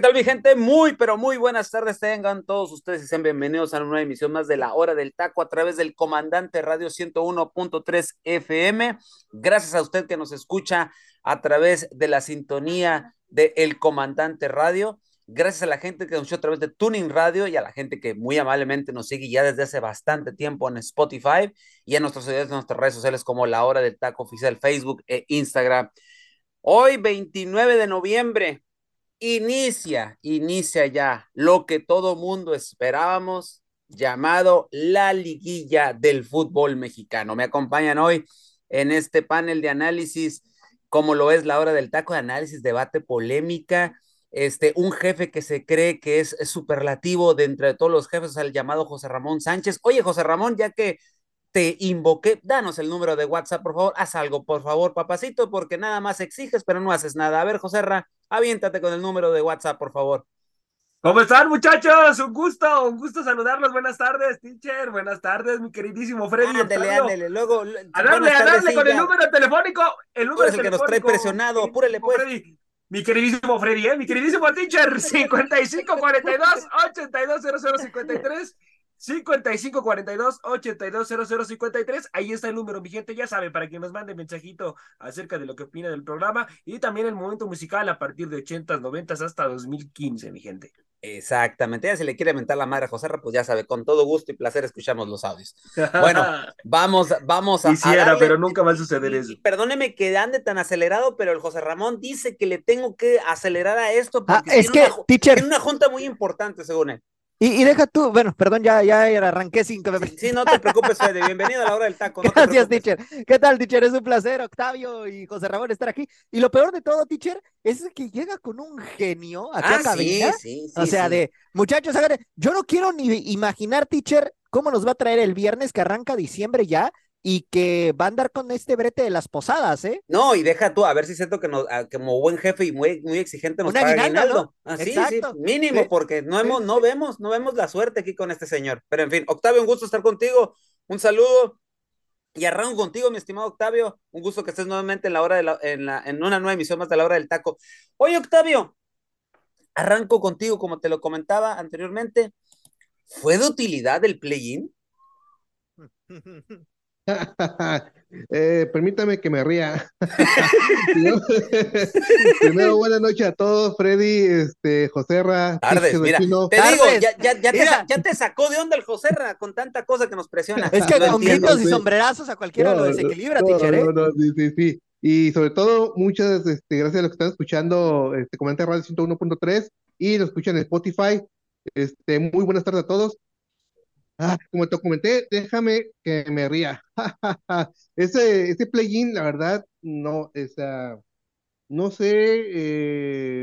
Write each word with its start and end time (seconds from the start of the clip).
¿Qué 0.00 0.06
tal 0.06 0.14
mi 0.14 0.24
gente? 0.24 0.56
Muy, 0.56 0.96
pero 0.96 1.18
muy 1.18 1.36
buenas 1.36 1.70
tardes. 1.70 2.00
Tengan 2.00 2.42
todos 2.42 2.72
ustedes 2.72 3.02
y 3.02 3.06
sean 3.06 3.22
bienvenidos 3.22 3.74
a 3.74 3.76
una 3.76 3.86
nueva 3.86 4.00
emisión 4.00 4.32
más 4.32 4.48
de 4.48 4.56
la 4.56 4.72
Hora 4.72 4.94
del 4.94 5.12
Taco 5.12 5.42
a 5.42 5.48
través 5.50 5.76
del 5.76 5.94
Comandante 5.94 6.62
Radio 6.62 6.88
101.3 6.88 8.16
FM. 8.24 8.96
Gracias 9.30 9.74
a 9.74 9.82
usted 9.82 10.06
que 10.06 10.16
nos 10.16 10.32
escucha 10.32 10.90
a 11.22 11.42
través 11.42 11.86
de 11.90 12.08
la 12.08 12.22
sintonía 12.22 13.14
de 13.28 13.52
El 13.56 13.78
Comandante 13.78 14.48
Radio. 14.48 14.98
Gracias 15.26 15.64
a 15.64 15.66
la 15.66 15.76
gente 15.76 16.06
que 16.06 16.12
nos 16.12 16.22
escucha 16.22 16.36
a 16.36 16.40
través 16.40 16.60
de 16.60 16.68
Tuning 16.68 17.10
Radio 17.10 17.46
y 17.46 17.58
a 17.58 17.60
la 17.60 17.72
gente 17.72 18.00
que 18.00 18.14
muy 18.14 18.38
amablemente 18.38 18.94
nos 18.94 19.06
sigue 19.06 19.28
ya 19.28 19.42
desde 19.42 19.64
hace 19.64 19.80
bastante 19.80 20.32
tiempo 20.32 20.70
en 20.70 20.78
Spotify 20.78 21.52
y 21.84 21.96
en 21.96 22.02
nuestros 22.02 22.26
en 22.26 22.48
nuestras 22.48 22.80
redes 22.80 22.94
sociales 22.94 23.22
como 23.22 23.44
La 23.44 23.66
Hora 23.66 23.82
del 23.82 23.98
Taco 23.98 24.22
Oficial, 24.22 24.56
Facebook 24.56 25.02
e 25.06 25.26
Instagram. 25.28 25.90
Hoy, 26.62 26.96
29 26.96 27.76
de 27.76 27.86
noviembre, 27.86 28.62
inicia, 29.20 30.18
inicia 30.22 30.86
ya 30.86 31.28
lo 31.34 31.66
que 31.66 31.78
todo 31.78 32.16
mundo 32.16 32.54
esperábamos, 32.54 33.62
llamado 33.88 34.68
la 34.70 35.12
liguilla 35.12 35.92
del 35.92 36.24
fútbol 36.24 36.76
mexicano. 36.76 37.36
Me 37.36 37.44
acompañan 37.44 37.98
hoy 37.98 38.24
en 38.68 38.92
este 38.92 39.22
panel 39.22 39.60
de 39.60 39.68
análisis, 39.68 40.42
como 40.88 41.14
lo 41.14 41.30
es 41.30 41.44
la 41.44 41.60
hora 41.60 41.72
del 41.72 41.90
taco 41.90 42.14
de 42.14 42.20
análisis, 42.20 42.62
debate, 42.62 43.00
polémica. 43.00 43.94
Este, 44.30 44.72
un 44.76 44.92
jefe 44.92 45.30
que 45.30 45.42
se 45.42 45.66
cree 45.66 45.98
que 46.00 46.20
es, 46.20 46.36
superlativo 46.44 47.34
de 47.34 47.44
entre 47.44 47.74
todos 47.74 47.92
los 47.92 48.08
jefes, 48.08 48.36
el 48.36 48.52
llamado 48.52 48.84
José 48.84 49.08
Ramón 49.08 49.40
Sánchez. 49.40 49.80
Oye, 49.82 50.02
José 50.02 50.22
Ramón, 50.22 50.56
ya 50.56 50.70
que 50.70 50.98
te 51.52 51.76
invoqué, 51.80 52.40
danos 52.42 52.78
el 52.78 52.88
número 52.88 53.16
de 53.16 53.24
WhatsApp, 53.24 53.62
por 53.62 53.74
favor, 53.74 53.92
haz 53.96 54.14
algo, 54.14 54.44
por 54.44 54.62
favor, 54.62 54.94
papacito, 54.94 55.50
porque 55.50 55.78
nada 55.78 56.00
más 56.00 56.20
exiges, 56.20 56.64
pero 56.64 56.80
no 56.80 56.92
haces 56.92 57.16
nada. 57.16 57.40
A 57.40 57.44
ver, 57.44 57.58
José 57.58 57.82
Ra, 57.82 58.08
aviéntate 58.28 58.80
con 58.80 58.92
el 58.92 59.02
número 59.02 59.32
de 59.32 59.42
WhatsApp, 59.42 59.78
por 59.78 59.92
favor. 59.92 60.26
¿Cómo 61.02 61.22
están, 61.22 61.48
muchachos? 61.48 62.18
Un 62.18 62.34
gusto, 62.34 62.88
un 62.88 62.98
gusto 62.98 63.24
saludarlos. 63.24 63.72
Buenas 63.72 63.96
tardes, 63.96 64.38
teacher. 64.38 64.90
Buenas 64.90 65.22
tardes, 65.22 65.58
mi 65.58 65.72
queridísimo 65.72 66.28
Freddy. 66.28 66.60
Ándale, 66.60 66.90
ándale. 66.90 67.30
Luego, 67.30 67.62
a 67.94 68.02
darle, 68.02 68.30
a 68.30 68.44
darle 68.44 68.74
con 68.74 68.86
el 68.86 68.96
número 68.98 69.30
telefónico. 69.30 69.82
El 70.12 70.28
número 70.28 70.48
es 70.48 70.54
el 70.54 70.62
que 70.62 70.70
nos 70.70 70.84
trae 70.84 71.00
presionado. 71.00 71.64
Apúrele, 71.64 72.00
pues. 72.00 72.18
Freddy. 72.18 72.58
Mi 72.90 73.02
queridísimo 73.02 73.58
Freddy, 73.58 73.86
¿eh? 73.86 73.96
Mi 73.96 74.04
queridísimo 74.04 74.52
teacher, 74.52 75.00
5542 75.00 76.68
820053 76.86 78.56
5542 79.00 80.40
820053. 80.42 82.10
Ahí 82.12 82.32
está 82.32 82.48
el 82.48 82.54
número, 82.54 82.82
mi 82.82 82.90
gente. 82.90 83.14
Ya 83.14 83.26
sabe, 83.26 83.50
para 83.50 83.68
que 83.68 83.78
nos 83.78 83.92
mande 83.92 84.14
mensajito 84.14 84.76
acerca 84.98 85.38
de 85.38 85.46
lo 85.46 85.56
que 85.56 85.62
opina 85.64 85.88
del 85.88 86.04
programa 86.04 86.46
y 86.66 86.78
también 86.78 87.06
el 87.06 87.14
momento 87.14 87.46
musical 87.46 87.88
a 87.88 87.98
partir 87.98 88.28
de 88.28 88.44
80s, 88.44 88.80
90 88.80 89.14
hasta 89.14 89.48
2015, 89.48 90.30
mi 90.32 90.40
gente. 90.40 90.72
Exactamente. 91.02 91.86
Ya 91.86 91.96
si 91.96 92.04
le 92.04 92.14
quiere 92.14 92.34
mentar 92.34 92.58
la 92.58 92.66
madre 92.66 92.84
a 92.84 92.88
José 92.88 93.08
pues 93.22 93.32
ya 93.32 93.42
sabe, 93.42 93.64
con 93.64 93.86
todo 93.86 94.04
gusto 94.04 94.32
y 94.32 94.36
placer 94.36 94.64
escuchamos 94.64 95.08
los 95.08 95.24
audios. 95.24 95.54
Bueno, 96.00 96.24
vamos, 96.62 97.08
vamos 97.24 97.64
a. 97.64 97.70
Quisiera, 97.70 98.18
pero 98.18 98.36
nunca 98.36 98.62
va 98.62 98.72
a 98.72 98.76
suceder 98.76 99.14
eso. 99.14 99.32
Perdóneme 99.42 99.94
que 99.94 100.16
ande 100.16 100.40
tan 100.40 100.58
acelerado, 100.58 101.16
pero 101.16 101.32
el 101.32 101.38
José 101.38 101.62
Ramón 101.62 102.00
dice 102.00 102.36
que 102.36 102.44
le 102.44 102.58
tengo 102.58 102.96
que 102.96 103.18
acelerar 103.26 103.78
a 103.78 103.92
esto 103.92 104.24
ah, 104.28 104.42
porque 104.44 104.58
es 104.58 104.70
que, 104.70 104.88
tiene 105.06 105.44
una 105.44 105.58
junta 105.58 105.88
muy 105.88 106.04
importante, 106.04 106.64
según 106.64 106.90
él. 106.90 107.02
Y, 107.42 107.64
deja 107.64 107.86
tú, 107.86 108.12
bueno, 108.12 108.34
perdón, 108.36 108.62
ya, 108.62 108.82
ya 108.82 109.04
arranqué 109.26 109.64
sin 109.64 109.82
que 109.82 109.90
me... 109.90 110.06
Sí, 110.08 110.30
no 110.30 110.44
te 110.44 110.60
preocupes, 110.60 110.98
Fede, 110.98 111.22
bienvenido 111.26 111.62
a 111.62 111.68
la 111.68 111.74
hora 111.74 111.84
del 111.86 111.94
taco. 111.94 112.20
Gracias, 112.20 112.68
teacher. 112.68 112.98
¿Qué 113.26 113.38
tal, 113.38 113.56
teacher? 113.56 113.82
Es 113.82 113.92
un 113.92 114.04
placer, 114.04 114.42
Octavio 114.42 115.06
y 115.06 115.24
José 115.24 115.48
Ramón, 115.48 115.70
estar 115.70 115.88
aquí. 115.88 116.06
Y 116.30 116.38
lo 116.38 116.50
peor 116.50 116.70
de 116.70 116.82
todo, 116.82 117.06
teacher, 117.06 117.42
es 117.64 117.82
que 117.94 118.10
llega 118.10 118.36
con 118.36 118.60
un 118.60 118.76
genio 118.78 119.48
aquí 119.54 119.68
ah, 119.72 119.78
a 119.78 119.82
cabina. 119.82 120.32
Sí, 120.34 120.68
sí, 120.68 120.72
o 120.76 120.84
sea, 120.84 121.08
de, 121.08 121.30
muchachos, 121.54 121.96
yo 122.36 122.52
no 122.52 122.64
quiero 122.64 122.92
ni 122.92 123.06
imaginar, 123.32 123.86
teacher, 123.86 124.34
cómo 124.50 124.70
nos 124.70 124.86
va 124.86 124.90
a 124.90 124.96
traer 124.96 125.18
el 125.18 125.32
viernes 125.32 125.72
que 125.72 125.80
arranca 125.80 126.16
diciembre 126.16 126.66
ya 126.66 126.92
y 127.22 127.42
que 127.50 127.92
va 127.92 128.06
a 128.06 128.08
andar 128.08 128.30
con 128.30 128.50
este 128.50 128.76
brete 128.76 129.02
de 129.02 129.10
las 129.10 129.28
posadas, 129.28 129.84
¿eh? 129.84 130.02
No, 130.08 130.34
y 130.34 130.42
deja 130.42 130.72
tú, 130.72 130.86
a 130.86 130.94
ver 130.94 131.04
si 131.04 131.14
siento 131.14 131.38
que 131.38 131.48
nos, 131.48 131.66
como 131.92 132.18
buen 132.20 132.38
jefe 132.38 132.64
y 132.64 132.72
muy, 132.72 133.02
muy 133.02 133.18
exigente 133.18 133.62
nos 133.62 133.74
paga 133.74 134.02
aguinaldo. 134.02 134.54
Ah, 134.64 134.78
sí, 134.78 134.94
sí, 135.08 135.20
mínimo, 135.36 135.86
porque 135.88 136.22
no, 136.22 136.40
hemos, 136.40 136.62
no 136.62 136.80
vemos, 136.80 137.20
no 137.20 137.30
vemos 137.30 137.54
la 137.54 137.68
suerte 137.68 138.00
aquí 138.00 138.14
con 138.14 138.30
este 138.30 138.46
señor. 138.46 138.82
Pero 138.88 139.02
en 139.02 139.10
fin, 139.10 139.24
Octavio, 139.28 139.60
un 139.60 139.66
gusto 139.66 139.84
estar 139.84 140.02
contigo, 140.02 140.56
un 140.86 140.98
saludo. 140.98 141.60
Y 142.32 142.44
arranco 142.44 142.76
contigo, 142.76 143.10
mi 143.10 143.16
estimado 143.16 143.48
Octavio. 143.48 144.00
Un 144.12 144.22
gusto 144.22 144.44
que 144.44 144.50
estés 144.50 144.66
nuevamente 144.66 145.08
en 145.08 145.14
la 145.14 145.22
hora 145.22 145.36
de 145.36 145.42
la, 145.42 145.58
en, 145.62 145.84
la, 145.84 146.00
en 146.06 146.22
una 146.22 146.38
nueva 146.38 146.52
emisión 146.52 146.78
más 146.78 146.88
de 146.88 146.96
la 146.96 147.04
hora 147.04 147.16
del 147.16 147.28
taco. 147.28 147.58
Oye, 147.96 148.16
Octavio, 148.16 148.76
arranco 149.74 150.20
contigo, 150.20 150.58
como 150.58 150.78
te 150.78 150.88
lo 150.88 151.00
comentaba 151.00 151.58
anteriormente. 151.58 152.32
¿Fue 153.06 153.36
de 153.36 153.46
utilidad 153.46 154.04
el 154.04 154.20
play-in? 154.20 154.72
eh, 158.30 158.68
permítame 158.72 159.20
que 159.20 159.30
me 159.30 159.44
ría. 159.44 159.90
Primero, 162.40 162.76
buenas 162.76 163.00
noches 163.00 163.26
a 163.26 163.32
todos, 163.32 163.76
Freddy, 163.76 164.26
este, 164.26 164.88
Joserra. 164.88 165.58
Tardes, 165.58 166.00
mira, 166.00 166.18
te 166.18 166.24
digo, 166.24 166.48
ya, 167.00 167.16
ya, 167.18 167.40
ya, 167.40 167.52
te, 167.52 167.64
ya, 167.88 168.02
te, 168.02 168.14
sacó 168.14 168.48
de 168.48 168.58
onda 168.58 168.76
el 168.76 168.82
Joserra 168.82 169.36
con 169.36 169.54
tanta 169.54 169.84
cosa 169.84 170.08
que 170.08 170.16
nos 170.16 170.28
presiona. 170.28 170.68
Es 170.72 170.86
que 170.86 170.98
con 170.98 171.20
gritos 171.20 171.60
y 171.60 171.66
sombrerazos 171.66 172.28
a 172.28 172.36
cualquiera 172.36 172.74
lo 172.74 172.84
desequilibra, 172.84 173.40
no, 173.40 173.58
¿eh? 173.58 173.84
No, 173.84 173.92
no, 173.92 174.12
sí, 174.12 174.32
sí, 174.36 174.50
sí. 174.56 174.80
Y 175.02 175.32
sobre 175.32 175.50
todo, 175.50 175.94
muchas 175.96 176.46
este, 176.46 176.78
gracias 176.78 176.98
a 176.98 177.02
los 177.02 177.10
que 177.10 177.14
están 177.14 177.28
escuchando 177.28 178.14
este, 178.14 178.36
Comenta 178.36 178.66
Radio 178.66 178.82
101.3 178.82 179.68
y 179.98 180.18
lo 180.18 180.24
escuchan 180.24 180.56
en 180.56 180.62
Spotify. 180.62 181.22
Este, 181.74 182.18
muy 182.18 182.44
buenas 182.44 182.64
tardes 182.64 182.84
a 182.84 182.86
todos. 182.86 183.16
Ah, 184.22 184.36
como 184.50 184.68
te 184.68 184.78
comenté, 184.78 185.26
déjame 185.30 185.86
que 186.04 186.26
me 186.30 186.46
ría. 186.48 186.82
ese, 187.96 188.50
ese 188.50 188.66
plugin, 188.66 189.14
la 189.14 189.22
verdad, 189.22 189.64
no, 189.80 190.30
esa, 190.34 191.00
no 191.68 191.90
sé, 191.90 192.12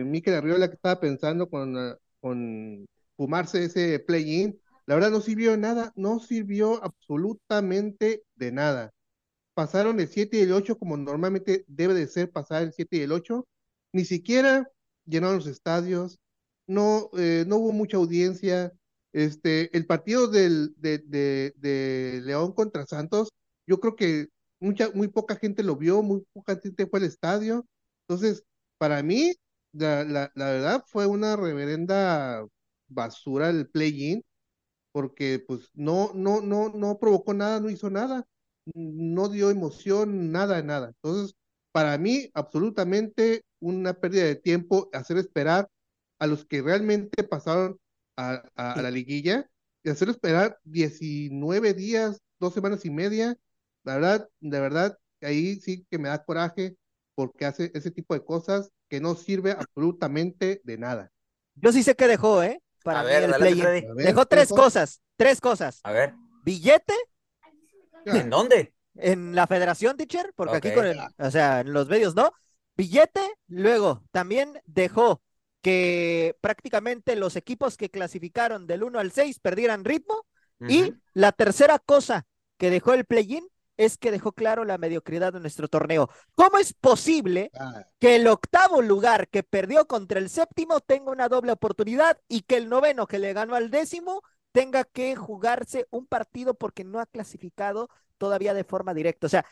eh, 0.02 0.04
Mikel 0.06 0.36
Arriola 0.36 0.70
que 0.70 0.76
estaba 0.76 1.00
pensando 1.02 1.50
con, 1.50 1.78
ah, 1.78 1.98
con 2.22 2.88
fumarse 3.18 3.66
ese 3.66 4.00
plugin, 4.00 4.60
la 4.88 4.96
verdad 4.96 5.12
no 5.12 5.22
sirvió 5.22 5.52
de 5.52 5.58
nada, 5.60 5.94
no 5.96 6.20
sirvió 6.20 6.84
absolutamente 6.84 8.24
de 8.36 8.52
nada. 8.54 8.92
Pasaron 9.54 10.00
el 10.00 10.08
7 10.08 10.38
y 10.38 10.42
el 10.42 10.52
8 10.54 10.78
como 10.78 10.98
normalmente 10.98 11.66
debe 11.68 11.94
de 11.94 12.08
ser 12.08 12.32
pasar 12.32 12.62
el 12.64 12.74
7 12.74 12.98
y 12.98 13.02
el 13.02 13.12
8, 13.12 13.48
ni 13.92 14.06
siquiera 14.06 14.70
llenaron 15.06 15.38
los 15.38 15.48
estadios, 15.48 16.20
no, 16.68 17.10
eh, 17.18 17.44
no 17.48 17.58
hubo 17.58 17.72
mucha 17.72 17.98
audiencia, 17.98 18.72
este, 19.14 19.76
el 19.76 19.86
partido 19.86 20.28
del, 20.28 20.74
de, 20.78 21.00
de, 21.00 22.22
León 22.24 22.54
contra 22.54 22.86
Santos, 22.86 23.30
yo 23.68 23.80
creo 23.80 23.96
que 23.96 24.28
mucha, 24.60 24.92
muy 24.94 25.08
poca 25.08 25.36
gente 25.36 25.64
lo 25.64 25.76
vio, 25.76 26.04
muy 26.04 26.24
poca 26.34 26.58
gente 26.58 26.88
fue 26.88 27.00
al 27.00 27.06
estadio. 27.06 27.66
Entonces, 28.08 28.44
para 28.78 29.04
mí, 29.04 29.34
la, 29.74 30.04
la, 30.06 30.32
verdad 30.36 30.84
fue 30.88 31.06
una 31.08 31.36
reverenda 31.36 32.46
basura 32.88 33.50
el 33.50 33.68
play-in, 33.70 34.24
porque 34.92 35.44
pues 35.48 35.70
no, 35.74 36.12
no, 36.16 36.42
no, 36.42 36.70
no 36.70 37.00
provocó 37.00 37.34
nada, 37.34 37.60
no 37.60 37.70
hizo 37.70 37.90
nada, 37.90 38.26
no 38.74 39.30
dio 39.30 39.50
emoción, 39.52 40.32
nada, 40.32 40.62
nada. 40.64 40.90
Entonces, 40.90 41.36
para 41.72 41.98
mí, 41.98 42.30
absolutamente 42.34 43.44
una 43.60 43.94
pérdida 43.94 44.26
de 44.26 44.36
tiempo 44.36 44.90
hacer 44.94 45.18
esperar 45.18 45.68
a 46.20 46.28
los 46.28 46.46
que 46.46 46.62
realmente 46.62 47.24
pasaron 47.24 47.78
a, 48.18 48.44
la 48.56 48.92
liguilla 48.92 49.50
y 49.84 49.90
hacer 49.90 50.10
esperar 50.10 50.60
19 50.64 51.74
días, 51.74 52.22
dos 52.40 52.54
semanas 52.54 52.84
y 52.86 52.90
media, 52.90 53.38
la 53.84 53.96
verdad, 53.96 54.30
de 54.40 54.60
verdad, 54.60 54.98
ahí 55.22 55.60
sí 55.62 55.86
que 55.90 55.98
me 55.98 56.10
da 56.10 56.24
coraje 56.24 56.76
porque 57.16 57.46
hace 57.46 57.72
ese 57.74 57.92
tipo 57.92 58.14
de 58.14 58.24
cosas 58.24 58.70
que 58.90 59.00
no 59.00 59.16
sirve 59.16 59.52
absolutamente 59.52 60.62
de 60.64 60.78
nada. 60.78 61.12
Yo 61.56 61.72
sí 61.72 61.84
sé 61.84 61.96
que 61.96 62.08
dejó, 62.08 62.44
¿eh? 62.44 62.62
Para 62.84 63.04
ver, 63.04 63.30
dejó 63.96 64.26
tres 64.26 64.50
cosas, 64.50 65.02
tres 65.16 65.42
cosas. 65.42 65.80
A 65.84 65.92
ver. 65.92 66.14
Billete. 66.44 66.94
¿En 68.06 68.30
dónde? 68.30 68.74
en 69.00 69.36
la 69.36 69.48
federación, 69.48 69.98
teacher, 69.98 70.34
porque 70.36 70.58
aquí 70.58 70.70
Ok. 70.70 70.76
con 70.76 70.86
el, 70.86 71.00
o 71.18 71.32
sea, 71.32 71.62
en 71.62 71.74
los 71.74 71.88
medios 71.88 72.16
no. 72.16 72.32
Billete, 72.76 73.22
luego 73.48 74.04
también 74.12 74.62
dejó 74.66 75.22
que 75.68 76.38
prácticamente 76.40 77.18
los 77.18 77.36
equipos 77.36 77.76
que 77.76 77.90
clasificaron 77.90 78.68
del 78.68 78.84
1 78.84 79.00
al 79.00 79.12
6 79.12 79.42
perdieran 79.42 79.84
ritmo. 79.84 80.26
Y 80.66 80.94
la 81.14 81.34
tercera 81.34 81.78
cosa 81.78 82.26
que 82.58 82.70
dejó 82.70 82.94
el 82.94 83.04
play-in 83.04 83.46
es 83.76 83.98
que 83.98 84.10
dejó 84.12 84.32
claro 84.32 84.64
la 84.64 84.78
mediocridad 84.78 85.34
de 85.34 85.42
nuestro 85.42 85.68
torneo. 85.68 86.10
¿Cómo 86.36 86.58
es 86.58 86.74
posible 86.74 87.52
Ah, 87.60 87.84
que 88.00 88.16
el 88.16 88.28
octavo 88.28 88.82
lugar 88.82 89.28
que 89.28 89.44
perdió 89.44 89.88
contra 89.88 90.20
el 90.20 90.30
séptimo 90.30 90.80
tenga 90.80 91.12
una 91.12 91.28
doble 91.28 91.52
oportunidad 91.52 92.18
y 92.30 92.44
que 92.44 92.56
el 92.56 92.70
noveno 92.70 93.06
que 93.06 93.20
le 93.20 93.34
ganó 93.34 93.54
al 93.56 93.70
décimo 93.70 94.22
tenga 94.54 94.86
que 94.86 95.18
jugarse 95.18 95.86
un 95.90 96.08
partido 96.08 96.54
porque 96.54 96.86
no 96.86 97.02
ha 97.02 97.08
clasificado 97.08 97.90
todavía 98.18 98.54
de 98.54 98.64
forma 98.64 98.94
directa? 98.94 99.28
O 99.28 99.30
sea, 99.30 99.46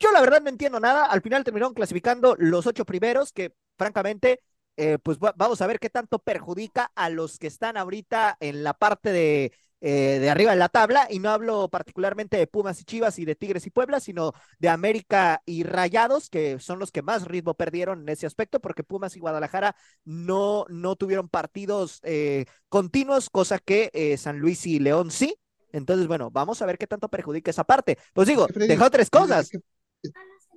yo 0.00 0.10
la 0.12 0.22
verdad 0.22 0.40
no 0.40 0.48
entiendo 0.48 0.80
nada. 0.80 1.04
Al 1.04 1.20
final 1.20 1.44
terminaron 1.44 1.74
clasificando 1.74 2.36
los 2.38 2.66
ocho 2.66 2.86
primeros, 2.86 3.32
que 3.32 3.52
francamente, 3.76 4.40
eh, 4.76 4.98
pues 5.02 5.18
va- 5.18 5.34
vamos 5.36 5.60
a 5.62 5.66
ver 5.66 5.78
qué 5.78 5.90
tanto 5.90 6.18
perjudica 6.18 6.90
a 6.94 7.10
los 7.10 7.38
que 7.38 7.46
están 7.46 7.76
ahorita 7.76 8.36
en 8.40 8.62
la 8.64 8.74
parte 8.74 9.12
de, 9.12 9.52
eh, 9.80 10.18
de 10.20 10.30
arriba 10.30 10.52
de 10.52 10.56
la 10.58 10.68
tabla. 10.68 11.06
Y 11.10 11.18
no 11.18 11.30
hablo 11.30 11.68
particularmente 11.68 12.36
de 12.36 12.46
Pumas 12.46 12.80
y 12.80 12.84
Chivas 12.84 13.18
y 13.18 13.24
de 13.24 13.34
Tigres 13.34 13.66
y 13.66 13.70
Puebla, 13.70 14.00
sino 14.00 14.32
de 14.58 14.68
América 14.68 15.42
y 15.46 15.62
Rayados, 15.64 16.30
que 16.30 16.58
son 16.58 16.78
los 16.78 16.90
que 16.92 17.02
más 17.02 17.26
ritmo 17.26 17.54
perdieron 17.54 18.00
en 18.02 18.08
ese 18.08 18.26
aspecto, 18.26 18.60
porque 18.60 18.84
Pumas 18.84 19.16
y 19.16 19.20
Guadalajara 19.20 19.76
no, 20.04 20.64
no 20.68 20.96
tuvieron 20.96 21.28
partidos 21.28 22.00
eh, 22.04 22.46
continuos, 22.68 23.30
cosa 23.30 23.58
que 23.58 23.90
eh, 23.92 24.16
San 24.16 24.38
Luis 24.38 24.66
y 24.66 24.78
León 24.78 25.10
sí. 25.10 25.36
Entonces, 25.72 26.06
bueno, 26.06 26.30
vamos 26.30 26.60
a 26.60 26.66
ver 26.66 26.76
qué 26.78 26.86
tanto 26.86 27.08
perjudica 27.08 27.50
esa 27.50 27.64
parte. 27.64 27.96
Pues 28.12 28.28
digo, 28.28 28.46
Freddy, 28.48 28.68
dejó 28.68 28.90
tres 28.90 29.08
cosas. 29.10 29.48
que- 29.48 29.60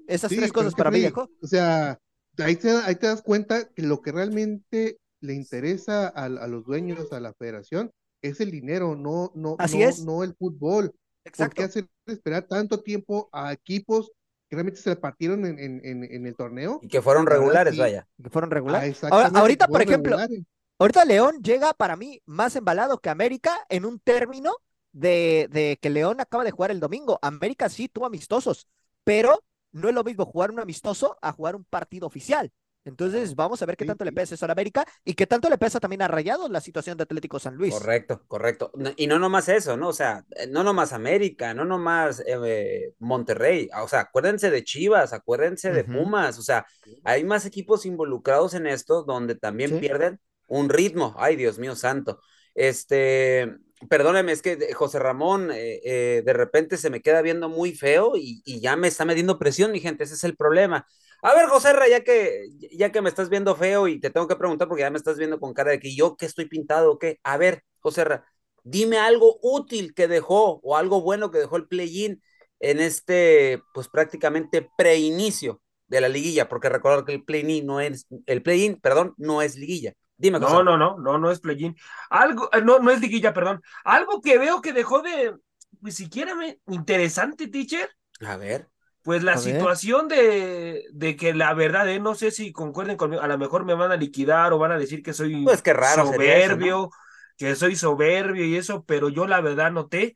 Esas 0.07 0.29
sí, 0.29 0.38
tres 0.38 0.51
cosas 0.51 0.73
para 0.75 0.91
mí 0.91 1.00
dejó. 1.00 1.29
O 1.41 1.47
sea, 1.47 1.97
ahí 2.39 2.55
te, 2.55 2.69
ahí 2.71 2.95
te 2.95 3.07
das 3.07 3.21
cuenta 3.21 3.69
que 3.73 3.81
lo 3.83 4.01
que 4.01 4.11
realmente 4.11 4.97
le 5.21 5.33
interesa 5.33 6.07
a, 6.09 6.25
a 6.25 6.47
los 6.47 6.65
dueños, 6.65 7.11
a 7.11 7.19
la 7.19 7.33
federación, 7.33 7.91
es 8.21 8.39
el 8.41 8.51
dinero, 8.51 8.95
no, 8.95 9.31
no, 9.35 9.55
Así 9.59 9.79
no, 9.79 9.85
es. 9.85 9.99
no 9.99 10.23
el 10.23 10.35
fútbol. 10.35 10.91
¿Por 10.91 10.97
Exacto. 11.29 11.55
qué 11.55 11.63
hacer 11.63 11.87
esperar 12.05 12.43
tanto 12.47 12.81
tiempo 12.81 13.29
a 13.31 13.51
equipos 13.53 14.11
que 14.49 14.55
realmente 14.55 14.79
se 14.81 14.95
partieron 14.95 15.45
en, 15.45 15.59
en, 15.59 15.81
en, 15.85 16.03
en 16.03 16.25
el 16.27 16.35
torneo? 16.35 16.79
Y 16.81 16.87
que 16.87 17.01
fueron 17.01 17.25
regulares, 17.25 17.73
sí. 17.73 17.79
vaya. 17.79 18.07
Que 18.23 18.29
fueron 18.29 18.51
Ah, 18.51 18.53
regulares. 18.53 19.03
Ahora, 19.09 19.27
exactamente, 19.27 19.39
ahorita, 19.39 19.67
por 19.67 19.81
ejemplo, 19.81 20.17
regulares. 20.17 20.45
ahorita 20.79 21.05
León 21.05 21.41
llega 21.41 21.73
para 21.73 21.95
mí 21.95 22.21
más 22.25 22.55
embalado 22.55 22.99
que 22.99 23.09
América 23.09 23.57
en 23.69 23.85
un 23.85 23.99
término 23.99 24.55
de, 24.91 25.47
de 25.51 25.77
que 25.81 25.89
León 25.89 26.21
acaba 26.21 26.43
de 26.43 26.51
jugar 26.51 26.71
el 26.71 26.79
domingo. 26.79 27.19
América 27.21 27.69
sí 27.69 27.89
tuvo 27.89 28.05
amistosos, 28.05 28.67
pero 29.03 29.43
no 29.75 29.89
es 29.89 29.95
lo 29.95 30.04
mismo 30.04 30.25
jugar 30.25 30.51
un 30.51 30.60
amistoso 30.60 31.18
a 31.22 31.31
jugar 31.31 31.56
un 31.56 31.66
partido 31.66 32.07
oficial. 32.07 32.51
Entonces, 32.88 33.33
vamos 33.33 33.60
a 33.62 33.66
ver 33.66 33.77
qué 33.77 33.83
Sí, 33.83 33.88
tanto 33.88 34.06
le 34.06 34.12
pesa 34.12 34.36
eso 34.36 34.45
a 34.45 34.48
la 34.48 34.51
América 34.54 34.86
y 35.04 35.16
qué 35.16 35.25
tanto 35.25 35.50
le 35.50 35.57
pesa 35.57 35.80
también 35.80 36.04
a 36.04 36.07
Rayados 36.07 36.51
la 36.51 36.62
situación 36.62 36.95
de 36.98 37.04
Atlético 37.04 37.39
San 37.39 37.56
Luis. 37.56 37.74
Correcto, 37.74 38.22
correcto. 38.27 38.72
No- 38.75 38.92
Y 38.95 39.07
no 39.07 39.18
nomás 39.18 39.50
eso, 39.50 39.75
¿no? 39.75 39.88
O 39.89 39.94
sea, 39.94 40.24
eh, 40.36 40.45
no 40.48 40.63
nomás 40.63 40.94
América, 40.94 41.56
no 41.56 41.66
nomás 41.66 42.22
eh, 42.27 42.94
Monterrey. 43.00 43.69
O 43.81 43.88
sea, 43.88 44.01
acuérdense 44.01 44.51
de 44.51 44.63
Chivas, 44.63 45.13
acuérdense 45.13 45.72
de. 45.72 45.83
Pumas. 45.83 46.38
O 46.38 46.44
sea, 46.44 46.63
hay 47.04 47.24
más 47.24 47.48
equipos 47.48 47.88
involucrados 47.88 48.54
en 48.54 48.68
esto 48.68 49.01
donde 49.04 49.33
también 49.33 49.72
Sí. 49.72 49.77
pierden 49.80 50.19
un 50.48 50.69
ritmo. 50.69 51.16
Ay, 51.18 51.36
Dios 51.38 51.57
mío 51.57 51.75
santo. 51.75 52.19
Este, 52.54 53.56
perdóneme, 53.89 54.31
es 54.31 54.41
que 54.41 54.73
José 54.73 54.99
Ramón 54.99 55.51
eh, 55.51 55.81
eh, 55.83 56.23
de 56.25 56.33
repente 56.33 56.77
se 56.77 56.89
me 56.89 57.01
queda 57.01 57.21
viendo 57.21 57.49
muy 57.49 57.73
feo 57.73 58.13
y, 58.17 58.41
y 58.45 58.59
ya 58.61 58.75
me 58.75 58.87
está 58.87 59.05
metiendo 59.05 59.39
presión, 59.39 59.71
mi 59.71 59.79
gente. 59.79 60.03
Ese 60.03 60.15
es 60.15 60.23
el 60.23 60.35
problema. 60.35 60.85
A 61.21 61.33
ver, 61.33 61.47
José 61.47 61.73
Ra, 61.73 61.87
ya 61.87 62.03
que, 62.03 62.45
ya 62.71 62.91
que 62.91 63.01
me 63.01 63.09
estás 63.09 63.29
viendo 63.29 63.55
feo 63.55 63.87
y 63.87 63.99
te 63.99 64.09
tengo 64.11 64.27
que 64.27 64.35
preguntar 64.35 64.67
porque 64.67 64.81
ya 64.83 64.89
me 64.91 64.97
estás 64.97 65.17
viendo 65.17 65.39
con 65.39 65.53
cara 65.53 65.71
de 65.71 65.79
que 65.79 65.95
yo 65.95 66.15
que 66.17 66.25
estoy 66.25 66.45
pintado 66.47 66.91
o 66.91 66.99
qué. 66.99 67.19
A 67.23 67.37
ver, 67.37 67.63
José 67.79 68.03
Ra, 68.03 68.25
dime 68.63 68.97
algo 68.99 69.39
útil 69.41 69.93
que 69.95 70.07
dejó 70.07 70.59
o 70.63 70.77
algo 70.77 71.01
bueno 71.01 71.31
que 71.31 71.39
dejó 71.39 71.57
el 71.57 71.67
play-in 71.67 72.21
en 72.59 72.79
este, 72.79 73.61
pues 73.73 73.88
prácticamente 73.89 74.69
preinicio 74.77 75.61
de 75.88 76.01
la 76.01 76.09
liguilla, 76.09 76.49
porque 76.49 76.69
recordar 76.69 77.05
que 77.05 77.13
el 77.13 77.23
play-in 77.25 77.65
no 77.65 77.79
es, 77.79 78.07
el 78.25 78.41
play-in, 78.43 78.79
perdón, 78.79 79.13
no 79.17 79.41
es 79.41 79.57
liguilla. 79.57 79.93
Dime. 80.17 80.39
No, 80.39 80.63
no, 80.63 80.77
no, 80.77 80.97
no, 80.97 81.17
no 81.17 81.31
es 81.31 81.39
play-in. 81.39 81.75
Algo, 82.09 82.50
eh, 82.53 82.62
no, 82.62 82.79
no 82.79 82.91
es 82.91 83.01
liguilla, 83.01 83.33
perdón. 83.33 83.62
Algo 83.83 84.21
que 84.21 84.38
veo 84.38 84.62
que 84.62 84.73
dejó 84.73 85.01
de, 85.01 85.35
pues 85.81 85.95
siquiera 85.95 86.35
me, 86.35 86.59
interesante, 86.67 87.47
teacher, 87.47 87.89
A 88.21 88.38
ver. 88.38 88.69
pues 89.01 89.23
la 89.23 89.38
situación 89.38 90.07
de, 90.07 90.85
de 90.94 91.15
que 91.15 91.33
la 91.33 91.53
verdad, 91.53 91.89
eh, 91.89 92.00
no 92.00 92.15
sé 92.15 92.31
si 92.31 92.51
concuerden 92.51 92.97
conmigo, 92.97 93.21
a 93.21 93.27
lo 93.27 93.38
mejor 93.38 93.65
me 93.65 93.73
van 93.73 93.91
a 93.91 93.97
liquidar 93.97 94.53
o 94.53 94.57
van 94.57 94.71
a 94.71 94.77
decir 94.77 95.03
que 95.03 95.13
soy 95.13 95.44
Pues 95.44 95.62
qué 95.62 95.73
raro 95.73 96.03
eso, 96.03 96.13
soberbio, 96.13 96.89
que 97.38 97.56
soy 97.56 97.75
soberbio 97.75 98.45
y 98.45 98.56
eso, 98.56 98.85
pero 98.85 99.09
yo 99.09 99.27
la 99.27 99.41
verdad 99.41 99.71
noté 99.71 100.15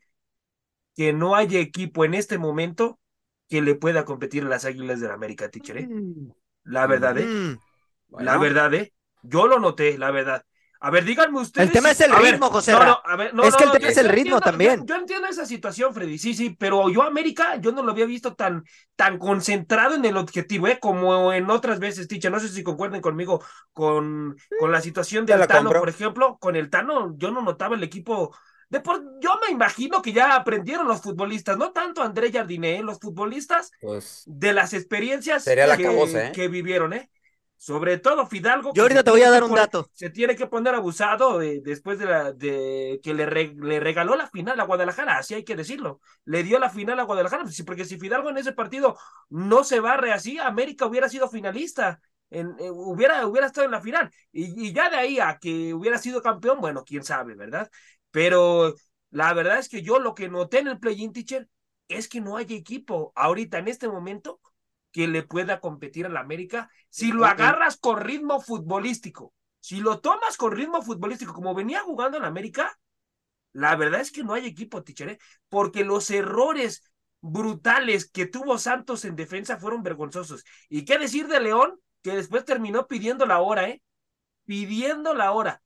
que 0.96 1.12
no 1.12 1.34
hay 1.36 1.56
equipo 1.56 2.04
en 2.04 2.14
este 2.14 2.38
momento 2.38 2.98
que 3.48 3.62
le 3.62 3.74
pueda 3.74 4.04
competir 4.04 4.44
a 4.44 4.48
las 4.48 4.64
Águilas 4.64 5.00
del 5.00 5.10
América, 5.10 5.50
teacher, 5.50 5.78
eh. 5.78 5.86
Mm, 5.88 6.30
La 6.64 6.86
verdad, 6.86 7.18
eh. 7.18 7.26
mm. 7.26 7.58
La 8.18 8.38
verdad, 8.38 8.72
¿eh? 8.74 8.92
Yo 9.22 9.46
lo 9.46 9.58
noté, 9.58 9.98
la 9.98 10.10
verdad. 10.10 10.44
A 10.82 10.90
ver, 10.90 11.04
díganme 11.04 11.38
ustedes. 11.40 11.66
El 11.68 11.72
tema 11.74 11.90
es 11.90 12.00
el 12.00 12.10
a 12.10 12.18
ver, 12.20 12.32
ritmo, 12.32 12.48
José 12.48 12.72
No, 12.72 12.82
no, 12.82 13.00
a 13.04 13.16
ver, 13.16 13.34
no, 13.34 13.42
Es 13.44 13.54
que 13.54 13.66
no, 13.66 13.72
el 13.74 13.78
tema 13.78 13.90
es 13.92 13.98
el 13.98 14.08
ritmo 14.08 14.36
entiendo- 14.38 14.40
también. 14.40 14.80
Yo, 14.80 14.86
yo 14.86 14.94
entiendo 14.96 15.28
esa 15.28 15.44
situación, 15.44 15.92
Freddy, 15.92 16.16
sí, 16.16 16.32
sí, 16.32 16.56
pero 16.58 16.88
yo 16.88 17.02
América, 17.02 17.56
yo 17.56 17.70
no 17.72 17.82
lo 17.82 17.92
había 17.92 18.06
visto 18.06 18.34
tan, 18.34 18.64
tan 18.96 19.18
concentrado 19.18 19.94
en 19.94 20.04
el 20.06 20.16
objetivo, 20.16 20.68
¿eh? 20.68 20.78
Como 20.80 21.34
en 21.34 21.50
otras 21.50 21.80
veces, 21.80 22.08
Ticha. 22.08 22.30
No 22.30 22.40
sé 22.40 22.48
si 22.48 22.62
concuerden 22.62 23.02
conmigo 23.02 23.44
con, 23.74 24.36
con 24.58 24.72
la 24.72 24.80
situación 24.80 25.26
Te 25.26 25.32
del 25.32 25.40
la 25.40 25.46
Tano, 25.48 25.64
compro. 25.64 25.80
por 25.80 25.88
ejemplo. 25.90 26.38
Con 26.40 26.56
el 26.56 26.70
Tano, 26.70 27.14
yo 27.18 27.30
no 27.30 27.42
notaba 27.42 27.76
el 27.76 27.82
equipo. 27.82 28.34
De 28.70 28.80
por, 28.80 29.02
yo 29.20 29.38
me 29.44 29.52
imagino 29.52 30.00
que 30.00 30.12
ya 30.12 30.34
aprendieron 30.34 30.86
los 30.88 31.02
futbolistas, 31.02 31.58
no 31.58 31.72
tanto 31.72 32.02
André 32.02 32.32
Jardiné, 32.32 32.76
¿eh? 32.78 32.82
los 32.82 33.00
futbolistas 33.00 33.70
Pues 33.80 34.22
de 34.26 34.52
las 34.54 34.72
experiencias 34.72 35.42
Sería 35.44 35.66
la 35.66 35.76
que, 35.76 35.82
cabosa, 35.82 36.28
¿eh? 36.28 36.32
que 36.32 36.48
vivieron, 36.48 36.92
¿eh? 36.94 37.10
Sobre 37.62 37.98
todo 37.98 38.26
Fidalgo. 38.26 38.72
Yo 38.74 38.82
ahorita 38.84 39.04
te 39.04 39.10
voy 39.10 39.20
a 39.22 39.30
dar 39.30 39.42
un 39.44 39.50
poner- 39.50 39.64
dato. 39.64 39.86
Se 39.92 40.08
tiene 40.08 40.34
que 40.34 40.46
poner 40.46 40.74
abusado 40.74 41.42
eh, 41.42 41.60
después 41.62 41.98
de, 41.98 42.06
la, 42.06 42.32
de 42.32 43.00
que 43.02 43.12
le, 43.12 43.26
re- 43.26 43.54
le 43.54 43.80
regaló 43.80 44.16
la 44.16 44.28
final 44.28 44.58
a 44.58 44.64
Guadalajara, 44.64 45.18
así 45.18 45.34
hay 45.34 45.44
que 45.44 45.56
decirlo. 45.56 46.00
Le 46.24 46.42
dio 46.42 46.58
la 46.58 46.70
final 46.70 46.98
a 46.98 47.02
Guadalajara, 47.02 47.44
porque 47.66 47.84
si 47.84 47.98
Fidalgo 47.98 48.30
en 48.30 48.38
ese 48.38 48.52
partido 48.52 48.96
no 49.28 49.62
se 49.62 49.80
barre 49.80 50.10
así, 50.12 50.38
América 50.38 50.86
hubiera 50.86 51.10
sido 51.10 51.28
finalista. 51.28 52.00
En, 52.30 52.48
eh, 52.60 52.70
hubiera, 52.70 53.26
hubiera 53.26 53.46
estado 53.48 53.66
en 53.66 53.72
la 53.72 53.82
final. 53.82 54.10
Y, 54.32 54.68
y 54.68 54.72
ya 54.72 54.88
de 54.88 54.96
ahí 54.96 55.18
a 55.20 55.36
que 55.38 55.74
hubiera 55.74 55.98
sido 55.98 56.22
campeón, 56.22 56.60
bueno, 56.62 56.82
quién 56.84 57.04
sabe, 57.04 57.34
¿verdad? 57.34 57.70
Pero 58.10 58.74
la 59.10 59.34
verdad 59.34 59.58
es 59.58 59.68
que 59.68 59.82
yo 59.82 59.98
lo 59.98 60.14
que 60.14 60.30
noté 60.30 60.60
en 60.60 60.68
el 60.68 60.78
play-in 60.78 61.12
teacher 61.12 61.46
es 61.88 62.08
que 62.08 62.20
no 62.22 62.36
hay 62.38 62.46
equipo 62.54 63.12
ahorita 63.16 63.58
en 63.58 63.68
este 63.68 63.88
momento 63.88 64.39
que 64.92 65.08
le 65.08 65.22
pueda 65.22 65.60
competir 65.60 66.06
al 66.06 66.16
América 66.16 66.70
si 66.88 67.12
lo 67.12 67.24
agarras 67.24 67.76
con 67.76 68.00
ritmo 68.00 68.40
futbolístico. 68.40 69.32
Si 69.60 69.80
lo 69.80 70.00
tomas 70.00 70.36
con 70.36 70.52
ritmo 70.52 70.82
futbolístico, 70.82 71.34
como 71.34 71.54
venía 71.54 71.80
jugando 71.80 72.16
en 72.16 72.24
América, 72.24 72.78
la 73.52 73.76
verdad 73.76 74.00
es 74.00 74.10
que 74.10 74.24
no 74.24 74.32
hay 74.32 74.46
equipo, 74.46 74.82
teacher, 74.82 75.10
¿eh? 75.10 75.18
porque 75.48 75.84
los 75.84 76.10
errores 76.10 76.82
brutales 77.20 78.10
que 78.10 78.26
tuvo 78.26 78.58
Santos 78.58 79.04
en 79.04 79.16
defensa 79.16 79.58
fueron 79.58 79.82
vergonzosos. 79.82 80.44
¿Y 80.68 80.84
qué 80.84 80.98
decir 80.98 81.28
de 81.28 81.40
León? 81.40 81.78
Que 82.02 82.16
después 82.16 82.44
terminó 82.44 82.86
pidiendo 82.86 83.26
la 83.26 83.40
hora, 83.40 83.68
¿eh? 83.68 83.82
Pidiendo 84.44 85.14
la 85.14 85.32
hora. 85.32 85.62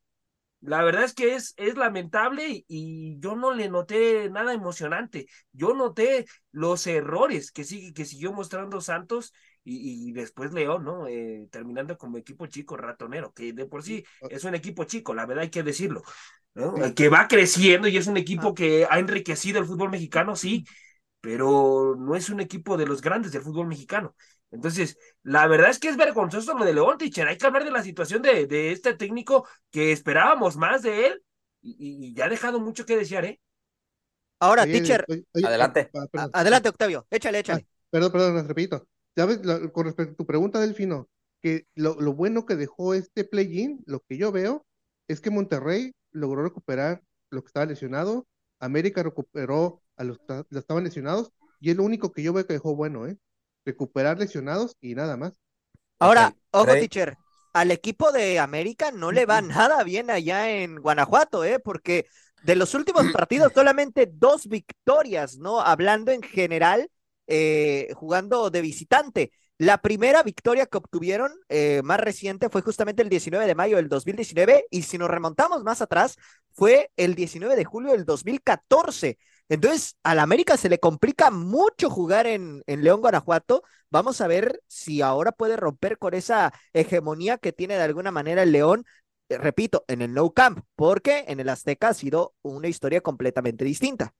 La 0.64 0.82
verdad 0.82 1.04
es 1.04 1.14
que 1.14 1.34
es, 1.34 1.54
es 1.56 1.76
lamentable 1.76 2.48
y, 2.48 2.64
y 2.68 3.18
yo 3.20 3.36
no 3.36 3.52
le 3.52 3.68
noté 3.68 4.30
nada 4.30 4.52
emocionante. 4.54 5.26
Yo 5.52 5.74
noté 5.74 6.26
los 6.52 6.86
errores 6.86 7.52
que, 7.52 7.64
sigue, 7.64 7.92
que 7.92 8.04
siguió 8.04 8.32
mostrando 8.32 8.80
Santos 8.80 9.32
y, 9.62 10.08
y 10.08 10.12
después 10.12 10.52
León, 10.52 10.84
¿no? 10.84 11.06
Eh, 11.06 11.46
terminando 11.50 11.96
como 11.98 12.18
equipo 12.18 12.46
chico, 12.46 12.76
ratonero, 12.76 13.32
que 13.32 13.52
de 13.52 13.66
por 13.66 13.82
sí 13.82 14.04
es 14.28 14.44
un 14.44 14.54
equipo 14.54 14.84
chico, 14.84 15.14
la 15.14 15.26
verdad 15.26 15.44
hay 15.44 15.50
que 15.50 15.62
decirlo. 15.62 16.02
Que 16.96 17.08
va 17.08 17.28
creciendo 17.28 17.88
y 17.88 17.96
es 17.96 18.06
un 18.06 18.16
equipo 18.16 18.54
que 18.54 18.86
ha 18.88 18.98
enriquecido 18.98 19.58
el 19.60 19.66
fútbol 19.66 19.90
mexicano, 19.90 20.36
sí, 20.36 20.64
pero 21.20 21.96
no 21.98 22.16
es 22.16 22.30
un 22.30 22.40
equipo 22.40 22.76
de 22.76 22.86
los 22.86 23.02
grandes 23.02 23.32
del 23.32 23.42
fútbol 23.42 23.68
mexicano. 23.68 24.14
Entonces, 24.54 24.96
la 25.22 25.46
verdad 25.46 25.70
es 25.70 25.78
que 25.78 25.88
es 25.88 25.96
vergonzoso 25.96 26.56
lo 26.56 26.64
de 26.64 26.74
León, 26.74 26.98
teacher. 26.98 27.28
Hay 27.28 27.36
que 27.38 27.46
hablar 27.46 27.64
de 27.64 27.70
la 27.72 27.82
situación 27.82 28.22
de, 28.22 28.46
de 28.46 28.72
este 28.72 28.94
técnico 28.94 29.46
que 29.70 29.92
esperábamos 29.92 30.56
más 30.56 30.82
de 30.82 31.06
él 31.08 31.22
y, 31.62 32.08
y 32.08 32.14
ya 32.14 32.26
ha 32.26 32.28
dejado 32.28 32.60
mucho 32.60 32.86
que 32.86 32.96
desear, 32.96 33.24
¿eh? 33.24 33.40
Ahora, 34.40 34.62
Oye, 34.64 34.72
teacher, 34.72 35.04
oye, 35.08 35.24
oye, 35.34 35.46
Adelante. 35.46 35.90
ah, 35.94 35.98
a- 36.02 36.06
perdón. 36.08 36.30
adelante, 36.34 36.68
Octavio, 36.68 37.06
échale, 37.10 37.38
échale. 37.38 37.66
Perdón, 37.90 38.12
perdón, 38.12 38.48
repito. 38.48 38.86
¿Sabes? 39.16 39.44
Lo- 39.44 39.72
con 39.72 39.86
respecto 39.86 40.12
a 40.12 40.16
tu 40.16 40.26
pregunta, 40.26 40.60
Delfino, 40.60 41.08
que 41.40 41.66
lo, 41.74 42.00
lo 42.00 42.12
bueno 42.14 42.44
que 42.46 42.56
dejó 42.56 42.94
este 42.94 43.24
play-in, 43.24 43.82
lo 43.86 44.00
que 44.00 44.16
yo 44.18 44.32
veo, 44.32 44.66
es 45.08 45.20
que 45.20 45.30
Monterrey 45.30 45.92
logró 46.10 46.42
recuperar 46.42 47.02
lo 47.30 47.42
que 47.42 47.48
estaba 47.48 47.66
lesionado, 47.66 48.26
América 48.58 49.02
recuperó 49.02 49.82
a 49.96 50.04
los 50.04 50.18
que 50.18 50.58
estaban 50.58 50.84
lesionados, 50.84 51.30
y 51.60 51.70
es 51.70 51.76
lo 51.76 51.84
único 51.84 52.12
que 52.12 52.22
yo 52.22 52.32
veo 52.32 52.46
que 52.46 52.54
dejó 52.54 52.74
bueno, 52.74 53.06
¿eh? 53.06 53.16
Recuperar 53.64 54.18
lesionados 54.18 54.76
y 54.80 54.94
nada 54.94 55.16
más. 55.16 55.34
Ahora, 55.98 56.34
ojo, 56.50 56.72
teacher, 56.72 57.16
al 57.52 57.70
equipo 57.70 58.12
de 58.12 58.38
América 58.38 58.90
no 58.90 59.12
le 59.12 59.26
va 59.26 59.40
nada 59.40 59.82
bien 59.84 60.10
allá 60.10 60.50
en 60.50 60.76
Guanajuato, 60.76 61.44
¿eh? 61.44 61.60
Porque 61.60 62.06
de 62.42 62.56
los 62.56 62.74
últimos 62.74 63.10
partidos 63.12 63.52
solamente 63.54 64.10
dos 64.12 64.48
victorias, 64.48 65.38
¿no? 65.38 65.60
Hablando 65.60 66.12
en 66.12 66.22
general, 66.22 66.90
eh, 67.26 67.88
jugando 67.94 68.50
de 68.50 68.60
visitante. 68.60 69.32
La 69.56 69.78
primera 69.78 70.22
victoria 70.22 70.66
que 70.66 70.78
obtuvieron, 70.78 71.32
eh, 71.48 71.80
más 71.84 72.00
reciente, 72.00 72.50
fue 72.50 72.60
justamente 72.60 73.02
el 73.02 73.08
19 73.08 73.46
de 73.46 73.54
mayo 73.54 73.76
del 73.76 73.88
2019, 73.88 74.66
y 74.68 74.82
si 74.82 74.98
nos 74.98 75.08
remontamos 75.08 75.62
más 75.62 75.80
atrás, 75.80 76.16
fue 76.52 76.90
el 76.96 77.14
19 77.14 77.54
de 77.54 77.64
julio 77.64 77.92
del 77.92 78.04
2014. 78.04 79.16
Entonces, 79.48 79.96
al 80.02 80.18
América 80.18 80.56
se 80.56 80.68
le 80.68 80.78
complica 80.80 81.30
mucho 81.30 81.90
jugar 81.90 82.26
en, 82.26 82.62
en 82.66 82.82
León, 82.82 83.00
Guanajuato. 83.00 83.62
Vamos 83.90 84.20
a 84.20 84.26
ver 84.26 84.60
si 84.68 85.02
ahora 85.02 85.32
puede 85.32 85.56
romper 85.56 85.98
con 85.98 86.14
esa 86.14 86.52
hegemonía 86.72 87.38
que 87.38 87.52
tiene 87.52 87.76
de 87.76 87.82
alguna 87.82 88.10
manera 88.10 88.42
el 88.42 88.52
León, 88.52 88.84
eh, 89.28 89.38
repito, 89.38 89.84
en 89.88 90.02
el 90.02 90.14
No 90.14 90.32
Camp, 90.32 90.60
porque 90.76 91.24
en 91.28 91.40
el 91.40 91.48
Azteca 91.48 91.88
ha 91.88 91.94
sido 91.94 92.34
una 92.42 92.68
historia 92.68 93.00
completamente 93.02 93.64
distinta. 93.64 94.14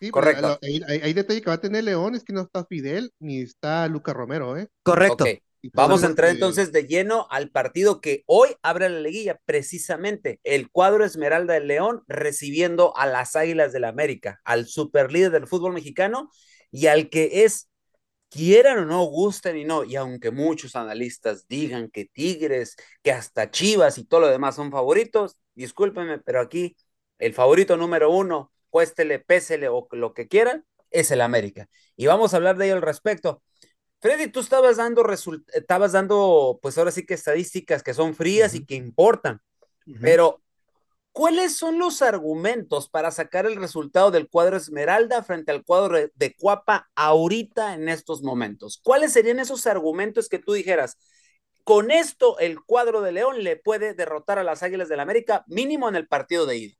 Sí, 0.00 0.12
pero 0.12 0.20
Correcto. 0.20 0.48
lo- 0.48 0.58
Hay, 0.62 0.80
hay- 0.88 1.00
hay 1.00 1.12
detalle 1.14 1.40
que 1.40 1.48
va 1.50 1.54
a 1.54 1.60
tener 1.60 1.84
León, 1.84 2.14
es 2.14 2.24
que 2.24 2.32
no 2.32 2.42
está 2.42 2.64
Fidel 2.66 3.12
ni 3.20 3.40
está 3.40 3.86
Lucas 3.88 4.14
Romero, 4.14 4.56
¿eh? 4.58 4.68
Correcto. 4.82 5.24
Vamos 5.72 6.02
a 6.02 6.06
entrar 6.06 6.30
entonces 6.30 6.72
de 6.72 6.86
lleno 6.86 7.26
al 7.30 7.50
partido 7.50 8.00
que 8.00 8.22
hoy 8.26 8.50
abre 8.62 8.88
la 8.88 9.00
liguilla, 9.00 9.40
precisamente 9.46 10.40
el 10.44 10.70
cuadro 10.70 11.04
Esmeralda 11.04 11.54
del 11.54 11.68
León 11.68 12.02
recibiendo 12.06 12.96
a 12.96 13.06
las 13.06 13.34
Águilas 13.34 13.72
del 13.72 13.84
América, 13.84 14.40
al 14.44 14.66
superlíder 14.66 15.30
del 15.30 15.46
fútbol 15.46 15.72
mexicano 15.72 16.30
y 16.70 16.88
al 16.88 17.08
que 17.08 17.44
es, 17.44 17.70
quieran 18.28 18.78
o 18.78 18.84
no, 18.84 19.04
gusten 19.04 19.56
y 19.56 19.64
no, 19.64 19.84
y 19.84 19.96
aunque 19.96 20.30
muchos 20.30 20.76
analistas 20.76 21.46
digan 21.48 21.88
que 21.88 22.04
Tigres, 22.06 22.76
que 23.02 23.12
hasta 23.12 23.50
Chivas 23.50 23.96
y 23.96 24.04
todo 24.04 24.20
lo 24.20 24.28
demás 24.28 24.56
son 24.56 24.70
favoritos, 24.70 25.38
discúlpenme, 25.54 26.18
pero 26.18 26.40
aquí 26.40 26.76
el 27.18 27.32
favorito 27.32 27.76
número 27.76 28.10
uno, 28.10 28.52
cuéstele, 28.70 29.20
pésele 29.20 29.68
o 29.68 29.86
lo 29.92 30.12
que 30.14 30.28
quieran, 30.28 30.64
es 30.90 31.10
el 31.10 31.20
América. 31.20 31.68
Y 31.96 32.06
vamos 32.06 32.34
a 32.34 32.36
hablar 32.36 32.56
de 32.56 32.66
ello 32.66 32.74
al 32.76 32.82
respecto. 32.82 33.42
Freddy, 34.04 34.26
tú 34.26 34.40
estabas 34.40 34.76
dando 34.76 35.02
estabas 35.54 35.92
dando, 35.92 36.58
pues 36.60 36.76
ahora 36.76 36.90
sí 36.90 37.06
que 37.06 37.14
estadísticas 37.14 37.82
que 37.82 37.94
son 37.94 38.14
frías 38.14 38.54
y 38.54 38.66
que 38.66 38.74
importan, 38.74 39.40
pero 40.02 40.42
¿cuáles 41.10 41.56
son 41.56 41.78
los 41.78 42.02
argumentos 42.02 42.90
para 42.90 43.10
sacar 43.10 43.46
el 43.46 43.56
resultado 43.56 44.10
del 44.10 44.28
cuadro 44.28 44.58
Esmeralda 44.58 45.22
frente 45.22 45.52
al 45.52 45.64
cuadro 45.64 45.96
de- 46.14 46.34
Cuapa 46.38 46.90
ahorita 46.94 47.72
en 47.72 47.88
estos 47.88 48.22
momentos? 48.22 48.78
¿Cuáles 48.82 49.10
serían 49.10 49.38
esos 49.38 49.66
argumentos 49.66 50.28
que 50.28 50.38
tú 50.38 50.52
dijeras? 50.52 50.98
Con 51.62 51.90
esto 51.90 52.38
el 52.40 52.62
cuadro 52.62 53.00
de 53.00 53.12
León 53.12 53.42
le 53.42 53.56
puede 53.56 53.94
derrotar 53.94 54.38
a 54.38 54.44
las 54.44 54.62
Águilas 54.62 54.90
del 54.90 55.00
América 55.00 55.44
mínimo 55.46 55.88
en 55.88 55.96
el 55.96 56.06
partido 56.08 56.44
de 56.44 56.58
ida. 56.58 56.76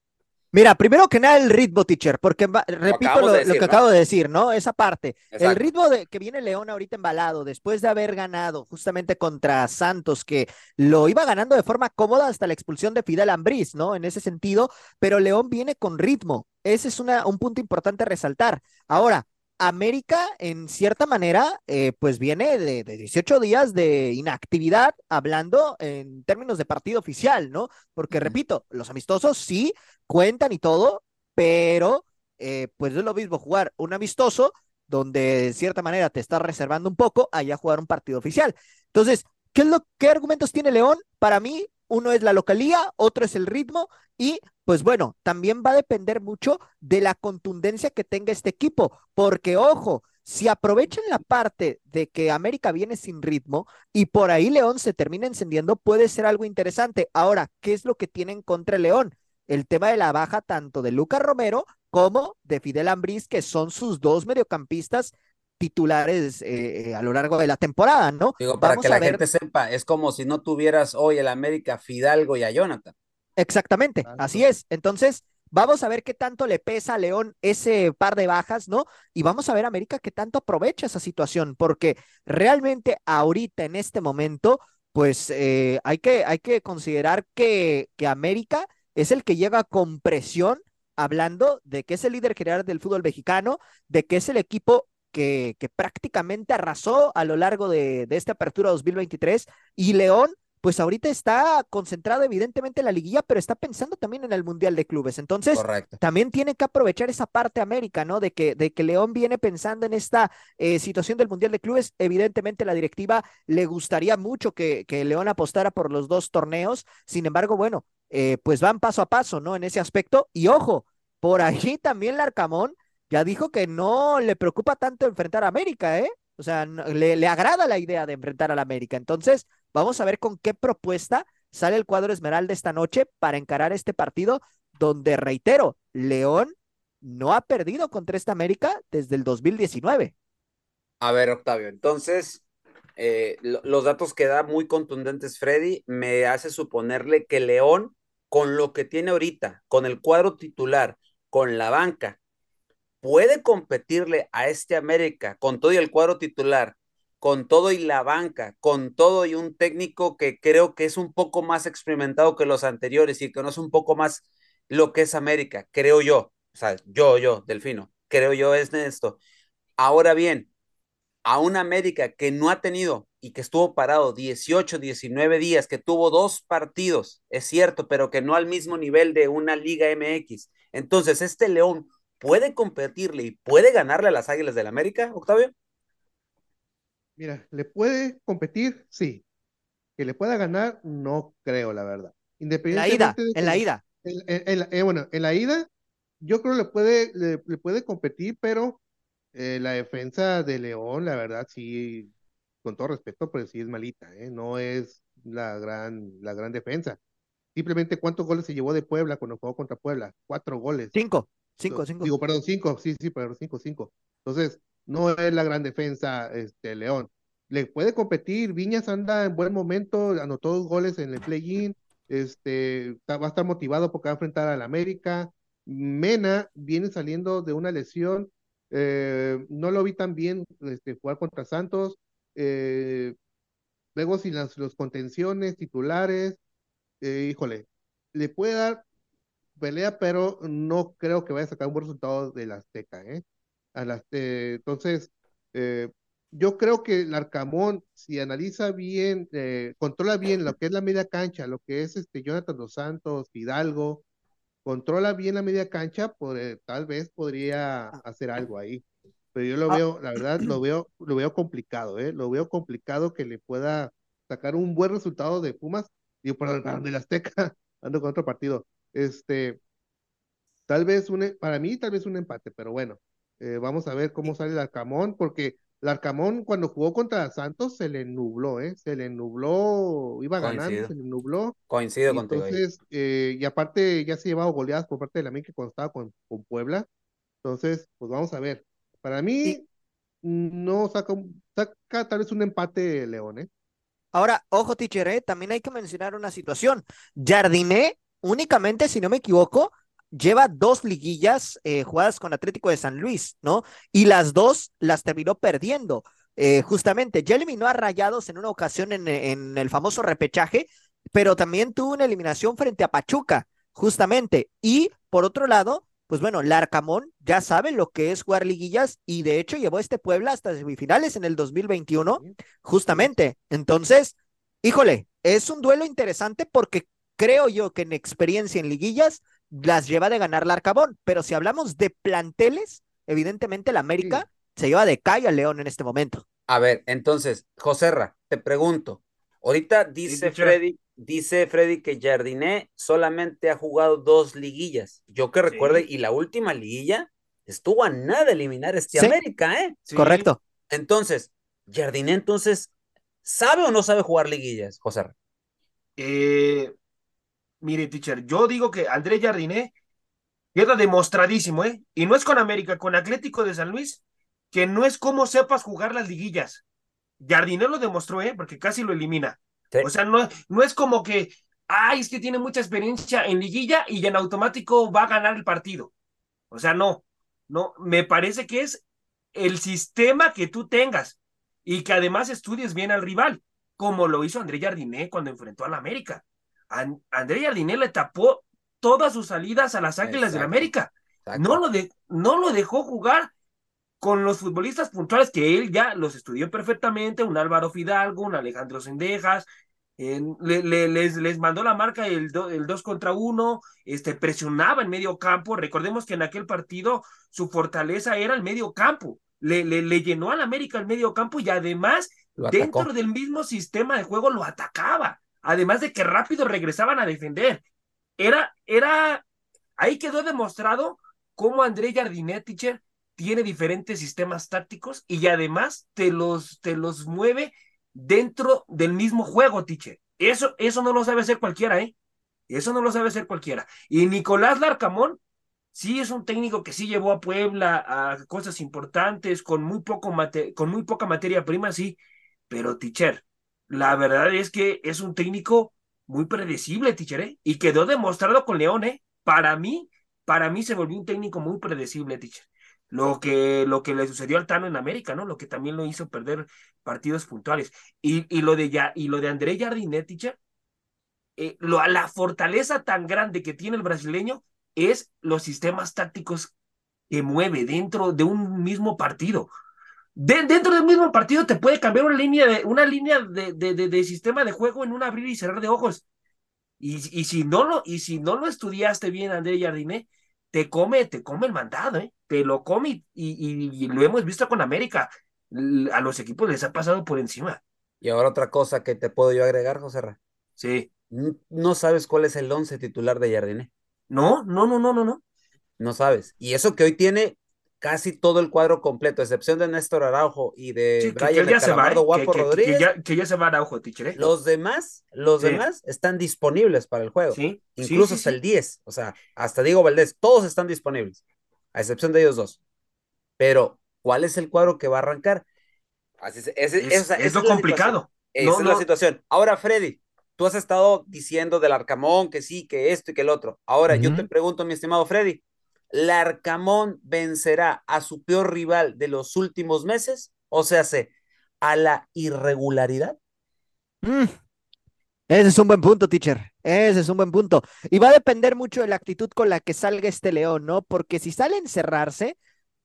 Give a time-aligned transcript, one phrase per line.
[0.55, 3.65] Mira, primero que nada el ritmo, teacher, porque repito lo, de lo decir, que ¿no?
[3.65, 4.53] acabo de decir, ¿no?
[4.53, 5.17] Esa parte.
[5.33, 10.25] El ritmo de que viene León ahorita embalado, después de haber ganado justamente contra Santos,
[10.25, 13.97] que lo iba ganando de forma cómoda hasta la expulsión de Fidel Ambriz, ¿no?
[13.97, 14.71] En ese sentido,
[15.01, 16.47] pero León viene con ritmo.
[16.63, 18.61] Ese es una, un punto importante a resaltar.
[18.87, 19.27] Ahora,
[19.59, 26.25] América, en cierta manera, eh, pues viene de, de 18 días de inactividad, hablando en
[26.25, 27.69] términos de partido oficial, ¿no?
[27.95, 29.73] Porque, repito, los amistosos sí
[30.07, 31.03] cuentan y todo,
[31.35, 32.05] pero
[32.39, 34.53] eh, pues es lo mismo jugar un amistoso
[34.87, 38.55] donde de cierta manera te estás reservando un poco, allá jugar un partido oficial.
[38.87, 40.99] Entonces, ¿qué, es lo, ¿qué argumentos tiene León?
[41.19, 45.71] Para mí, uno es la localía, otro es el ritmo y pues bueno, también va
[45.73, 51.19] a depender mucho de la contundencia que tenga este equipo, porque ojo, si aprovechan la
[51.19, 56.09] parte de que América viene sin ritmo y por ahí León se termina encendiendo, puede
[56.09, 57.11] ser algo interesante.
[57.13, 59.15] Ahora, ¿qué es lo que tienen contra León?
[59.47, 63.71] El tema de la baja tanto de Lucas Romero como de Fidel Ambriz, que son
[63.71, 65.13] sus dos mediocampistas
[65.59, 68.35] titulares eh, eh, a lo largo de la temporada, ¿no?
[68.39, 71.29] Digo, para Vamos que la ver- gente sepa, es como si no tuvieras hoy el
[71.29, 72.95] América Fidalgo y a Jonathan.
[73.37, 74.23] Exactamente, Exacto.
[74.25, 74.67] así es.
[74.71, 78.85] Entonces, vamos a ver qué tanto le pesa a León ese par de bajas, ¿no?
[79.13, 84.01] Y vamos a ver América qué tanto aprovecha esa situación, porque realmente ahorita, en este
[84.01, 84.61] momento,
[84.93, 90.01] pues eh, hay que, hay que considerar que, que América es el que llega con
[90.01, 90.61] presión,
[90.97, 93.59] hablando de que es el líder general del fútbol mexicano,
[93.89, 98.33] de que es el equipo que, que prácticamente arrasó a lo largo de, de esta
[98.33, 100.31] apertura 2023, y León
[100.65, 104.75] pues ahorita está concentrado evidentemente en la liguilla, pero está pensando también en el Mundial
[104.75, 105.19] de Clubes.
[105.19, 105.99] Entonces, Correcto.
[105.99, 108.19] también tiene que aprovechar esa parte América, ¿no?
[108.19, 111.93] De que, de que León viene pensando en esta eh, situación del Mundial de Clubes.
[111.99, 116.87] Evidentemente, la directiva le gustaría mucho que, que León apostara por los dos torneos.
[117.05, 119.57] Sin embargo, bueno, eh, pues van paso a paso, ¿no?
[119.57, 120.31] En ese aspecto.
[120.33, 120.87] Y ojo,
[121.21, 122.75] por ahí también Larcamón
[123.11, 126.11] ya dijo que no le preocupa tanto enfrentar a América, ¿eh?
[126.37, 128.97] O sea, le, agrada la idea de enfrentar a la América.
[128.97, 133.73] Entonces, vamos a ver con qué propuesta sale el cuadro Esmeralda esta noche para encarar
[133.73, 134.41] este partido,
[134.81, 136.53] donde, reitero, León
[137.01, 140.17] no ha perdido contra esta América desde el 2019.
[141.01, 142.45] A ver, Octavio, entonces,
[142.97, 147.97] eh, lo- los datos que da muy contundentes Freddy me hace suponerle que León,
[148.29, 150.97] con lo que tiene ahorita, con el cuadro titular,
[151.31, 152.21] con la banca,
[153.05, 156.75] puede competirle a este América con todo y el cuadro titular,
[157.19, 161.13] con todo y la banca, con todo y un técnico que creo que es un
[161.13, 164.23] poco más experimentado que los anteriores y que conoce un poco más
[164.69, 166.33] lo que es América, creo yo.
[166.55, 169.19] O sea, yo, yo, Delfino, creo yo es esto.
[169.77, 170.51] Ahora bien,
[171.25, 175.79] a una América que no ha tenido y que estuvo parado 18, 19 días, que
[175.79, 180.51] tuvo dos partidos, es cierto, pero que no al mismo nivel de una Liga MX.
[180.73, 181.89] Entonces, este León
[182.25, 185.53] puede competirle y puede ganarle a las Águilas del América, Octavio.
[187.17, 188.87] Mira, ¿le puede competir?
[188.89, 189.25] Sí.
[189.97, 192.15] Que le pueda ganar, no creo, la verdad.
[192.69, 193.85] En la ida, Independientemente de que en la ida.
[194.05, 195.69] en- en- en la- eh, bueno, en la ida,
[196.21, 198.81] yo creo le puede, le, le puede competir, pero
[199.35, 202.13] Eh, la defensa de León, la verdad, sí,
[202.63, 204.31] con todo respeto, pues sí es malita, ¿eh?
[204.31, 206.99] No es la gran, la gran defensa.
[207.55, 210.13] Simplemente, ¿cuántos goles se llevó de Puebla cuando jugó contra Puebla?
[210.27, 210.91] Cuatro goles.
[210.95, 211.29] Cinco,
[211.59, 212.05] cinco, cinco.
[212.05, 213.93] Digo, perdón, cinco, sí, sí, perdón, cinco, cinco.
[214.25, 217.09] Entonces, no es la gran defensa, este, León.
[217.49, 221.75] Le puede competir, Viñas anda en buen momento, anotó dos goles en el play-in,
[222.09, 225.31] este, va a estar motivado porque va a enfrentar al América.
[225.67, 228.31] Mena viene saliendo de una lesión,
[228.71, 231.97] eh, no lo vi tan bien este, jugar contra Santos.
[232.35, 233.15] Eh,
[233.95, 236.37] luego, sin las, los contenciones titulares,
[237.01, 237.67] eh, híjole,
[238.13, 238.85] le puede dar
[239.59, 243.23] pelea, pero no creo que vaya a sacar un buen resultado del Azteca, ¿eh?
[243.75, 245.11] A las, entonces,
[246.31, 249.29] yo creo que el Arcamón, si analiza bien,
[249.79, 253.31] controla bien lo que es la media cancha, lo que es este Jonathan Dos Santos,
[253.33, 254.05] Hidalgo,
[254.65, 258.85] controla bien la media cancha, pues, tal vez podría hacer algo ahí.
[259.33, 259.77] Pero yo lo ah.
[259.77, 262.13] veo, la verdad, lo veo, lo veo complicado, ¿eh?
[262.13, 263.93] Lo veo complicado que le pueda
[264.29, 265.87] sacar un buen resultado de Pumas,
[266.23, 267.33] digo, perdón, de la Azteca,
[267.83, 268.67] ando con otro partido.
[268.95, 269.61] Este,
[270.67, 272.99] tal vez un, para mí, tal vez un empate, pero bueno,
[273.41, 277.77] eh, vamos a ver cómo sale el Arcamón, porque el Arcamón cuando jugó contra Santos
[277.77, 278.75] se le nubló, ¿eh?
[278.77, 281.57] Se le nubló, iba ganando, se le nubló.
[281.67, 282.47] Coincido contigo.
[282.47, 285.93] Entonces, eh, y aparte ya se llevado goleadas por parte de la América cuando estaba
[285.93, 286.87] con, con, Puebla.
[287.43, 288.65] Entonces, pues vamos a ver.
[289.03, 289.69] Para mí,
[290.23, 291.15] no saca,
[291.55, 293.49] saca tal vez un empate León, ¿eh?
[294.11, 295.21] Ahora, ojo, teacher, ¿eh?
[295.21, 296.85] también hay que mencionar una situación.
[297.17, 299.71] Jardiné, únicamente, si no me equivoco,
[300.11, 303.65] lleva dos liguillas eh, jugadas con Atlético de San Luis, ¿no?
[303.93, 306.05] Y las dos las terminó perdiendo.
[306.37, 310.67] Eh, justamente, ya eliminó a Rayados en una ocasión en, en, el famoso repechaje,
[311.13, 314.49] pero también tuvo una eliminación frente a Pachuca, justamente.
[314.63, 319.23] Y por otro lado, pues bueno, Larcamón ya sabe lo que es jugar liguillas y
[319.23, 322.21] de hecho llevó a este Puebla hasta semifinales en el 2021,
[322.63, 323.37] justamente.
[323.51, 324.17] Entonces,
[324.63, 330.11] híjole, es un duelo interesante porque creo yo que en experiencia en liguillas las lleva
[330.11, 334.99] de ganar la Arcabón, pero si hablamos de planteles, evidentemente la América se lleva de
[334.99, 336.27] calle al León en este momento.
[336.47, 339.03] A ver, entonces, Joserra, te pregunto,
[339.43, 345.85] ahorita dice Freddy, dice Freddy que Jardiné solamente ha jugado dos liguillas, yo que recuerde,
[345.89, 347.13] y la última liguilla
[347.47, 349.77] estuvo a nada de eliminar este América, ¿eh?
[349.95, 350.43] Correcto.
[350.69, 351.33] Entonces,
[351.71, 352.71] Jardiné entonces,
[353.23, 355.17] ¿sabe o no sabe jugar liguillas, Joserra?
[355.97, 356.75] Eh,
[357.65, 359.73] Mire, teacher, yo digo que André Jardiné
[360.53, 361.83] queda demostradísimo, ¿eh?
[361.95, 364.05] Y no es con América, con Atlético de San Luis,
[364.51, 366.67] que no es como sepas jugar las liguillas.
[367.27, 368.35] Jardiné lo demostró, ¿eh?
[368.37, 369.41] Porque casi lo elimina.
[369.83, 371.35] O sea, no, no es como que,
[371.67, 375.43] ay, es que tiene mucha experiencia en liguilla y en automático va a ganar el
[375.43, 375.95] partido.
[376.51, 377.03] O sea, no,
[377.49, 378.85] no, me parece que es
[379.33, 381.19] el sistema que tú tengas
[381.65, 383.43] y que además estudies bien al rival,
[383.79, 385.81] como lo hizo André Jardiné cuando enfrentó a la
[387.11, 388.45] André Jardine le tapó
[388.81, 390.93] todas sus salidas a las Águilas de la América.
[391.39, 393.33] No lo, de, no lo dejó jugar
[393.99, 398.81] con los futbolistas puntuales que él ya los estudió perfectamente, un Álvaro Fidalgo, un Alejandro
[398.83, 399.47] Sendejas,
[399.97, 405.57] les, les, mandó la marca el, el dos contra uno, este, presionaba en medio campo.
[405.57, 409.19] Recordemos que en aquel partido su fortaleza era el medio campo.
[409.41, 413.97] Le, le, le llenó al América el medio campo y además dentro del mismo sistema
[413.97, 417.63] de juego lo atacaba además de que rápido regresaban a defender.
[418.17, 419.27] Era, era,
[419.77, 420.99] ahí quedó demostrado
[421.35, 422.83] cómo André Jardinet, teacher,
[423.15, 427.53] tiene diferentes sistemas tácticos y además te los, te los mueve
[427.93, 430.01] dentro del mismo juego, teacher.
[430.19, 431.95] Eso, eso no lo sabe hacer cualquiera, ¿eh?
[432.49, 433.67] Eso no lo sabe hacer cualquiera.
[433.89, 435.21] Y Nicolás Larcamón,
[435.73, 440.15] sí es un técnico que sí llevó a Puebla a cosas importantes, con muy, poco
[440.55, 441.97] con muy poca materia prima, sí,
[442.49, 443.25] pero teacher,
[443.79, 445.73] la verdad es que es un técnico
[446.07, 447.39] muy predecible, teacher, ¿eh?
[447.43, 449.03] y quedó demostrado con León, ¿eh?
[449.23, 449.89] Para mí,
[450.25, 452.45] para mí se volvió un técnico muy predecible, teacher.
[452.89, 455.25] Lo que, lo que le sucedió al Tano en América, ¿no?
[455.25, 456.47] Lo que también lo hizo perder
[456.83, 457.73] partidos puntuales.
[458.03, 460.39] Y, y lo de ya, y lo de André Jardinet, teacher,
[461.37, 466.55] eh, lo, la fortaleza tan grande que tiene el brasileño es los sistemas tácticos
[467.11, 469.49] que mueve dentro de un mismo partido
[470.15, 474.45] dentro del mismo partido te puede cambiar una línea de, una línea de, de, sistema
[474.45, 476.07] de juego en un abrir y cerrar de ojos.
[476.79, 480.09] Y, y, si no lo, y si no lo estudiaste bien, André Jardiné,
[480.55, 482.13] te come, te come el mandado, ¿eh?
[482.29, 485.11] te lo come y, lo hemos visto con América.
[485.93, 487.63] A los equipos les ha pasado por encima.
[487.99, 490.21] Y ahora otra cosa que te puedo yo agregar, José Ra.
[490.53, 490.93] Sí.
[491.49, 493.73] No sabes cuál es el once titular de Jardiné.
[494.09, 495.25] No, no, no, no, no, no.
[495.79, 496.37] No sabes.
[496.39, 497.37] Y eso que hoy tiene
[497.85, 501.49] casi todo el cuadro completo, excepción de Néstor Araujo y de Sí, que, que Brian
[501.49, 501.95] ya se va, ¿eh?
[501.95, 502.79] Guapo que, Rodríguez.
[502.81, 504.15] ya, que ya se va Araujo, teacher, ¿eh?
[504.17, 505.49] Los demás, los Sí.
[505.49, 507.35] demás están disponibles para el juego.
[507.35, 511.25] Sí, Incluso hasta el 10, o sea, hasta Diego Valdés, todos están disponibles,
[511.75, 512.63] a excepción de ellos dos.
[513.37, 515.45] Pero, ¿cuál es el cuadro que va a arrancar?
[516.19, 518.11] Así es, ese- Es, esa- es esa lo la complicado.
[518.33, 518.79] Esa No, es la no.
[518.79, 519.23] situación.
[519.29, 520.01] Ahora, Freddy,
[520.37, 523.61] tú has estado diciendo del Arcamón que sí, que esto y que el otro.
[523.67, 525.43] Ahora, yo te pregunto, mi estimado Freddy,
[525.95, 530.33] ¿la Arcamón vencerá a su peor rival de los últimos meses?
[530.49, 531.11] O sea, se
[531.61, 533.17] a la irregularidad.
[534.03, 534.25] Mm,
[535.29, 536.53] Ese es un buen punto, teacher.
[536.63, 537.63] Ese es un buen punto.
[537.91, 540.83] Y va a depender mucho de la actitud con la que salga este León, ¿no?
[540.83, 542.37] Porque si sale a encerrarse,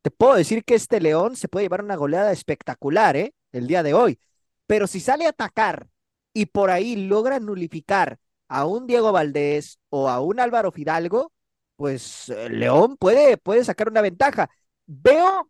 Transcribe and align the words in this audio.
te 0.02 0.12
puedo 0.12 0.36
decir 0.36 0.64
que 0.64 0.76
este 0.76 1.02
León 1.02 1.36
se 1.36 1.50
puede 1.50 1.66
llevar 1.66 1.84
una 1.84 1.96
goleada 1.98 2.32
espectacular, 2.32 3.18
¿eh? 3.18 3.34
El 3.52 3.68
día 3.68 3.84
de 3.84 3.94
hoy. 3.94 4.20
Pero 4.68 4.88
si 4.88 5.00
sale 5.00 5.26
a 5.26 5.30
atacar 5.30 5.88
y 6.34 6.46
por 6.48 6.72
ahí 6.72 6.96
logra 6.96 7.40
nulificar 7.40 8.20
a 8.48 8.66
un 8.66 8.88
Diego 8.88 9.12
Valdés 9.12 9.80
o 9.90 10.10
a 10.10 10.22
un 10.22 10.40
Álvaro 10.40 10.72
Fidalgo, 10.72 11.34
pues 11.80 12.28
eh, 12.28 12.50
León 12.50 12.98
puede, 12.98 13.38
puede 13.38 13.64
sacar 13.64 13.88
una 13.88 14.02
ventaja. 14.02 14.50
Veo, 14.86 15.50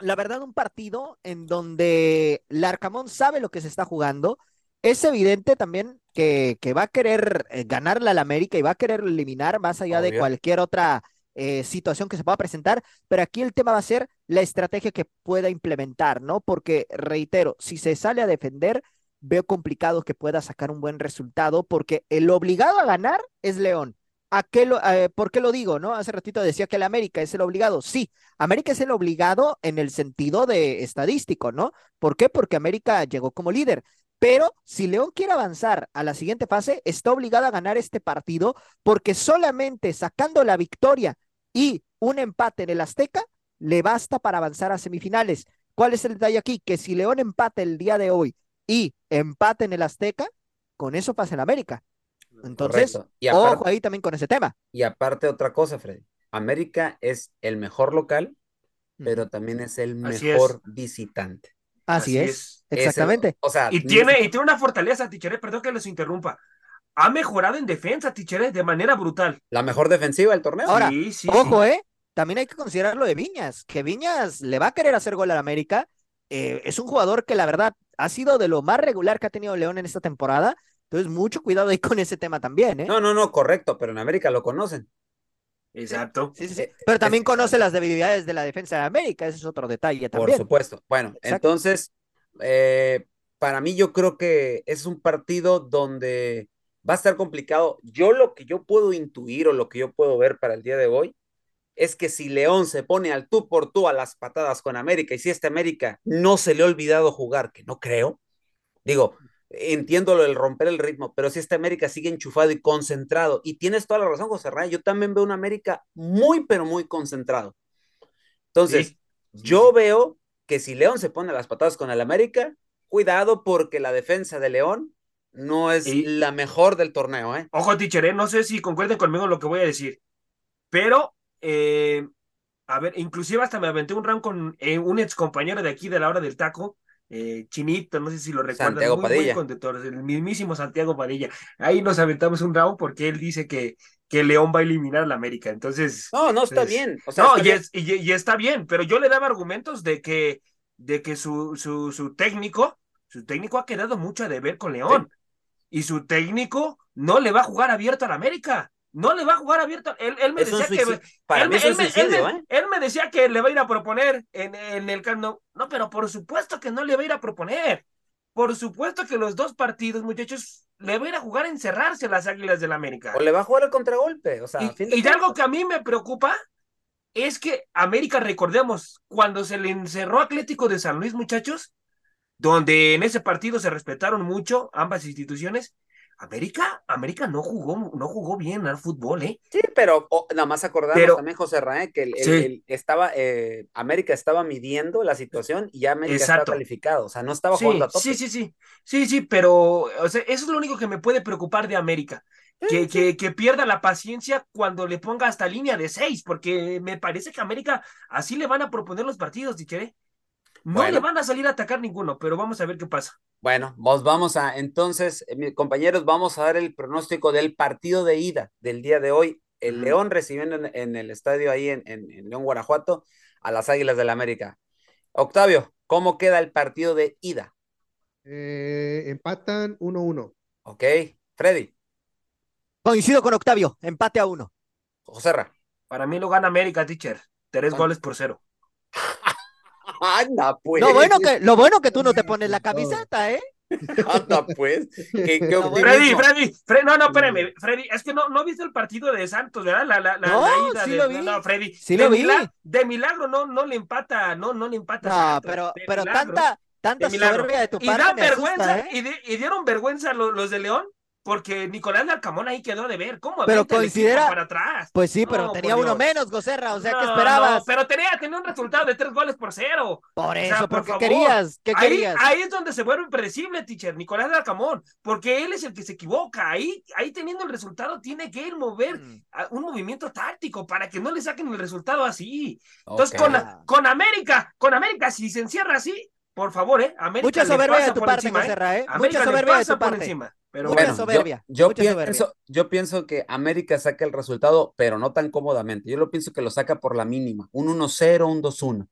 la 0.00 0.16
verdad, 0.16 0.42
un 0.42 0.52
partido 0.52 1.20
en 1.22 1.46
donde 1.46 2.44
Larcamón 2.48 3.08
sabe 3.08 3.38
lo 3.38 3.50
que 3.50 3.60
se 3.60 3.68
está 3.68 3.84
jugando. 3.84 4.36
Es 4.82 5.04
evidente 5.04 5.54
también 5.54 6.00
que, 6.12 6.58
que 6.60 6.72
va 6.72 6.82
a 6.82 6.88
querer 6.88 7.46
eh, 7.50 7.62
ganarle 7.68 8.10
al 8.10 8.18
América 8.18 8.58
y 8.58 8.62
va 8.62 8.70
a 8.70 8.74
querer 8.74 9.02
eliminar 9.02 9.60
más 9.60 9.80
allá 9.80 10.00
de 10.00 10.18
cualquier 10.18 10.58
otra 10.58 11.04
eh, 11.36 11.62
situación 11.62 12.08
que 12.08 12.16
se 12.16 12.24
pueda 12.24 12.36
presentar, 12.36 12.82
pero 13.06 13.22
aquí 13.22 13.40
el 13.42 13.54
tema 13.54 13.70
va 13.70 13.78
a 13.78 13.82
ser 13.82 14.08
la 14.26 14.40
estrategia 14.40 14.90
que 14.90 15.06
pueda 15.22 15.50
implementar, 15.50 16.20
¿no? 16.20 16.40
Porque, 16.40 16.86
reitero, 16.90 17.56
si 17.60 17.76
se 17.76 17.94
sale 17.94 18.22
a 18.22 18.26
defender, 18.26 18.82
veo 19.20 19.44
complicado 19.44 20.02
que 20.02 20.14
pueda 20.14 20.42
sacar 20.42 20.72
un 20.72 20.80
buen 20.80 20.98
resultado, 20.98 21.62
porque 21.62 22.04
el 22.08 22.28
obligado 22.30 22.80
a 22.80 22.86
ganar 22.86 23.20
es 23.42 23.56
León. 23.56 23.96
¿A 24.36 24.42
qué 24.42 24.66
lo, 24.66 24.82
eh, 24.84 25.10
¿Por 25.10 25.30
qué 25.30 25.40
lo 25.40 25.52
digo, 25.52 25.78
no? 25.78 25.94
Hace 25.94 26.10
ratito 26.10 26.42
decía 26.42 26.66
que 26.66 26.74
el 26.74 26.82
América 26.82 27.22
es 27.22 27.32
el 27.34 27.40
obligado. 27.40 27.82
Sí, 27.82 28.10
América 28.36 28.72
es 28.72 28.80
el 28.80 28.90
obligado 28.90 29.60
en 29.62 29.78
el 29.78 29.90
sentido 29.90 30.46
de 30.46 30.82
estadístico, 30.82 31.52
¿no? 31.52 31.70
¿Por 32.00 32.16
qué? 32.16 32.28
Porque 32.28 32.56
América 32.56 33.04
llegó 33.04 33.30
como 33.30 33.52
líder. 33.52 33.84
Pero 34.18 34.52
si 34.64 34.88
León 34.88 35.12
quiere 35.14 35.32
avanzar 35.32 35.88
a 35.92 36.02
la 36.02 36.14
siguiente 36.14 36.48
fase, 36.48 36.82
está 36.84 37.12
obligado 37.12 37.46
a 37.46 37.52
ganar 37.52 37.76
este 37.76 38.00
partido 38.00 38.56
porque 38.82 39.14
solamente 39.14 39.92
sacando 39.92 40.42
la 40.42 40.56
victoria 40.56 41.14
y 41.52 41.84
un 42.00 42.18
empate 42.18 42.64
en 42.64 42.70
el 42.70 42.80
Azteca 42.80 43.22
le 43.60 43.82
basta 43.82 44.18
para 44.18 44.38
avanzar 44.38 44.72
a 44.72 44.78
semifinales. 44.78 45.44
¿Cuál 45.76 45.94
es 45.94 46.04
el 46.04 46.14
detalle 46.14 46.38
aquí? 46.38 46.60
Que 46.64 46.76
si 46.76 46.96
León 46.96 47.20
empate 47.20 47.62
el 47.62 47.78
día 47.78 47.98
de 47.98 48.10
hoy 48.10 48.34
y 48.66 48.94
empate 49.10 49.66
en 49.66 49.74
el 49.74 49.82
Azteca, 49.82 50.26
con 50.76 50.96
eso 50.96 51.14
pasa 51.14 51.34
en 51.34 51.40
América. 51.40 51.84
Entonces, 52.42 52.92
Correcto. 52.92 53.12
Y 53.20 53.28
aparte, 53.28 53.54
ojo 53.56 53.66
ahí 53.66 53.80
también 53.80 54.02
con 54.02 54.14
ese 54.14 54.26
tema. 54.28 54.54
y 54.72 54.82
aparte 54.82 55.28
otra 55.28 55.52
cosa, 55.52 55.78
Freddy. 55.78 56.04
América 56.30 56.98
es 57.00 57.32
el 57.42 57.56
mejor 57.56 57.94
local, 57.94 58.36
pero 58.96 59.28
también 59.28 59.60
es 59.60 59.78
el 59.78 60.04
Así 60.04 60.26
mejor 60.26 60.60
visitante. 60.64 61.50
Así, 61.86 62.18
así 62.18 62.18
es, 62.18 62.30
es. 62.30 62.36
Es 62.36 62.64
el- 62.70 62.78
exactamente. 62.78 63.36
o 63.40 63.50
sea, 63.50 63.68
Y 63.70 63.80
tiene, 63.86 64.20
y 64.20 64.28
tiene 64.30 64.40
una 64.44 64.58
fortaleza, 64.58 65.08
teacher, 65.08 65.38
perdón 65.40 65.62
que 65.62 65.72
los 65.72 65.86
interrumpa. 65.86 66.38
Ha 66.96 67.10
mejorado 67.10 67.56
en 67.56 67.66
defensa, 67.66 68.14
teacher, 68.14 68.52
de 68.52 68.62
manera 68.62 68.94
brutal. 68.94 69.40
la 69.50 69.62
mejor 69.62 69.88
defensiva 69.88 70.32
del 70.32 70.42
torneo. 70.42 70.68
Ahora, 70.68 70.88
sí, 70.88 71.12
sí, 71.12 71.28
Ojo, 71.30 71.64
sí. 71.64 71.70
¿eh? 71.70 71.82
También 72.14 72.38
hay 72.38 72.46
que 72.46 72.54
considerar 72.56 72.96
lo 72.96 73.04
de 73.06 73.14
Viñas, 73.16 73.64
que 73.64 73.82
Viñas 73.82 74.40
le 74.40 74.58
va 74.60 74.68
a 74.68 74.72
querer 74.72 74.94
hacer 74.94 75.16
gol 75.16 75.30
al 75.30 75.38
América. 75.38 75.88
Eh, 76.30 76.62
es 76.64 76.78
un 76.78 76.86
jugador 76.86 77.24
que 77.24 77.34
la 77.34 77.46
verdad 77.46 77.74
ha 77.98 78.08
sido 78.08 78.38
de 78.38 78.48
lo 78.48 78.62
más 78.62 78.78
regular 78.78 79.18
que 79.18 79.26
ha 79.26 79.30
tenido 79.30 79.56
León 79.56 79.78
en 79.78 79.86
esta 79.86 80.00
temporada. 80.00 80.56
Entonces, 80.90 81.10
mucho 81.12 81.42
cuidado 81.42 81.68
ahí 81.70 81.78
con 81.78 81.98
ese 81.98 82.16
tema 82.16 82.40
también, 82.40 82.80
¿eh? 82.80 82.86
No, 82.86 83.00
no, 83.00 83.14
no, 83.14 83.30
correcto, 83.32 83.78
pero 83.78 83.92
en 83.92 83.98
América 83.98 84.30
lo 84.30 84.42
conocen. 84.42 84.88
Exacto. 85.72 86.32
Sí, 86.36 86.48
sí, 86.48 86.54
sí. 86.54 86.62
eh, 86.62 86.74
Pero 86.84 86.98
también 86.98 87.22
es- 87.22 87.24
conoce 87.24 87.58
las 87.58 87.72
debilidades 87.72 88.26
de 88.26 88.32
la 88.34 88.42
defensa 88.44 88.76
de 88.76 88.82
América, 88.84 89.26
ese 89.26 89.38
es 89.38 89.44
otro 89.44 89.68
detalle 89.68 90.08
Por 90.10 90.28
también. 90.28 90.38
supuesto. 90.38 90.82
Bueno, 90.88 91.16
Exacto. 91.22 91.48
entonces, 91.48 91.92
eh, 92.40 93.06
para 93.38 93.60
mí 93.60 93.74
yo 93.74 93.92
creo 93.92 94.16
que 94.16 94.62
es 94.66 94.86
un 94.86 95.00
partido 95.00 95.60
donde 95.60 96.48
va 96.88 96.94
a 96.94 96.96
estar 96.96 97.16
complicado. 97.16 97.78
Yo 97.82 98.12
lo 98.12 98.34
que 98.34 98.44
yo 98.44 98.62
puedo 98.64 98.92
intuir 98.92 99.48
o 99.48 99.52
lo 99.52 99.68
que 99.68 99.80
yo 99.80 99.92
puedo 99.92 100.16
ver 100.18 100.38
para 100.38 100.54
el 100.54 100.62
día 100.62 100.76
de 100.76 100.86
hoy 100.86 101.16
es 101.76 101.96
que 101.96 102.08
si 102.10 102.28
León 102.28 102.66
se 102.66 102.82
pone 102.84 103.12
al 103.12 103.28
tú 103.28 103.48
por 103.48 103.72
tú 103.72 103.88
a 103.88 103.92
las 103.94 104.16
patadas 104.16 104.62
con 104.62 104.76
América 104.76 105.14
y 105.14 105.18
si 105.20 105.30
este 105.30 105.48
América 105.48 106.00
no 106.04 106.36
se 106.38 106.54
le 106.54 106.62
ha 106.64 106.66
olvidado 106.66 107.12
jugar, 107.12 107.52
que 107.52 107.64
no 107.64 107.80
creo, 107.80 108.20
digo, 108.84 109.16
entiendo 109.58 110.14
lo 110.16 110.22
del 110.22 110.34
romper 110.34 110.68
el 110.68 110.78
ritmo, 110.78 111.14
pero 111.14 111.30
si 111.30 111.38
este 111.38 111.54
América 111.54 111.88
sigue 111.88 112.08
enchufado 112.08 112.50
y 112.50 112.60
concentrado, 112.60 113.40
y 113.44 113.58
tienes 113.58 113.86
toda 113.86 114.00
la 114.00 114.08
razón, 114.08 114.28
José 114.28 114.50
Ray, 114.50 114.70
yo 114.70 114.80
también 114.82 115.14
veo 115.14 115.24
un 115.24 115.32
América 115.32 115.84
muy, 115.94 116.46
pero 116.46 116.64
muy 116.64 116.86
concentrado. 116.86 117.54
Entonces, 118.48 118.88
Sí, 118.88 118.98
yo 119.32 119.72
veo 119.72 120.18
que 120.46 120.60
si 120.60 120.74
León 120.74 120.98
se 120.98 121.10
pone 121.10 121.32
las 121.32 121.46
patadas 121.46 121.76
con 121.76 121.90
el 121.90 122.00
América, 122.00 122.54
cuidado 122.88 123.42
porque 123.44 123.80
la 123.80 123.92
defensa 123.92 124.38
de 124.38 124.50
León 124.50 124.94
no 125.32 125.72
es 125.72 125.86
Y- 125.86 126.04
la 126.04 126.30
mejor 126.32 126.76
del 126.76 126.92
torneo, 126.92 127.36
¿eh? 127.36 127.48
Ojo, 127.50 127.76
teacher, 127.76 128.04
¿eh? 128.04 128.14
no 128.14 128.26
sé 128.28 128.44
si 128.44 128.60
concuerden 128.60 128.98
conmigo 128.98 129.24
en 129.24 129.30
lo 129.30 129.38
que 129.38 129.46
voy 129.48 129.60
a 129.60 129.64
decir, 129.64 130.00
pero, 130.70 131.14
eh, 131.40 132.06
a 132.66 132.80
ver, 132.80 132.94
inclusive 132.96 133.42
hasta 133.42 133.60
me 133.60 133.66
aventé 133.68 133.94
un 133.94 134.04
round 134.04 134.22
con 134.22 134.56
eh, 134.58 134.78
un 134.78 134.98
ex 134.98 135.14
compañero 135.14 135.62
de 135.62 135.70
aquí 135.70 135.88
de 135.88 136.00
la 136.00 136.08
hora 136.08 136.20
del 136.20 136.36
taco, 136.36 136.76
eh, 137.10 137.46
Chinito, 137.50 138.00
no 138.00 138.10
sé 138.10 138.18
si 138.18 138.32
lo 138.32 138.42
recuerdan, 138.42 138.74
Santiago 138.74 138.96
muy 138.96 139.32
conductor, 139.32 139.76
el 139.84 140.02
mismísimo 140.02 140.54
Santiago 140.56 140.96
Padilla. 140.96 141.30
Ahí 141.58 141.82
nos 141.82 141.98
aventamos 141.98 142.40
un 142.40 142.54
round 142.54 142.76
porque 142.78 143.08
él 143.08 143.18
dice 143.18 143.46
que, 143.46 143.76
que 144.08 144.24
León 144.24 144.52
va 144.54 144.60
a 144.60 144.62
eliminar 144.62 145.04
a 145.04 145.06
la 145.06 145.14
América, 145.14 145.50
entonces... 145.50 146.08
No, 146.12 146.32
no 146.32 146.44
está 146.44 146.62
pues, 146.62 146.70
bien. 146.70 146.98
O 147.06 147.12
sea, 147.12 147.24
no, 147.24 147.36
está 147.36 147.40
y, 147.40 147.44
bien. 147.44 147.56
es- 147.58 147.70
y- 147.72 147.94
y 148.08 148.12
está 148.12 148.36
bien, 148.36 148.66
pero 148.66 148.82
yo 148.82 148.98
le 148.98 149.08
daba 149.08 149.26
argumentos 149.26 149.82
de 149.82 150.00
que, 150.00 150.40
de 150.76 151.02
que 151.02 151.16
su, 151.16 151.56
su, 151.56 151.92
su 151.92 152.14
técnico, 152.14 152.78
su 153.08 153.24
técnico 153.24 153.58
ha 153.58 153.66
quedado 153.66 153.96
mucho 153.96 154.24
a 154.24 154.28
deber 154.28 154.58
con 154.58 154.72
León. 154.72 155.08
Y 155.70 155.82
su 155.82 156.06
técnico 156.06 156.78
no 156.94 157.18
le 157.20 157.32
va 157.32 157.40
a 157.40 157.44
jugar 157.44 157.70
abierto 157.70 158.04
a 158.04 158.08
la 158.08 158.14
América. 158.14 158.70
No 158.94 159.12
le 159.12 159.24
va 159.24 159.34
a 159.34 159.38
jugar 159.38 159.60
abierto. 159.60 159.94
Él, 159.98 160.16
él 160.20 160.32
me 160.32 160.44
decía 160.44 160.66
que. 160.68 161.00
Para 161.26 161.42
él 161.42 161.48
mí 161.50 161.56
es 161.56 161.64
él 161.64 161.76
él 161.78 162.14
¿eh? 162.14 162.44
él 162.48 162.64
me 162.70 162.78
decía 162.78 163.10
que 163.10 163.28
le 163.28 163.40
va 163.40 163.48
a 163.48 163.52
ir 163.52 163.58
a 163.58 163.66
proponer 163.66 164.24
en, 164.32 164.54
en 164.54 164.88
el 164.88 165.02
Camp. 165.02 165.20
No, 165.20 165.68
pero 165.68 165.90
por 165.90 166.08
supuesto 166.08 166.60
que 166.60 166.70
no 166.70 166.84
le 166.84 166.94
va 166.94 167.02
a 167.02 167.04
ir 167.04 167.12
a 167.12 167.20
proponer. 167.20 167.84
Por 168.32 168.54
supuesto 168.54 169.04
que 169.06 169.18
los 169.18 169.34
dos 169.34 169.54
partidos, 169.54 170.04
muchachos, 170.04 170.66
le 170.78 170.98
va 170.98 171.06
a 171.06 171.08
ir 171.08 171.14
a 171.16 171.20
jugar 171.20 171.46
a 171.46 171.48
encerrarse 171.48 172.06
a 172.06 172.08
las 172.08 172.28
Águilas 172.28 172.60
del 172.60 172.70
la 172.70 172.76
América. 172.76 173.14
O 173.16 173.20
le 173.20 173.32
va 173.32 173.40
a 173.40 173.44
jugar 173.44 173.64
al 173.64 173.70
contragolpe. 173.70 174.40
O 174.40 174.46
sea, 174.46 174.62
Y, 174.62 174.66
a 174.66 174.72
fin 174.72 174.88
de 174.88 174.96
y 174.96 175.02
de 175.02 175.08
algo 175.08 175.34
que 175.34 175.42
a 175.42 175.48
mí 175.48 175.64
me 175.64 175.82
preocupa 175.82 176.36
es 177.14 177.40
que 177.40 177.64
América, 177.72 178.20
recordemos, 178.20 179.00
cuando 179.08 179.44
se 179.44 179.58
le 179.58 179.70
encerró 179.70 180.20
Atlético 180.20 180.68
de 180.68 180.78
San 180.78 180.98
Luis, 180.98 181.14
muchachos, 181.14 181.72
donde 182.38 182.94
en 182.94 183.02
ese 183.02 183.20
partido 183.20 183.58
se 183.58 183.70
respetaron 183.70 184.22
mucho 184.22 184.70
ambas 184.72 185.04
instituciones, 185.04 185.74
América, 186.18 186.82
América 186.86 187.26
no 187.26 187.42
jugó, 187.42 187.90
no 187.94 188.08
jugó 188.08 188.36
bien 188.36 188.66
al 188.66 188.78
fútbol, 188.78 189.22
¿eh? 189.22 189.40
Sí, 189.50 189.60
pero 189.74 190.06
oh, 190.10 190.26
nada 190.34 190.46
más 190.46 190.64
acordarnos 190.64 191.00
Pero- 191.02 191.16
también, 191.16 191.36
José 191.36 191.60
Raé, 191.60 191.92
que 191.92 192.04
el, 192.04 192.14
el- 192.16 192.24
Sí. 192.24 192.30
el- 192.30 192.64
estaba, 192.66 193.10
eh, 193.14 193.66
América 193.74 194.14
estaba 194.14 194.44
midiendo 194.44 195.02
la 195.02 195.14
situación 195.14 195.68
y 195.72 195.80
ya 195.80 195.92
América 195.92 196.16
Exacto. 196.16 196.42
estaba 196.42 196.54
calificado. 196.56 197.06
O 197.06 197.08
sea, 197.08 197.22
no 197.22 197.32
estaba 197.32 197.56
Sí, 197.56 197.64
jugando 197.64 197.86
a 197.86 197.88
tope. 197.88 198.02
sí, 198.02 198.14
sí, 198.14 198.28
sí, 198.28 198.54
sí, 198.84 199.06
sí, 199.06 199.20
pero 199.22 199.54
o 199.54 200.08
sea, 200.08 200.22
eso 200.22 200.44
es 200.44 200.48
lo 200.48 200.58
único 200.58 200.76
que 200.78 200.86
me 200.86 200.98
puede 200.98 201.20
preocupar 201.20 201.68
de 201.68 201.76
América. 201.76 202.24
Que, 202.70 202.88
que, 202.88 203.14
que 203.16 203.30
pierda 203.32 203.66
la 203.66 203.82
paciencia 203.82 204.46
cuando 204.52 204.86
le 204.86 204.98
ponga 204.98 205.26
hasta 205.26 205.46
línea 205.46 205.76
de 205.76 205.88
seis, 205.90 206.22
porque 206.22 206.80
me 206.80 206.96
parece 206.96 207.30
que 207.30 207.40
América 207.42 207.84
así 208.08 208.36
le 208.36 208.46
van 208.46 208.62
a 208.62 208.70
proponer 208.70 209.04
los 209.04 209.18
partidos, 209.18 209.56
Dichere. 209.56 209.94
No 210.64 210.72
Bueno. 210.80 210.92
le 210.92 211.00
van 211.00 211.16
a 211.18 211.22
salir 211.24 211.46
a 211.46 211.50
atacar 211.50 211.80
ninguno, 211.80 212.18
pero 212.18 212.36
vamos 212.36 212.60
a 212.60 212.66
ver 212.66 212.78
qué 212.78 212.86
pasa. 212.86 213.20
Bueno, 213.40 213.74
vos 213.76 214.02
vamos 214.02 214.36
a, 214.36 214.56
entonces, 214.56 215.24
eh, 215.28 215.36
mis 215.36 215.54
compañeros, 215.54 216.04
vamos 216.06 216.38
a 216.38 216.44
dar 216.44 216.56
el 216.56 216.74
pronóstico 216.74 217.30
del 217.32 217.54
partido 217.54 218.04
de 218.04 218.16
ida 218.18 218.50
del 218.60 218.80
día 218.82 219.00
de 219.00 219.10
hoy. 219.12 219.42
El. 219.60 219.82
León 219.82 220.10
recibiendo 220.10 220.56
en, 220.56 220.70
en 220.74 220.96
el 220.96 221.10
estadio 221.10 221.50
ahí 221.50 221.68
en, 221.68 221.82
en- 221.86 222.10
en 222.10 222.30
León, 222.30 222.44
Guanajuato, 222.44 223.04
a 223.42 223.50
las 223.52 223.68
Águilas 223.68 223.96
del 223.96 224.06
la 224.08 224.12
América. 224.14 224.58
Octavio, 225.12 225.74
¿cómo 225.86 226.18
queda 226.18 226.38
el 226.40 226.52
partido 226.52 226.94
de 226.94 227.18
ida? 227.22 227.54
Eh, 228.24 229.04
empatan 229.08 229.76
1-1. 229.80 230.34
Ok, 230.64 230.84
Freddy, 231.36 231.74
Coincido 232.86 233.20
con 233.20 233.34
Octavio, 233.34 233.76
empate 233.82 234.20
a 234.20 234.26
uno. 234.26 234.52
Joserra, 235.06 235.50
Para 235.88 236.06
mí 236.06 236.18
lo 236.18 236.28
gana 236.28 236.48
América, 236.48 236.84
teacher. 236.86 237.20
Tres 237.50 237.74
goles 237.74 237.98
por 237.98 238.14
cero. 238.14 238.42
Anda, 240.00 240.56
pues. 240.62 240.80
Lo 240.82 240.92
bueno 240.94 241.18
que, 241.20 241.40
lo 241.40 241.56
bueno 241.56 241.80
que 241.80 241.90
tú 241.90 242.02
no 242.02 242.12
te 242.14 242.24
pones 242.24 242.50
la 242.50 242.60
camiseta, 242.60 243.30
¿eh? 243.30 243.42
Anda, 244.06 244.46
pues. 244.46 244.88
¿Qué, 245.12 245.40
qué 245.40 245.48
No. 245.50 245.74
Freddy, 245.74 246.14
Freddy, 246.14 246.52
Freddy, 246.66 246.84
no, 246.84 246.96
no, 246.96 247.06
espérame, 247.06 247.52
Freddy, 247.58 247.88
es 247.90 248.02
que 248.02 248.14
no, 248.14 248.28
no 248.28 248.44
viste 248.44 248.62
el 248.62 248.72
partido 248.72 249.12
de 249.12 249.26
Santos, 249.26 249.64
¿verdad? 249.64 249.86
La, 249.86 250.00
la, 250.00 250.18
la, 250.18 250.28
No, 250.28 250.40
la 250.42 250.70
ida 250.70 250.84
sí 250.84 250.90
de, 250.90 250.96
lo 250.96 251.08
vi. 251.08 251.18
No, 251.18 251.42
Freddy, 251.42 251.74
Sí 251.74 251.96
de 251.96 252.04
lo 252.04 252.10
vi. 252.10 252.18
mila- 252.22 252.52
de 252.62 252.84
milagro 252.84 253.26
no, 253.28 253.46
no 253.46 253.66
le 253.66 253.76
empata, 253.76 254.34
no, 254.36 254.52
no 254.52 254.68
le 254.68 254.76
empata. 254.76 255.08
No, 255.08 255.14
Santos, 255.14 255.40
pero, 255.50 255.72
de 255.74 255.82
pero 255.86 256.02
milagro, 256.02 256.34
tanta, 256.34 256.60
tanta 256.80 257.06
de 257.06 257.12
milagro. 257.12 257.36
soberbia 257.36 257.60
de 257.60 257.68
tu 257.68 257.78
Y 257.80 257.86
parte 257.86 258.02
dan 258.02 258.14
me 258.16 258.22
vergüenza, 258.22 258.74
asusta, 258.74 258.78
¿eh? 258.80 258.88
y, 258.92 259.00
di- 259.02 259.20
y 259.24 259.36
dieron 259.36 259.64
vergüenza 259.64 260.12
los, 260.12 260.32
los 260.34 260.50
de 260.50 260.58
León, 260.60 260.84
porque 261.24 261.66
Nicolás 261.68 262.04
Larcamón 262.04 262.46
ahí 262.48 262.60
quedó 262.62 262.86
de 262.86 262.98
ver, 262.98 263.18
¿cómo 263.18 263.44
Pero 263.46 263.66
considera- 263.66 264.28
para 264.28 264.42
atrás? 264.42 264.90
Pues 264.92 265.10
sí, 265.10 265.24
pero 265.26 265.46
No, 265.46 265.52
tenía 265.52 265.74
por 265.74 265.84
uno 265.86 265.96
menos, 265.96 266.30
Gocerra, 266.30 266.74
o 266.74 266.80
sea, 266.80 266.92
¿qué 266.92 267.04
No, 267.06 267.10
esperabas? 267.12 267.50
no, 267.60 267.64
pero 267.64 267.86
tenía, 267.86 268.10
tenía 268.20 268.38
un 268.38 268.44
resultado 268.44 268.84
de 268.84 268.94
tres 268.94 269.10
goles 269.12 269.34
por 269.34 269.50
cero. 269.52 270.02
Por 270.12 270.36
eso, 270.36 270.68
por 270.68 270.68
¿pero 270.68 270.82
qué 270.84 270.88
favor. 270.92 271.00
querías? 271.00 271.60
¿Qué 271.64 271.72
Ahí, 271.74 271.88
querías? 271.88 272.16
ahí 272.20 272.42
es 272.42 272.50
donde 272.50 272.74
se 272.74 272.82
vuelve 272.82 273.04
impredecible, 273.04 273.62
teacher, 273.62 273.96
Nicolás 273.96 274.30
Larcamón, 274.30 274.84
porque 275.00 275.42
él 275.44 275.54
es 275.54 275.64
el 275.64 275.72
que 275.72 275.82
se 275.82 275.94
equivoca. 275.94 276.50
Ahí, 276.50 276.84
ahí 276.94 277.10
teniendo 277.10 277.42
el 277.44 277.50
resultado, 277.50 278.00
tiene 278.02 278.30
que 278.30 278.46
él 278.46 278.56
mover 278.56 279.00
Mm. 279.00 279.22
a- 279.32 279.48
un 279.50 279.62
movimiento 279.62 280.12
táctico 280.12 280.66
para 280.66 280.90
que 280.90 281.00
no 281.00 281.10
le 281.10 281.22
saquen 281.22 281.48
el 281.50 281.58
resultado 281.58 282.04
así. 282.04 282.60
Entonces, 282.86 283.18
con, 283.18 283.34
con 283.64 283.86
América, 283.86 284.54
con 284.58 284.74
América, 284.74 285.10
si 285.10 285.30
se 285.30 285.40
encierra 285.40 285.76
así, 285.78 286.10
por 286.34 286.52
favor, 286.52 286.82
¿eh? 286.82 286.94
América 286.98 287.26
Mucha 287.26 287.46
soberbia 287.46 287.78
de 287.86 287.92
tu 287.92 288.00
parte, 288.00 288.26
encima, 288.26 288.40
¿eh? 288.40 288.42
Gocerra, 288.42 288.78
¿eh? 288.78 288.84
América 288.88 289.18
Mucha 289.20 289.24
soberbia 289.30 289.54
de 289.58 289.64
tu 289.64 289.68
por 289.70 289.78
parte. 289.78 289.96
encima. 289.96 290.34
Pero 290.54 290.68
Mucha 290.68 290.84
bueno, 290.84 290.94
soberbia, 290.94 291.44
yo, 291.48 291.68
yo 291.68 291.68
mucha 291.68 291.84
soberbia. 291.84 292.04
pienso, 292.04 292.34
yo 292.46 292.68
pienso 292.68 293.06
que 293.06 293.24
América 293.28 293.78
saca 293.78 294.04
el 294.04 294.12
resultado, 294.12 294.72
pero 294.76 294.98
no 294.98 295.12
tan 295.12 295.30
cómodamente. 295.30 295.90
Yo 295.90 295.96
lo 295.96 296.10
pienso 296.12 296.32
que 296.32 296.42
lo 296.42 296.50
saca 296.50 296.78
por 296.80 296.96
la 296.96 297.04
mínima, 297.04 297.48
un 297.52 297.68
1-0, 297.68 298.28
un 298.28 298.40
2-1. 298.40 298.88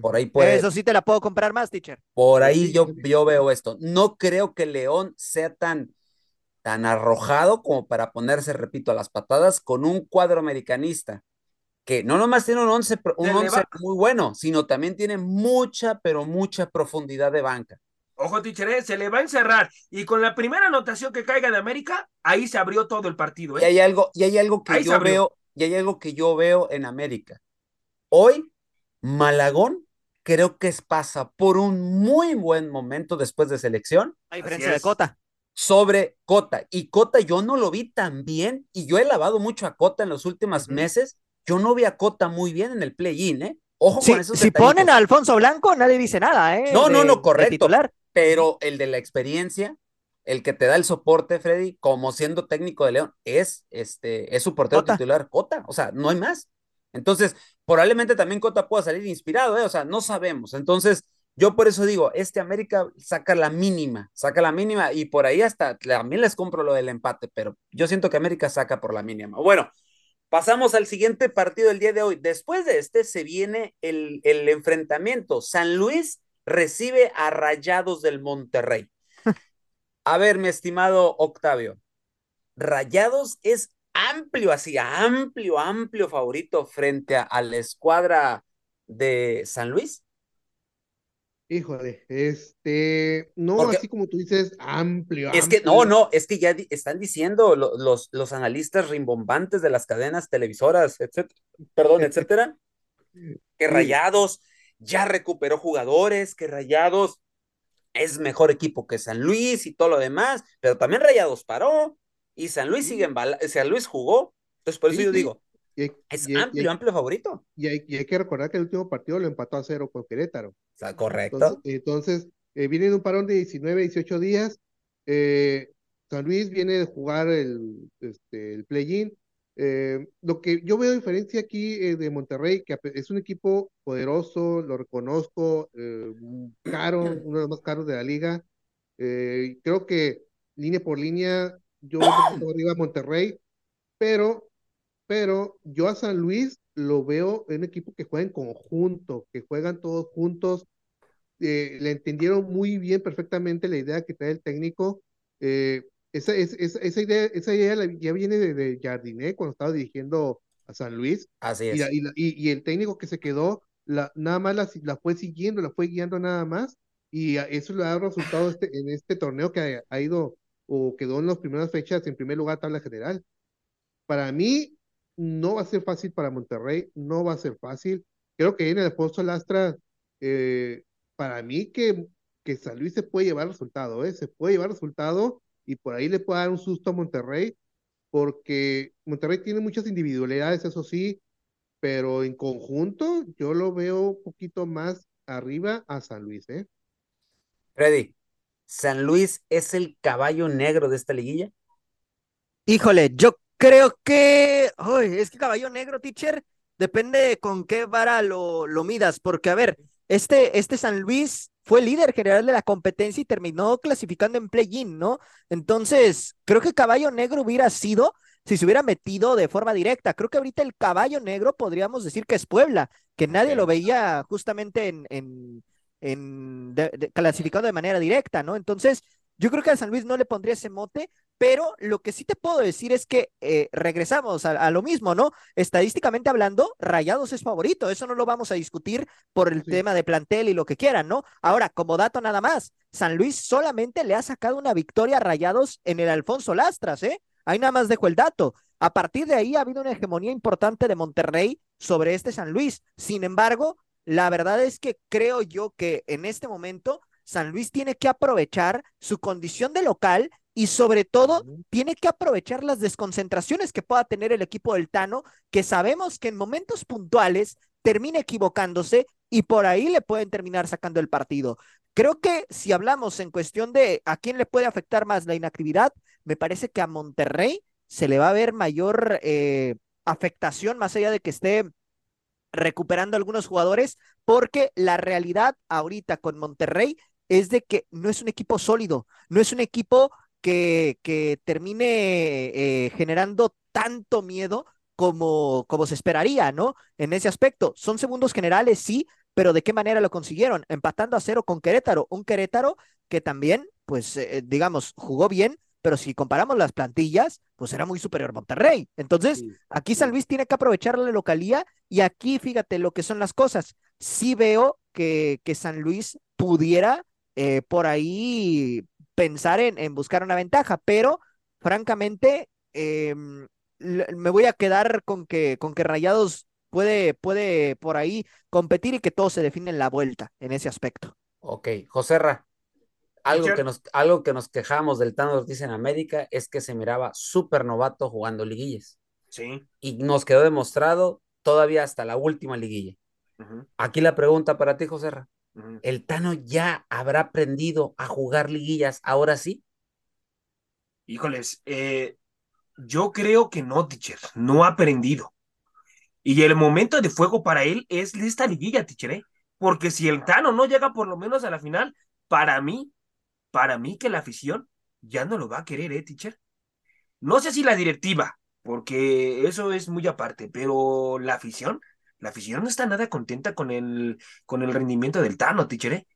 Por 0.00 0.16
ahí 0.16 0.26
puede, 0.26 0.58
Eso 0.58 0.70
sí 0.70 0.82
te 0.84 0.92
la 0.92 1.02
puedo 1.02 1.20
comprar 1.20 1.52
más, 1.52 1.70
teacher. 1.70 1.98
por 2.14 2.42
ahí 2.42 2.72
yo, 2.72 2.92
yo 3.02 3.24
veo 3.24 3.50
esto. 3.50 3.76
No 3.80 4.16
creo 4.16 4.54
que 4.54 4.66
León 4.66 5.14
sea 5.16 5.54
tan, 5.54 5.94
tan 6.62 6.86
arrojado 6.86 7.62
como 7.62 7.86
para 7.88 8.12
ponerse, 8.12 8.52
repito, 8.54 8.92
a 8.92 8.94
las 8.94 9.10
patadas 9.10 9.60
con 9.60 9.84
un 9.84 10.06
cuadro 10.06 10.40
americanista 10.40 11.22
que 11.84 12.04
no 12.04 12.18
nomás 12.18 12.46
tiene 12.46 12.62
un 12.62 12.70
11, 12.70 12.96
pro- 12.98 13.14
un 13.18 13.28
Se 13.28 13.34
le 13.34 13.38
11 13.40 13.50
va. 13.50 13.64
muy 13.80 13.96
bueno, 13.96 14.34
sino 14.34 14.66
también 14.66 14.96
tiene 14.96 15.18
mucha, 15.18 16.00
pero 16.00 16.26
mucha 16.26 16.70
profundidad 16.70 17.32
de 17.32 17.42
banca. 17.42 17.78
Ojo, 18.16 18.42
teacher, 18.42 18.68
¿eh? 18.68 18.82
se 18.82 18.96
le 18.96 19.08
va 19.08 19.18
a 19.18 19.22
encerrar. 19.22 19.70
Y 19.90 20.04
con 20.04 20.22
la 20.22 20.34
primera 20.34 20.66
anotación 20.68 21.12
que 21.12 21.24
caiga 21.24 21.50
de 21.50 21.56
América, 21.56 22.08
ahí 22.22 22.46
se 22.46 22.58
abrió 22.58 22.86
todo 22.86 23.08
el 23.08 23.16
partido. 23.16 23.58
Y 23.58 23.62
¿eh? 23.62 23.66
hay 23.66 23.80
algo, 23.80 24.10
y 24.14 24.22
hay 24.24 24.38
algo 24.38 24.62
que 24.62 24.72
Ahí 24.74 24.84
yo 24.84 25.00
veo, 25.00 25.32
y 25.54 25.64
hay 25.64 25.74
algo 25.74 25.98
que 25.98 26.14
yo 26.14 26.36
veo 26.36 26.68
en 26.70 26.84
América. 26.84 27.40
Hoy, 28.08 28.52
Malagón 29.02 29.86
creo 30.22 30.56
que 30.58 30.68
es- 30.68 30.80
pasa 30.82 31.30
por 31.36 31.58
un 31.58 31.98
muy 32.00 32.34
buen 32.34 32.70
momento 32.70 33.16
después 33.16 33.48
de 33.48 33.58
selección 33.58 34.16
A 34.30 34.36
diferencia 34.36 34.72
de. 34.72 34.80
Cota. 34.80 35.18
sobre 35.52 36.16
Cota. 36.24 36.66
Y 36.70 36.88
Cota 36.88 37.20
yo 37.20 37.42
no 37.42 37.56
lo 37.56 37.70
vi 37.70 37.90
tan 37.92 38.24
bien, 38.24 38.66
y 38.72 38.86
yo 38.86 38.98
he 38.98 39.04
lavado 39.04 39.38
mucho 39.38 39.66
a 39.66 39.76
Cota 39.76 40.02
en 40.04 40.08
los 40.08 40.24
últimos 40.26 40.68
meses. 40.68 41.16
Yo 41.46 41.58
no 41.58 41.74
vi 41.74 41.84
a 41.84 41.96
Cota 41.96 42.28
muy 42.28 42.52
bien 42.52 42.72
en 42.72 42.82
el 42.82 42.94
play-in, 42.94 43.42
¿eh? 43.42 43.58
Ojo 43.78 44.00
Si, 44.00 44.12
con 44.12 44.20
esos 44.20 44.38
si 44.38 44.46
detallitos. 44.46 44.74
ponen 44.74 44.88
a 44.90 44.96
Alfonso 44.96 45.36
Blanco, 45.36 45.76
nadie 45.76 45.98
dice 45.98 46.18
nada, 46.18 46.56
¿eh? 46.58 46.70
No, 46.72 46.88
no, 46.88 47.00
De- 47.00 47.04
no, 47.04 47.20
correcto. 47.20 47.68
Pero 48.14 48.58
el 48.62 48.78
de 48.78 48.86
la 48.88 48.98
experiencia, 48.98 49.76
el 50.24 50.42
que 50.42 50.54
te 50.54 50.66
da 50.66 50.76
el 50.76 50.84
soporte, 50.84 51.40
Freddy, 51.40 51.76
como 51.80 52.12
siendo 52.12 52.46
técnico 52.46 52.86
de 52.86 52.92
León, 52.92 53.14
es 53.24 53.66
este, 53.70 54.34
es 54.36 54.42
su 54.42 54.54
portero 54.54 54.82
Cota. 54.82 54.96
titular, 54.96 55.28
Cota. 55.28 55.64
O 55.68 55.74
sea, 55.74 55.92
no 55.92 56.08
hay 56.10 56.16
más. 56.16 56.48
Entonces, 56.94 57.36
probablemente 57.66 58.16
también 58.16 58.40
Cota 58.40 58.68
pueda 58.68 58.84
salir 58.84 59.06
inspirado, 59.06 59.58
¿eh? 59.58 59.62
O 59.64 59.68
sea, 59.68 59.84
no 59.84 60.00
sabemos. 60.00 60.54
Entonces, 60.54 61.04
yo 61.36 61.56
por 61.56 61.68
eso 61.68 61.84
digo, 61.86 62.12
este 62.14 62.40
América 62.40 62.88
saca 62.96 63.34
la 63.34 63.50
mínima, 63.50 64.10
saca 64.14 64.40
la 64.42 64.52
mínima, 64.52 64.92
y 64.92 65.06
por 65.06 65.26
ahí 65.26 65.42
hasta 65.42 65.76
también 65.78 66.22
les 66.22 66.36
compro 66.36 66.62
lo 66.62 66.74
del 66.74 66.88
empate, 66.88 67.28
pero 67.34 67.58
yo 67.72 67.88
siento 67.88 68.10
que 68.10 68.16
América 68.16 68.48
saca 68.48 68.80
por 68.80 68.94
la 68.94 69.02
mínima. 69.02 69.38
Bueno, 69.38 69.70
pasamos 70.28 70.74
al 70.74 70.86
siguiente 70.86 71.28
partido 71.28 71.68
del 71.68 71.80
día 71.80 71.92
de 71.92 72.02
hoy. 72.02 72.16
Después 72.16 72.66
de 72.66 72.78
este 72.78 73.04
se 73.04 73.24
viene 73.24 73.74
el, 73.82 74.20
el 74.24 74.48
enfrentamiento. 74.48 75.42
San 75.42 75.76
Luis 75.76 76.20
recibe 76.46 77.12
a 77.14 77.30
Rayados 77.30 78.02
del 78.02 78.20
Monterrey. 78.20 78.88
A 80.04 80.18
ver, 80.18 80.38
mi 80.38 80.48
estimado 80.48 81.16
Octavio, 81.18 81.78
Rayados 82.56 83.38
es 83.42 83.70
amplio, 83.94 84.52
así, 84.52 84.76
amplio, 84.78 85.58
amplio 85.58 86.08
favorito 86.08 86.66
frente 86.66 87.16
a, 87.16 87.22
a 87.22 87.42
la 87.42 87.56
escuadra 87.56 88.44
de 88.86 89.42
San 89.46 89.70
Luis. 89.70 90.04
Híjole, 91.46 92.04
este, 92.08 93.30
no 93.36 93.56
Porque- 93.58 93.76
así 93.76 93.88
como 93.88 94.06
tú 94.06 94.16
dices, 94.16 94.56
amplio. 94.58 95.30
Es 95.32 95.46
que, 95.46 95.60
no, 95.60 95.84
no, 95.84 96.08
es 96.10 96.26
que 96.26 96.38
ya 96.38 96.54
di- 96.54 96.66
están 96.70 96.98
diciendo 96.98 97.54
lo- 97.54 97.76
los, 97.76 98.08
los 98.12 98.32
analistas 98.32 98.88
rimbombantes 98.88 99.60
de 99.60 99.68
las 99.70 99.84
cadenas 99.86 100.30
televisoras, 100.30 100.98
etcétera, 101.00 101.38
perdón, 101.74 102.02
etcétera, 102.04 102.56
que. 103.58 103.68
Rayados 103.68 104.40
ya 104.84 105.04
recuperó 105.06 105.58
jugadores, 105.58 106.34
que 106.34 106.46
Rayados 106.46 107.20
es 107.92 108.18
mejor 108.18 108.50
equipo 108.50 108.86
que 108.86 108.98
San 108.98 109.20
Luis 109.20 109.66
y 109.66 109.74
todo 109.74 109.88
lo 109.88 109.98
demás, 109.98 110.42
pero 110.60 110.76
también 110.78 111.00
Rayados 111.02 111.44
paró 111.44 111.96
y 112.34 112.48
San 112.48 112.68
Luis 112.68 112.86
sigue 112.88 113.04
en 113.04 113.14
San 113.48 113.68
Luis 113.68 113.86
jugó. 113.86 114.34
Entonces, 114.58 114.80
por 114.80 114.90
eso 114.90 114.98
Sí, 115.00 115.04
yo 115.06 115.12
sí. 115.12 115.16
digo, 115.18 115.42
Y 115.76 115.84
es 116.08 116.28
y 116.28 116.34
hay- 116.34 116.40
y 116.40 116.42
amplio, 116.42 116.70
amplio 116.70 116.92
favorito. 116.92 117.46
y 117.56 117.66
hay- 117.68 117.84
y 117.86 117.96
hay 117.96 118.04
que 118.04 118.18
recordar 118.18 118.50
que 118.50 118.56
el 118.58 118.64
último 118.64 118.88
partido 118.88 119.18
lo 119.18 119.26
empató 119.26 119.56
a 119.56 119.64
cero 119.64 119.90
con 119.92 120.04
Querétaro. 120.08 120.54
Correcto. 120.96 121.36
Entonces, 121.36 121.60
entonces 121.74 122.28
eh, 122.56 122.68
viene 122.68 122.88
de 122.88 122.94
un 122.94 123.02
parón 123.02 123.26
de 123.26 123.34
19, 123.34 123.82
18 123.82 124.18
días. 124.18 124.58
eh, 125.06 125.70
San 126.10 126.24
Luis 126.24 126.48
viene 126.50 126.74
de 126.74 126.84
jugar 126.86 127.28
el, 127.28 127.90
este, 128.00 128.54
el 128.54 128.64
play-in. 128.64 129.12
Eh, 129.56 130.08
lo 130.22 130.40
que 130.40 130.62
yo 130.64 130.76
veo 130.78 130.92
diferencia 130.92 131.40
aquí 131.40 131.74
eh, 131.74 131.96
de 131.96 132.10
Monterrey, 132.10 132.64
que 132.64 132.76
es 132.94 133.10
un 133.10 133.18
equipo 133.18 133.70
poderoso, 133.84 134.62
lo 134.62 134.76
reconozco, 134.76 135.70
eh, 135.74 136.12
caro, 136.62 137.02
uno 137.22 137.38
de 137.38 137.42
los 137.42 137.50
más 137.50 137.60
caros 137.60 137.86
de 137.86 137.94
la 137.94 138.02
liga. 138.02 138.44
eh, 138.98 139.58
creo 139.62 139.86
que 139.86 140.22
línea 140.56 140.80
por 140.80 140.98
línea, 140.98 141.56
yo 141.80 141.98
veo 142.00 142.50
arriba 142.50 142.72
a 142.72 142.76
Monterrey, 142.76 143.38
pero, 143.98 144.48
pero 145.06 145.58
yo 145.64 145.88
a 145.88 145.94
San 145.94 146.16
Luis 146.18 146.58
lo 146.74 147.04
veo 147.04 147.44
en 147.48 147.58
un 147.58 147.64
equipo 147.64 147.94
que 147.94 148.04
juega 148.04 148.26
en 148.26 148.32
conjunto, 148.32 149.26
que 149.32 149.44
juegan 149.46 149.80
todos 149.80 150.06
juntos 150.14 150.66
le 151.38 151.90
entendieron 151.90 152.44
muy 152.50 152.78
bien, 152.78 153.02
perfectamente 153.02 153.68
la 153.68 153.76
idea 153.76 154.02
que 154.02 154.14
trae 154.14 154.30
el 154.30 154.42
técnico. 154.42 155.02
Esa, 156.14 156.34
es- 156.34 156.54
esa, 156.58 156.78
esa 156.80 157.02
idea, 157.02 157.24
esa 157.26 157.54
idea 157.54 157.76
ya 158.00 158.12
viene 158.12 158.38
de, 158.38 158.54
de 158.54 158.80
Jardiné 158.82 159.34
cuando 159.36 159.52
estaba 159.52 159.72
dirigiendo 159.72 160.42
a 160.66 160.74
San 160.74 160.96
Luis 160.96 161.28
Así 161.40 161.64
y, 161.66 161.68
es. 161.68 161.80
la- 161.80 161.92
y, 161.92 162.00
la- 162.00 162.12
y- 162.16 162.42
y 162.48 162.50
el 162.50 162.62
técnico 162.62 162.98
que 162.98 163.06
se 163.06 163.18
quedó, 163.20 163.62
la, 163.86 164.12
nada 164.14 164.38
más 164.38 164.56
la, 164.56 164.70
la 164.82 164.96
fue 164.96 165.14
siguiendo, 165.16 165.62
la 165.62 165.70
fue 165.70 165.88
guiando 165.88 166.18
nada 166.18 166.44
más 166.44 166.76
y 167.10 167.36
eso 167.36 167.74
le 167.74 167.84
ha 167.84 167.98
resultado 167.98 168.50
este, 168.50 168.76
en 168.78 168.88
este 168.88 169.16
torneo 169.16 169.52
que 169.52 169.60
ha, 169.60 169.84
ha 169.90 170.00
ido 170.00 170.36
o 170.66 170.96
quedó 170.96 171.18
en 171.20 171.26
las 171.26 171.38
primeras 171.38 171.70
fechas 171.70 172.06
en 172.06 172.16
primer 172.16 172.38
lugar 172.38 172.58
tabla 172.60 172.80
general. 172.80 173.22
Para 174.06 174.32
mí 174.32 174.76
no 175.16 175.54
va 175.56 175.62
a 175.62 175.66
ser 175.66 175.82
fácil 175.82 176.12
para 176.12 176.30
Monterrey, 176.30 176.90
no 176.94 177.24
va 177.24 177.34
a 177.34 177.38
ser 177.38 177.56
fácil. 177.60 178.04
Creo 178.36 178.56
que 178.56 178.70
en 178.70 178.78
el 178.78 178.86
Alfonso 178.86 179.22
Lastra, 179.22 179.76
eh, 180.20 180.82
para 181.16 181.42
mí 181.42 181.66
que, 181.72 182.06
que 182.44 182.56
San 182.56 182.78
Luis 182.78 182.94
se 182.94 183.02
puede 183.02 183.26
llevar 183.26 183.48
resultado, 183.48 184.04
¿eh? 184.04 184.12
Se 184.12 184.28
puede 184.28 184.54
llevar 184.54 184.70
resultado 184.70 185.42
y 185.66 185.76
por 185.76 185.94
ahí 185.94 186.08
le 186.08 186.20
puede 186.20 186.40
dar 186.40 186.50
un 186.50 186.58
susto 186.58 186.90
a 186.90 186.92
Monterrey, 186.92 187.56
porque 188.10 188.92
Monterrey 189.04 189.42
tiene 189.42 189.60
muchas 189.60 189.86
individualidades, 189.86 190.64
eso 190.64 190.84
sí, 190.84 191.20
pero 191.80 192.24
en 192.24 192.34
conjunto 192.34 193.24
yo 193.36 193.54
lo 193.54 193.72
veo 193.72 194.00
un 194.00 194.22
poquito 194.22 194.66
más 194.66 195.08
arriba 195.26 195.84
a 195.88 196.00
San 196.00 196.22
Luis, 196.22 196.48
¿eh? 196.48 196.66
Freddy, 197.74 198.14
¿San 198.66 199.04
Luis 199.04 199.42
es 199.48 199.74
el 199.74 199.96
caballo 200.00 200.48
negro 200.48 200.88
de 200.88 200.96
esta 200.96 201.12
liguilla? 201.12 201.50
Híjole, 202.66 203.10
yo 203.14 203.36
creo 203.56 203.98
que, 204.02 204.70
uy, 204.78 205.18
es 205.18 205.30
que 205.30 205.38
caballo 205.38 205.68
negro, 205.70 206.00
teacher, 206.00 206.42
depende 206.78 207.38
con 207.38 207.64
qué 207.64 207.86
vara 207.86 208.22
lo, 208.22 208.66
lo 208.66 208.84
midas, 208.84 209.20
porque 209.20 209.50
a 209.50 209.54
ver, 209.54 209.78
este, 210.08 210.58
este 210.58 210.78
San 210.78 211.00
Luis 211.00 211.50
fue 211.64 211.80
líder 211.82 212.12
general 212.12 212.44
de 212.46 212.52
la 212.52 212.62
competencia 212.62 213.20
y 213.20 213.24
terminó 213.24 213.78
clasificando 213.78 214.38
en 214.38 214.48
play-in, 214.48 214.98
¿no? 214.98 215.18
Entonces, 215.50 216.36
creo 216.44 216.60
que 216.60 216.74
caballo 216.74 217.10
negro 217.10 217.42
hubiera 217.42 217.70
sido 217.70 218.14
si 218.44 218.56
se 218.56 218.64
hubiera 218.66 218.82
metido 218.82 219.36
de 219.36 219.48
forma 219.48 219.72
directa. 219.72 220.14
Creo 220.14 220.28
que 220.28 220.38
ahorita 220.38 220.62
el 220.62 220.74
caballo 220.76 221.20
negro 221.20 221.54
podríamos 221.56 222.04
decir 222.04 222.26
que 222.26 222.34
es 222.34 222.46
Puebla, 222.46 222.90
que 223.16 223.26
nadie 223.26 223.54
lo 223.56 223.66
veía 223.66 224.22
justamente 224.28 224.88
en, 224.88 225.06
en, 225.10 225.64
en 226.00 226.74
de- 226.74 226.90
de- 226.98 227.10
clasificando 227.12 227.66
de 227.66 227.72
manera 227.72 227.98
directa, 227.98 228.42
¿no? 228.42 228.56
Entonces, 228.56 229.02
yo 229.38 229.50
creo 229.50 229.62
que 229.62 229.70
a 229.70 229.76
San 229.76 229.90
Luis 229.90 230.04
no 230.04 230.16
le 230.16 230.24
pondría 230.26 230.54
ese 230.54 230.70
mote, 230.70 231.10
pero 231.38 231.74
lo 231.78 232.00
que 232.00 232.12
sí 232.12 232.24
te 232.24 232.36
puedo 232.36 232.58
decir 232.58 232.92
es 232.92 233.06
que 233.06 233.30
eh, 233.40 233.68
regresamos 233.72 234.44
a, 234.44 234.70
lo 234.70 234.82
mismo, 234.82 235.14
¿no? 235.14 235.32
Estadísticamente 235.56 236.30
hablando, 236.30 236.74
Rayados 236.78 237.32
es 237.32 237.42
favorito, 237.42 237.90
eso 237.90 238.06
no 238.06 238.14
lo 238.14 238.24
vamos 238.24 238.50
a 238.50 238.54
discutir 238.54 239.06
por 239.32 239.52
el 239.52 239.62
tema 239.62 239.94
de 239.94 240.04
plantel 240.04 240.48
y 240.48 240.54
lo 240.54 240.64
que 240.64 240.76
quieran, 240.76 241.08
¿no? 241.08 241.24
Ahora, 241.42 241.68
como 241.68 241.96
dato 241.96 242.20
nada 242.20 242.40
más, 242.40 242.72
San 242.92 243.16
Luis 243.16 243.36
solamente 243.36 244.04
le 244.04 244.14
ha 244.14 244.22
sacado 244.22 244.56
una 244.56 244.74
victoria 244.74 245.16
a 245.16 245.20
Rayados 245.20 245.80
en 245.84 246.00
el 246.00 246.08
Alfonso 246.08 246.54
Lastras, 246.54 247.02
¿eh? 247.02 247.20
Ahí 247.44 247.58
nada 247.58 247.72
más 247.72 247.88
dejo 247.88 248.06
el 248.06 248.14
dato. 248.14 248.54
A 248.78 248.92
partir 248.92 249.26
de 249.26 249.34
ahí 249.34 249.56
ha 249.56 249.60
habido 249.60 249.80
una 249.80 249.92
hegemonía 249.92 250.30
importante 250.32 250.88
de 250.88 250.96
Monterrey 250.96 251.60
sobre 251.78 252.14
este 252.14 252.32
San 252.32 252.52
Luis. 252.52 252.82
Sin 252.96 253.24
embargo, 253.24 253.76
la 254.04 254.30
verdad 254.30 254.62
es 254.62 254.78
que 254.78 254.98
creo 255.08 255.42
yo 255.42 255.74
que 255.76 256.04
en 256.06 256.24
este 256.24 256.48
momento 256.48 257.00
San 257.24 257.50
Luis 257.50 257.70
tiene 257.70 257.94
que 257.94 258.08
aprovechar 258.08 258.84
su 259.00 259.18
condición 259.18 259.72
de 259.72 259.82
local 259.82 260.30
y 260.54 260.68
sobre 260.68 261.04
todo 261.04 261.44
tiene 261.68 261.96
que 261.96 262.08
aprovechar 262.08 262.62
las 262.62 262.78
desconcentraciones 262.78 263.72
que 263.72 263.82
pueda 263.82 264.04
tener 264.04 264.32
el 264.32 264.40
equipo 264.40 264.74
del 264.74 264.88
Tano, 264.88 265.24
que 265.50 265.62
sabemos 265.62 266.18
que 266.18 266.28
en 266.28 266.36
momentos 266.36 266.84
puntuales 266.84 267.58
termina 267.82 268.20
equivocándose 268.20 269.06
y 269.28 269.42
por 269.42 269.66
ahí 269.66 269.88
le 269.88 270.00
pueden 270.00 270.30
terminar 270.30 270.68
sacando 270.68 271.00
el 271.00 271.08
partido. 271.08 271.58
Creo 271.92 272.20
que 272.20 272.46
si 272.50 272.72
hablamos 272.72 273.20
en 273.20 273.30
cuestión 273.30 273.72
de 273.72 274.00
a 274.04 274.16
quién 274.16 274.38
le 274.38 274.46
puede 274.46 274.66
afectar 274.66 275.06
más 275.06 275.26
la 275.26 275.34
inactividad, 275.34 275.92
me 276.24 276.36
parece 276.36 276.68
que 276.68 276.80
a 276.80 276.86
Monterrey 276.86 277.60
se 277.86 278.08
le 278.08 278.18
va 278.18 278.30
a 278.30 278.32
ver 278.32 278.52
mayor 278.52 279.18
eh, 279.22 279.76
afectación, 280.04 280.78
más 280.78 280.94
allá 280.96 281.10
de 281.10 281.20
que 281.20 281.30
esté 281.30 281.68
recuperando 282.52 283.16
algunos 283.16 283.46
jugadores, 283.46 283.98
porque 284.24 284.70
la 284.76 284.96
realidad 284.96 285.56
ahorita 285.68 286.16
con 286.16 286.38
Monterrey 286.38 286.96
es 287.28 287.48
de 287.48 287.62
que 287.62 287.86
no 287.90 288.08
es 288.08 288.22
un 288.22 288.28
equipo 288.28 288.58
sólido, 288.58 289.06
no 289.28 289.40
es 289.40 289.52
un 289.52 289.60
equipo 289.60 290.10
que, 290.44 290.98
que 291.00 291.40
termine 291.42 291.86
eh, 292.54 292.92
generando 292.94 293.56
tanto 293.72 294.20
miedo 294.20 294.66
como, 294.94 295.64
como 295.68 295.86
se 295.86 295.94
esperaría, 295.94 296.52
¿no? 296.52 296.74
En 296.98 297.14
ese 297.14 297.28
aspecto, 297.28 297.72
son 297.76 297.98
segundos 297.98 298.34
generales, 298.34 298.78
sí, 298.78 299.06
pero 299.32 299.54
¿de 299.54 299.62
qué 299.62 299.72
manera 299.72 300.02
lo 300.02 300.10
consiguieron? 300.10 300.66
Empatando 300.68 301.16
a 301.16 301.20
cero 301.20 301.44
con 301.44 301.62
Querétaro, 301.62 302.06
un 302.10 302.24
Querétaro 302.24 302.76
que 303.08 303.22
también, 303.22 303.66
pues, 303.86 304.18
eh, 304.18 304.42
digamos, 304.44 304.92
jugó 304.96 305.30
bien, 305.30 305.58
pero 305.80 305.96
si 305.96 306.12
comparamos 306.12 306.58
las 306.58 306.72
plantillas, 306.72 307.40
pues 307.56 307.72
era 307.72 307.86
muy 307.86 307.98
superior 307.98 308.34
Monterrey. 308.34 308.86
Entonces, 308.98 309.44
aquí 309.70 309.94
San 309.94 310.10
Luis 310.10 310.26
tiene 310.26 310.44
que 310.44 310.56
aprovechar 310.56 310.98
la 310.98 311.10
localía 311.10 311.64
y 311.88 312.00
aquí, 312.00 312.38
fíjate 312.38 312.78
lo 312.78 312.92
que 312.92 313.02
son 313.02 313.18
las 313.18 313.32
cosas. 313.32 313.76
Sí 313.98 314.34
veo 314.34 314.78
que, 314.92 315.40
que 315.42 315.54
San 315.54 315.80
Luis 315.80 316.18
pudiera 316.36 317.02
eh, 317.36 317.62
por 317.62 317.86
ahí 317.86 318.84
pensar 319.14 319.60
en, 319.60 319.78
en, 319.78 319.94
buscar 319.94 320.22
una 320.22 320.34
ventaja, 320.34 320.78
pero 320.84 321.20
francamente 321.60 322.48
em, 322.72 323.46
me 323.78 324.30
voy 324.30 324.44
a 324.44 324.52
quedar 324.52 325.02
con 325.04 325.26
que, 325.26 325.56
con 325.58 325.74
que 325.74 325.84
Rayados 325.84 326.46
puede, 326.70 327.14
puede 327.14 327.76
por 327.76 327.96
ahí 327.96 328.26
competir 328.50 328.94
y 328.94 329.00
que 329.00 329.10
todo 329.10 329.30
se 329.30 329.42
define 329.42 329.70
en 329.70 329.78
la 329.78 329.90
vuelta 329.90 330.32
en 330.40 330.52
ese 330.52 330.68
aspecto. 330.68 331.16
Ok, 331.40 331.68
Joserra, 331.88 332.46
algo 333.22 333.54
que, 333.54 333.64
nos, 333.64 333.82
algo 333.92 334.22
que 334.22 334.32
nos 334.32 334.48
quejamos 334.48 334.98
del 334.98 335.14
Tano 335.14 335.34
Ortiz 335.34 335.60
en 335.60 335.70
América 335.70 336.28
es 336.30 336.48
que 336.48 336.60
se 336.60 336.74
miraba 336.74 337.10
súper 337.14 337.64
novato 337.64 338.10
jugando 338.10 338.44
liguillas. 338.44 338.98
Sí. 339.28 339.64
Y 339.80 339.94
nos 339.98 340.24
quedó 340.24 340.42
demostrado 340.42 341.22
todavía 341.42 341.82
hasta 341.82 342.04
la 342.04 342.16
última 342.16 342.56
liguilla. 342.56 342.96
Aquí 343.76 344.00
la 344.00 344.14
pregunta 344.14 344.56
para 344.58 344.76
ti, 344.76 344.86
¿El 345.82 346.04
Tano 346.04 346.32
ya 346.32 346.84
habrá 346.88 347.20
aprendido 347.20 347.94
a 347.96 348.06
jugar 348.06 348.50
liguillas 348.50 349.00
ahora 349.02 349.36
sí? 349.36 349.62
Híjoles, 351.06 351.62
eh, 351.66 352.16
yo 352.76 353.12
creo 353.12 353.50
que 353.50 353.62
no, 353.62 353.86
teacher, 353.88 354.18
no 354.34 354.64
ha 354.64 354.68
aprendido. 354.68 355.32
Y 356.22 356.42
el 356.42 356.56
momento 356.56 357.00
de 357.00 357.10
fuego 357.10 357.42
para 357.42 357.64
él 357.64 357.86
es 357.88 358.14
esta 358.14 358.46
liguilla, 358.46 358.86
teacher, 358.86 359.10
¿eh? 359.12 359.22
Porque 359.58 359.90
si 359.90 360.08
el 360.08 360.24
Tano 360.24 360.52
no 360.52 360.66
llega 360.66 360.92
por 360.92 361.06
lo 361.06 361.16
menos 361.16 361.44
a 361.44 361.50
la 361.50 361.58
final, 361.58 361.94
para 362.28 362.60
mí, 362.60 362.92
para 363.50 363.78
mí 363.78 363.98
que 363.98 364.10
la 364.10 364.18
afición 364.18 364.68
ya 365.02 365.24
no 365.24 365.38
lo 365.38 365.48
va 365.48 365.58
a 365.58 365.64
querer, 365.64 365.92
¿eh, 365.92 366.02
teacher? 366.02 366.38
No 367.20 367.40
sé 367.40 367.52
si 367.52 367.62
la 367.62 367.76
directiva, 367.76 368.38
porque 368.62 369.46
eso 369.46 369.72
es 369.72 369.88
muy 369.88 370.06
aparte, 370.06 370.48
pero 370.48 371.18
la 371.18 371.34
afición 371.34 371.80
la 372.24 372.30
afición 372.30 372.62
no 372.62 372.70
está 372.70 372.86
nada 372.86 373.06
contenta 373.10 373.54
con 373.54 373.70
el, 373.70 374.18
con 374.46 374.62
el 374.62 374.72
rendimiento 374.72 375.20
del 375.20 375.36
Tano, 375.36 375.68
tichere. 375.68 376.06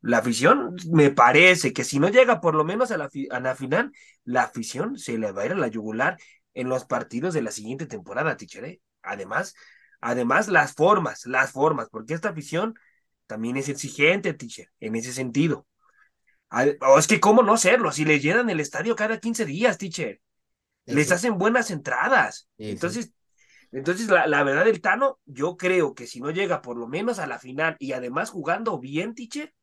La 0.00 0.18
afición, 0.18 0.74
me 0.90 1.10
parece 1.10 1.72
que 1.72 1.84
si 1.84 2.00
no 2.00 2.08
llega 2.08 2.40
por 2.40 2.56
lo 2.56 2.64
menos 2.64 2.90
a 2.90 2.98
la, 2.98 3.08
a 3.30 3.38
la 3.38 3.54
final, 3.54 3.92
la 4.24 4.42
afición 4.42 4.98
se 4.98 5.18
le 5.18 5.30
va 5.30 5.42
a 5.42 5.46
ir 5.46 5.52
a 5.52 5.54
la 5.54 5.68
yugular 5.68 6.18
en 6.52 6.68
los 6.68 6.84
partidos 6.84 7.32
de 7.32 7.42
la 7.42 7.52
siguiente 7.52 7.86
temporada, 7.86 8.36
tichere. 8.36 8.80
Además, 9.02 9.54
además 10.00 10.48
las 10.48 10.74
formas, 10.74 11.24
las 11.26 11.52
formas, 11.52 11.88
porque 11.92 12.14
esta 12.14 12.30
afición 12.30 12.74
también 13.28 13.56
es 13.56 13.68
exigente, 13.68 14.34
teacher, 14.34 14.66
en 14.80 14.96
ese 14.96 15.12
sentido. 15.12 15.68
O 16.80 16.98
es 16.98 17.06
que, 17.06 17.20
¿cómo 17.20 17.44
no 17.44 17.56
serlo? 17.56 17.92
Si 17.92 18.04
le 18.04 18.18
llenan 18.18 18.50
el 18.50 18.58
estadio 18.58 18.96
cada 18.96 19.20
15 19.20 19.44
días, 19.44 19.78
teacher. 19.78 20.20
Les 20.86 21.12
hacen 21.12 21.38
buenas 21.38 21.70
entradas. 21.70 22.48
Entonces, 22.58 23.12
entonces, 23.72 24.08
la, 24.08 24.26
la, 24.26 24.42
verdad 24.42 24.64
del 24.64 24.80
Tano, 24.80 25.20
yo 25.26 25.56
creo 25.56 25.94
que 25.94 26.06
si 26.06 26.20
no 26.20 26.30
llega 26.30 26.62
por 26.62 26.76
lo 26.76 26.88
menos 26.88 27.18
a 27.18 27.26
la 27.26 27.38
final 27.38 27.76
y 27.78 27.92
además 27.92 28.30
jugando 28.30 28.78
bien, 28.78 29.14
Tiche, 29.14 29.54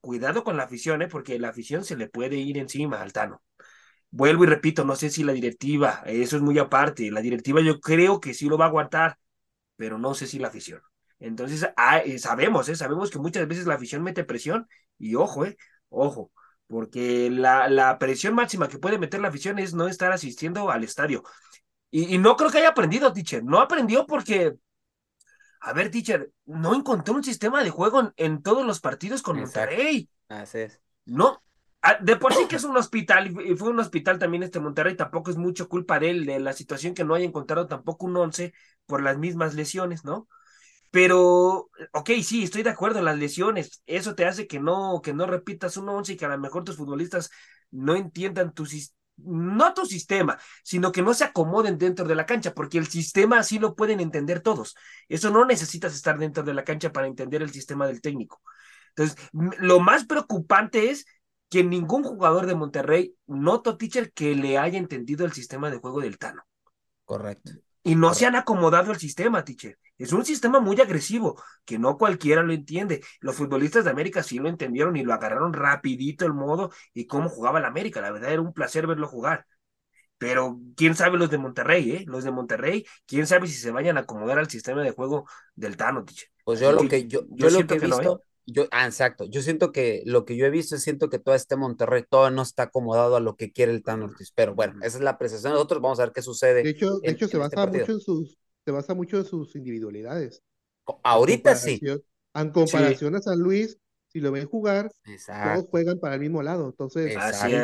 cuidado 0.00 0.44
con 0.44 0.56
la 0.56 0.64
afición, 0.64 1.02
¿eh? 1.02 1.08
porque 1.08 1.38
la 1.38 1.50
afición 1.50 1.84
se 1.84 1.96
le 1.96 2.08
puede 2.08 2.36
ir 2.36 2.58
encima 2.58 3.00
al 3.02 3.12
Tano. 3.12 3.42
Vuelvo 4.10 4.44
y 4.44 4.48
repito, 4.48 4.84
no 4.84 4.96
sé 4.96 5.10
si 5.10 5.22
la 5.22 5.32
directiva, 5.32 6.02
eso 6.06 6.36
es 6.36 6.42
muy 6.42 6.58
aparte, 6.58 7.10
la 7.10 7.20
directiva 7.20 7.60
yo 7.60 7.80
creo 7.80 8.20
que 8.20 8.34
sí 8.34 8.48
lo 8.48 8.58
va 8.58 8.66
a 8.66 8.68
aguantar, 8.68 9.18
pero 9.76 9.98
no 9.98 10.14
sé 10.14 10.26
si 10.26 10.38
la 10.38 10.48
afición. 10.48 10.80
Entonces, 11.20 11.68
ah, 11.76 11.98
eh, 11.98 12.18
sabemos, 12.18 12.68
¿eh? 12.68 12.76
sabemos 12.76 13.10
que 13.10 13.18
muchas 13.18 13.46
veces 13.46 13.66
la 13.66 13.74
afición 13.74 14.02
mete 14.02 14.24
presión 14.24 14.66
y 14.98 15.14
ojo, 15.14 15.44
¿eh? 15.44 15.56
ojo, 15.90 16.32
porque 16.66 17.30
la, 17.30 17.68
la 17.68 17.98
presión 17.98 18.34
máxima 18.34 18.68
que 18.68 18.78
puede 18.78 18.98
meter 18.98 19.20
la 19.20 19.28
afición 19.28 19.58
es 19.58 19.74
no 19.74 19.86
estar 19.86 20.12
asistiendo 20.12 20.70
al 20.70 20.82
estadio. 20.82 21.22
Y, 21.90 22.18
no 22.18 22.36
creo 22.36 22.50
que 22.50 22.58
haya 22.58 22.68
aprendido, 22.68 23.12
teacher. 23.12 23.42
No 23.42 23.58
aprendió 23.58 24.06
porque, 24.06 24.56
a 25.60 25.72
ver, 25.72 25.90
teacher, 25.90 26.30
no 26.46 26.74
encontró 26.74 27.14
un 27.14 27.24
sistema 27.24 27.64
de 27.64 27.70
juego 27.70 28.12
en, 28.16 28.42
todos 28.42 28.64
los 28.64 28.80
partidos 28.80 29.22
con 29.22 29.40
Monterrey. 29.40 30.08
Así 30.28 30.58
es. 30.58 30.80
No, 31.04 31.42
de 32.00 32.16
por 32.16 32.34
sí 32.34 32.46
que 32.48 32.56
es 32.56 32.64
un 32.64 32.76
hospital, 32.76 33.34
y 33.44 33.56
fue 33.56 33.70
un 33.70 33.80
hospital 33.80 34.18
también 34.18 34.42
este 34.42 34.60
Monterrey, 34.60 34.96
tampoco 34.96 35.30
es 35.30 35.36
mucho 35.36 35.68
culpa 35.68 35.98
de 35.98 36.10
él, 36.10 36.26
de 36.26 36.38
la 36.38 36.52
situación 36.52 36.94
que 36.94 37.04
no 37.04 37.14
haya 37.14 37.24
encontrado 37.24 37.66
tampoco 37.66 38.06
un 38.06 38.16
once 38.16 38.52
por 38.86 39.02
las 39.02 39.18
mismas 39.18 39.54
lesiones, 39.54 40.04
¿no? 40.04 40.28
Pero, 40.90 41.70
ok, 41.92 42.10
sí, 42.22 42.42
estoy 42.42 42.62
de 42.62 42.70
acuerdo 42.70 42.98
en 42.98 43.04
las 43.04 43.18
lesiones. 43.18 43.82
Eso 43.86 44.14
te 44.14 44.26
hace 44.26 44.46
que 44.46 44.58
no, 44.58 45.00
que 45.02 45.14
no 45.14 45.26
repitas 45.26 45.76
un 45.76 45.88
once 45.88 46.12
y 46.12 46.16
que 46.16 46.24
a 46.24 46.28
lo 46.28 46.38
mejor 46.38 46.64
tus 46.64 46.76
futbolistas 46.76 47.30
no 47.70 47.94
entiendan 47.94 48.52
tu, 48.52 48.66
no 49.24 49.74
tu 49.74 49.86
sistema, 49.86 50.38
sino 50.62 50.92
que 50.92 51.02
no 51.02 51.14
se 51.14 51.24
acomoden 51.24 51.78
dentro 51.78 52.06
de 52.06 52.14
la 52.14 52.26
cancha, 52.26 52.54
porque 52.54 52.78
el 52.78 52.86
sistema 52.86 53.38
así 53.38 53.58
lo 53.58 53.74
pueden 53.74 54.00
entender 54.00 54.40
todos. 54.40 54.74
Eso 55.08 55.30
no 55.30 55.44
necesitas 55.44 55.94
estar 55.94 56.18
dentro 56.18 56.42
de 56.42 56.54
la 56.54 56.64
cancha 56.64 56.92
para 56.92 57.06
entender 57.06 57.42
el 57.42 57.50
sistema 57.50 57.86
del 57.86 58.00
técnico. 58.00 58.42
Entonces, 58.90 59.16
lo 59.32 59.80
más 59.80 60.04
preocupante 60.04 60.90
es 60.90 61.06
que 61.48 61.64
ningún 61.64 62.04
jugador 62.04 62.46
de 62.46 62.54
Monterrey 62.54 63.14
noto, 63.26 63.76
teacher, 63.76 64.12
que 64.12 64.34
le 64.34 64.58
haya 64.58 64.78
entendido 64.78 65.26
el 65.26 65.32
sistema 65.32 65.70
de 65.70 65.78
juego 65.78 66.00
del 66.00 66.18
Tano. 66.18 66.42
Correcto. 67.04 67.52
Y 67.90 67.96
no 67.96 68.14
se 68.14 68.24
han 68.24 68.36
acomodado 68.36 68.92
al 68.92 69.00
sistema, 69.00 69.44
teacher. 69.44 69.76
Es 69.98 70.12
un 70.12 70.24
sistema 70.24 70.60
muy 70.60 70.80
agresivo, 70.80 71.42
que 71.64 71.76
no 71.76 71.98
cualquiera 71.98 72.40
lo 72.44 72.52
entiende. 72.52 73.02
Los 73.18 73.34
futbolistas 73.34 73.84
de 73.84 73.90
América 73.90 74.22
sí 74.22 74.38
lo 74.38 74.48
entendieron 74.48 74.96
y 74.96 75.02
lo 75.02 75.12
agarraron 75.12 75.52
rapidito 75.52 76.24
el 76.24 76.32
modo 76.32 76.70
y 76.94 77.08
cómo 77.08 77.28
jugaba 77.28 77.58
la 77.58 77.66
América. 77.66 78.00
La 78.00 78.12
verdad 78.12 78.30
era 78.30 78.42
un 78.42 78.52
placer 78.52 78.86
verlo 78.86 79.08
jugar. 79.08 79.44
Pero 80.18 80.60
quién 80.76 80.94
sabe 80.94 81.18
los 81.18 81.30
de 81.30 81.38
Monterrey, 81.38 81.90
¿eh? 81.90 82.04
Los 82.06 82.22
de 82.22 82.30
Monterrey, 82.30 82.86
quién 83.06 83.26
sabe 83.26 83.48
si 83.48 83.54
se 83.54 83.72
vayan 83.72 83.96
a 83.96 84.02
acomodar 84.02 84.38
al 84.38 84.48
sistema 84.48 84.82
de 84.82 84.92
juego 84.92 85.26
del 85.56 85.76
Tano, 85.76 86.04
teacher. 86.04 86.28
Pues 86.44 86.60
yo 86.60 86.70
lo 86.70 86.86
que 86.86 87.08
yo, 87.08 87.22
yo, 87.28 87.50
lo 87.50 87.66
que 87.66 87.74
he 87.74 87.78
visto, 87.80 88.22
yo, 88.52 88.66
ah, 88.70 88.86
exacto, 88.86 89.24
yo 89.24 89.42
siento 89.42 89.72
que 89.72 90.02
lo 90.06 90.24
que 90.24 90.36
yo 90.36 90.46
he 90.46 90.50
visto, 90.50 90.76
siento 90.78 91.08
que 91.08 91.18
todo 91.18 91.34
este 91.34 91.56
Monterrey 91.56 92.04
todo 92.08 92.30
no 92.30 92.42
está 92.42 92.64
acomodado 92.64 93.16
a 93.16 93.20
lo 93.20 93.36
que 93.36 93.52
quiere 93.52 93.72
el 93.72 93.82
Tano 93.82 94.06
Ortiz, 94.06 94.32
pero 94.34 94.54
bueno, 94.54 94.74
esa 94.82 94.98
es 94.98 95.02
la 95.02 95.10
apreciación. 95.10 95.52
Nosotros 95.52 95.82
vamos 95.82 96.00
a 96.00 96.04
ver 96.04 96.12
qué 96.12 96.22
sucede. 96.22 96.62
De 96.62 96.70
hecho, 96.70 96.98
de 97.00 97.10
hecho 97.10 97.28
se 97.28 97.38
basa 97.38 97.64
este 97.64 97.78
mucho 97.80 97.92
en 97.92 98.00
sus, 98.00 98.38
se 98.64 98.70
basa 98.70 98.94
mucho 98.94 99.18
en 99.18 99.24
sus 99.24 99.54
individualidades. 99.56 100.42
Ahorita 101.02 101.54
sí. 101.54 101.80
En 102.34 102.50
comparación 102.50 103.16
a 103.16 103.20
San 103.20 103.38
Luis, 103.38 103.78
si 104.08 104.20
lo 104.20 104.32
ven 104.32 104.46
jugar, 104.46 104.90
todos 105.26 105.66
juegan 105.70 105.98
para 105.98 106.14
el 106.14 106.20
mismo 106.20 106.42
lado. 106.42 106.66
Entonces, 106.66 107.16
ahí, 107.16 107.54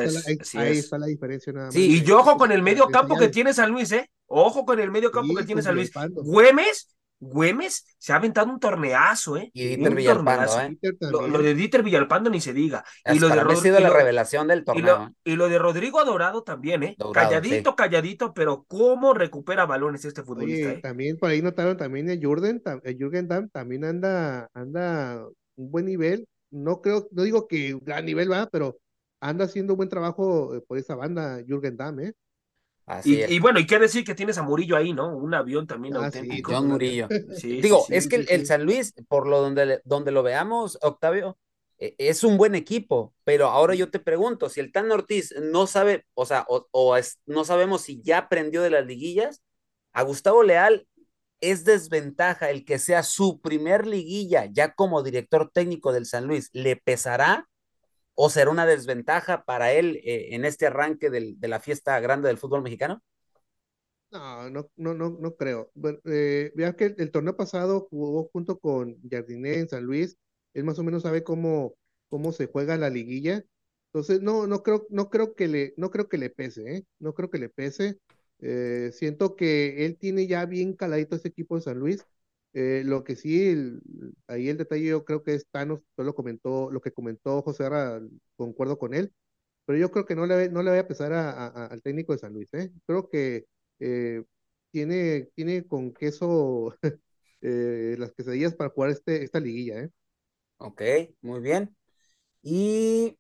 está 0.71 0.99
la, 0.99 1.07
diferencia 1.07 1.53
nada 1.53 1.67
más. 1.67 1.75
Sí, 1.75 1.99
y 1.99 2.03
yo 2.03 2.21
ojo 2.21 2.37
con 2.37 2.53
el 2.53 2.63
medio 2.63 2.89
campo 2.89 3.17
que 3.17 3.29
tiene 3.29 3.53
San 3.53 3.71
Luis, 3.71 3.93
¿eh? 3.93 4.11
Ojo 4.27 4.65
con 4.65 4.81
el 4.81 4.91
medio 4.91 5.11
campo 5.11 5.35
que 5.35 5.45
tiene 5.45 5.63
San 5.63 5.75
Luis. 5.75 5.91
Güemes 6.13 6.96
Güemes 7.19 7.87
se 7.99 8.13
ha 8.13 8.17
aventado 8.17 8.51
un 8.51 8.61
torneazo, 8.61 9.37
¿eh? 9.37 9.51
Y 9.55 9.69
Dieter 9.69 9.95
Villalpando, 9.95 10.61
¿eh? 10.61 10.79
Lo, 11.01 11.39
de 11.39 11.55
Dieter 11.55 11.83
Villalpando 11.83 12.29
ni 12.29 12.41
se 12.41 12.53
diga. 12.53 12.85
y 13.11 13.19
lo 13.19 13.29
de 13.29 13.41
ha 13.41 13.57
sido 13.57 13.81
la 13.81 13.91
revelación 13.91 14.49
del 14.49 14.65
torneo. 14.65 15.15
Y 15.25 15.37
lo, 15.37 15.49
de 15.49 15.59
Rodrigo 15.59 15.99
Adorado 15.99 16.43
también, 16.43 16.83
¿eh? 16.83 16.97
calladito, 17.13 17.75
calladito, 17.75 18.35
pero 18.35 18.65
cómo 18.69 19.15
recupera 19.15 19.65
balones 19.65 20.05
este 20.05 20.23
futbolista. 20.23 20.71
Oye, 20.71 20.81
También 20.81 21.17
por 21.19 21.31
ahí 21.31 21.41
notaron 21.41 21.77
también 21.77 22.11
el 22.11 22.21
Jürgen, 22.21 22.63
el 22.83 22.97
Jürgen 22.97 23.29
Damm 23.29 23.49
también 23.49 23.85
anda, 23.85 24.49
anda 24.53 25.25
un 25.57 25.71
buen 25.71 25.87
nivel. 25.87 26.27
No 26.51 26.81
creo, 26.81 27.09
no 27.11 27.23
digo 27.23 27.49
que 27.49 27.79
gran 27.83 28.05
nivel 28.05 28.31
va, 28.31 28.47
pero 28.47 28.79
anda 29.21 29.47
haciendo 29.47 29.73
un 29.73 29.79
buen 29.79 29.89
trabajo 29.89 30.55
eh, 30.55 30.61
por 30.67 30.79
esa 30.79 30.95
banda 30.95 31.43
Jürgen 31.47 31.77
Damm, 31.77 32.01
¿eh? 32.01 32.13
Y, 33.05 33.39
bueno, 33.41 33.59
y 33.59 33.67
qué 33.67 33.79
decir 33.79 34.05
que 34.05 34.15
tienes 34.15 34.39
a 34.39 34.43
Murillo 34.43 34.77
ahí, 34.77 34.93
¿no? 34.93 35.17
Un 35.17 35.35
avión 35.35 35.67
también 35.67 35.97
ah, 35.97 36.07
auténtico. 36.07 36.53
John 36.53 36.69
Murillo. 36.69 37.09
Digo, 37.43 37.85
es 37.89 38.09
que 38.09 38.17
el, 38.29 38.47
San 38.47 38.65
Luis, 38.65 38.95
por 39.09 39.27
lo 39.27 39.41
donde, 39.41 39.81
donde 39.85 40.13
lo 40.13 40.23
veamos, 40.23 40.79
Octavio, 40.83 41.37
e, 41.79 41.97
es 41.99 42.23
un 42.23 42.37
buen 42.37 42.55
equipo, 42.55 43.13
pero 43.25 43.49
ahora 43.49 43.75
yo 43.75 43.91
te 43.91 43.99
pregunto, 43.99 44.49
si 44.49 44.61
el 44.61 44.71
Tan 44.71 44.91
Ortiz 44.93 45.35
no 45.41 45.67
sabe, 45.67 46.07
o 46.15 46.27
sea, 46.27 46.47
o, 46.49 46.97
no 47.27 47.45
sabemos 47.45 47.83
si 47.83 48.01
ya 48.03 48.19
aprendió 48.19 48.63
de 48.63 48.71
las 48.71 48.87
liguillas, 48.87 49.43
a 49.93 50.03
Gustavo 50.03 50.43
Leal 50.43 50.87
es 51.41 51.65
desventaja 51.65 52.51
el 52.51 52.65
que 52.65 52.79
sea 52.79 53.03
su 53.03 53.41
primer 53.41 53.87
liguilla 53.87 54.47
ya 54.47 54.75
como 54.75 55.03
director 55.03 55.51
técnico 55.53 55.93
del 55.93 56.07
San 56.07 56.27
Luis, 56.27 56.51
¿le 56.53 56.77
pesará 56.77 57.49
o 58.17 58.31
será 58.31 58.51
una 58.51 58.67
desventaja 58.67 59.45
para 59.45 59.73
él 59.73 60.01
eh, 60.05 60.35
en 60.35 60.45
este 60.45 60.67
arranque 60.67 61.11
del, 61.11 61.39
de 61.39 61.49
la 61.49 61.61
fiesta 61.61 62.01
grande 62.01 62.29
del 62.29 62.39
fútbol 62.39 62.63
mexicano? 62.63 63.03
No, 64.11 64.49
no, 64.51 64.71
no, 64.77 64.95
no, 64.95 65.11
no 65.21 65.37
creo. 65.37 65.71
Eh, 66.05 66.53
vean 66.55 66.75
que 66.75 66.95
el, 66.97 67.11
torneo 67.11 67.37
pasado 67.37 67.89
jugó 67.91 68.29
junto 68.33 68.59
con 68.59 68.97
Jardiné 69.11 69.59
en 69.59 69.69
San 69.69 69.85
Luis. 69.85 70.17
Él 70.55 70.65
más 70.65 70.79
o 70.79 70.85
menos 70.85 71.03
sabe 71.03 71.23
cómo, 71.25 71.75
cómo 72.09 72.33
se 72.33 72.47
juega 72.47 72.77
la 72.77 72.89
liguilla. 72.89 73.45
Entonces, 73.93 74.23
no, 74.23 74.47
no 74.47 74.63
creo, 74.63 74.87
no 74.91 75.11
creo 75.11 75.35
que 75.35 75.49
le, 75.49 75.75
no 75.77 75.91
creo 75.91 76.09
que 76.09 76.19
le 76.19 76.31
pese, 76.31 76.77
¿eh? 76.77 76.85
No 76.99 77.15
creo 77.15 77.31
que 77.31 77.39
le 77.39 77.49
pese. 77.51 77.99
Eh, 78.41 78.91
siento 78.93 79.37
que 79.37 79.85
él 79.85 79.97
tiene 79.99 80.27
ya 80.27 80.47
bien 80.47 80.75
caladito 80.75 81.17
ese 81.17 81.29
equipo 81.29 81.57
de 81.57 81.63
San 81.63 81.79
Luis. 81.79 82.05
Eh, 82.59 82.83
lo 82.87 83.05
que 83.05 83.17
sí, 83.17 83.55
ahí 84.29 84.49
el 84.49 84.57
detalle 84.57 84.87
yo 84.87 85.05
creo 85.05 85.23
que 85.23 85.35
es 85.35 85.47
Thanos, 85.51 85.81
lo 85.99 86.15
comentó, 86.15 86.71
lo 86.71 86.81
que 86.81 86.91
comentó 86.93 87.43
José 87.43 87.65
Ara, 87.67 88.01
concuerdo 88.37 88.79
con 88.79 88.95
él, 88.95 89.13
pero 89.67 89.79
yo 89.79 89.91
creo 89.91 90.07
que 90.07 90.17
no 90.17 90.27
le, 90.27 90.49
no 90.51 90.63
le 90.63 90.71
va 90.71 90.79
a 90.81 90.89
pesar 90.89 91.13
al 91.13 91.83
técnico 91.83 92.13
de 92.13 92.19
San 92.19 92.33
Luis, 92.33 92.53
¿eh? 92.55 92.73
Creo 92.87 93.09
que 93.11 93.47
eh, 93.81 94.25
tiene, 94.71 95.29
tiene 95.35 95.67
con 95.67 95.93
queso 95.93 96.75
las 97.43 98.13
quesadillas 98.15 98.55
para 98.55 98.71
jugar 98.71 98.91
este, 98.91 99.23
esta 99.25 99.41
liguilla, 99.41 99.81
¿eh? 99.81 99.91
Ok, 100.59 100.83
muy 101.23 101.41
bien. 101.41 101.77
Y, 102.43 103.19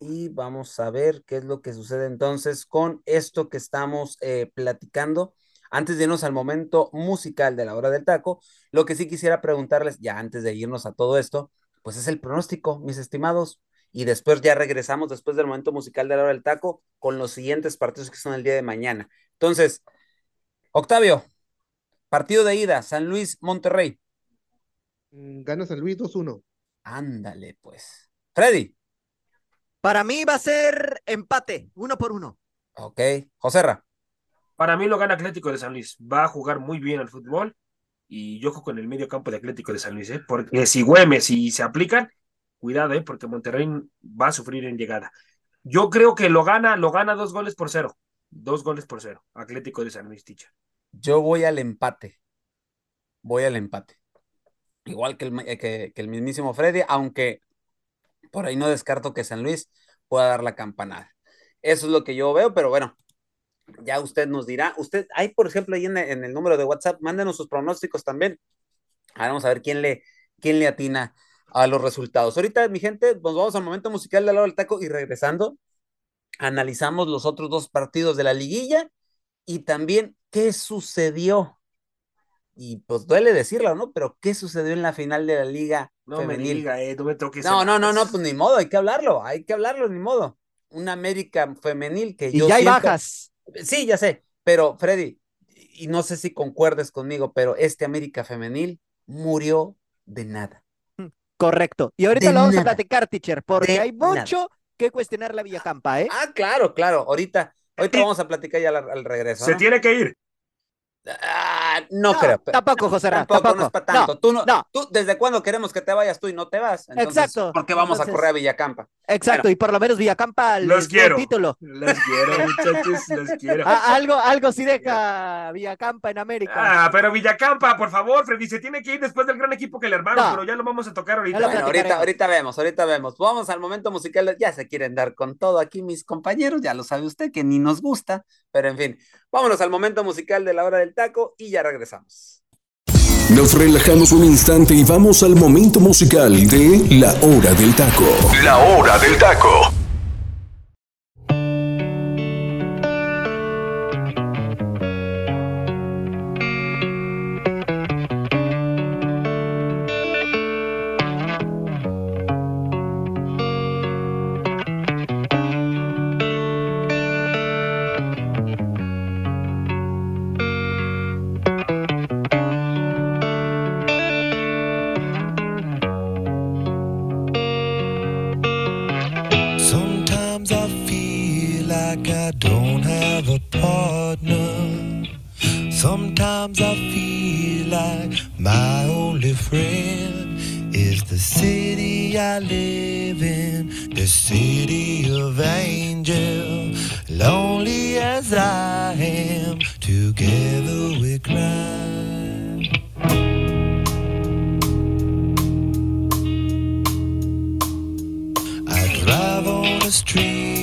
y 0.00 0.28
vamos 0.30 0.80
a 0.80 0.90
ver 0.90 1.22
qué 1.24 1.36
es 1.36 1.44
lo 1.44 1.62
que 1.62 1.72
sucede 1.72 2.06
entonces 2.06 2.66
con 2.66 3.02
esto 3.06 3.48
que 3.48 3.58
estamos 3.58 4.18
platicando 4.54 5.34
antes 5.70 5.96
de 5.98 6.04
irnos 6.04 6.24
al 6.24 6.32
momento 6.32 6.90
musical 6.92 7.56
de 7.56 7.64
la 7.64 7.76
hora 7.76 7.90
del 7.90 8.04
taco, 8.04 8.42
lo 8.72 8.84
que 8.84 8.94
sí 8.94 9.08
quisiera 9.08 9.40
preguntarles, 9.40 9.98
ya 10.00 10.18
antes 10.18 10.42
de 10.42 10.54
irnos 10.54 10.86
a 10.86 10.92
todo 10.92 11.18
esto, 11.18 11.50
pues 11.82 11.96
es 11.96 12.08
el 12.08 12.20
pronóstico, 12.20 12.78
mis 12.80 12.98
estimados. 12.98 13.60
Y 13.92 14.04
después 14.04 14.40
ya 14.40 14.54
regresamos, 14.54 15.08
después 15.08 15.36
del 15.36 15.46
momento 15.46 15.72
musical 15.72 16.08
de 16.08 16.16
la 16.16 16.22
hora 16.22 16.32
del 16.32 16.42
taco, 16.42 16.82
con 16.98 17.18
los 17.18 17.32
siguientes 17.32 17.76
partidos 17.76 18.10
que 18.10 18.18
son 18.18 18.34
el 18.34 18.44
día 18.44 18.54
de 18.54 18.62
mañana. 18.62 19.08
Entonces, 19.32 19.82
Octavio, 20.72 21.24
partido 22.08 22.44
de 22.44 22.54
ida, 22.54 22.82
San 22.82 23.06
Luis, 23.06 23.38
Monterrey. 23.40 23.98
Mm, 25.10 25.42
gana 25.42 25.66
San 25.66 25.80
Luis 25.80 25.96
2-1. 25.96 26.42
Ándale, 26.84 27.56
pues. 27.60 28.10
Freddy. 28.34 28.74
Para 29.80 30.04
mí 30.04 30.24
va 30.24 30.34
a 30.34 30.38
ser 30.38 31.02
empate, 31.06 31.70
uno 31.74 31.96
por 31.96 32.12
uno. 32.12 32.38
Ok. 32.74 33.00
Joserra. 33.38 33.84
Para 34.60 34.76
mí 34.76 34.84
lo 34.88 34.98
gana 34.98 35.14
Atlético 35.14 35.50
de 35.50 35.56
San 35.56 35.72
Luis. 35.72 35.96
Va 36.00 36.24
a 36.24 36.28
jugar 36.28 36.60
muy 36.60 36.80
bien 36.80 37.00
al 37.00 37.08
fútbol 37.08 37.56
y 38.08 38.38
yo 38.40 38.50
juego 38.50 38.64
con 38.64 38.78
el 38.78 38.88
medio 38.88 39.08
campo 39.08 39.30
de 39.30 39.38
Atlético 39.38 39.72
de 39.72 39.78
San 39.78 39.94
Luis, 39.94 40.10
¿eh? 40.10 40.20
porque 40.28 40.66
si 40.66 40.82
Güemes 40.82 41.30
y 41.30 41.50
se 41.50 41.62
aplican, 41.62 42.10
cuidado, 42.58 42.92
¿eh? 42.92 43.00
porque 43.00 43.26
Monterrey 43.26 43.66
va 44.04 44.26
a 44.26 44.32
sufrir 44.32 44.66
en 44.66 44.76
llegada. 44.76 45.12
Yo 45.62 45.88
creo 45.88 46.14
que 46.14 46.28
lo 46.28 46.44
gana, 46.44 46.76
lo 46.76 46.92
gana 46.92 47.14
dos 47.14 47.32
goles 47.32 47.54
por 47.54 47.70
cero. 47.70 47.96
Dos 48.28 48.62
goles 48.62 48.84
por 48.84 49.00
cero. 49.00 49.24
Atlético 49.32 49.82
de 49.82 49.92
San 49.92 50.04
Luis, 50.08 50.24
Ticha. 50.24 50.52
Yo 50.92 51.22
voy 51.22 51.44
al 51.44 51.58
empate. 51.58 52.20
Voy 53.22 53.44
al 53.44 53.56
empate. 53.56 53.98
Igual 54.84 55.16
que 55.16 55.24
el, 55.24 55.58
que 55.58 55.92
el 55.96 56.08
mismísimo 56.08 56.52
Freddy, 56.52 56.82
aunque 56.86 57.40
por 58.30 58.44
ahí 58.44 58.56
no 58.56 58.68
descarto 58.68 59.14
que 59.14 59.24
San 59.24 59.42
Luis 59.42 59.70
pueda 60.06 60.26
dar 60.26 60.42
la 60.42 60.54
campanada. 60.54 61.16
Eso 61.62 61.86
es 61.86 61.92
lo 61.92 62.04
que 62.04 62.14
yo 62.14 62.34
veo, 62.34 62.52
pero 62.52 62.68
bueno, 62.68 62.98
ya 63.82 64.00
usted 64.00 64.28
nos 64.28 64.46
dirá. 64.46 64.74
Usted, 64.76 65.06
hay 65.14 65.28
por 65.28 65.46
ejemplo 65.46 65.76
ahí 65.76 65.86
en, 65.86 65.96
el 65.96 66.32
número 66.32 66.56
de 66.56 66.64
WhatsApp, 66.64 67.00
mándenos 67.00 67.36
sus 67.36 67.48
pronósticos 67.48 68.04
también. 68.04 68.38
vamos 69.16 69.44
a 69.44 69.48
ver 69.48 69.62
quién 69.62 69.82
le, 69.82 70.02
quién 70.40 70.58
le 70.58 70.66
atina 70.66 71.14
a 71.52 71.66
los 71.66 71.80
resultados. 71.80 72.36
Ahorita, 72.36 72.68
mi 72.68 72.80
gente, 72.80 73.14
nos 73.14 73.34
vamos 73.34 73.54
al 73.54 73.62
momento 73.62 73.90
musical 73.90 74.26
de 74.26 74.32
la 74.32 74.42
del 74.42 74.54
taco 74.54 74.80
y 74.82 74.88
regresando, 74.88 75.58
analizamos 76.38 77.08
los 77.08 77.26
otros 77.26 77.50
dos 77.50 77.68
partidos 77.68 78.16
de 78.16 78.24
la 78.24 78.34
liguilla 78.34 78.90
y 79.46 79.60
también 79.60 80.16
qué 80.30 80.52
sucedió. 80.52 81.58
Y 82.54 82.78
pues 82.78 83.06
duele 83.06 83.32
decirlo, 83.32 83.74
¿no? 83.74 83.92
Pero 83.92 84.18
qué 84.20 84.34
sucedió 84.34 84.72
en 84.72 84.82
la 84.82 84.92
final 84.92 85.26
de 85.26 85.36
la 85.36 85.44
liga 85.44 85.92
no 86.04 86.18
femenil. 86.18 86.48
Me 86.48 86.54
diga, 86.54 86.82
eh, 86.82 86.94
no 86.96 87.04
me 87.04 87.14
toques. 87.14 87.44
No, 87.44 87.64
no, 87.64 87.78
no, 87.78 87.92
no, 87.92 88.06
pues 88.06 88.22
ni 88.22 88.34
modo, 88.34 88.56
hay 88.56 88.68
que 88.68 88.76
hablarlo, 88.76 89.24
hay 89.24 89.44
que 89.44 89.52
hablarlo, 89.52 89.88
ni 89.88 89.98
modo. 89.98 90.38
Una 90.68 90.92
América 90.92 91.54
femenil 91.60 92.16
que 92.16 92.28
y 92.28 92.46
ya 92.46 92.56
hay 92.56 92.64
bajas 92.64 93.29
Sí, 93.62 93.86
ya 93.86 93.96
sé, 93.96 94.24
pero 94.44 94.76
Freddy, 94.78 95.18
y 95.74 95.86
no 95.88 96.02
sé 96.02 96.16
si 96.16 96.32
concuerdes 96.32 96.90
conmigo, 96.90 97.32
pero 97.32 97.56
este 97.56 97.84
América 97.84 98.24
femenil 98.24 98.80
murió 99.06 99.76
de 100.04 100.24
nada. 100.24 100.64
Correcto. 101.36 101.94
Y 101.96 102.04
ahorita 102.04 102.32
lo 102.32 102.40
vamos 102.40 102.56
a 102.58 102.62
platicar, 102.62 103.06
teacher, 103.06 103.42
porque 103.42 103.80
hay 103.80 103.92
mucho 103.92 104.50
que 104.76 104.90
cuestionar 104.90 105.34
la 105.34 105.42
Villacampa, 105.42 106.02
¿eh? 106.02 106.08
Ah, 106.10 106.32
claro, 106.34 106.74
claro. 106.74 107.00
Ahorita, 107.08 107.54
ahorita 107.76 107.98
vamos 107.98 108.20
a 108.20 108.28
platicar 108.28 108.60
ya 108.60 108.68
al, 108.68 109.04
regreso. 109.04 109.46
Se 109.46 109.54
tiene 109.54 109.80
que 109.80 109.94
ir. 109.94 110.16
Ah, 111.22 111.80
no, 111.90 112.12
creo. 112.14 112.38
Tampoco, 112.38 112.90
José 112.90 113.10
Tampoco, 113.10 113.40
tampoco, 113.40 113.60
no 113.60 113.66
es 113.66 113.72
para 113.72 113.86
tanto. 113.86 114.18
tú 114.18 114.32
no, 114.32 114.44
Tú, 114.70 114.86
¿desde 114.90 115.16
cuándo 115.16 115.42
queremos 115.42 115.72
que 115.72 115.80
te 115.80 115.94
vayas 115.94 116.20
tú 116.20 116.28
y 116.28 116.34
no 116.34 116.48
te 116.48 116.58
vas? 116.58 116.88
Exacto. 116.90 117.52
¿Por 117.52 117.64
qué 117.64 117.72
vamos 117.74 117.98
a 118.00 118.06
correr 118.06 118.30
a 118.30 118.32
Villacampa? 118.32 118.86
Exacto, 119.06 119.48
y 119.48 119.56
por 119.56 119.72
lo 119.72 119.80
menos 119.80 119.96
Villacampa 119.96 120.60
los 120.60 120.86
quiero. 120.88 121.16
título. 121.16 121.56
Los 121.60 121.96
quiero, 122.00 122.46
muchachos, 122.46 123.08
los 123.08 123.30
quiero. 123.38 123.66
algo, 123.66 124.14
algo 124.14 124.52
sí 124.52 124.64
deja 124.64 125.50
Villacampa 125.52 126.10
en 126.10 126.18
América. 126.18 126.52
Ah, 126.56 126.90
pero 126.92 127.10
Villacampa, 127.10 127.76
por 127.76 127.90
favor, 127.90 128.24
Freddy, 128.26 128.46
se 128.46 128.58
tiene 128.60 128.82
que 128.82 128.94
ir 128.94 129.00
después 129.00 129.26
del 129.26 129.38
gran 129.38 129.52
equipo 129.52 129.80
que 129.80 129.88
le 129.88 129.96
armaron, 129.96 130.24
pero 130.32 130.44
ya 130.44 130.54
lo 130.54 130.64
vamos 130.64 130.86
a 130.86 130.92
tocar 130.94 131.18
ahorita. 131.18 131.38
ahorita, 131.64 131.96
ahorita 131.96 132.26
vemos, 132.26 132.58
ahorita 132.58 132.84
vemos. 132.84 133.16
Vamos 133.16 133.48
al 133.48 133.58
momento 133.58 133.90
musical. 133.90 134.36
Ya 134.38 134.52
se 134.52 134.68
quieren 134.68 134.94
dar 134.94 135.14
con 135.14 135.38
todo 135.38 135.58
aquí 135.60 135.82
mis 135.82 136.04
compañeros, 136.04 136.60
ya 136.60 136.74
lo 136.74 136.84
sabe 136.84 137.06
usted 137.06 137.32
que 137.32 137.42
ni 137.42 137.58
nos 137.58 137.80
gusta, 137.80 138.24
pero 138.52 138.68
en 138.68 138.76
fin, 138.76 138.98
vámonos 139.32 139.60
al 139.60 139.70
momento 139.70 140.04
musical 140.04 140.44
de 140.44 140.52
la 140.52 140.64
hora 140.64 140.78
del 140.78 140.89
taco 140.94 141.34
y 141.38 141.50
ya 141.50 141.62
regresamos. 141.62 142.42
Nos 143.30 143.54
relajamos 143.54 144.10
un 144.10 144.24
instante 144.24 144.74
y 144.74 144.82
vamos 144.82 145.22
al 145.22 145.36
momento 145.36 145.78
musical 145.78 146.48
de 146.48 146.84
La 146.96 147.12
Hora 147.22 147.54
del 147.54 147.74
Taco. 147.76 148.04
La 148.42 148.58
Hora 148.58 148.98
del 148.98 149.16
Taco. 149.18 149.79
like 181.90 182.08
I 182.08 182.30
don't 182.38 182.82
have 182.82 183.28
a 183.28 183.40
partner. 183.50 185.08
Sometimes 185.72 186.60
I 186.60 186.74
feel 186.92 187.66
like 187.80 188.12
my 188.38 188.84
only 188.84 189.34
friend 189.34 190.38
is 190.72 191.02
the 191.04 191.18
city 191.18 192.16
I 192.16 192.38
live 192.38 193.20
in, 193.22 193.90
the 193.92 194.06
city 194.06 195.10
of 195.20 195.40
angel. 195.40 196.74
Lonely 197.08 197.98
as 197.98 198.32
I 198.32 198.92
am, 198.92 199.58
together 199.80 200.82
we 201.02 201.18
cry. 201.18 201.70
I 208.78 208.82
drive 209.02 209.46
on 209.48 209.78
the 209.80 209.90
street 209.90 210.59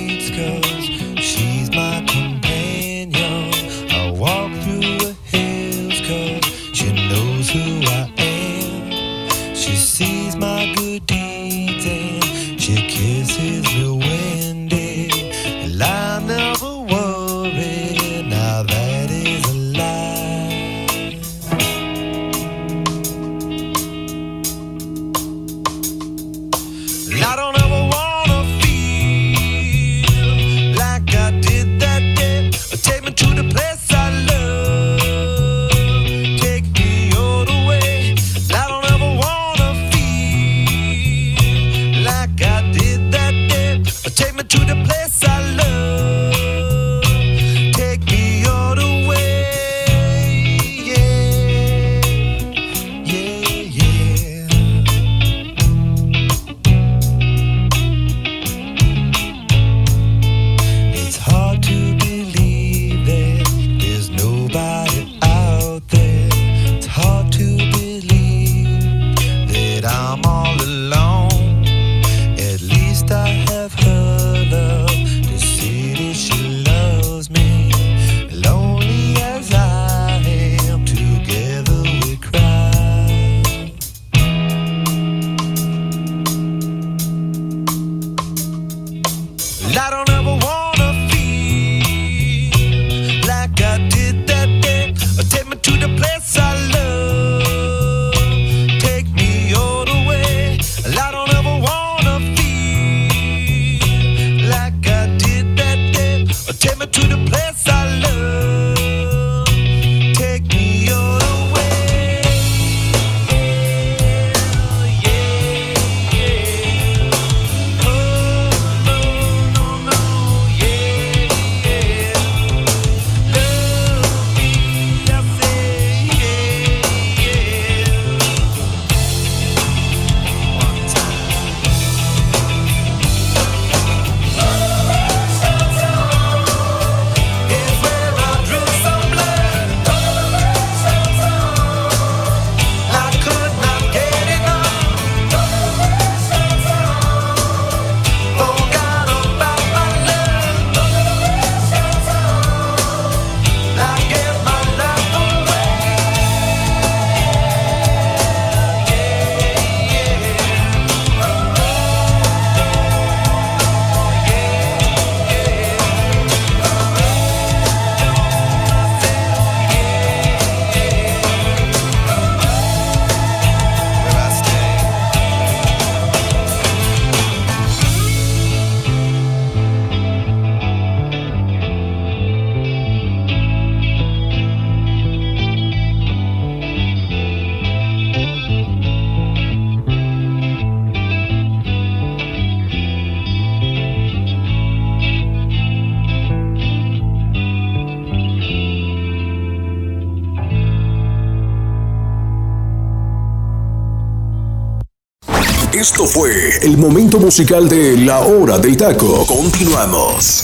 el 206.68 206.78
momento 206.78 207.18
musical 207.18 207.70
de 207.70 207.96
La 207.96 208.20
Hora 208.20 208.58
del 208.58 208.76
Taco. 208.76 209.26
Continuamos. 209.26 210.44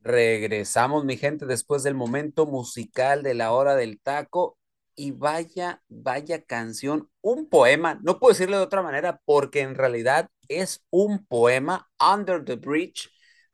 Regresamos, 0.00 1.04
mi 1.04 1.16
gente, 1.16 1.44
después 1.44 1.82
del 1.82 1.96
momento 1.96 2.46
musical 2.46 3.24
de 3.24 3.34
la 3.34 3.50
hora 3.50 3.74
del 3.74 3.98
taco. 4.00 4.58
Y 4.94 5.10
vaya, 5.10 5.82
vaya 5.88 6.42
canción, 6.42 7.08
un 7.20 7.48
poema, 7.48 7.98
no 8.04 8.20
puedo 8.20 8.32
decirlo 8.32 8.58
de 8.58 8.62
otra 8.62 8.82
manera, 8.82 9.20
porque 9.24 9.62
en 9.62 9.74
realidad 9.74 10.28
es 10.46 10.84
un 10.90 11.26
poema, 11.26 11.90
Under 11.98 12.44
the 12.44 12.54
Bridge, 12.54 13.10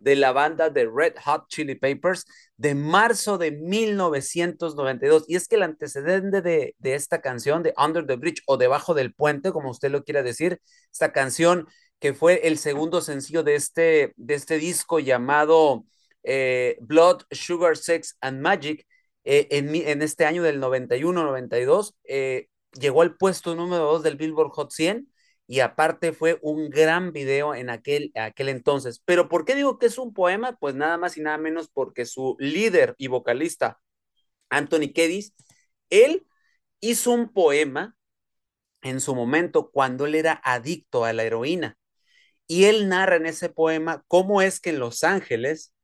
de 0.06 0.14
la 0.14 0.30
banda 0.30 0.70
de 0.70 0.88
Red 0.88 1.14
Hot 1.24 1.48
Chili 1.48 1.74
Peppers, 1.74 2.26
de 2.56 2.76
marzo 2.76 3.38
de 3.38 3.50
1992. 3.50 5.24
Y 5.26 5.34
es 5.34 5.48
que 5.48 5.56
el 5.56 5.64
antecedente 5.64 6.42
de, 6.42 6.76
de 6.78 6.94
esta 6.94 7.20
canción, 7.20 7.64
de 7.64 7.74
Under 7.76 8.06
the 8.06 8.14
Bridge 8.14 8.40
o 8.46 8.56
Debajo 8.56 8.94
del 8.94 9.12
Puente, 9.12 9.50
como 9.50 9.68
usted 9.68 9.90
lo 9.90 10.04
quiera 10.04 10.22
decir, 10.22 10.60
esta 10.92 11.12
canción 11.12 11.66
que 11.98 12.14
fue 12.14 12.46
el 12.46 12.56
segundo 12.56 13.00
sencillo 13.00 13.42
de 13.42 13.56
este, 13.56 14.12
de 14.16 14.34
este 14.34 14.58
disco 14.58 15.00
llamado 15.00 15.84
eh, 16.22 16.76
Blood, 16.82 17.22
Sugar, 17.32 17.76
Sex 17.76 18.16
and 18.20 18.40
Magic, 18.40 18.86
eh, 19.24 19.48
en, 19.50 19.74
en 19.74 20.02
este 20.02 20.24
año 20.24 20.44
del 20.44 20.60
91-92, 20.60 21.94
eh, 22.04 22.46
llegó 22.78 23.02
al 23.02 23.16
puesto 23.16 23.56
número 23.56 23.82
2 23.86 24.04
del 24.04 24.14
Billboard 24.14 24.50
Hot 24.52 24.70
100 24.70 25.08
y 25.46 25.60
aparte 25.60 26.12
fue 26.12 26.38
un 26.42 26.70
gran 26.70 27.12
video 27.12 27.54
en 27.54 27.70
aquel, 27.70 28.10
aquel 28.14 28.48
entonces. 28.48 29.00
Pero 29.04 29.28
¿por 29.28 29.44
qué 29.44 29.54
digo 29.54 29.78
que 29.78 29.86
es 29.86 29.98
un 29.98 30.12
poema? 30.12 30.56
Pues 30.58 30.74
nada 30.74 30.98
más 30.98 31.16
y 31.16 31.20
nada 31.20 31.38
menos 31.38 31.68
porque 31.68 32.04
su 32.04 32.36
líder 32.38 32.94
y 32.98 33.06
vocalista, 33.08 33.80
Anthony 34.50 34.92
Kedis, 34.94 35.34
él 35.90 36.26
hizo 36.80 37.12
un 37.12 37.32
poema 37.32 37.96
en 38.82 39.00
su 39.00 39.14
momento 39.14 39.70
cuando 39.70 40.06
él 40.06 40.14
era 40.16 40.40
adicto 40.44 41.04
a 41.04 41.12
la 41.12 41.24
heroína. 41.24 41.78
Y 42.48 42.64
él 42.64 42.88
narra 42.88 43.16
en 43.16 43.26
ese 43.26 43.48
poema 43.48 44.04
cómo 44.08 44.42
es 44.42 44.60
que 44.60 44.70
en 44.70 44.78
Los 44.80 45.04
Ángeles 45.04 45.74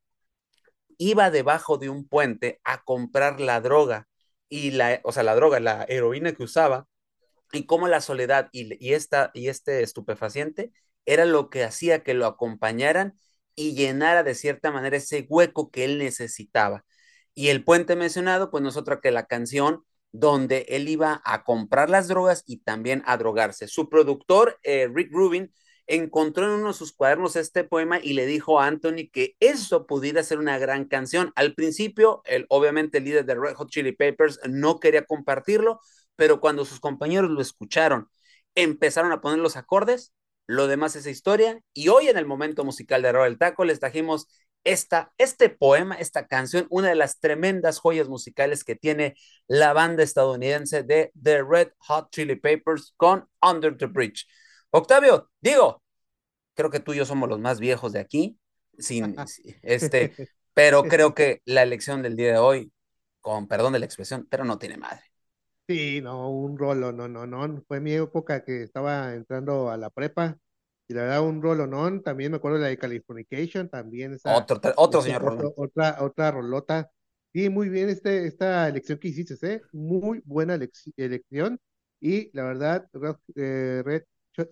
iba 0.98 1.30
debajo 1.30 1.78
de 1.78 1.88
un 1.88 2.06
puente 2.08 2.60
a 2.64 2.82
comprar 2.84 3.40
la 3.40 3.60
droga 3.60 4.08
y 4.48 4.72
la, 4.72 5.00
o 5.04 5.12
sea, 5.12 5.22
la 5.22 5.34
droga, 5.34 5.60
la 5.60 5.84
heroína 5.88 6.32
que 6.32 6.44
usaba, 6.44 6.86
y 7.52 7.66
cómo 7.66 7.88
la 7.88 8.00
soledad 8.00 8.48
y, 8.52 8.74
y, 8.84 8.94
esta, 8.94 9.30
y 9.34 9.48
este 9.48 9.82
estupefaciente 9.82 10.72
era 11.06 11.24
lo 11.24 11.50
que 11.50 11.64
hacía 11.64 12.02
que 12.02 12.14
lo 12.14 12.26
acompañaran 12.26 13.14
y 13.54 13.74
llenara 13.74 14.22
de 14.22 14.34
cierta 14.34 14.70
manera 14.70 14.96
ese 14.96 15.26
hueco 15.28 15.70
que 15.70 15.84
él 15.84 15.98
necesitaba. 15.98 16.84
Y 17.34 17.48
el 17.48 17.64
puente 17.64 17.96
mencionado, 17.96 18.50
pues 18.50 18.62
no 18.62 18.68
es 18.68 18.76
otra 18.76 19.00
que 19.00 19.10
la 19.10 19.26
canción 19.26 19.84
donde 20.12 20.66
él 20.68 20.88
iba 20.88 21.22
a 21.24 21.44
comprar 21.44 21.88
las 21.90 22.08
drogas 22.08 22.44
y 22.46 22.58
también 22.58 23.02
a 23.06 23.16
drogarse. 23.16 23.66
Su 23.68 23.88
productor, 23.88 24.58
eh, 24.62 24.88
Rick 24.92 25.10
Rubin, 25.12 25.52
encontró 25.86 26.44
en 26.44 26.52
uno 26.60 26.68
de 26.68 26.74
sus 26.74 26.92
cuadernos 26.92 27.36
este 27.36 27.64
poema 27.64 27.98
y 28.00 28.12
le 28.12 28.26
dijo 28.26 28.60
a 28.60 28.66
Anthony 28.66 29.08
que 29.12 29.36
eso 29.40 29.86
pudiera 29.86 30.22
ser 30.22 30.38
una 30.38 30.58
gran 30.58 30.84
canción. 30.84 31.32
Al 31.34 31.54
principio, 31.54 32.22
el, 32.26 32.46
obviamente 32.48 32.98
el 32.98 33.04
líder 33.04 33.24
de 33.24 33.34
Red 33.34 33.54
Hot 33.54 33.70
Chili 33.70 33.92
Peppers 33.92 34.38
no 34.48 34.78
quería 34.80 35.04
compartirlo, 35.04 35.80
pero 36.16 36.40
cuando 36.40 36.64
sus 36.64 36.80
compañeros 36.80 37.30
lo 37.30 37.40
escucharon, 37.40 38.08
empezaron 38.54 39.12
a 39.12 39.20
poner 39.20 39.38
los 39.38 39.56
acordes, 39.56 40.12
lo 40.46 40.66
demás 40.66 40.96
es 40.96 41.06
historia, 41.06 41.60
y 41.72 41.88
hoy 41.88 42.08
en 42.08 42.18
el 42.18 42.26
momento 42.26 42.64
musical 42.64 43.02
de 43.02 43.12
Roll 43.12 43.28
el 43.28 43.38
Taco 43.38 43.64
les 43.64 43.80
trajimos 43.80 44.28
esta, 44.64 45.12
este 45.18 45.48
poema, 45.48 45.96
esta 45.96 46.26
canción, 46.26 46.66
una 46.70 46.88
de 46.88 46.94
las 46.94 47.18
tremendas 47.20 47.78
joyas 47.78 48.08
musicales 48.08 48.64
que 48.64 48.76
tiene 48.76 49.14
la 49.48 49.72
banda 49.72 50.02
estadounidense 50.02 50.82
de 50.82 51.12
The 51.20 51.42
Red 51.42 51.72
Hot 51.78 52.10
Chili 52.10 52.36
Peppers 52.36 52.94
con 52.96 53.28
Under 53.40 53.76
the 53.76 53.86
Bridge. 53.86 54.26
Octavio, 54.70 55.30
digo, 55.40 55.82
creo 56.54 56.70
que 56.70 56.80
tú 56.80 56.92
y 56.92 56.98
yo 56.98 57.04
somos 57.04 57.28
los 57.28 57.40
más 57.40 57.60
viejos 57.60 57.92
de 57.92 58.00
aquí, 58.00 58.38
sin, 58.78 59.16
este, 59.62 60.14
pero 60.54 60.82
creo 60.88 61.14
que 61.14 61.42
la 61.44 61.62
elección 61.62 62.02
del 62.02 62.16
día 62.16 62.32
de 62.32 62.38
hoy, 62.38 62.72
con 63.20 63.48
perdón 63.48 63.72
de 63.72 63.80
la 63.80 63.86
expresión, 63.86 64.26
pero 64.30 64.44
no 64.44 64.58
tiene 64.58 64.76
madre. 64.76 65.11
Sí, 65.68 66.00
no, 66.02 66.28
un 66.30 66.58
rolo, 66.58 66.92
no, 66.92 67.08
no, 67.08 67.26
no. 67.26 67.62
Fue 67.68 67.80
mi 67.80 67.92
época 67.92 68.44
que 68.44 68.62
estaba 68.62 69.14
entrando 69.14 69.70
a 69.70 69.76
la 69.76 69.90
prepa 69.90 70.36
y 70.88 70.94
la 70.94 71.02
verdad 71.02 71.22
un 71.22 71.40
rolo, 71.40 71.66
no. 71.66 72.00
También 72.02 72.32
me 72.32 72.36
acuerdo 72.36 72.58
de 72.58 72.62
la 72.64 72.68
de 72.68 72.78
Californication, 72.78 73.68
también 73.68 74.12
esa, 74.14 74.36
Otro, 74.36 74.60
otro 74.76 75.00
esa- 75.00 75.06
señor 75.06 75.22
Rolón. 75.22 75.38
otro- 75.38 75.54
otra, 75.56 75.98
otra 76.02 76.30
rolota. 76.32 76.90
Sí, 77.32 77.48
muy 77.48 77.68
bien 77.68 77.88
este, 77.88 78.26
esta 78.26 78.68
elección 78.68 78.98
que 78.98 79.08
hiciste, 79.08 79.34
¿eh? 79.54 79.62
Muy 79.72 80.20
buena 80.26 80.56
elec- 80.56 80.92
elección. 80.96 81.58
Y 82.00 82.30
la 82.36 82.42
verdad, 82.44 82.86
Red, 82.92 83.14
eh, 83.36 83.82
Red 83.84 84.02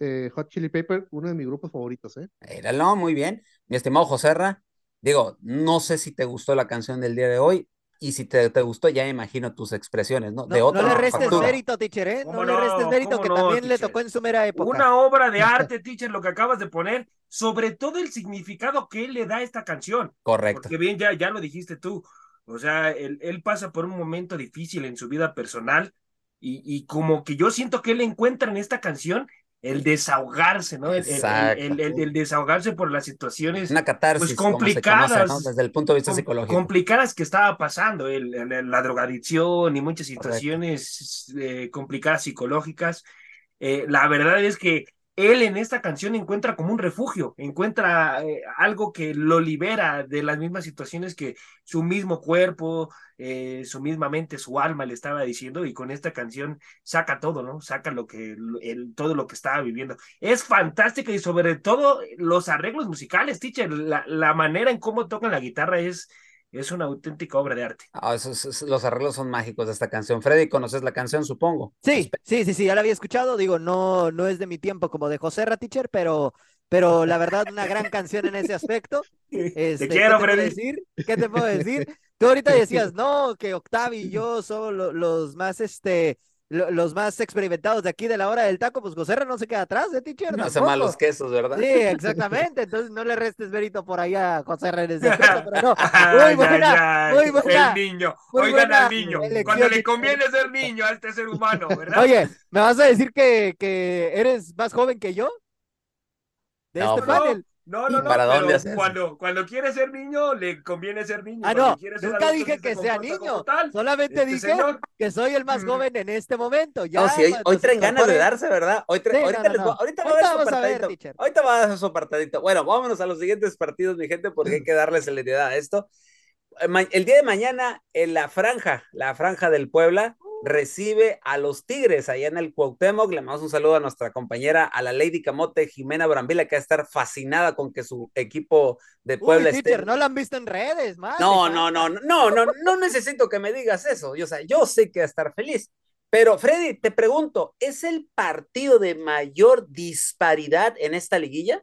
eh, 0.00 0.30
Hot 0.34 0.48
Chili 0.48 0.68
Pepper, 0.68 1.06
uno 1.11 1.28
de 1.28 1.34
mis 1.34 1.46
grupos 1.46 1.70
favoritos, 1.72 2.16
¿eh? 2.16 2.28
Éralo, 2.40 2.96
muy 2.96 3.14
bien. 3.14 3.42
Mi 3.66 3.76
estimado 3.76 4.06
Joserra, 4.06 4.62
digo, 5.00 5.36
no 5.40 5.80
sé 5.80 5.98
si 5.98 6.12
te 6.12 6.24
gustó 6.24 6.54
la 6.54 6.66
canción 6.66 7.00
del 7.00 7.14
día 7.16 7.28
de 7.28 7.38
hoy 7.38 7.68
y 8.01 8.12
si 8.12 8.24
te, 8.26 8.51
te 8.51 8.62
gustó, 8.62 8.88
ya 8.88 9.05
me 9.05 9.11
imagino 9.11 9.55
tus 9.55 9.72
expresiones, 9.72 10.32
¿no? 10.32 10.46
No, 10.46 10.57
De 10.57 10.62
no 10.70 10.82
otra 10.82 10.82
le 10.82 10.94
restes 10.94 11.32
factura. 11.34 11.38
mérito, 11.38 11.78
teacher, 11.78 12.09
¿eh? 12.09 12.26
No 12.26 12.32
¿Cómo 12.32 12.44
le 12.44 12.57
restes 12.57 12.86
no? 12.86 12.88
mérito 12.88 13.20
¿Cómo 13.20 13.20
que 13.20 13.28
no, 13.28 13.30
también 13.30 13.68
le 13.68 13.78
teacher? 13.78 13.78
tocó 13.78 14.01
en 14.01 14.11
su 14.11 14.20
mera 14.20 14.46
época. 14.46 14.84
Una 14.84 14.96
obra 14.96 15.30
de 15.30 15.42
arte, 15.42 15.80
teacher, 15.80 16.11
lo 16.11 16.20
que 16.22 16.28
acabas 16.28 16.59
de 16.59 16.68
poner, 16.68 17.09
sobre 17.28 17.72
todo 17.72 17.98
el 17.98 18.12
significado 18.12 18.88
que 18.88 19.05
él 19.07 19.14
le 19.14 19.26
da 19.26 19.38
a 19.38 19.42
esta 19.42 19.64
canción. 19.64 20.14
Correcto. 20.22 20.68
Porque 20.68 20.76
bien, 20.78 20.98
ya, 20.98 21.12
ya 21.14 21.30
lo 21.30 21.40
dijiste 21.40 21.76
tú. 21.76 22.05
O 22.46 22.59
sea, 22.59 22.90
él, 22.92 23.18
él 23.22 23.42
pasa 23.42 23.72
por 23.72 23.84
un 23.86 23.98
momento 23.98 24.36
difícil 24.36 24.84
en 24.86 24.96
su 24.96 25.09
vida 25.09 25.34
personal 25.34 25.94
y, 26.40 26.62
y 26.64 26.86
como 26.86 27.24
que 27.24 27.36
yo 27.36 27.51
siento 27.51 27.82
que 27.82 27.92
él 27.92 28.01
encuentra 28.01 28.51
en 28.51 28.57
esta 28.59 28.80
canción 28.80 29.28
el 29.62 29.82
desahogarse, 29.82 30.78
¿no? 30.78 30.94
El, 30.94 31.04
el- 31.80 32.12
desahogarse 32.12 32.72
por 32.72 32.90
las 32.90 33.04
situaciones 33.04 33.70
Una 33.70 33.84
catarsis, 33.84 34.20
pues, 34.28 34.34
conoce, 34.34 34.52
complicadas. 34.52 35.28
¿no? 35.28 35.40
Desde 35.40 35.62
el 35.62 35.70
punto 35.70 35.92
de 35.92 35.98
vista 35.98 36.12
com- 36.12 36.16
psicológico. 36.16 36.54
complicadas 36.54 37.14
que 37.14 37.22
estaba 37.22 37.58
pasando, 37.58 38.08
la 38.08 38.82
drogadicción 38.82 39.76
y 39.76 39.80
muchas 39.80 40.06
situaciones 40.06 41.32
eh, 41.38 41.68
complicadas 41.70 42.22
psicológicas. 42.22 43.04
Eh, 43.58 43.84
la 43.88 44.08
verdad 44.08 44.42
es 44.42 44.56
que 44.56 44.86
él 45.20 45.42
en 45.42 45.56
esta 45.56 45.80
canción 45.80 46.14
encuentra 46.14 46.56
como 46.56 46.72
un 46.72 46.78
refugio, 46.78 47.34
encuentra 47.36 48.22
eh, 48.24 48.42
algo 48.56 48.92
que 48.92 49.14
lo 49.14 49.40
libera 49.40 50.04
de 50.04 50.22
las 50.22 50.38
mismas 50.38 50.64
situaciones 50.64 51.14
que 51.14 51.36
su 51.64 51.82
mismo 51.82 52.20
cuerpo, 52.20 52.92
eh, 53.18 53.62
su 53.64 53.80
misma 53.80 54.08
mente, 54.08 54.38
su 54.38 54.58
alma 54.58 54.86
le 54.86 54.94
estaba 54.94 55.22
diciendo 55.22 55.64
y 55.64 55.72
con 55.74 55.90
esta 55.90 56.12
canción 56.12 56.58
saca 56.82 57.20
todo, 57.20 57.42
¿no? 57.42 57.60
Saca 57.60 57.90
lo 57.90 58.06
que, 58.06 58.36
el, 58.62 58.94
todo 58.94 59.14
lo 59.14 59.26
que 59.26 59.34
estaba 59.34 59.60
viviendo. 59.62 59.96
Es 60.20 60.44
fantástica 60.44 61.12
y 61.12 61.18
sobre 61.18 61.56
todo 61.56 62.00
los 62.18 62.48
arreglos 62.48 62.86
musicales, 62.88 63.40
teacher, 63.40 63.70
la, 63.72 64.04
la 64.06 64.34
manera 64.34 64.70
en 64.70 64.78
cómo 64.78 65.08
tocan 65.08 65.30
la 65.32 65.40
guitarra 65.40 65.80
es, 65.80 66.08
es 66.53 66.72
una 66.72 66.86
auténtica 66.86 67.38
obra 67.38 67.55
de 67.55 67.64
arte. 67.64 67.84
Ah, 67.92 68.14
esos- 68.14 68.44
esos- 68.44 68.68
los 68.68 68.84
arreglos 68.84 69.14
son 69.16 69.30
mágicos 69.30 69.66
de 69.66 69.72
esta 69.72 69.90
canción. 69.90 70.22
Freddy, 70.22 70.48
¿conoces 70.48 70.82
la 70.82 70.92
canción, 70.92 71.24
supongo? 71.24 71.74
Sí, 71.82 72.11
sí, 72.22 72.44
sí, 72.44 72.53
sí, 72.55 72.64
ya 72.66 72.74
la 72.74 72.82
había 72.82 72.92
escuchado. 72.92 73.36
Digo, 73.36 73.59
no, 73.59 74.11
no 74.12 74.26
es 74.28 74.38
de 74.38 74.46
mi 74.46 74.59
tiempo 74.59 74.90
como 74.90 75.09
de 75.09 75.16
José 75.18 75.46
Teacher, 75.59 75.88
pero, 75.88 76.34
pero 76.68 77.07
la 77.07 77.16
verdad, 77.18 77.48
una 77.48 77.66
gran 77.66 77.88
canción 77.88 78.26
en 78.26 78.34
ese 78.36 78.55
aspecto. 78.55 79.07
Este, 79.55 79.86
Te 79.88 79.88
quiero, 79.88 80.16
¿qué 80.16 80.16
te 80.16 80.26
puedo 80.26 80.42
Freddy. 80.42 80.42
decir? 80.42 80.84
¿Qué 81.07 81.16
te 81.16 81.28
puedo 81.30 81.44
decir? 81.46 81.86
Tú 82.18 82.26
ahorita 82.28 82.53
decías, 82.53 82.92
no, 82.92 83.34
que 83.38 83.55
Octavio 83.55 83.98
y 83.98 84.11
yo 84.11 84.42
somos 84.42 84.72
lo- 84.74 84.92
los 84.92 85.34
más, 85.36 85.61
este, 85.61 86.18
los 86.51 86.94
más 86.94 87.18
experimentados 87.20 87.82
de 87.84 87.90
aquí 87.90 88.09
de 88.09 88.16
la 88.18 88.28
hora 88.28 88.42
del 88.42 88.59
taco, 88.59 88.82
pues 88.82 88.94
José 88.94 89.16
no 89.26 89.38
se 89.38 89.46
queda 89.46 89.62
atrás, 89.62 89.86
¿eh, 89.94 90.03
teacher? 90.03 90.36
No 90.36 90.44
hace 90.44 90.61
malos 90.61 90.96
quesos, 90.96 91.30
¿verdad? 91.30 91.59
Sí, 91.59 91.64
exactamente. 91.64 92.62
Entonces 92.62 92.90
no 92.90 93.05
le 93.05 93.16
restes 93.16 93.51
mérito 93.51 93.84
por 93.84 94.01
ahí 94.01 94.14
a 94.14 94.42
José 94.44 94.68
en 94.70 94.90
ese 94.90 95.09
aspecto, 95.11 95.42
pero 95.44 95.61
no. 95.61 95.74
Ay, 95.92 96.16
Muy 96.16 96.34
ay, 96.36 96.36
buena, 96.36 97.09
ay, 97.09 97.14
muy 97.14 97.30
buena. 97.30 97.68
El 97.68 97.74
niño. 97.74 98.16
muy 98.32 98.46
Oigan 98.46 98.51
buena 98.51 98.76
al 98.76 98.88
niño. 98.88 99.20
elección, 99.22 99.42
Cuando 99.42 99.68
le 99.68 99.82
teacher. 99.82 99.82
conviene 99.82 100.24
ser 100.30 100.51
niño 100.51 100.84
a 100.84 100.90
este 100.92 101.12
ser 101.12 101.28
humano, 101.28 101.74
¿verdad? 101.76 102.03
Oye, 102.03 102.28
¿me 102.51 102.61
vas 102.61 102.78
a 102.80 102.84
decir 102.84 103.12
que, 103.12 103.55
que 103.59 104.12
eres 104.18 104.55
más 104.57 104.72
joven 104.72 104.98
que 104.98 105.14
yo? 105.14 105.30
De 106.72 106.80
No, 106.80 106.86
este 106.86 107.03
pues, 107.03 107.18
panel. 107.18 107.44
No, 107.70 107.88
¿Y 107.88 107.92
no, 107.92 108.02
no, 108.02 108.08
para 108.08 108.24
pero 108.26 108.40
dónde 108.40 108.54
hacerse? 108.54 108.74
cuando, 108.76 109.16
cuando 109.16 109.46
quiere 109.46 109.72
ser 109.72 109.92
niño, 109.92 110.34
le 110.34 110.60
conviene 110.60 111.04
ser 111.04 111.22
niño. 111.22 111.40
Ah, 111.44 111.54
Cuando 111.54 111.62
no, 111.62 111.76
nunca 112.02 112.26
adulto, 112.26 112.32
dije 112.32 112.58
que 112.60 112.74
se 112.74 112.80
sea 112.82 112.98
niño. 112.98 113.44
tal. 113.44 113.70
Solamente 113.70 114.14
Este 114.14 114.26
dije 114.26 114.40
señor, 114.40 114.80
que 114.98 115.10
soy 115.12 115.34
el 115.36 115.44
más 115.44 115.62
Mm. 115.62 115.68
joven 115.68 115.96
en 115.96 116.08
este 116.08 116.36
momento. 116.36 116.84
Ya, 116.86 117.02
No, 117.02 117.08
sí, 117.10 117.22
hoy, 117.24 117.34
hoy 117.44 117.58
traen 117.58 117.78
ganas 117.80 118.06
de 118.08 118.16
darse, 118.16 118.48
¿verdad? 118.48 118.82
Hoy 118.88 119.00
Sí, 119.04 119.16
ahorita, 119.16 119.42
no, 119.44 119.48
les 119.50 119.58
no. 119.58 119.64
voy- 119.66 119.76
ahorita 119.78 120.02
va 120.04 120.10
a 120.10 120.12
haber 120.14 120.24
su 120.24 120.30
vamos 120.36 120.52
a 120.52 120.60
ver, 120.60 120.74
apartadito. 120.84 121.12
Ahorita 121.18 121.42
va 121.42 121.56
a 121.62 121.66
dar 121.68 121.78
su 121.78 121.86
apartadito. 121.86 122.40
Bueno, 122.40 122.64
vámonos 122.64 123.00
a 123.00 123.06
los 123.06 123.20
siguientes 123.20 123.56
partidos, 123.56 123.96
mi 123.96 124.08
gente, 124.08 124.32
porque 124.32 124.54
hay 124.56 124.64
que 124.64 124.72
darle 124.72 125.00
celeridad 125.00 125.46
a 125.46 125.56
esto. 125.56 125.88
Eh, 126.60 126.86
El 126.90 127.04
día 127.04 127.16
de 127.16 127.22
mañana, 127.22 127.82
en 127.92 128.14
la 128.14 128.28
franja, 128.28 128.82
la 128.92 129.14
franja 129.14 129.48
del 129.48 129.70
Puebla, 129.70 130.16
recibe 130.45 131.20
a 131.22 131.38
los 131.38 131.66
Tigres 131.66 132.09
allá 132.09 132.28
en 132.28 132.38
el 132.38 132.55
Cuauhtémoc. 132.55 133.11
Le 133.11 133.20
mandamos 133.20 133.43
un 133.43 133.51
saludo 133.51 133.76
a 133.76 133.80
nuestra 133.80 134.12
compañera, 134.12 134.64
a 134.64 134.82
la 134.82 134.93
Lady 134.93 135.22
Camote, 135.22 135.66
Jimena 135.66 136.07
Brambila, 136.07 136.47
que 136.47 136.57
va 136.57 136.59
a 136.59 136.62
estar 136.62 136.86
fascinada 136.86 137.55
con 137.55 137.72
que 137.72 137.84
su 137.84 138.11
equipo 138.14 138.78
de 139.05 139.14
Uy, 139.14 139.20
Puebla 139.20 139.51
esté. 139.51 139.78
no 139.78 139.97
la 139.97 140.07
han 140.07 140.14
visto 140.14 140.36
en 140.36 140.47
redes, 140.47 140.99
más. 140.99 141.18
No, 141.20 141.49
no, 141.49 141.70
no, 141.70 141.88
no, 141.88 142.01
no, 142.01 142.30
no, 142.30 142.53
no 142.64 142.76
necesito 142.76 143.28
que 143.28 143.38
me 143.38 143.53
digas 143.53 143.86
eso. 143.86 144.16
Yo, 144.16 144.24
o 144.24 144.28
sea, 144.28 144.41
yo 144.43 144.66
sé 144.66 144.91
que 144.91 145.01
va 145.01 145.05
a 145.05 145.09
estar 145.09 145.34
feliz. 145.34 145.70
Pero, 146.11 146.38
Freddy, 146.38 146.74
te 146.74 146.91
pregunto, 146.91 147.55
¿es 147.61 147.84
el 147.84 148.09
partido 148.14 148.80
de 148.80 148.97
mayor 148.97 149.68
disparidad 149.68 150.74
en 150.78 150.95
esta 150.95 151.18
liguilla? 151.20 151.62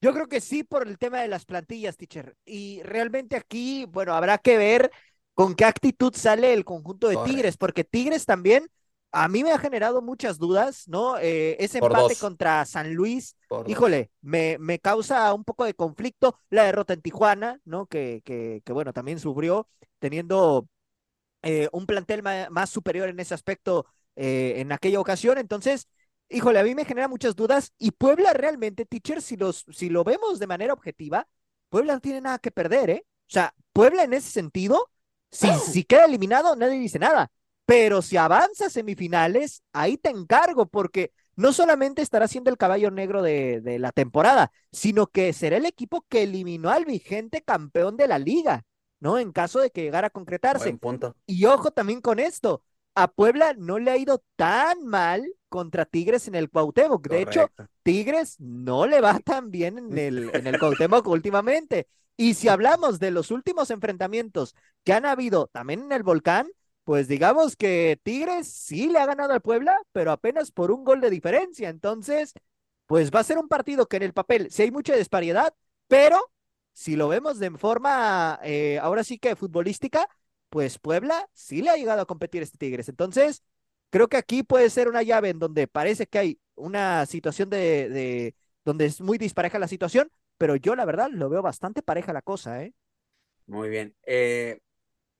Yo 0.00 0.12
creo 0.12 0.28
que 0.28 0.40
sí 0.40 0.64
por 0.64 0.88
el 0.88 0.98
tema 0.98 1.20
de 1.20 1.28
las 1.28 1.44
plantillas, 1.44 1.96
teacher. 1.96 2.34
Y 2.44 2.82
realmente 2.82 3.36
aquí, 3.36 3.86
bueno, 3.88 4.14
habrá 4.14 4.38
que 4.38 4.58
ver 4.58 4.90
con 5.34 5.54
qué 5.54 5.64
actitud 5.64 6.14
sale 6.14 6.52
el 6.52 6.64
conjunto 6.64 7.08
de 7.08 7.14
Correcto. 7.14 7.32
Tigres, 7.36 7.56
porque 7.56 7.84
Tigres 7.84 8.26
también 8.26 8.68
a 9.12 9.28
mí 9.28 9.44
me 9.44 9.52
ha 9.52 9.58
generado 9.58 10.00
muchas 10.02 10.38
dudas, 10.38 10.88
¿no? 10.88 11.18
Eh, 11.18 11.56
ese 11.62 11.78
Por 11.78 11.90
empate 11.90 12.14
dos. 12.14 12.18
contra 12.18 12.64
San 12.64 12.94
Luis, 12.94 13.36
Por 13.48 13.66
híjole, 13.66 14.10
me, 14.22 14.56
me 14.58 14.78
causa 14.78 15.32
un 15.34 15.44
poco 15.44 15.64
de 15.64 15.74
conflicto 15.74 16.38
la 16.50 16.64
derrota 16.64 16.94
en 16.94 17.02
Tijuana, 17.02 17.60
¿no? 17.64 17.86
Que, 17.86 18.22
que, 18.24 18.62
que 18.64 18.72
bueno, 18.72 18.92
también 18.92 19.18
sufrió 19.20 19.68
teniendo 19.98 20.66
eh, 21.42 21.68
un 21.72 21.86
plantel 21.86 22.22
más 22.50 22.70
superior 22.70 23.08
en 23.08 23.20
ese 23.20 23.34
aspecto 23.34 23.86
eh, 24.16 24.54
en 24.58 24.72
aquella 24.72 25.00
ocasión. 25.00 25.38
Entonces, 25.38 25.88
híjole, 26.28 26.58
a 26.60 26.64
mí 26.64 26.74
me 26.74 26.84
genera 26.84 27.08
muchas 27.08 27.36
dudas. 27.36 27.72
Y 27.78 27.92
Puebla 27.92 28.32
realmente, 28.32 28.86
teacher, 28.86 29.22
si, 29.22 29.36
los, 29.36 29.64
si 29.70 29.88
lo 29.90 30.04
vemos 30.04 30.38
de 30.38 30.46
manera 30.46 30.72
objetiva, 30.72 31.26
Puebla 31.68 31.94
no 31.94 32.00
tiene 32.00 32.20
nada 32.20 32.38
que 32.38 32.50
perder, 32.50 32.90
¿eh? 32.90 33.04
O 33.28 33.32
sea, 33.32 33.54
Puebla 33.72 34.04
en 34.04 34.12
ese 34.14 34.30
sentido, 34.30 34.90
si, 35.32 35.48
si 35.54 35.84
queda 35.84 36.04
eliminado, 36.04 36.54
nadie 36.56 36.78
dice 36.78 36.98
nada. 36.98 37.30
Pero 37.64 38.02
si 38.02 38.16
avanza 38.16 38.66
a 38.66 38.70
semifinales, 38.70 39.62
ahí 39.72 39.96
te 39.96 40.10
encargo, 40.10 40.66
porque 40.66 41.12
no 41.36 41.52
solamente 41.52 42.02
estará 42.02 42.28
siendo 42.28 42.50
el 42.50 42.58
caballo 42.58 42.90
negro 42.90 43.22
de, 43.22 43.60
de 43.60 43.78
la 43.78 43.92
temporada, 43.92 44.52
sino 44.70 45.06
que 45.06 45.32
será 45.32 45.56
el 45.56 45.66
equipo 45.66 46.04
que 46.08 46.24
eliminó 46.24 46.70
al 46.70 46.84
vigente 46.84 47.42
campeón 47.42 47.96
de 47.96 48.08
la 48.08 48.18
liga, 48.18 48.64
¿no? 49.00 49.18
En 49.18 49.32
caso 49.32 49.60
de 49.60 49.70
que 49.70 49.82
llegara 49.82 50.08
a 50.08 50.10
concretarse. 50.10 50.64
Buen 50.64 50.78
punto. 50.78 51.16
Y 51.26 51.46
ojo 51.46 51.70
también 51.70 52.00
con 52.00 52.18
esto, 52.18 52.62
a 52.94 53.08
Puebla 53.08 53.54
no 53.56 53.78
le 53.78 53.90
ha 53.90 53.96
ido 53.96 54.22
tan 54.36 54.84
mal 54.84 55.24
contra 55.48 55.84
Tigres 55.86 56.28
en 56.28 56.34
el 56.34 56.50
Cuauhtémoc. 56.50 57.08
De 57.08 57.22
hecho. 57.22 57.48
Tigres 57.82 58.38
no 58.38 58.86
le 58.86 59.00
va 59.00 59.18
tan 59.18 59.50
bien 59.50 59.78
en 59.78 59.98
el, 59.98 60.30
en 60.34 60.46
el 60.46 60.58
Cuauhtémoc 60.60 61.06
últimamente. 61.08 61.88
Y 62.16 62.34
si 62.34 62.48
hablamos 62.48 62.98
de 63.00 63.10
los 63.10 63.30
últimos 63.30 63.70
enfrentamientos 63.70 64.54
que 64.84 64.92
han 64.92 65.06
habido 65.06 65.48
también 65.48 65.82
en 65.82 65.92
el 65.92 66.02
Volcán, 66.02 66.48
pues 66.84 67.08
digamos 67.08 67.56
que 67.56 67.98
Tigres 68.02 68.48
sí 68.48 68.88
le 68.88 68.98
ha 68.98 69.06
ganado 69.06 69.32
al 69.32 69.40
Puebla, 69.40 69.76
pero 69.92 70.12
apenas 70.12 70.50
por 70.52 70.70
un 70.70 70.84
gol 70.84 71.00
de 71.00 71.10
diferencia. 71.10 71.68
Entonces, 71.68 72.34
pues 72.86 73.10
va 73.10 73.20
a 73.20 73.24
ser 73.24 73.38
un 73.38 73.48
partido 73.48 73.86
que 73.86 73.96
en 73.96 74.02
el 74.04 74.12
papel 74.12 74.50
sí 74.50 74.62
hay 74.62 74.70
mucha 74.70 74.94
disparidad, 74.96 75.54
pero 75.88 76.18
si 76.72 76.96
lo 76.96 77.08
vemos 77.08 77.38
de 77.38 77.50
forma, 77.52 78.38
eh, 78.42 78.78
ahora 78.80 79.04
sí 79.04 79.18
que 79.18 79.36
futbolística, 79.36 80.06
pues 80.48 80.78
Puebla 80.78 81.28
sí 81.32 81.62
le 81.62 81.70
ha 81.70 81.76
llegado 81.76 82.02
a 82.02 82.06
competir 82.06 82.42
este 82.42 82.58
Tigres. 82.58 82.88
Entonces, 82.88 83.42
creo 83.90 84.08
que 84.08 84.16
aquí 84.16 84.42
puede 84.42 84.70
ser 84.70 84.88
una 84.88 85.02
llave 85.02 85.30
en 85.30 85.38
donde 85.38 85.68
parece 85.68 86.06
que 86.06 86.18
hay 86.18 86.40
una 86.54 87.06
situación 87.06 87.50
de, 87.50 87.88
de 87.88 88.34
donde 88.64 88.86
es 88.86 89.00
muy 89.00 89.18
dispareja 89.18 89.58
la 89.58 89.68
situación, 89.68 90.10
pero 90.42 90.56
yo 90.56 90.74
la 90.74 90.84
verdad 90.84 91.08
lo 91.08 91.28
veo 91.28 91.40
bastante 91.40 91.82
pareja 91.82 92.12
la 92.12 92.20
cosa, 92.20 92.64
¿eh? 92.64 92.74
Muy 93.46 93.68
bien. 93.68 93.94
Eh, 94.02 94.58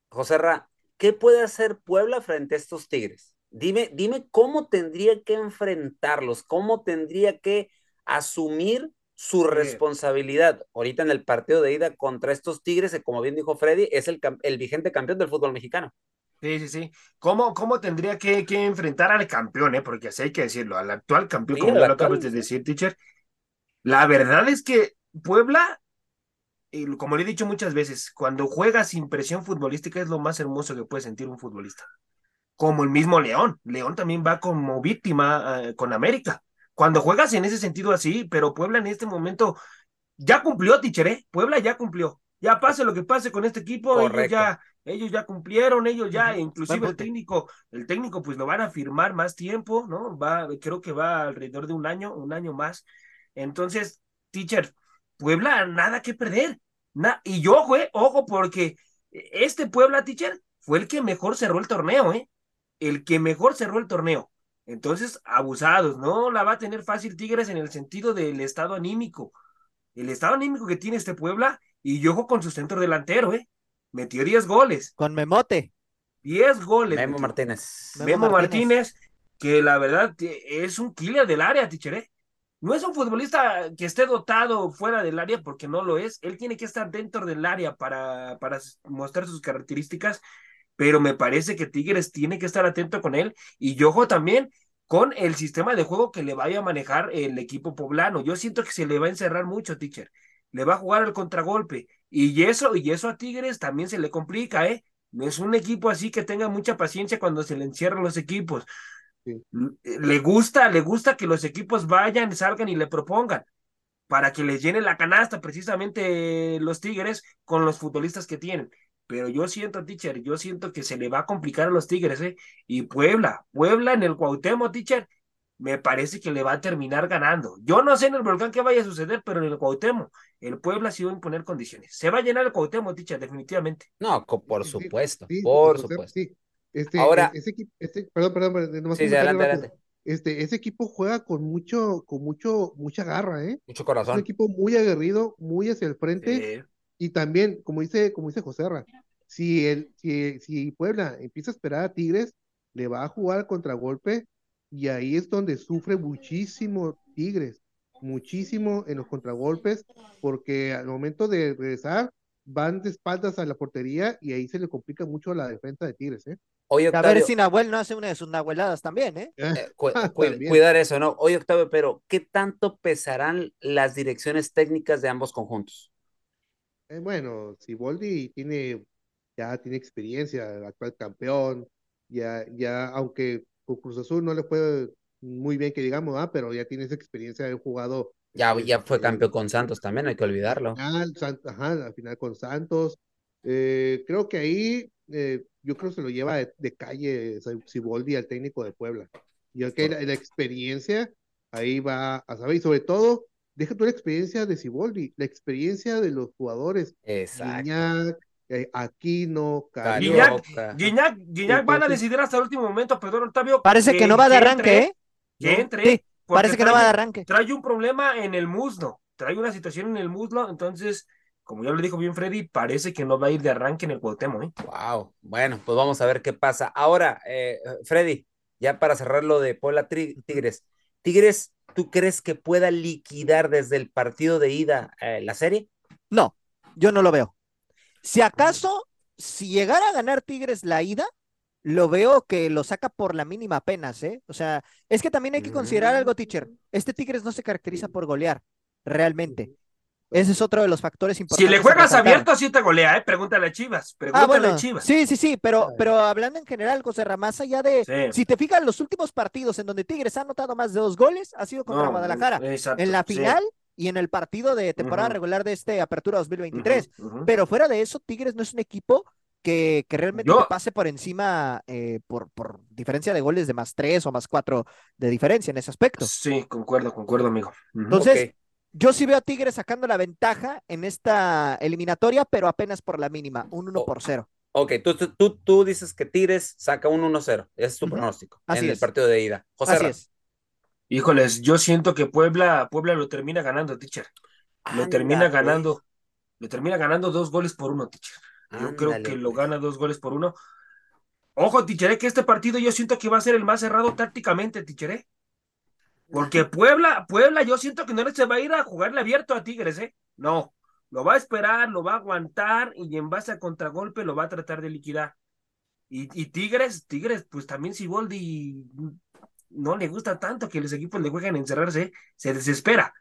José 0.08 0.36
Ra, 0.36 0.68
¿qué 0.96 1.12
puede 1.12 1.44
hacer 1.44 1.78
Puebla 1.78 2.20
frente 2.20 2.56
a 2.56 2.58
estos 2.58 2.88
Tigres? 2.88 3.36
Dime, 3.48 3.88
dime 3.94 4.26
cómo 4.32 4.66
tendría 4.66 5.22
que 5.22 5.34
enfrentarlos, 5.34 6.42
cómo 6.42 6.82
tendría 6.82 7.38
que 7.38 7.70
asumir 8.04 8.90
su 9.14 9.44
responsabilidad 9.44 10.66
ahorita 10.74 11.04
en 11.04 11.12
el 11.12 11.22
partido 11.22 11.62
de 11.62 11.72
ida 11.72 11.94
contra 11.94 12.32
estos 12.32 12.64
Tigres, 12.64 12.90
que 12.90 13.04
como 13.04 13.20
bien 13.20 13.36
dijo 13.36 13.56
Freddy, 13.56 13.88
es 13.92 14.08
el, 14.08 14.20
el 14.42 14.58
vigente 14.58 14.90
campeón 14.90 15.20
del 15.20 15.28
fútbol 15.28 15.52
mexicano. 15.52 15.94
Sí, 16.40 16.58
sí, 16.58 16.68
sí. 16.68 16.90
¿Cómo, 17.20 17.54
cómo 17.54 17.78
tendría 17.78 18.18
que, 18.18 18.44
que, 18.44 18.64
enfrentar 18.66 19.12
al 19.12 19.28
campeón, 19.28 19.76
eh? 19.76 19.82
Porque 19.82 20.08
así 20.08 20.24
hay 20.24 20.32
que 20.32 20.42
decirlo, 20.42 20.76
al 20.76 20.90
actual 20.90 21.28
campeón, 21.28 21.60
sí, 21.60 21.60
como 21.60 21.78
ya 21.78 21.86
lo 21.86 21.94
acabas 21.94 22.18
de 22.22 22.30
decir, 22.30 22.64
teacher. 22.64 22.96
La 23.84 24.04
verdad 24.08 24.48
es 24.48 24.64
que 24.64 24.96
Puebla, 25.22 25.80
como 26.98 27.16
le 27.16 27.22
he 27.22 27.26
dicho 27.26 27.46
muchas 27.46 27.74
veces, 27.74 28.12
cuando 28.14 28.46
juega 28.46 28.84
sin 28.84 29.08
presión 29.08 29.44
futbolística 29.44 30.00
es 30.00 30.08
lo 30.08 30.18
más 30.18 30.40
hermoso 30.40 30.74
que 30.74 30.84
puede 30.84 31.02
sentir 31.02 31.28
un 31.28 31.38
futbolista. 31.38 31.84
Como 32.56 32.84
el 32.84 32.90
mismo 32.90 33.20
León. 33.20 33.60
León 33.64 33.94
también 33.94 34.22
va 34.26 34.40
como 34.40 34.80
víctima 34.80 35.60
uh, 35.60 35.74
con 35.74 35.92
América. 35.92 36.42
Cuando 36.74 37.00
juegas 37.00 37.32
en 37.34 37.44
ese 37.44 37.58
sentido 37.58 37.92
así, 37.92 38.24
pero 38.24 38.54
Puebla 38.54 38.78
en 38.78 38.86
este 38.86 39.04
momento 39.04 39.56
ya 40.16 40.42
cumplió, 40.42 40.80
teacher, 40.80 41.06
¿eh? 41.08 41.26
Puebla 41.30 41.58
ya 41.58 41.76
cumplió. 41.76 42.20
Ya 42.40 42.58
pase 42.58 42.84
lo 42.84 42.92
que 42.92 43.04
pase 43.04 43.30
con 43.30 43.44
este 43.44 43.60
equipo, 43.60 44.00
ellos 44.00 44.28
ya, 44.28 44.60
ellos 44.84 45.12
ya 45.12 45.24
cumplieron, 45.24 45.86
ellos 45.86 46.10
ya, 46.10 46.36
inclusive 46.36 46.88
el 46.88 46.96
técnico, 46.96 47.48
el 47.70 47.86
técnico 47.86 48.20
pues 48.20 48.36
lo 48.36 48.46
van 48.46 48.60
a 48.60 48.70
firmar 48.70 49.14
más 49.14 49.36
tiempo, 49.36 49.86
¿no? 49.88 50.18
Va, 50.18 50.48
creo 50.60 50.80
que 50.80 50.90
va 50.90 51.22
alrededor 51.22 51.68
de 51.68 51.72
un 51.72 51.86
año, 51.86 52.12
un 52.14 52.32
año 52.32 52.52
más. 52.52 52.84
Entonces, 53.36 54.00
teacher, 54.32 54.74
Puebla, 55.22 55.66
nada 55.66 56.02
que 56.02 56.14
perder. 56.14 56.58
Na 56.94 57.20
y 57.22 57.40
yo, 57.40 57.54
ojo, 57.54 57.76
eh, 57.76 57.88
ojo, 57.92 58.26
porque 58.26 58.76
este 59.10 59.68
Puebla, 59.68 60.04
teacher, 60.04 60.42
fue 60.60 60.80
el 60.80 60.88
que 60.88 61.00
mejor 61.00 61.36
cerró 61.36 61.60
el 61.60 61.68
torneo, 61.68 62.12
¿eh? 62.12 62.28
El 62.80 63.04
que 63.04 63.20
mejor 63.20 63.54
cerró 63.54 63.78
el 63.78 63.86
torneo. 63.86 64.32
Entonces, 64.66 65.20
abusados, 65.24 65.96
no 65.98 66.32
la 66.32 66.42
va 66.42 66.52
a 66.52 66.58
tener 66.58 66.82
fácil 66.82 67.16
Tigres 67.16 67.48
en 67.48 67.56
el 67.56 67.70
sentido 67.70 68.14
del 68.14 68.40
estado 68.40 68.74
anímico. 68.74 69.32
El 69.94 70.08
estado 70.08 70.34
anímico 70.34 70.66
que 70.66 70.76
tiene 70.76 70.96
este 70.96 71.14
Puebla, 71.14 71.60
y 71.84 72.00
yo 72.00 72.12
ojo 72.12 72.26
con 72.26 72.42
su 72.42 72.50
centro 72.50 72.80
delantero, 72.80 73.32
¿eh? 73.32 73.48
Metió 73.92 74.24
10 74.24 74.46
goles. 74.48 74.92
Con 74.96 75.14
Memote. 75.14 75.72
10 76.22 76.64
goles. 76.64 76.96
Memo 76.96 77.18
Martínez. 77.18 77.92
Memo, 77.98 78.06
Memo 78.06 78.30
Martínez. 78.30 78.94
Martínez, 78.94 79.10
que 79.38 79.62
la 79.62 79.78
verdad 79.78 80.14
es 80.18 80.78
un 80.78 80.94
killer 80.94 81.26
del 81.26 81.42
área, 81.42 81.68
teacher, 81.68 81.94
¿eh? 81.94 82.11
No 82.62 82.74
es 82.74 82.84
un 82.84 82.94
futbolista 82.94 83.72
que 83.76 83.84
esté 83.86 84.06
dotado 84.06 84.70
fuera 84.72 85.02
del 85.02 85.18
área 85.18 85.42
porque 85.42 85.68
no 85.68 85.82
lo 85.82 85.98
es. 85.98 86.20
Él 86.22 86.38
tiene 86.38 86.56
que 86.56 86.64
estar 86.64 86.90
dentro 86.90 87.26
del 87.26 87.44
área 87.44 87.74
para, 87.76 88.38
para 88.40 88.60
mostrar 88.84 89.26
sus 89.26 89.40
características, 89.40 90.22
pero 90.76 91.00
me 91.00 91.14
parece 91.14 91.56
que 91.56 91.66
Tigres 91.66 92.12
tiene 92.12 92.38
que 92.38 92.46
estar 92.46 92.66
atento 92.66 93.00
con 93.00 93.14
él 93.16 93.34
y 93.58 93.74
yo 93.76 93.90
ojo 93.90 94.08
también 94.08 94.50
con 94.86 95.12
el 95.16 95.34
sistema 95.36 95.74
de 95.74 95.84
juego 95.84 96.12
que 96.12 96.22
le 96.22 96.34
vaya 96.34 96.60
a 96.60 96.62
manejar 96.62 97.10
el 97.12 97.38
equipo 97.38 97.74
poblano. 97.74 98.22
Yo 98.22 98.36
siento 98.36 98.64
que 98.64 98.72
se 98.72 98.86
le 98.86 98.98
va 99.00 99.06
a 99.06 99.10
encerrar 99.10 99.44
mucho, 99.46 99.78
teacher. 99.78 100.10
Le 100.52 100.64
va 100.64 100.74
a 100.74 100.78
jugar 100.78 101.02
al 101.04 101.12
contragolpe 101.14 101.88
y 102.10 102.42
eso, 102.44 102.76
y 102.76 102.90
eso 102.92 103.08
a 103.08 103.16
Tigres 103.16 103.58
también 103.58 103.88
se 103.88 103.98
le 103.98 104.10
complica, 104.10 104.68
¿eh? 104.68 104.84
No 105.12 105.26
es 105.26 105.38
un 105.40 105.54
equipo 105.54 105.90
así 105.90 106.10
que 106.10 106.22
tenga 106.24 106.48
mucha 106.48 106.76
paciencia 106.76 107.18
cuando 107.18 107.42
se 107.42 107.56
le 107.56 107.64
encierran 107.64 108.02
los 108.02 108.16
equipos. 108.16 108.64
Sí. 109.24 109.42
Le 109.84 110.18
gusta, 110.18 110.68
le 110.68 110.80
gusta 110.80 111.16
que 111.16 111.26
los 111.26 111.44
equipos 111.44 111.86
vayan, 111.86 112.34
salgan 112.34 112.68
y 112.68 112.76
le 112.76 112.86
propongan 112.86 113.44
para 114.06 114.32
que 114.32 114.44
les 114.44 114.60
llene 114.60 114.80
la 114.80 114.96
canasta 114.96 115.40
precisamente 115.40 116.58
los 116.60 116.80
Tigres 116.80 117.22
con 117.44 117.64
los 117.64 117.78
futbolistas 117.78 118.26
que 118.26 118.36
tienen. 118.36 118.70
Pero 119.06 119.28
yo 119.28 119.48
siento, 119.48 119.84
teacher, 119.84 120.22
yo 120.22 120.36
siento 120.36 120.72
que 120.72 120.82
se 120.82 120.96
le 120.96 121.08
va 121.08 121.20
a 121.20 121.26
complicar 121.26 121.68
a 121.68 121.70
los 121.70 121.86
Tigres, 121.86 122.20
¿eh? 122.20 122.36
Y 122.66 122.82
Puebla, 122.82 123.46
Puebla 123.52 123.94
en 123.94 124.02
el 124.02 124.16
Cuauhtémoc, 124.16 124.72
teacher, 124.72 125.08
me 125.58 125.78
parece 125.78 126.20
que 126.20 126.30
le 126.30 126.42
va 126.42 126.52
a 126.52 126.60
terminar 126.60 127.08
ganando. 127.08 127.56
Yo 127.62 127.82
no 127.82 127.96
sé 127.96 128.08
en 128.08 128.16
el 128.16 128.22
volcán 128.22 128.50
qué 128.50 128.62
vaya 128.62 128.82
a 128.82 128.84
suceder, 128.84 129.22
pero 129.24 129.44
en 129.44 129.52
el 129.52 129.58
Cuauhtémoc, 129.58 130.12
el 130.40 130.58
Puebla 130.58 130.90
sí 130.90 131.04
va 131.04 131.10
a 131.10 131.14
imponer 131.14 131.44
condiciones. 131.44 131.96
Se 131.96 132.10
va 132.10 132.18
a 132.18 132.22
llenar 132.22 132.44
el 132.44 132.52
Cuauhtémoc, 132.52 132.96
teacher, 132.96 133.20
definitivamente. 133.20 133.86
No, 134.00 134.24
por 134.26 134.64
supuesto, 134.64 135.26
sí, 135.28 135.36
sí, 135.36 135.42
por 135.42 135.78
supuesto. 135.78 136.20
Sí. 136.20 136.36
Este, 136.72 136.98
Ahora, 136.98 137.30
ese 137.34 137.50
equipo, 137.50 137.70
este, 137.78 138.08
perdón, 138.12 138.32
perdón, 138.32 138.82
no 138.82 138.96
sí, 138.96 139.08
sí, 139.08 139.14
adelante, 139.14 139.44
adelante. 139.44 139.72
Este, 140.04 140.42
ese 140.42 140.56
equipo 140.56 140.88
juega 140.88 141.24
con 141.24 141.44
mucho, 141.44 142.02
con 142.06 142.24
mucho, 142.24 142.72
mucha 142.76 143.04
garra, 143.04 143.44
¿eh? 143.44 143.60
Mucho 143.66 143.84
corazón. 143.84 144.14
Es 144.14 144.16
un 144.16 144.20
equipo 144.20 144.48
muy 144.48 144.76
aguerrido, 144.76 145.36
muy 145.38 145.68
hacia 145.68 145.86
el 145.86 145.96
frente, 145.96 146.60
sí. 146.60 146.64
y 146.98 147.10
también, 147.10 147.62
como 147.62 147.82
dice, 147.82 148.12
como 148.12 148.28
dice 148.28 148.40
José 148.40 148.64
Arra, 148.64 148.84
si 149.26 149.66
el, 149.66 149.92
si, 149.96 150.40
si 150.40 150.72
Puebla 150.72 151.16
empieza 151.20 151.50
a 151.50 151.54
esperar 151.54 151.84
a 151.84 151.92
Tigres, 151.92 152.34
le 152.74 152.88
va 152.88 153.04
a 153.04 153.08
jugar 153.08 153.38
al 153.38 153.46
contragolpe, 153.46 154.26
y 154.70 154.88
ahí 154.88 155.16
es 155.16 155.28
donde 155.28 155.56
sufre 155.58 155.96
muchísimo 155.96 156.98
Tigres, 157.14 157.62
muchísimo 158.00 158.84
en 158.88 158.98
los 158.98 159.06
contragolpes, 159.06 159.84
porque 160.20 160.72
al 160.72 160.86
momento 160.86 161.28
de 161.28 161.54
regresar, 161.54 162.10
van 162.44 162.82
de 162.82 162.90
espaldas 162.90 163.38
a 163.38 163.46
la 163.46 163.54
portería 163.54 164.18
y 164.20 164.32
ahí 164.32 164.48
se 164.48 164.58
le 164.58 164.68
complica 164.68 165.06
mucho 165.06 165.32
la 165.32 165.46
defensa 165.48 165.86
de 165.86 165.94
Tigres, 165.94 166.26
¿eh? 166.26 166.38
Oye, 166.74 166.88
Octavio, 166.88 167.10
a 167.10 167.14
ver 167.14 167.22
si 167.22 167.36
Nahuel 167.36 167.70
no 167.70 167.76
hace 167.76 167.94
una 167.94 168.08
de 168.08 168.14
sus 168.14 168.28
nahueladas 168.28 168.80
también, 168.80 169.18
¿eh? 169.18 169.32
eh 169.36 169.68
cu 169.76 169.90
cu 170.14 170.22
también. 170.24 170.48
Cuidar 170.48 170.74
eso, 170.76 170.98
¿no? 170.98 171.14
Oye, 171.18 171.36
Octavio, 171.36 171.68
pero 171.68 172.02
¿qué 172.08 172.20
tanto 172.20 172.78
pesarán 172.78 173.52
las 173.60 173.94
direcciones 173.94 174.54
técnicas 174.54 175.02
de 175.02 175.10
ambos 175.10 175.32
conjuntos? 175.32 175.92
Eh, 176.88 176.98
bueno, 176.98 177.56
si 177.58 177.74
Boldi 177.74 178.30
tiene, 178.30 178.82
ya 179.36 179.58
tiene 179.58 179.76
experiencia, 179.76 180.66
actual 180.66 180.94
campeón, 180.96 181.68
ya, 182.08 182.46
ya, 182.52 182.88
aunque 182.88 183.44
con 183.66 183.76
Cruz 183.76 183.98
Azul 183.98 184.24
no 184.24 184.32
le 184.32 184.42
fue 184.42 184.88
muy 185.20 185.58
bien 185.58 185.74
que 185.74 185.82
digamos, 185.82 186.16
¿ah? 186.16 186.32
pero 186.32 186.54
ya 186.54 186.64
tiene 186.64 186.84
esa 186.84 186.94
experiencia 186.94 187.44
de 187.44 187.52
jugado 187.52 188.14
ya, 188.34 188.58
ya 188.58 188.80
fue 188.80 188.98
campeón 188.98 189.30
con 189.30 189.50
Santos 189.50 189.78
también, 189.78 190.06
hay 190.06 190.16
que 190.16 190.24
olvidarlo. 190.24 190.74
Al 190.78 191.12
final, 191.12 191.40
ajá, 191.44 191.72
al 191.72 191.94
final 191.94 192.16
con 192.16 192.34
Santos. 192.34 192.98
Eh, 193.42 194.04
creo 194.06 194.28
que 194.28 194.38
ahí, 194.38 194.92
eh, 195.12 195.44
yo 195.62 195.76
creo 195.76 195.90
que 195.90 195.96
se 195.96 196.02
lo 196.02 196.10
lleva 196.10 196.36
de, 196.36 196.52
de 196.58 196.74
calle 196.74 197.40
Siboldi 197.66 198.16
al 198.16 198.26
técnico 198.26 198.64
de 198.64 198.72
Puebla. 198.72 199.08
Y 199.54 199.70
que 199.72 199.88
la, 199.88 200.00
la, 200.00 200.12
experiencia 200.14 201.10
ahí 201.50 201.80
va 201.80 202.16
a 202.16 202.36
saber, 202.36 202.56
y 202.56 202.60
sobre 202.60 202.80
todo, 202.80 203.26
deja 203.54 203.74
tú 203.74 203.84
la 203.84 203.90
experiencia 203.90 204.46
de 204.46 204.56
Siboldi, 204.56 205.12
la 205.16 205.24
experiencia 205.24 206.00
de 206.00 206.10
los 206.10 206.30
jugadores. 206.36 206.96
Exacto. 207.02 207.62
Guiñac, 207.62 208.18
eh, 208.48 208.70
Aquino, 208.72 209.70
Guiñac, 209.74 210.76
Guiñac, 210.76 211.16
Guiñac 211.18 211.64
van 211.64 211.82
a 211.84 211.88
decidir 211.88 212.18
hasta 212.20 212.36
el 212.36 212.44
último 212.44 212.62
momento, 212.62 212.98
perdón, 212.98 213.24
Octavio. 213.24 213.62
Parece 213.62 213.92
que, 213.92 213.98
que 213.98 214.06
no 214.06 214.16
va 214.16 214.28
de 214.28 214.36
arranque, 214.36 214.76
entre, 214.76 214.84
¿eh? 214.84 214.96
Que 215.38 215.60
entre. 215.60 215.84
Sí. 215.84 216.04
Parece 216.26 216.56
que 216.56 216.62
trae, 216.62 216.72
no 216.72 216.78
va 216.78 216.84
de 216.84 216.88
arranque. 216.88 217.24
Trae 217.24 217.52
un 217.52 217.62
problema 217.62 218.16
en 218.22 218.34
el 218.34 218.46
muslo, 218.46 219.00
trae 219.16 219.36
una 219.36 219.52
situación 219.52 219.90
en 219.90 219.96
el 219.98 220.08
muslo, 220.08 220.48
entonces, 220.48 221.06
como 221.44 221.64
ya 221.64 221.70
lo 221.70 221.82
dijo 221.82 221.96
bien 221.96 222.14
Freddy, 222.14 222.44
parece 222.44 222.92
que 222.92 223.04
no 223.04 223.18
va 223.18 223.28
a 223.28 223.30
ir 223.30 223.42
de 223.42 223.50
arranque 223.50 223.84
en 223.84 223.92
el 223.92 224.00
Cuauhtémoc. 224.00 224.42
¿eh? 224.42 224.52
Wow, 224.66 225.14
bueno, 225.20 225.60
pues 225.64 225.76
vamos 225.76 226.00
a 226.00 226.06
ver 226.06 226.22
qué 226.22 226.32
pasa. 226.32 226.68
Ahora, 226.68 227.20
eh, 227.26 227.58
Freddy, 227.84 228.26
ya 228.60 228.78
para 228.78 228.96
cerrar 228.96 229.24
lo 229.24 229.40
de 229.40 229.54
Puebla 229.54 229.88
Tigres, 229.88 230.64
Tigres, 231.02 231.52
¿tú 231.74 231.90
crees 231.90 232.22
que 232.22 232.34
pueda 232.34 232.70
liquidar 232.70 233.50
desde 233.50 233.76
el 233.76 233.90
partido 233.90 234.38
de 234.38 234.50
ida 234.50 234.94
eh, 235.00 235.20
la 235.20 235.34
serie? 235.34 235.68
No, 236.10 236.36
yo 236.76 236.92
no 236.92 237.02
lo 237.02 237.10
veo. 237.10 237.34
Si 238.02 238.20
acaso, 238.20 238.88
si 239.16 239.48
llegara 239.48 239.88
a 239.88 239.92
ganar 239.92 240.22
Tigres 240.22 240.64
la 240.64 240.82
ida, 240.82 241.06
lo 241.62 241.88
veo 241.88 242.24
que 242.26 242.50
lo 242.50 242.64
saca 242.64 242.88
por 242.88 243.14
la 243.14 243.24
mínima 243.24 243.56
apenas, 243.56 244.02
¿eh? 244.02 244.22
O 244.26 244.32
sea, 244.32 244.64
es 244.88 245.02
que 245.02 245.10
también 245.10 245.34
hay 245.34 245.42
que 245.42 245.52
considerar 245.52 245.94
algo, 245.94 246.14
teacher. 246.14 246.48
Este 246.72 246.92
Tigres 246.92 247.24
no 247.24 247.32
se 247.32 247.42
caracteriza 247.42 247.88
por 247.88 248.06
golear, 248.06 248.42
realmente. 248.84 249.52
Ese 250.12 250.32
es 250.32 250.42
otro 250.42 250.62
de 250.62 250.68
los 250.68 250.80
factores 250.80 251.18
importantes. 251.20 251.48
Si 251.48 251.56
le 251.56 251.62
juegas 251.62 251.92
abierto, 251.92 252.36
sí 252.36 252.50
te 252.50 252.60
golea, 252.60 252.98
¿eh? 252.98 253.02
Pregúntale 253.02 253.46
a 253.46 253.52
Chivas. 253.52 253.94
Pregúntale 253.96 254.24
ah, 254.24 254.26
bueno, 254.26 254.48
a 254.54 254.56
Chivas. 254.56 254.84
Sí, 254.84 255.06
sí, 255.06 255.16
sí, 255.16 255.36
pero, 255.36 255.68
pero 255.78 255.98
hablando 255.98 256.38
en 256.38 256.46
general, 256.46 256.82
José 256.82 257.04
Ramás, 257.04 257.40
allá 257.40 257.62
de. 257.62 257.84
Sí. 257.84 258.12
Si 258.12 258.26
te 258.26 258.36
fijas, 258.36 258.64
los 258.64 258.80
últimos 258.80 259.12
partidos 259.12 259.58
en 259.58 259.66
donde 259.66 259.84
Tigres 259.84 260.16
ha 260.16 260.22
anotado 260.22 260.54
más 260.54 260.72
de 260.72 260.80
dos 260.80 260.96
goles 260.96 261.34
ha 261.36 261.46
sido 261.46 261.64
contra 261.64 261.86
No, 261.86 261.90
Guadalajara. 261.92 262.40
exacto, 262.42 262.82
en 262.82 262.92
la 262.92 263.04
sí. 263.06 263.14
final 263.14 263.42
y 263.74 263.88
en 263.88 263.96
el 263.96 264.08
partido 264.08 264.54
de 264.54 264.74
temporada 264.74 265.08
regular 265.08 265.44
de 265.44 265.52
este 265.52 265.80
Apertura 265.80 266.18
2023. 266.18 266.90
Ujú, 266.98 267.08
ujú. 267.08 267.24
Pero 267.24 267.46
fuera 267.46 267.68
de 267.68 267.80
eso, 267.80 267.98
Tigres 267.98 268.34
no 268.34 268.42
es 268.42 268.52
un 268.52 268.60
equipo 268.60 269.04
que, 269.42 269.86
que 269.88 269.96
realmente 269.96 270.30
Yo- 270.30 270.46
pase 270.48 270.72
por 270.72 270.86
encima 270.86 271.62
eh, 271.66 272.00
por, 272.06 272.28
por 272.30 272.60
diferencia 272.70 273.12
de 273.12 273.20
goles 273.20 273.46
de 273.46 273.54
más 273.54 273.74
tres 273.74 274.06
o 274.06 274.12
más 274.12 274.28
cuatro 274.28 274.66
de 274.96 275.10
diferencia 275.10 275.50
en 275.50 275.58
ese 275.58 275.70
aspecto. 275.70 276.06
Sí, 276.06 276.44
concuerdo, 276.48 276.92
concuerdo, 276.92 277.28
amigo. 277.28 277.52
Entonces. 277.74 278.34
Yo 278.72 278.92
sí 278.92 279.06
veo 279.06 279.16
a 279.18 279.20
Tigres 279.20 279.54
sacando 279.56 279.86
la 279.86 279.96
ventaja 279.96 280.62
en 280.68 280.84
esta 280.84 281.56
eliminatoria, 281.56 282.24
pero 282.24 282.48
apenas 282.48 282.82
por 282.82 282.98
la 282.98 283.08
mínima, 283.08 283.46
un 283.50 283.68
1 283.68 283.80
Oh. 283.80 283.84
por 283.84 284.02
0. 284.02 284.28
Ok, 284.52 284.72
tú, 284.84 284.94
tú, 284.96 285.14
tú, 285.14 285.38
tú 285.38 285.64
dices 285.64 285.94
que 285.94 286.04
Tigres 286.04 286.54
saca 286.58 286.88
un 286.88 287.02
1-0. 287.02 287.48
Ese 287.56 287.68
es 287.68 287.78
tu 287.78 287.88
pronóstico 287.88 288.42
Así 288.46 288.66
en 288.66 288.70
el 288.72 288.78
partido 288.78 289.06
de 289.06 289.20
ida. 289.22 289.46
José 289.56 289.72
Así 289.76 289.86
es. 289.86 290.10
Híjoles, 290.88 291.40
yo 291.40 291.58
siento 291.58 291.94
que 291.94 292.06
Puebla, 292.06 292.68
Puebla 292.70 292.94
lo 292.94 293.08
termina 293.08 293.42
ganando, 293.42 293.78
teacher. 293.78 294.06
Lo 294.70 294.88
termina 294.88 295.26
Ándale. 295.26 295.30
ganando, 295.30 295.82
lo 296.38 296.48
termina 296.48 296.76
ganando 296.76 297.10
dos 297.12 297.30
goles 297.30 297.54
por 297.54 297.72
uno, 297.72 297.88
teacher. 297.88 298.14
Yo 298.60 298.76
creo 298.76 299.02
que 299.02 299.16
lo 299.16 299.30
pues. 299.30 299.38
gana 299.38 299.58
dos 299.58 299.78
goles 299.78 299.98
por 299.98 300.12
uno. 300.12 300.34
Ojo, 301.34 301.64
tichere, 301.66 301.98
que 301.98 302.06
este 302.06 302.22
partido 302.24 302.58
yo 302.58 302.72
siento 302.72 302.98
que 302.98 303.08
va 303.08 303.18
a 303.18 303.20
ser 303.20 303.34
el 303.34 303.44
más 303.44 303.60
cerrado 303.60 303.94
tácticamente, 303.94 304.62
tichere. 304.64 305.06
Porque 306.12 306.44
Puebla, 306.44 307.06
Puebla, 307.08 307.42
yo 307.42 307.56
siento 307.56 307.86
que 307.86 307.94
no 307.94 308.08
se 308.10 308.26
va 308.26 308.34
a 308.36 308.40
ir 308.40 308.52
a 308.52 308.64
jugarle 308.64 309.00
abierto 309.00 309.34
a 309.34 309.42
Tigres, 309.42 309.78
¿eh? 309.78 309.94
No, 310.16 310.54
lo 310.90 311.04
va 311.04 311.14
a 311.14 311.16
esperar, 311.16 311.70
lo 311.70 311.82
va 311.82 311.94
a 311.94 311.96
aguantar 311.96 312.72
y 312.76 312.96
en 312.98 313.08
base 313.08 313.32
a 313.32 313.38
contragolpe 313.38 314.04
lo 314.04 314.14
va 314.14 314.24
a 314.24 314.28
tratar 314.28 314.60
de 314.60 314.68
liquidar. 314.68 315.14
Y, 315.88 316.08
y 316.20 316.26
Tigres, 316.26 316.86
Tigres, 316.86 317.26
pues 317.30 317.46
también 317.46 317.74
si 317.74 317.86
Boldi 317.86 318.64
no 319.50 319.76
le 319.76 319.88
gusta 319.88 320.18
tanto 320.18 320.48
que 320.48 320.60
los 320.60 320.72
equipos 320.72 321.00
le 321.00 321.10
jueguen 321.10 321.34
a 321.34 321.38
encerrarse, 321.38 321.92
se 322.16 322.34
desespera. 322.34 322.92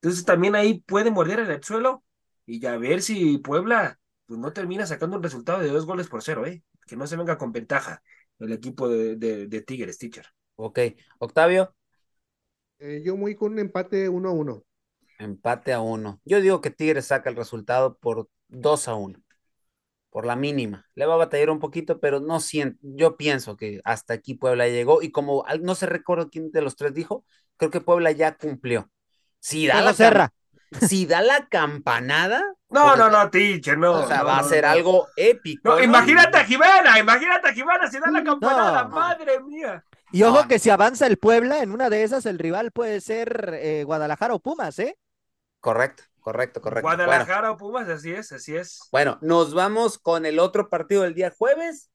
Entonces 0.00 0.24
también 0.24 0.54
ahí 0.54 0.80
puede 0.80 1.10
morder 1.10 1.40
el 1.40 1.62
suelo 1.62 2.04
y 2.46 2.60
ya 2.60 2.76
ver 2.76 3.02
si 3.02 3.38
Puebla 3.38 3.98
pues 4.26 4.38
no 4.38 4.52
termina 4.52 4.86
sacando 4.86 5.16
un 5.16 5.22
resultado 5.22 5.60
de 5.60 5.68
dos 5.68 5.86
goles 5.86 6.08
por 6.08 6.22
cero, 6.22 6.46
¿eh? 6.46 6.62
Que 6.86 6.96
no 6.96 7.06
se 7.06 7.16
venga 7.16 7.38
con 7.38 7.52
ventaja 7.52 8.02
el 8.38 8.52
equipo 8.52 8.88
de, 8.88 9.16
de, 9.16 9.46
de 9.46 9.62
Tigres, 9.62 9.98
teacher. 9.98 10.26
Ok, 10.56 10.80
Octavio, 11.18 11.74
Eh, 12.78 13.02
yo 13.04 13.16
muy 13.16 13.34
con 13.34 13.52
un 13.52 13.58
empate 13.58 14.08
1 14.08 14.28
a 14.28 14.32
1. 14.32 14.62
empate 15.18 15.72
a 15.72 15.80
uno. 15.80 16.20
Yo 16.24 16.40
digo 16.40 16.60
que 16.60 16.70
Tigres 16.70 17.06
saca 17.06 17.30
el 17.30 17.36
resultado 17.36 17.96
por 17.98 18.28
2 18.48 18.88
a 18.88 18.94
1, 18.94 19.18
por 20.10 20.26
la 20.26 20.36
mínima. 20.36 20.86
Le 20.94 21.06
va 21.06 21.14
a 21.14 21.18
batallar 21.18 21.50
un 21.50 21.58
poquito, 21.60 22.00
pero 22.00 22.20
no 22.20 22.40
siento, 22.40 22.78
yo 22.82 23.16
pienso 23.16 23.56
que 23.56 23.80
hasta 23.84 24.14
aquí 24.14 24.34
Puebla 24.34 24.68
llegó 24.68 25.02
y 25.02 25.10
como 25.12 25.44
no 25.62 25.74
se 25.74 25.86
recuerda 25.86 26.28
quién 26.30 26.50
de 26.52 26.62
los 26.62 26.76
tres 26.76 26.94
dijo, 26.94 27.24
creo 27.56 27.70
que 27.70 27.80
Puebla 27.80 28.12
ya 28.12 28.36
cumplió. 28.36 28.90
Si 29.40 29.66
da, 29.66 29.80
la, 29.82 29.94
cam- 29.94 29.94
Serra. 29.94 30.32
si 30.88 31.06
da 31.06 31.22
la 31.22 31.48
campanada, 31.48 32.42
No, 32.70 32.84
pues, 32.86 32.98
no, 32.98 33.10
no, 33.10 33.30
teacher, 33.30 33.78
no. 33.78 33.92
o 34.04 34.06
sea, 34.06 34.18
no, 34.18 34.26
va 34.26 34.38
a 34.38 34.44
ser 34.44 34.64
no. 34.64 34.70
algo 34.70 35.08
épico. 35.16 35.62
No, 35.70 35.76
¿no? 35.76 35.82
imagínate 35.84 36.38
a 36.38 36.44
Jimena, 36.44 36.98
imagínate 36.98 37.48
a 37.48 37.52
Jimena 37.54 37.90
si 37.90 37.98
da 37.98 38.10
la 38.10 38.24
campanada, 38.24 38.84
No. 38.84 38.90
madre 38.90 39.40
mía. 39.40 39.84
Y 40.10 40.22
ojo 40.22 40.44
No, 40.44 40.48
que 40.48 40.58
si 40.58 40.70
avanza 40.70 41.06
el 41.06 41.18
Puebla, 41.18 41.62
en 41.62 41.72
una 41.72 41.90
de 41.90 42.02
esas 42.02 42.26
el 42.26 42.38
rival 42.38 42.72
puede 42.72 43.00
ser 43.00 43.52
eh, 43.60 43.84
Guadalajara 43.84 44.34
o 44.34 44.40
Pumas, 44.40 44.78
¿eh? 44.78 44.96
Correcto, 45.60 46.02
correcto, 46.20 46.60
correcto. 46.60 46.96
Bueno, 46.96 47.04
Guadalajara 47.04 47.50
o 47.52 47.56
Pumas, 47.56 47.88
así 47.88 48.10
es, 48.12 48.32
así 48.32 48.56
es. 48.56 48.80
Bueno, 48.90 49.18
nos 49.20 49.52
vamos 49.54 49.98
con 49.98 50.24
el 50.26 50.38
otro 50.38 50.68
partido 50.70 51.02
del 51.02 51.14
día 51.14 51.32
jueves. 51.36 51.90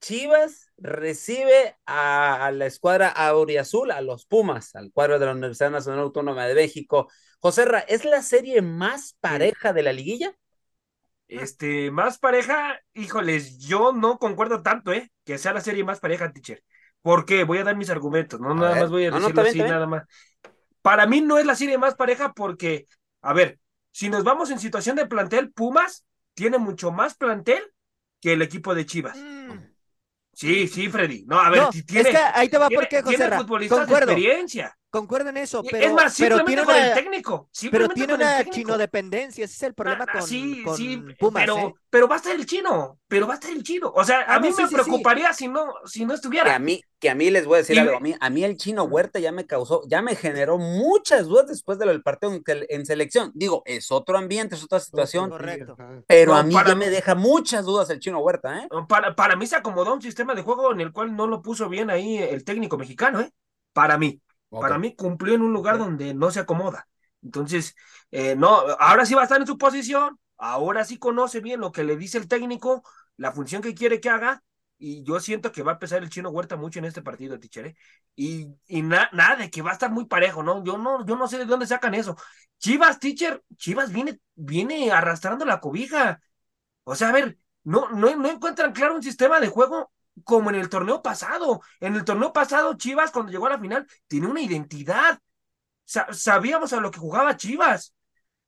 Chivas 0.00 0.70
recibe 0.78 1.76
a, 1.86 2.46
a 2.46 2.52
la 2.52 2.66
escuadra 2.66 3.08
Auriazul, 3.08 3.90
a 3.92 4.00
los 4.02 4.26
Pumas, 4.26 4.74
al 4.76 4.92
cuadro 4.92 5.18
de 5.18 5.26
la 5.26 5.32
Universidad 5.32 5.70
Nacional 5.70 6.00
Autónoma 6.02 6.46
de 6.46 6.54
México. 6.54 7.08
José 7.40 7.64
Ra, 7.66 7.80
¿es 7.80 8.04
la 8.04 8.22
serie 8.22 8.62
más 8.62 9.16
pareja 9.20 9.72
de 9.72 9.82
la 9.82 9.92
liguilla? 9.92 10.34
Este, 11.28 11.90
más 11.90 12.18
pareja, 12.18 12.78
híjoles, 12.92 13.58
yo 13.58 13.92
no 13.92 14.18
concuerdo 14.18 14.62
tanto, 14.62 14.92
¿eh? 14.92 15.10
Que 15.24 15.38
sea 15.38 15.54
la 15.54 15.62
serie 15.62 15.82
más 15.84 15.98
pareja, 16.00 16.30
teacher. 16.32 16.62
Porque 17.02 17.44
voy 17.44 17.58
a 17.58 17.64
dar 17.64 17.76
mis 17.76 17.90
argumentos, 17.90 18.40
no 18.40 18.50
A 18.50 18.54
nada 18.54 18.74
ver. 18.74 18.82
más 18.82 18.90
voy 18.90 19.04
a 19.04 19.10
No, 19.10 19.20
no, 19.20 19.20
decirlo 19.20 19.42
así, 19.42 19.58
nada 19.64 19.86
más. 19.86 20.04
Para 20.82 21.06
mí 21.06 21.20
no 21.20 21.38
es 21.38 21.46
la 21.46 21.54
serie 21.56 21.78
más 21.78 21.94
pareja 21.94 22.32
porque, 22.32 22.86
a 23.22 23.32
ver, 23.32 23.58
si 23.92 24.08
nos 24.08 24.24
vamos 24.24 24.50
en 24.50 24.58
situación 24.58 24.96
de 24.96 25.06
plantel, 25.06 25.52
Pumas 25.52 26.04
tiene 26.34 26.58
mucho 26.58 26.92
más 26.92 27.14
plantel 27.14 27.62
que 28.20 28.32
el 28.34 28.42
equipo 28.42 28.74
de 28.74 28.86
Chivas. 28.86 29.18
Sí, 30.32 30.66
sí, 30.68 30.88
Freddy. 30.88 31.24
No, 31.26 31.40
a 31.40 31.50
ver, 31.50 31.68
No, 31.68 31.68
ti- 31.68 31.82
tiene, 31.84 32.08
es 32.08 32.08
que 32.08 32.16
ahí 32.16 32.48
te 32.48 32.58
va 32.58 32.70
tiene, 32.70 32.72
por 32.72 32.88
qué, 32.88 33.02
José 33.02 33.18
tiene 33.18 33.32
futbolistas 33.32 33.86
Concuerdo, 33.86 33.88
de 33.88 33.94
experiencia. 33.94 34.76
Concuerdo 34.92 35.30
en 35.30 35.38
eso, 35.38 35.64
pero, 35.68 35.86
es 35.86 35.92
más, 35.92 36.16
pero 36.18 36.44
tiene 36.44 36.64
con 36.64 36.76
el 36.76 36.84
una, 36.84 36.94
técnico. 36.94 37.48
pero 37.70 37.88
tiene 37.88 38.14
una 38.14 38.36
técnico. 38.36 38.54
chinodependencia, 38.54 39.44
ese 39.46 39.54
es 39.54 39.62
el 39.64 39.74
problema 39.74 40.04
Ah, 40.06 40.12
con, 40.12 40.22
sí, 40.22 40.62
con 40.62 40.76
sí, 40.76 41.02
Pumas, 41.18 41.42
pero, 41.42 41.56
¿eh? 41.58 41.74
pero 41.88 42.06
va 42.06 42.16
a 42.16 42.18
estar 42.18 42.34
el 42.36 42.44
chino, 42.46 43.00
pero 43.08 43.26
va 43.26 43.32
a 43.34 43.36
estar 43.36 43.50
el 43.50 43.62
chino. 43.62 43.90
O 43.96 44.04
sea, 44.04 44.20
Ah, 44.28 44.36
a 44.36 44.40
mí 44.40 44.48
me 44.48 44.52
sí, 44.52 44.62
sí, 44.62 44.68
sí. 44.68 44.74
preocuparía 44.74 45.32
si 45.32 45.48
no, 45.48 45.72
si 45.86 46.04
no 46.04 46.08
Que 46.08 46.12
a 46.12 46.16
estuviera. 46.16 46.58
mí, 46.58 46.82
que 47.00 47.08
a 47.10 47.14
mí 47.14 47.30
les 47.30 47.46
voy 47.46 47.54
a 47.56 47.58
decir 47.58 47.76
Y- 47.76 47.78
algo. 47.78 47.96
A 47.96 48.00
mí, 48.00 48.14
a 48.20 48.30
mí 48.30 48.44
el 48.44 48.56
chino 48.58 48.84
Huerta 48.84 49.18
ya 49.18 49.32
me 49.32 49.46
causó, 49.46 49.82
ya 49.88 50.02
me 50.02 50.14
generó 50.14 50.58
muchas 50.58 51.26
dudas 51.26 51.46
después 51.48 51.78
de 51.78 51.86
lo 51.86 51.92
del 51.92 52.02
partido 52.02 52.38
en, 52.46 52.86
selección. 52.86 53.32
Digo, 53.34 53.62
es 53.64 53.90
otro 53.90 54.18
ambiente, 54.18 54.54
es 54.56 54.62
otra 54.62 54.78
situación, 54.80 55.30
Correcto. 55.30 55.76
pero 56.06 56.32
No, 56.32 56.38
a 56.38 56.42
mí 56.42 56.52
para 56.54 56.68
ya 56.70 56.74
me 56.76 56.90
deja 56.90 57.14
muchas 57.14 57.64
dudas 57.64 57.88
el 57.90 57.98
chino 57.98 58.18
Huerta, 58.20 58.58
¿eh? 58.58 58.68
Para, 58.88 59.14
para 59.16 59.36
mí 59.36 59.46
se 59.46 59.56
acomodó 59.56 59.94
un 59.94 60.02
sistema 60.02 60.34
de 60.34 60.42
juego 60.42 60.70
en 60.72 60.80
el 60.82 60.92
cual 60.92 61.16
no 61.16 61.26
lo 61.26 61.40
puso 61.40 61.68
bien 61.68 61.88
ahí 61.90 62.18
el 62.18 62.44
técnico 62.44 62.76
mexicano, 62.76 63.20
¿eh? 63.22 63.32
Para 63.72 63.96
mí. 63.96 64.20
Para 64.58 64.78
mí 64.78 64.94
cumplió 64.94 65.34
en 65.34 65.42
un 65.42 65.52
lugar 65.52 65.78
donde 65.78 66.14
no 66.14 66.30
se 66.30 66.40
acomoda. 66.40 66.88
Entonces, 67.22 67.74
eh, 68.10 68.34
no, 68.36 68.48
ahora 68.78 69.06
sí 69.06 69.14
va 69.14 69.22
a 69.22 69.24
estar 69.24 69.40
en 69.40 69.46
su 69.46 69.58
posición, 69.58 70.18
ahora 70.38 70.84
sí 70.84 70.98
conoce 70.98 71.40
bien 71.40 71.60
lo 71.60 71.72
que 71.72 71.84
le 71.84 71.96
dice 71.96 72.18
el 72.18 72.28
técnico, 72.28 72.82
la 73.16 73.32
función 73.32 73.62
que 73.62 73.74
quiere 73.74 74.00
que 74.00 74.10
haga, 74.10 74.42
y 74.78 75.04
yo 75.04 75.20
siento 75.20 75.52
que 75.52 75.62
va 75.62 75.72
a 75.72 75.78
pesar 75.78 76.02
el 76.02 76.10
chino 76.10 76.30
Huerta 76.30 76.56
mucho 76.56 76.80
en 76.80 76.84
este 76.86 77.02
partido, 77.02 77.38
teacher, 77.38 77.66
¿eh? 77.66 77.76
Y, 78.16 78.48
y 78.66 78.82
na- 78.82 79.08
nada 79.12 79.36
de 79.36 79.50
que 79.50 79.62
va 79.62 79.70
a 79.70 79.72
estar 79.74 79.90
muy 79.92 80.06
parejo, 80.06 80.42
¿no? 80.42 80.64
Yo 80.64 80.76
no, 80.78 81.06
yo 81.06 81.14
no 81.16 81.28
sé 81.28 81.38
de 81.38 81.44
dónde 81.44 81.66
sacan 81.68 81.94
eso. 81.94 82.16
Chivas, 82.58 82.98
teacher, 82.98 83.42
Chivas 83.56 83.92
viene, 83.92 84.18
viene 84.34 84.90
arrastrando 84.90 85.44
la 85.44 85.60
cobija. 85.60 86.20
O 86.84 86.94
sea, 86.96 87.10
a 87.10 87.12
ver, 87.12 87.38
no, 87.64 87.90
no, 87.90 88.16
no 88.16 88.30
encuentran 88.30 88.72
claro 88.72 88.94
un 88.96 89.02
sistema 89.02 89.40
de 89.40 89.48
juego 89.48 89.91
como 90.24 90.50
en 90.50 90.56
el 90.56 90.68
torneo 90.68 91.02
pasado. 91.02 91.60
En 91.80 91.94
el 91.96 92.04
torneo 92.04 92.32
pasado, 92.32 92.74
Chivas, 92.76 93.10
cuando 93.10 93.32
llegó 93.32 93.46
a 93.46 93.50
la 93.50 93.58
final, 93.58 93.86
tiene 94.08 94.26
una 94.28 94.40
identidad. 94.40 95.18
Sa- 95.84 96.12
sabíamos 96.12 96.72
a 96.72 96.80
lo 96.80 96.90
que 96.90 96.98
jugaba 96.98 97.36
Chivas. 97.36 97.94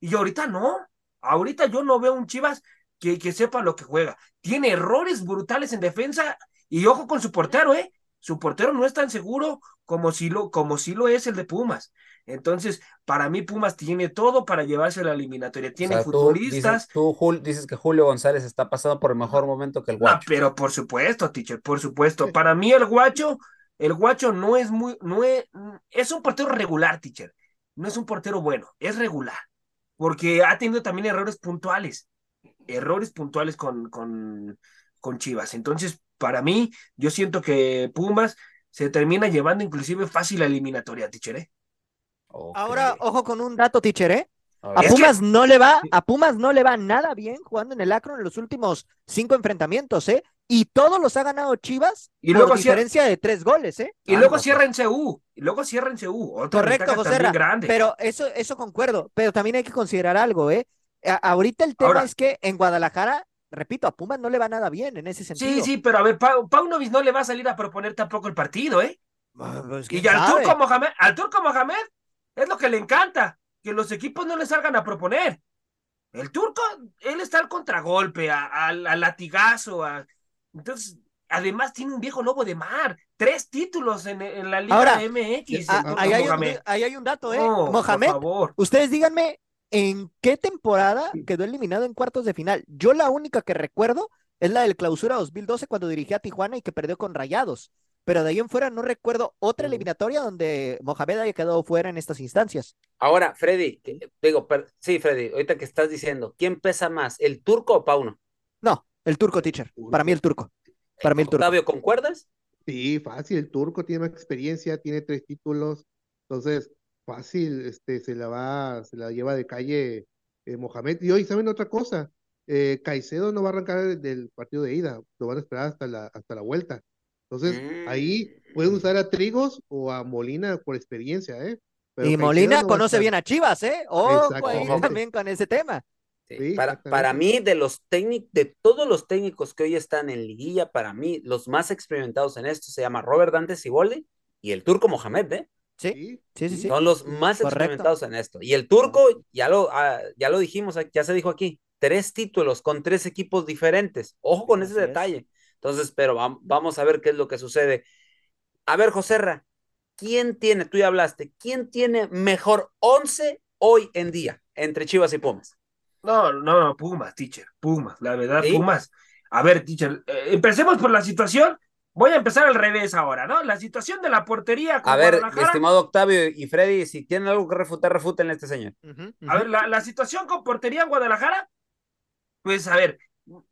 Y 0.01 0.15
ahorita 0.15 0.47
no. 0.47 0.79
Ahorita 1.21 1.67
yo 1.67 1.83
no 1.85 2.01
veo 2.01 2.15
un 2.15 2.27
Chivas 2.27 2.63
que, 2.99 3.19
que 3.19 3.33
sepa 3.33 3.63
lo 3.63 3.77
que 3.77 3.85
juega. 3.85 4.17
Tiene 4.41 4.71
errores 4.71 5.25
brutales 5.25 5.73
en 5.73 5.81
defensa. 5.81 6.39
Y 6.69 6.87
ojo 6.87 7.07
con 7.07 7.21
su 7.21 7.33
portero, 7.33 7.75
¿eh? 7.75 7.93
Su 8.21 8.39
portero 8.39 8.73
no 8.73 8.87
es 8.87 8.95
tan 8.95 9.11
seguro 9.11 9.61
como 9.85 10.13
si 10.13 10.31
lo, 10.31 10.51
como 10.51 10.79
si 10.79 10.95
lo 10.95 11.09
es 11.09 11.27
el 11.27 11.37
de 11.37 11.45
Pumas. 11.45 11.93
Entonces, 12.27 12.81
para 13.05 13.29
mí, 13.29 13.43
Pumas 13.43 13.77
tiene 13.77 14.09
todo 14.09 14.45
para 14.45 14.65
llevarse 14.65 15.01
a 15.01 15.05
la 15.05 15.13
eliminatoria. 15.13 15.71
O 15.71 15.75
Tiene 15.75 15.97
tú 15.97 16.03
futbolistas. 16.05 16.85
dices, 16.85 16.89
tú, 16.93 17.15
Jul- 17.15 17.43
dices 17.43 17.67
que 17.67 17.77
Julio 17.77 18.07
González 18.07 18.45
está 18.45 18.71
pasando 18.71 18.99
por 19.01 19.11
el 19.11 19.19
mejor 19.19 19.47
momento 19.47 19.83
que 19.85 19.93
el 19.93 19.99
No, 19.99 20.01
Guacho. 20.01 20.27
pero 20.27 20.55
por 20.55 20.71
supuesto, 20.73 21.31
teacher, 21.33 21.61
por 21.61 21.81
supuesto. 21.81 22.33
Para 22.33 22.55
mí 22.55 22.73
el 22.73 22.85
guacho, 22.87 23.39
el 23.79 23.95
guacho 23.95 24.33
no 24.33 24.57
es 24.57 24.71
muy, 24.71 24.97
no 25.03 25.25
es, 25.25 25.45
es 25.91 26.11
un 26.13 26.23
portero 26.23 26.49
regular, 26.51 27.01
teacher. 27.01 27.35
No 27.77 27.89
es 27.89 27.97
un 27.97 28.07
portero 28.07 28.41
bueno, 28.41 28.69
es 28.79 28.97
regular. 28.97 29.39
Porque 29.97 30.45
ha 30.45 30.59
tenido 30.59 30.83
también 30.83 31.07
errores 31.07 31.39
puntuales. 31.39 32.09
Errores 32.67 33.13
puntuales 33.13 33.57
con, 33.57 33.91
con, 33.91 34.59
con 35.01 35.19
Chivas. 35.19 35.55
Entonces, 35.55 36.01
para 36.19 36.43
mí, 36.43 36.73
yo 36.97 37.11
siento 37.11 37.43
que 37.43 37.91
Pumas 37.95 38.37
se 38.71 38.91
termina 38.91 39.29
llevando 39.29 39.65
inclusive 39.65 40.07
fácil 40.07 40.41
la 40.41 40.47
eliminatoria, 40.47 41.11
teacher, 41.11 41.37
¿eh? 41.37 41.51
Ahora, 42.55 42.97
ojo 43.01 43.23
con 43.25 43.41
un 43.41 43.57
dato, 43.57 43.81
teacher, 43.81 44.11
¿eh? 44.11 44.29
A 44.63 44.81
que- 44.81 44.89
Pumas 44.89 45.21
no 45.21 45.47
le 45.47 45.59
va, 45.59 45.83
a 45.91 46.01
Pumas 46.03 46.37
no 46.37 46.53
le 46.53 46.63
va 46.63 46.77
nada 46.79 47.15
bien 47.15 47.37
jugando 47.45 47.75
en 47.75 47.81
el 47.83 47.93
Akron 47.93 48.19
en 48.19 48.25
los 48.25 48.39
últimos 48.39 48.87
cinco 49.07 49.35
enfrentamientos, 49.35 50.09
¿eh? 50.09 50.25
Y 50.49 50.65
todos 50.67 51.01
los 51.01 51.17
ha 51.19 51.23
ganado 51.23 51.55
Chivas 51.57 52.11
Y 52.23 52.29
por 52.33 52.41
luego 52.41 52.57
cierra- 52.57 52.77
diferencia 52.77 53.05
de 53.05 53.17
tres 53.19 53.45
goles, 53.45 53.79
¿eh? 53.81 53.95
Y 54.05 54.17
luego 54.17 54.35
Anda, 54.37 54.43
cierra 54.43 54.65
en 54.65 54.73
CU. 54.73 55.21
Y 55.35 55.41
luego 55.43 55.65
cierra 55.65 55.91
en 55.91 55.99
CU. 55.99 56.33
Otra 56.39 56.61
Correcto, 56.61 56.95
José 56.95 57.11
también 57.11 57.25
Ra, 57.27 57.33
grande. 57.33 57.67
Pero 57.67 57.95
eso, 57.99 58.27
eso 58.35 58.57
concuerdo. 58.57 59.11
Pero 59.15 59.33
también 59.33 59.57
hay 59.57 59.65
que 59.65 59.73
considerar 59.73 60.17
algo, 60.17 60.51
¿eh? 60.51 60.67
A- 61.05 61.17
ahorita 61.17 61.65
el 61.65 61.77
tema 61.77 61.89
Ahora- 61.89 62.03
es 62.05 62.15
que 62.15 62.39
en 62.41 62.57
Guadalajara, 62.57 63.27
repito, 63.51 63.87
a 63.87 63.93
Pumas 63.95 64.19
no 64.19 64.31
le 64.31 64.39
va 64.39 64.49
nada 64.49 64.71
bien 64.71 64.97
en 64.97 65.07
ese 65.07 65.25
sentido. 65.25 65.51
Sí, 65.51 65.61
sí, 65.63 65.77
pero 65.79 65.99
a 65.99 66.03
ver, 66.03 66.19
Pau, 66.19 66.49
Paunovic 66.49 66.91
no 66.91 67.03
le 67.03 67.13
va 67.13 67.21
a 67.21 67.25
salir 67.25 67.47
a 67.49 67.55
proponer 67.57 67.95
tampoco 67.95 68.29
el 68.29 68.35
partido, 68.35 68.81
¿eh? 68.81 68.99
Ah, 69.39 69.63
pues, 69.69 69.87
Y 69.91 70.01
¿quién 70.01 70.15
al 70.15 70.31
turco 70.31 70.57
Mohamed, 70.57 70.89
al 70.99 71.15
turco 71.15 71.43
Mohamed 71.43 71.75
es 72.37 72.49
lo 72.49 72.57
que 72.59 72.69
le 72.69 72.79
encanta, 72.79 73.39
que 73.63 73.73
los 73.73 73.91
equipos 73.93 74.27
no 74.27 74.37
le 74.37 74.47
salgan 74.47 74.77
a 74.77 74.85
proponer. 74.85 75.41
El 76.13 76.31
turco, 76.31 76.63
él 77.01 77.21
está 77.21 77.39
al 77.41 77.49
contragolpe, 77.49 78.31
a- 78.31 78.47
al, 78.47 78.87
al 78.87 79.01
latigazo, 79.01 79.83
a- 79.85 80.07
entonces, 80.53 80.99
además 81.29 81.73
tiene 81.73 81.93
un 81.95 82.01
viejo 82.01 82.23
lobo 82.23 82.45
de 82.45 82.55
mar, 82.55 82.97
tres 83.17 83.49
títulos 83.51 84.07
en, 84.07 84.23
en 84.23 84.51
la 84.51 84.61
Liga 84.61 84.77
Ahora, 84.77 85.03
MX, 85.03 85.69
Ah, 85.69 85.79
el 85.79 85.85
turco 85.85 86.01
ahí, 86.01 86.13
hay 86.13 86.23
un, 86.23 86.29
Mohamed. 86.29 86.59
ahí 86.65 86.83
hay 86.85 86.97
un 86.97 87.05
dato, 87.05 87.35
¿eh? 87.35 87.39
No, 87.39 87.73
Mohamed, 87.73 88.07
por 88.07 88.15
favor. 88.15 88.53
ustedes 88.57 88.91
díganme 88.91 89.41
en 89.73 90.13
qué 90.21 90.37
temporada 90.37 91.11
quedó 91.27 91.43
eliminado 91.43 91.85
en 91.85 91.95
cuartos 91.95 92.25
de 92.25 92.35
final. 92.35 92.63
Yo 92.69 92.93
la 92.93 93.11
única 93.11 93.43
que 93.43 93.55
recuerdo 93.55 94.09
es 94.39 94.51
la 94.53 94.63
del 94.63 94.77
clausura 94.77 95.17
2012 95.17 95.67
cuando 95.67 95.89
dirigía 95.89 96.19
a 96.19 96.21
Tijuana 96.21 96.57
y 96.57 96.63
que 96.63 96.71
perdió 96.71 96.97
con 96.97 97.15
Rayados. 97.15 97.73
Pero 98.05 98.23
de 98.23 98.31
ahí 98.31 98.39
en 98.39 98.49
fuera 98.49 98.71
no 98.71 98.83
recuerdo 98.83 99.35
otra 99.39 99.67
eliminatoria 99.67 100.21
donde 100.21 100.79
Mohamed 100.83 101.19
haya 101.19 101.33
quedado 101.33 101.63
fuera 101.65 101.89
en 101.89 101.97
estas 101.97 102.21
instancias. 102.21 102.77
Ahora, 102.99 103.35
Freddy, 103.35 103.79
que- 103.79 104.11
digo, 104.21 104.47
per- 104.47 104.67
sí, 104.79 104.99
Freddy, 104.99 105.31
ahorita 105.33 105.57
que 105.57 105.65
estás 105.65 105.89
diciendo, 105.91 106.35
¿quién 106.39 106.61
pesa 106.61 106.91
más, 106.91 107.19
el 107.21 107.43
turco 107.43 107.75
o 107.75 107.85
Pauno? 107.85 108.19
No, 108.61 108.87
El 109.05 109.19
turco, 109.19 109.43
teacher. 109.43 109.71
Para 109.91 110.05
mí 110.05 110.13
el 110.13 110.21
turco. 110.21 110.51
Para 111.03 111.15
mí 111.15 111.23
el 111.23 111.29
turco. 111.29 111.45
Octavio, 111.45 111.65
¿concuerdas? 111.65 112.29
Sí, 112.67 112.99
fácil, 113.01 113.37
el 113.39 113.51
turco 113.51 113.85
tiene 113.85 114.01
más 114.01 114.11
experiencia, 114.11 114.79
tiene 114.79 115.03
tres 115.03 115.27
títulos, 115.27 115.85
entonces 116.29 116.71
fácil, 117.05 117.67
este, 117.67 118.01
se 118.01 118.15
la 118.15 118.29
va, 118.29 118.83
se 118.85 118.97
la 118.97 119.11
lleva 119.11 119.35
de 119.35 119.47
calle 119.47 120.07
eh, 120.47 120.57
Mohamed. 120.57 121.03
Y 121.03 121.11
hoy, 121.11 121.25
¿saben 121.25 121.49
otra 121.49 121.69
cosa? 121.69 122.11
Eh, 122.47 122.81
Caicedo 122.83 123.33
no 123.33 123.43
va 123.43 123.51
a 123.51 123.53
arrancar 123.53 123.99
del 123.99 124.31
partido 124.35 124.63
de 124.63 124.75
ida, 124.75 125.01
lo 125.19 125.27
van 125.27 125.37
a 125.37 125.41
esperar 125.41 125.67
hasta 125.69 125.87
la, 125.87 126.07
hasta 126.07 126.35
la 126.35 126.41
vuelta. 126.43 126.81
Entonces, 127.35 127.65
ahí 127.85 128.35
pueden 128.53 128.73
Mm. 128.73 128.77
usar 128.77 128.97
a 128.97 129.11
Trigos 129.11 129.63
o 129.69 129.91
a 129.93 130.05
Molina 130.05 130.59
por 130.59 130.77
experiencia, 130.77 131.37
¿eh? 131.47 131.59
Pero 131.95 132.11
Y 132.11 132.17
Molina 132.17 132.57
no 132.59 132.69
va 132.69 132.77
a 132.77 132.79
conoce 132.79 132.99
bien 132.99 133.15
a 133.15 133.23
Chivas, 133.23 133.63
¿eh? 133.63 133.85
Ojo 133.89 134.47
ahí 134.47 134.65
Exactamente. 134.65 134.81
también 134.81 135.11
con 135.11 135.29
ese 135.29 135.47
tema. 135.47 135.85
Sí, 136.29 136.37
Sí, 136.39 136.55
para, 136.55 136.83
para 136.83 137.13
mí, 137.13 137.39
de 137.41 137.55
los 137.55 137.83
técnicos, 137.89 138.29
de 138.33 138.57
todos 138.63 138.89
los 138.89 139.07
técnicos 139.07 139.55
que 139.55 139.65
hoy 139.65 139.77
están 139.77 140.09
en 140.11 140.27
liguilla, 140.27 140.71
para 140.73 140.95
mí, 140.95 141.21
los 141.23 141.49
más 141.49 141.71
experimentados 141.71 142.37
en 142.39 142.47
esto 142.47 142.73
se 142.73 142.81
llama 142.81 143.03
Robert 143.03 143.33
Dante 143.33 143.57
Siboldi 143.57 144.07
y 144.41 144.53
el 144.53 144.65
turco 144.65 144.89
Mohamed, 144.89 145.33
¿eh? 145.33 145.49
Sí, 145.79 146.21
Sí, 146.35 146.49
sí. 146.49 146.69
Son 146.69 146.85
los 146.85 147.07
más 147.07 147.41
Correcto. 147.41 147.51
experimentados 147.51 148.03
en 148.03 148.15
esto. 148.15 148.39
Y 148.43 148.55
el 148.55 148.69
turco, 148.69 149.25
ya 149.33 149.49
lo, 149.49 149.69
ah, 149.73 150.01
ya 150.17 150.31
lo 150.31 150.39
dijimos, 150.39 150.77
ya 150.93 151.05
se 151.05 151.15
dijo 151.15 151.31
aquí, 151.31 151.61
tres 151.79 152.13
títulos 152.13 152.63
con 152.63 152.83
tres 152.83 153.07
equipos 153.07 153.47
diferentes. 153.47 154.17
Ojo 154.21 154.47
con 154.47 154.63
ese 154.63 154.75
detalle. 154.81 155.27
Entonces, 155.65 155.93
pero 155.93 156.17
vam- 156.17 156.41
vamos 156.43 156.79
a 156.79 156.85
ver 156.85 157.01
qué 157.01 157.11
es 157.11 157.17
lo 157.17 157.29
que 157.29 157.39
sucede. 157.39 157.85
A 158.67 158.77
ver, 158.77 158.91
Joserra, 158.91 159.47
¿quién 159.97 160.39
tiene, 160.39 160.67
tú 160.67 160.79
ya 160.79 160.89
hablaste, 160.89 161.33
quién 161.39 161.71
tiene 161.71 162.09
mejor 162.09 162.73
once 162.81 163.43
hoy 163.59 163.91
en 163.95 164.13
día 164.13 164.43
entre 164.55 164.87
Chivas 164.87 165.13
y 165.15 165.19
Pumas? 165.19 165.57
No, 166.03 166.33
no, 166.33 166.61
no, 166.61 166.77
Pumas, 166.77 167.15
teacher, 167.15 167.47
Pumas, 167.61 167.97
la 168.01 168.15
verdad, 168.17 168.43
¿Sí? 168.43 168.53
Pumas. 168.53 168.91
A 169.31 169.43
ver, 169.43 169.65
teacher, 169.65 170.03
eh, 170.07 170.29
empecemos 170.33 170.79
por 170.79 170.91
la 170.91 171.03
situación. 171.03 171.59
Voy 171.95 172.11
a 172.11 172.17
empezar 172.17 172.47
al 172.47 172.55
revés 172.55 172.93
ahora, 172.95 173.27
¿no? 173.27 173.43
La 173.45 173.57
situación 173.57 174.03
de 174.03 174.11
la 174.11 174.25
portería 174.25 174.83
con 174.83 174.93
A 174.93 174.97
ver, 174.97 175.15
estimado 175.41 175.81
Octavio 175.81 176.29
y 176.29 176.47
Freddy, 176.47 176.87
si 176.87 177.05
tienen 177.05 177.29
algo 177.29 177.49
que 177.49 177.55
refutar, 177.55 177.93
refútenle 177.93 178.33
a 178.33 178.35
este 178.35 178.49
señor. 178.49 178.75
A 179.27 179.39
ver, 179.39 179.49
la 179.49 179.81
situación 179.81 180.27
con 180.27 180.45
portería 180.45 180.83
en 180.83 180.89
Guadalajara, 180.89 181.49
pues 182.43 182.67
a 182.69 182.77
ver, 182.77 182.99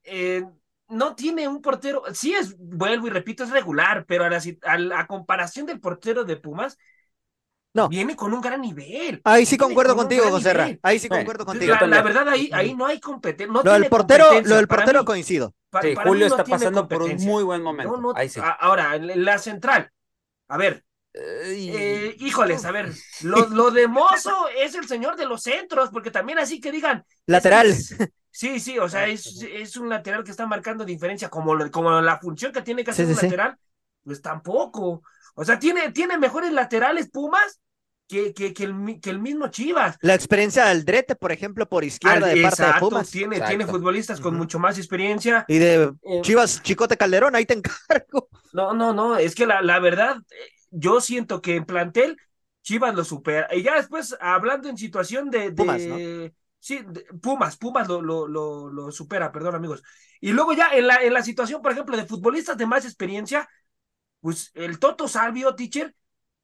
eh, 0.05 0.45
no 0.89 1.15
tiene 1.15 1.49
un 1.49 1.63
portero, 1.63 2.03
sí 2.13 2.35
es, 2.35 2.57
vuelvo 2.59 3.07
y 3.07 3.11
repito, 3.11 3.45
es 3.45 3.51
regular, 3.51 4.05
pero 4.07 4.25
a 4.25 4.31
la, 4.31 4.41
a 4.63 4.79
la 4.79 5.07
comparación 5.07 5.67
del 5.67 5.81
portero 5.81 6.25
de 6.25 6.37
Pumas, 6.37 6.77
No. 7.75 7.89
viene 7.89 8.15
con 8.15 8.35
un 8.35 8.41
gran 8.43 8.61
nivel. 8.61 9.21
Ahí 9.25 9.47
sí 9.47 9.57
concuerdo 9.57 9.95
con 9.97 10.05
contigo, 10.07 10.39
nivel. 10.39 10.79
Ahí 10.83 10.99
sí 10.99 11.09
concuerdo 11.09 11.47
contigo. 11.47 11.75
la, 11.87 12.03
verdad, 12.03 12.29
ahí, 12.29 12.51
ahí 12.53 12.75
no 12.75 12.85
hay 12.87 13.01
competencia. 13.01 13.47
No 13.53 13.63
Lo 13.63 13.89
portero, 13.89 14.25
competencia. 14.27 14.51
lo 14.51 14.57
del 14.57 14.69
portero 14.69 15.01
mí- 15.01 15.07
coincido. 15.07 15.55
pa- 15.71 15.81
Sí, 15.83 15.95
para 15.95 16.09
Julio 16.09 16.29
no 16.29 16.37
está 16.37 16.45
pasando 16.45 16.87
por 16.87 17.03
un 17.03 17.17
muy 17.17 17.43
buen 17.43 17.63
momento. 17.63 17.97
No, 17.97 18.01
no, 18.01 18.13
Ahí 18.15 18.29
sí. 18.29 18.41
a- 18.41 18.51
ahora, 18.51 18.99
la 18.99 19.39
central. 19.39 19.91
A 20.49 20.59
ver, 20.59 20.85
eh, 21.15 22.15
híjoles, 22.19 22.65
a 22.67 22.71
ver, 22.73 22.93
lo, 23.23 23.49
lo 23.49 23.71
de 23.71 23.89
Mozo 23.89 24.49
es 24.59 24.75
el 24.75 24.87
señor 24.87 25.17
de 25.17 25.25
los 25.27 25.43
centros, 25.43 25.89
porque 25.91 26.11
también 26.11 26.39
así 26.39 26.61
que 26.61 26.71
digan. 26.73 27.05
Lateral. 27.27 27.69
es- 27.69 27.93
es- 27.93 28.09
sí, 28.33 28.61
sí, 28.61 28.79
o 28.79 28.89
sea, 28.89 29.07
es, 29.07 29.43
es 29.43 29.77
un 29.77 29.89
lateral 29.89 30.25
que 30.25 30.31
está 30.33 30.47
marcando 30.47 30.85
diferencia, 30.85 31.29
como, 31.31 31.55
lo- 31.55 31.71
como 31.71 32.01
la 32.01 32.19
función 32.19 32.53
que 32.53 32.63
tiene 32.63 32.85
que 32.85 32.91
hacer 32.93 33.07
Sí, 33.07 33.13
un 33.13 33.17
sí, 33.17 33.27
lateral, 33.27 33.59
pues 34.05 34.23
tampoco. 34.23 35.03
O 35.35 35.45
sea, 35.45 35.59
tiene, 35.59 35.93
tiene 35.93 36.19
mejores 36.19 36.53
laterales 36.53 37.11
Pumas 37.11 37.61
que, 38.09 38.35
que, 38.35 38.53
que 38.53 38.65
el, 38.65 39.01
que 39.01 39.11
el 39.11 39.21
mismo 39.21 39.49
Chivas. 39.49 39.99
La 40.03 40.15
experiencia 40.15 40.67
del 40.67 40.85
Drete, 40.85 41.15
por 41.17 41.33
ejemplo, 41.33 41.69
por 41.69 41.85
izquierda 41.85 42.27
Al- 42.27 42.35
de 42.35 42.43
parte 42.43 42.63
de 42.63 42.69
exacto, 42.69 42.89
Pumas. 42.91 43.11
Tiene, 43.11 43.37
Exacto. 43.37 43.49
tiene 43.51 43.67
futbolistas 43.67 44.21
con 44.21 44.37
mucho 44.37 44.59
más 44.59 44.79
experiencia. 44.79 45.47
Y 45.49 45.59
de 45.59 45.93
Eh, 46.03 46.21
Chivas 46.23 46.63
Chicote 46.63 46.97
Calderón, 46.97 47.35
ahí 47.37 47.47
te 47.47 47.55
encargo. 47.55 48.29
No, 48.53 48.75
no, 48.75 48.93
no, 48.93 49.17
es 49.17 49.35
que 49.35 49.47
la, 49.47 49.63
la 49.63 49.79
verdad, 49.81 50.17
eh, 50.31 50.35
yo 50.71 51.01
siento 51.01 51.41
que 51.41 51.57
en 51.57 51.65
plantel 51.65 52.17
Chivas 52.63 52.95
lo 52.95 53.05
supera. 53.05 53.49
Y 53.55 53.63
ya 53.63 53.77
después, 53.77 54.17
hablando 54.21 54.69
en 54.69 54.77
situación 54.77 55.31
de, 55.31 55.51
de- 55.51 55.55
Pumas, 55.55 55.87
¿no? 55.87 56.03
Sí, 56.65 56.79
Pumas, 57.21 57.57
Pumas 57.57 57.89
lo, 57.89 58.01
lo, 58.01 58.29
lo, 58.29 58.71
lo 58.71 58.93
supera, 58.93 59.33
perdón, 59.33 59.57
amigos. 59.57 59.83
Y 60.21 60.31
luego 60.31 60.53
ya 60.53 60.69
en 60.73 60.87
la, 60.87 61.03
en 61.03 61.13
la 61.13 61.23
situación, 61.25 61.61
por 61.61 61.73
ejemplo, 61.73 61.97
de 61.97 62.07
futbolistas 62.07 62.57
de 62.57 62.67
más 62.67 62.85
experiencia, 62.85 63.49
pues 64.21 64.51
el 64.55 64.79
Toto 64.79 65.09
Salvio, 65.09 65.55
teacher, 65.57 65.95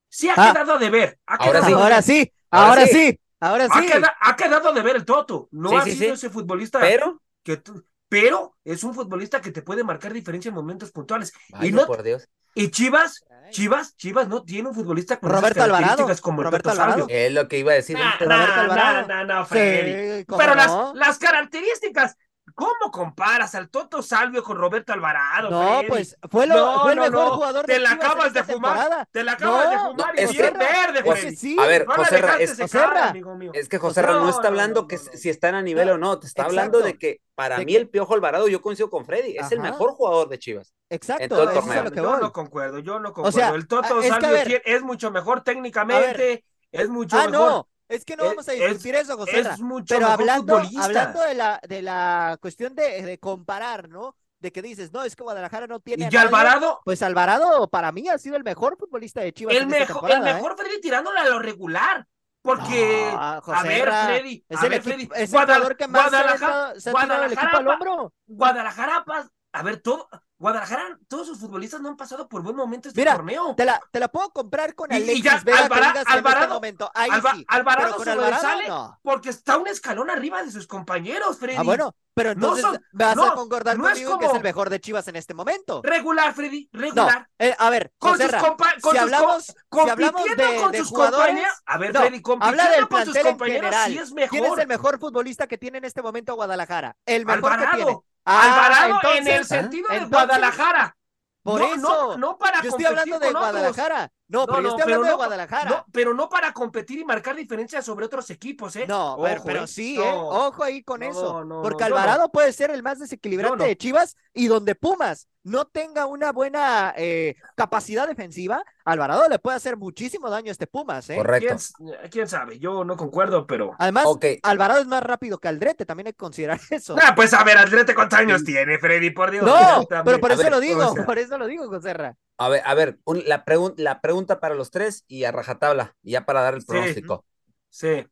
sí 0.08 0.28
ha 0.28 0.34
Ah. 0.36 0.52
quedado 0.52 0.78
de 0.78 0.90
ver. 0.90 1.20
Ha 1.26 1.38
Ahora 1.38 1.60
quedado 1.60 1.66
sí. 1.68 1.72
Ahora 1.74 2.02
sí, 2.02 2.32
Ahora 2.50 2.70
ahora 2.70 2.86
sí. 2.86 2.92
sí, 2.92 3.20
ahora 3.40 3.68
Ha, 3.68 3.80
sí. 3.82 3.86
queda- 3.86 4.16
ha 4.20 4.36
quedado 4.36 4.72
de 4.72 4.82
ver 4.82 4.96
el 4.96 5.04
Toto. 5.04 5.48
No 5.52 5.70
Sí, 5.70 5.76
ha 5.78 5.82
sido 5.86 6.14
ese 6.14 6.30
futbolista 6.30 6.80
Pero, 6.80 7.22
que 7.44 7.62
pero 8.08 8.56
es 8.64 8.82
un 8.84 8.94
futbolista 8.94 9.40
que 9.40 9.52
te 9.52 9.62
puede 9.62 9.84
marcar 9.84 10.12
diferencia 10.12 10.48
en 10.48 10.54
momentos 10.54 10.90
puntuales. 10.92 11.32
vaya 11.48 11.68
y 11.68 11.72
no, 11.72 11.86
por 11.86 12.02
Dios, 12.02 12.28
y 12.58 12.70
Chivas, 12.70 13.24
Chivas, 13.50 13.96
Chivas 13.96 14.28
no 14.28 14.42
tiene 14.42 14.68
un 14.68 14.74
futbolista 14.74 15.18
con 15.18 15.30
Roberto 15.30 15.58
esas 15.60 15.64
Alvarado, 15.64 15.86
características 15.86 16.20
como 16.20 16.42
el 16.42 16.46
Roberto 16.46 16.70
Alvarado. 16.70 16.98
Salvio. 17.00 17.16
es 17.16 17.32
lo 17.32 17.48
que 17.48 17.58
iba 17.58 17.72
a 17.72 17.76
decir. 17.76 17.96
Nah, 17.96 18.14
nah, 18.20 18.36
Roberto 18.36 18.60
Alvarado. 18.60 19.24
nah. 19.24 19.44
Sí, 19.46 20.24
¿cómo 20.26 20.38
Pero 20.38 20.54
las, 20.54 20.66
no? 20.68 20.94
las 20.94 21.18
características, 21.18 22.16
¿cómo 22.58 22.90
comparas 22.90 23.54
al 23.54 23.68
Toto 23.70 24.02
Salvio 24.02 24.42
con 24.42 24.56
Roberto 24.58 24.92
Alvarado? 24.92 25.48
No, 25.48 25.76
Freddy? 25.78 25.86
pues 25.88 26.16
fue, 26.28 26.44
lo, 26.48 26.56
No, 26.56 26.82
fue 26.82 26.90
el 26.92 26.96
no, 26.98 27.02
mejor 27.04 27.24
no. 27.28 27.34
jugador 27.36 27.64
Te 27.66 27.74
de 27.74 27.78
la 27.78 27.90
Chivas 27.90 28.04
en 28.04 28.10
acabas 28.10 28.32
de 28.34 28.42
fumar, 28.44 28.74
temporada. 28.78 29.08
te 29.12 29.22
la 29.24 29.32
acabas 29.32 29.70
de 29.70 29.78
fumar 29.78 30.14
no, 30.14 30.20
y 30.20 30.24
es 30.24 30.32
bien 30.32 30.52
que- 30.52 30.58
verde, 30.58 31.12
Freddy. 31.12 31.36
sí. 31.36 31.56
A 31.60 31.66
ver, 31.66 31.86
No 31.86 31.92
la 31.92 31.98
José 32.04 32.18
Ra, 32.20 32.36
es- 32.38 32.50
secar, 32.50 32.66
Joserra. 32.68 33.08
amigo 33.10 33.34
mío. 33.36 33.52
Es 33.54 33.68
que 33.68 33.78
José 33.78 34.02
Ra 34.02 34.12
no, 34.14 34.24
No, 34.24 34.30
está 34.30 34.48
hablando 34.48 34.82
no, 34.82 34.88
que 34.88 34.96
no, 34.96 35.02
no. 35.04 35.10
si 35.14 35.30
está 35.30 35.48
a 35.50 35.62
nivel 35.62 35.88
o 35.90 35.98
no, 35.98 36.18
te 36.18 36.26
está 36.26 36.42
Exacto. 36.42 36.60
hablando 36.60 36.80
de 36.80 36.98
que 36.98 37.20
para 37.36 37.58
De 37.58 37.64
mí 37.64 37.72
que- 37.72 37.78
el 37.78 37.88
Piojo 37.88 38.14
Alvarado, 38.14 38.48
yo 38.48 38.60
coincido 38.60 38.90
con 38.90 39.04
Freddy, 39.04 39.36
es 39.38 39.52
el 39.52 39.60
mejor 39.60 39.92
jugador 39.92 40.28
de 40.28 40.38
Chivas. 40.40 40.74
En 40.90 40.96
Exacto, 40.96 41.28
todo 41.28 41.42
el 41.44 41.48
eso 41.50 41.58
es 41.72 41.84
lo 41.84 41.90
que 41.92 41.96
yo 41.96 42.16
no 42.16 42.32
concuerdo, 42.32 42.78
yo 42.80 42.98
no 42.98 43.12
concuerdo. 43.12 43.38
sea, 43.38 43.50
el 43.50 43.68
Toto 43.68 44.02
Salvio 44.02 44.60
es 44.64 44.82
mucho 44.82 45.12
mejor 45.12 45.42
técnicamente, 45.42 46.44
es 46.72 46.88
mucho 46.88 47.16
Ah, 47.16 47.28
mejor. 47.28 47.66
Es 47.88 48.04
que 48.04 48.16
no 48.16 48.24
Es- 48.24 48.28
vamos 48.30 48.48
a 48.48 48.52
discutir 48.52 48.94
eso, 48.94 49.16
José. 49.16 49.40
es 49.40 49.60
mucho 49.60 49.86
Pero 49.94 50.06
mejor 50.08 50.20
hablando, 50.20 50.60
hablando 50.80 51.20
de 51.22 51.34
la, 51.34 51.60
de 51.66 51.82
la 51.82 52.38
cuestión 52.40 52.74
de, 52.74 53.02
de 53.02 53.18
comparar, 53.18 53.88
¿no? 53.88 54.14
De 54.40 54.52
que 54.52 54.62
dices, 54.62 54.92
no, 54.92 55.02
es 55.02 55.16
que 55.16 55.24
Guadalajara 55.24 55.66
no 55.66 55.80
tiene. 55.80 56.06
Y 56.06 56.10
ya. 56.10 56.22
Alvarado, 56.22 56.80
Pues 56.84 57.02
Alvarado, 57.02 57.68
para 57.68 57.90
mí, 57.90 58.08
ha 58.08 58.18
sido 58.18 58.36
el 58.36 58.44
mejor 58.44 58.76
futbolista 58.78 59.20
de 59.20 59.32
Chivas 59.32 59.56
el, 59.56 59.62
en 59.62 59.74
esta 59.74 59.98
el 60.08 60.12
¿eh? 60.28 60.34
mejor 60.34 60.56
Freddy 60.56 60.80
tirándole 60.80 61.18
a 61.18 61.24
lo 61.28 61.38
regular. 61.40 62.06
Porque, 62.40 63.10
No, 63.12 63.18
a 63.52 63.62
ver, 63.64 63.84
Ra, 63.86 64.04
Freddy, 64.06 64.44
Es 64.48 64.58
a 64.58 64.62
el, 64.66 64.70
ver, 64.70 64.78
equipo, 64.78 64.94
Freddy, 64.94 65.08
es 65.22 65.32
el 65.32 65.38
Guadal- 65.38 65.54
jugador 65.56 65.76
que 65.76 65.88
más 65.88 66.08
se 66.10 66.16
ha, 66.16 66.20
Guadalajara, 66.22 66.80
se 66.80 66.90
ha 66.90 66.92
tirado 66.94 67.24
el 67.24 67.32
equipo 67.32 67.42
al 67.42 67.50
Guadalajara, 67.64 67.90
hombro. 67.92 68.12
Guadalajara, 68.26 69.04
a 69.52 69.62
ver, 69.64 69.80
todo, 69.80 70.08
Guadalajara, 70.38 70.98
todos 71.08 71.26
sus 71.26 71.38
futbolistas 71.38 71.80
no 71.80 71.88
han 71.88 71.96
pasado 71.96 72.28
por 72.28 72.42
buen 72.42 72.54
momento 72.54 72.88
este 72.88 73.00
Mira, 73.00 73.16
torneo. 73.16 73.54
Te 73.56 73.64
la, 73.64 73.80
te 73.90 73.98
la 73.98 74.06
puedo 74.06 74.30
comprar 74.30 74.74
con 74.76 74.90
Y- 74.92 74.94
y 74.94 75.02
Alexis 75.02 75.24
ya, 75.24 75.40
Vega, 75.44 75.58
Alvara- 75.66 75.92
que 75.92 75.98
en 75.98 76.06
este 76.06 76.12
Alvarado- 76.12 76.54
momento. 76.54 76.90
Ahí 76.94 77.10
sí. 77.34 77.44
Alvarado 77.48 77.96
con 77.96 78.04
se 78.04 78.10
Alvarado, 78.12 78.48
no. 78.68 78.98
porque 79.02 79.30
está 79.30 79.56
un 79.58 79.66
escalón 79.66 80.10
arriba 80.10 80.42
de 80.44 80.52
sus 80.52 80.68
compañeros, 80.68 81.38
Freddy. 81.38 81.56
Ah, 81.58 81.62
bueno, 81.64 81.92
pero 82.14 82.30
No 82.36 82.54
entonces 82.56 82.64
son- 82.66 82.84
vas 82.92 83.16
no, 83.16 83.24
a 83.24 83.34
concordar 83.34 83.76
no 83.76 83.84
es 83.88 83.94
conmigo 83.94 84.12
en 84.12 84.18
que 84.20 84.24
es 84.26 84.28
como- 84.30 84.38
el 84.38 84.44
mejor 84.44 84.70
de 84.70 84.80
Chivas 84.80 85.08
en 85.08 85.16
este 85.16 85.34
momento. 85.34 85.80
Regular, 85.82 86.32
Freddy, 86.32 86.68
No, 86.72 86.80
regular. 86.82 87.28
eh, 87.38 87.56
a 87.58 87.70
ver, 87.70 87.92
Con 87.98 88.16
sus, 88.16 88.30
compa- 88.30 88.80
con 88.80 88.92
si 88.92 88.98
sus 88.98 89.12
hablamos, 89.12 89.54
co- 89.68 89.84
si 89.84 89.90
hablamos 89.90 90.24
de, 90.36 90.56
con 90.62 90.70
de 90.70 90.78
sus 90.78 90.88
jugadores, 90.88 91.26
compañeros. 91.26 91.54
A 91.66 91.78
ver, 91.78 91.92
no, 91.94 92.00
Freddy, 92.00 92.22
habla 92.40 92.68
del 92.70 92.88
con 92.88 93.04
sus 93.04 93.16
en 93.16 93.22
compañeros 93.26 93.60
general. 93.74 93.90
sí 93.92 93.98
es 93.98 94.10
¿Quién 94.12 94.18
es 94.24 94.32
mejor. 94.50 94.60
el 94.60 94.66
mejor 94.68 94.98
futbolista 95.00 95.48
que 95.48 95.58
tiene 95.58 95.78
en 95.78 95.84
este 95.84 96.00
momento 96.00 96.34
Guadalajara? 96.36 96.96
El 97.06 97.26
mejor 97.26 97.58
que 97.58 97.66
tiene. 97.76 97.98
Alvarado. 98.28 98.74
Ah, 98.74 98.84
Alvarado 98.84 99.14
en 99.14 99.18
el 99.18 99.28
entonces, 99.28 99.48
sentido 99.48 99.88
de 99.88 99.96
entonces, 99.96 100.26
Guadalajara. 100.28 100.96
Por 101.42 101.60
no, 101.60 101.66
eso. 101.66 101.78
no, 101.78 102.16
no 102.18 102.38
para 102.38 102.62
yo 102.62 102.68
estoy 102.68 102.84
hablando 102.84 103.18
de. 103.18 103.30
Guadalajara. 103.30 104.10
No, 104.28 104.40
No, 104.40 104.46
pero 104.46 104.56
yo 104.58 104.62
no, 104.62 104.68
estoy 104.70 104.84
pero 104.84 104.96
hablando 104.96 105.08
de 105.08 105.16
Guadalajara. 105.16 105.70
No, 105.70 105.86
pero 105.90 106.14
no 106.14 106.28
para 106.28 106.52
competir 106.52 106.98
y 106.98 107.04
marcar 107.04 107.34
diferencias 107.34 107.84
sobre 107.84 108.04
otros 108.06 108.28
equipos, 108.30 108.76
¿eh? 108.76 108.86
No, 108.86 109.16
pero, 109.22 109.36
Ojo, 109.36 109.44
pero 109.46 109.64
¿eh? 109.64 109.66
sí, 109.66 109.96
No. 109.96 110.02
¿eh? 110.04 110.12
Ojo 110.14 110.64
ahí 110.64 110.82
con 110.82 111.00
No, 111.00 111.06
eso. 111.10 111.44
no, 111.44 111.62
porque 111.62 111.84
Alvarado 111.84 112.30
puede 112.30 112.52
ser 112.52 112.70
el 112.70 112.82
más 112.82 112.98
desequilibrante 112.98 113.64
de 113.64 113.76
Chivas 113.76 114.16
y 114.34 114.46
donde 114.48 114.74
Pumas 114.74 115.28
no 115.44 115.66
tenga 115.66 116.04
una 116.04 116.30
buena 116.30 116.92
eh, 116.96 117.36
capacidad 117.56 118.06
defensiva, 118.06 118.62
Alvarado 118.84 119.28
le 119.28 119.38
puede 119.38 119.56
hacer 119.56 119.76
muchísimo 119.78 120.28
daño 120.28 120.50
a 120.50 120.52
este 120.52 120.66
Pumas, 120.66 121.08
¿eh? 121.08 121.16
Correcto. 121.16 121.56
¿Quién, 121.78 122.10
quién 122.10 122.28
sabe? 122.28 122.58
Yo 122.58 122.84
no 122.84 122.96
concuerdo, 122.96 123.46
pero. 123.46 123.74
Además. 123.78 124.06
Alvarado 124.42 124.80
es 124.80 124.86
más 124.86 125.02
rápido 125.02 125.38
que 125.38 125.48
Aldrete, 125.48 125.86
también 125.86 126.08
hay 126.08 126.12
que 126.12 126.18
considerar 126.18 126.60
eso. 126.70 126.96
Ah, 127.02 127.14
pues 127.14 127.32
a 127.32 127.42
ver, 127.44 127.56
Aldrete, 127.56 127.94
¿cuántos 127.94 128.18
años 128.18 128.44
tiene, 128.44 128.78
Freddy? 128.78 129.10
Por 129.10 129.30
Dios. 129.30 129.44
No, 129.44 129.86
pero 130.04 130.20
por 130.20 130.32
eso 130.32 130.42
ver, 130.42 130.52
lo 130.52 130.60
digo, 130.60 130.86
o 130.86 130.94
sea. 130.94 131.06
por 131.06 131.18
eso 131.18 131.38
lo 131.38 131.46
digo, 131.46 131.66
Joserra. 131.68 132.14
A 132.38 132.48
ver, 132.48 132.62
a 132.64 132.74
ver, 132.74 132.98
un- 133.04 133.22
la, 133.26 133.44
pregun- 133.44 133.74
la 133.76 134.00
pregunta 134.00 134.40
para 134.40 134.54
los 134.54 134.70
tres 134.70 135.04
y 135.08 135.24
a 135.24 135.32
rajatabla, 135.32 135.96
ya 136.02 136.24
para 136.24 136.42
dar 136.42 136.54
el 136.54 136.60
Sí. 136.60 136.66
pronóstico. 136.66 137.24
Sí. 137.70 138.06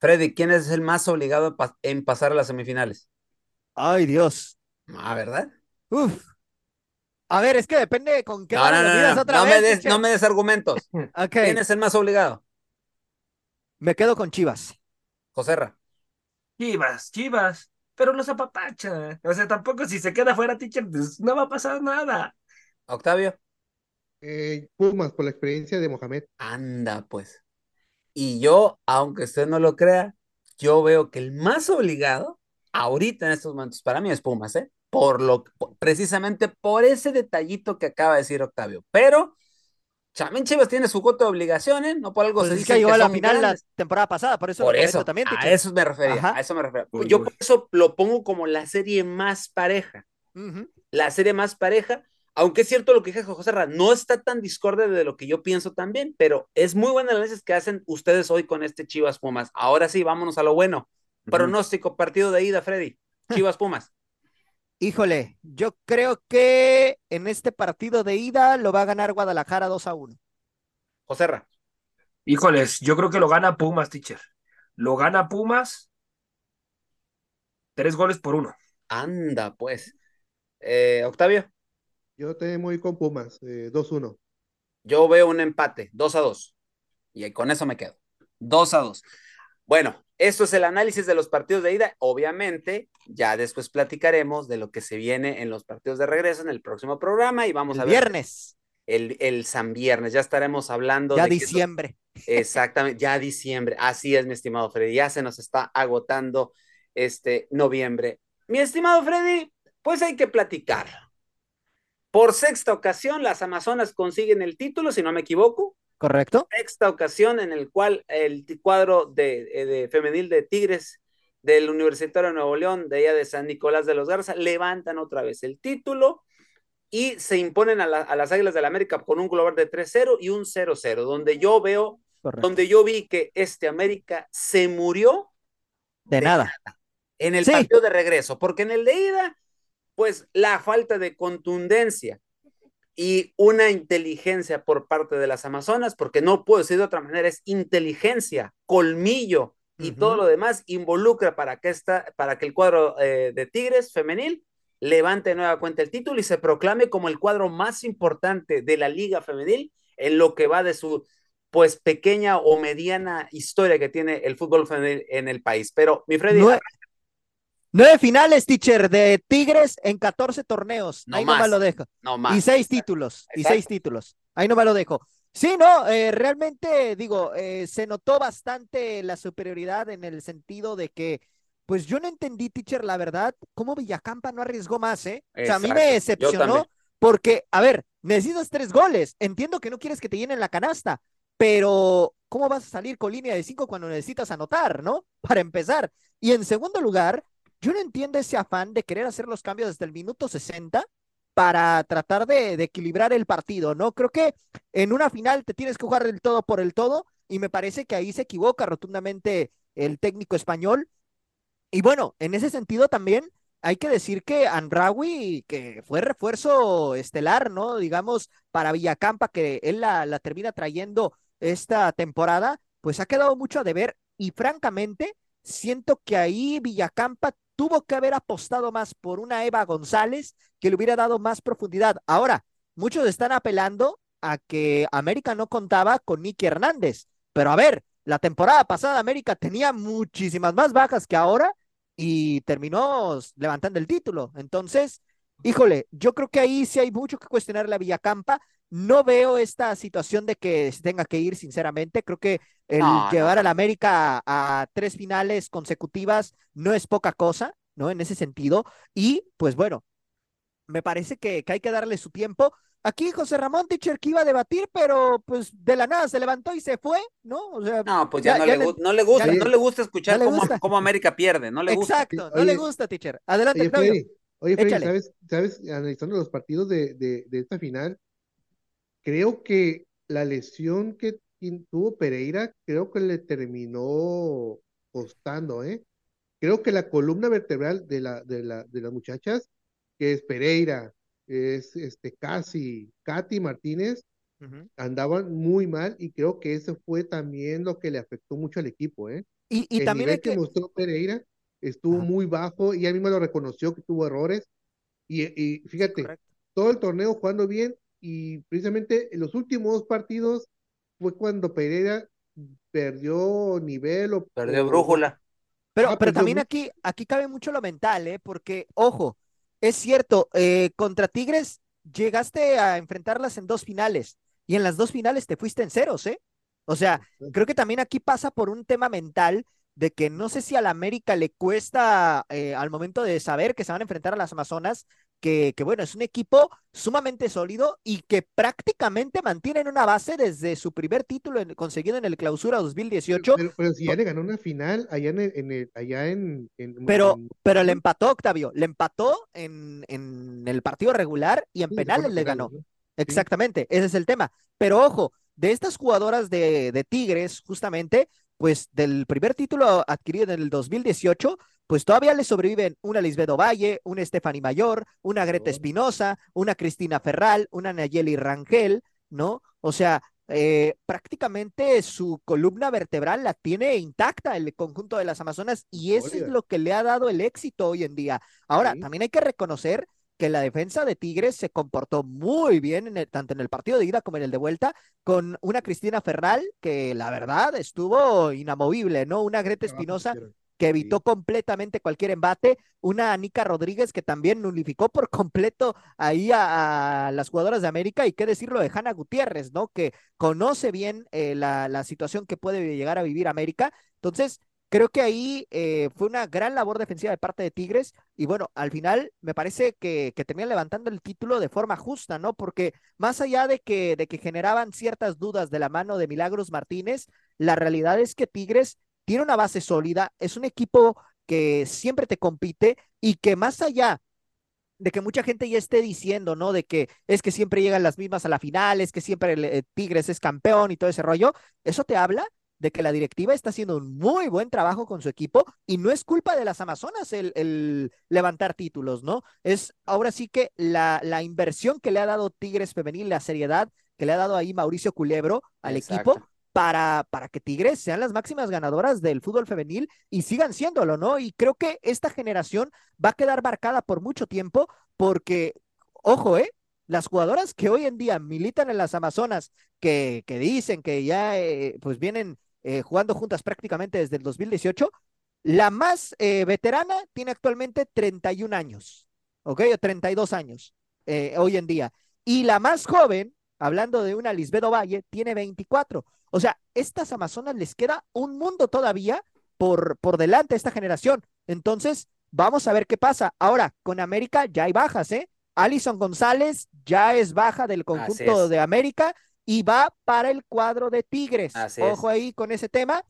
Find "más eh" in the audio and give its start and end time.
184.78-185.22, 465.70-466.44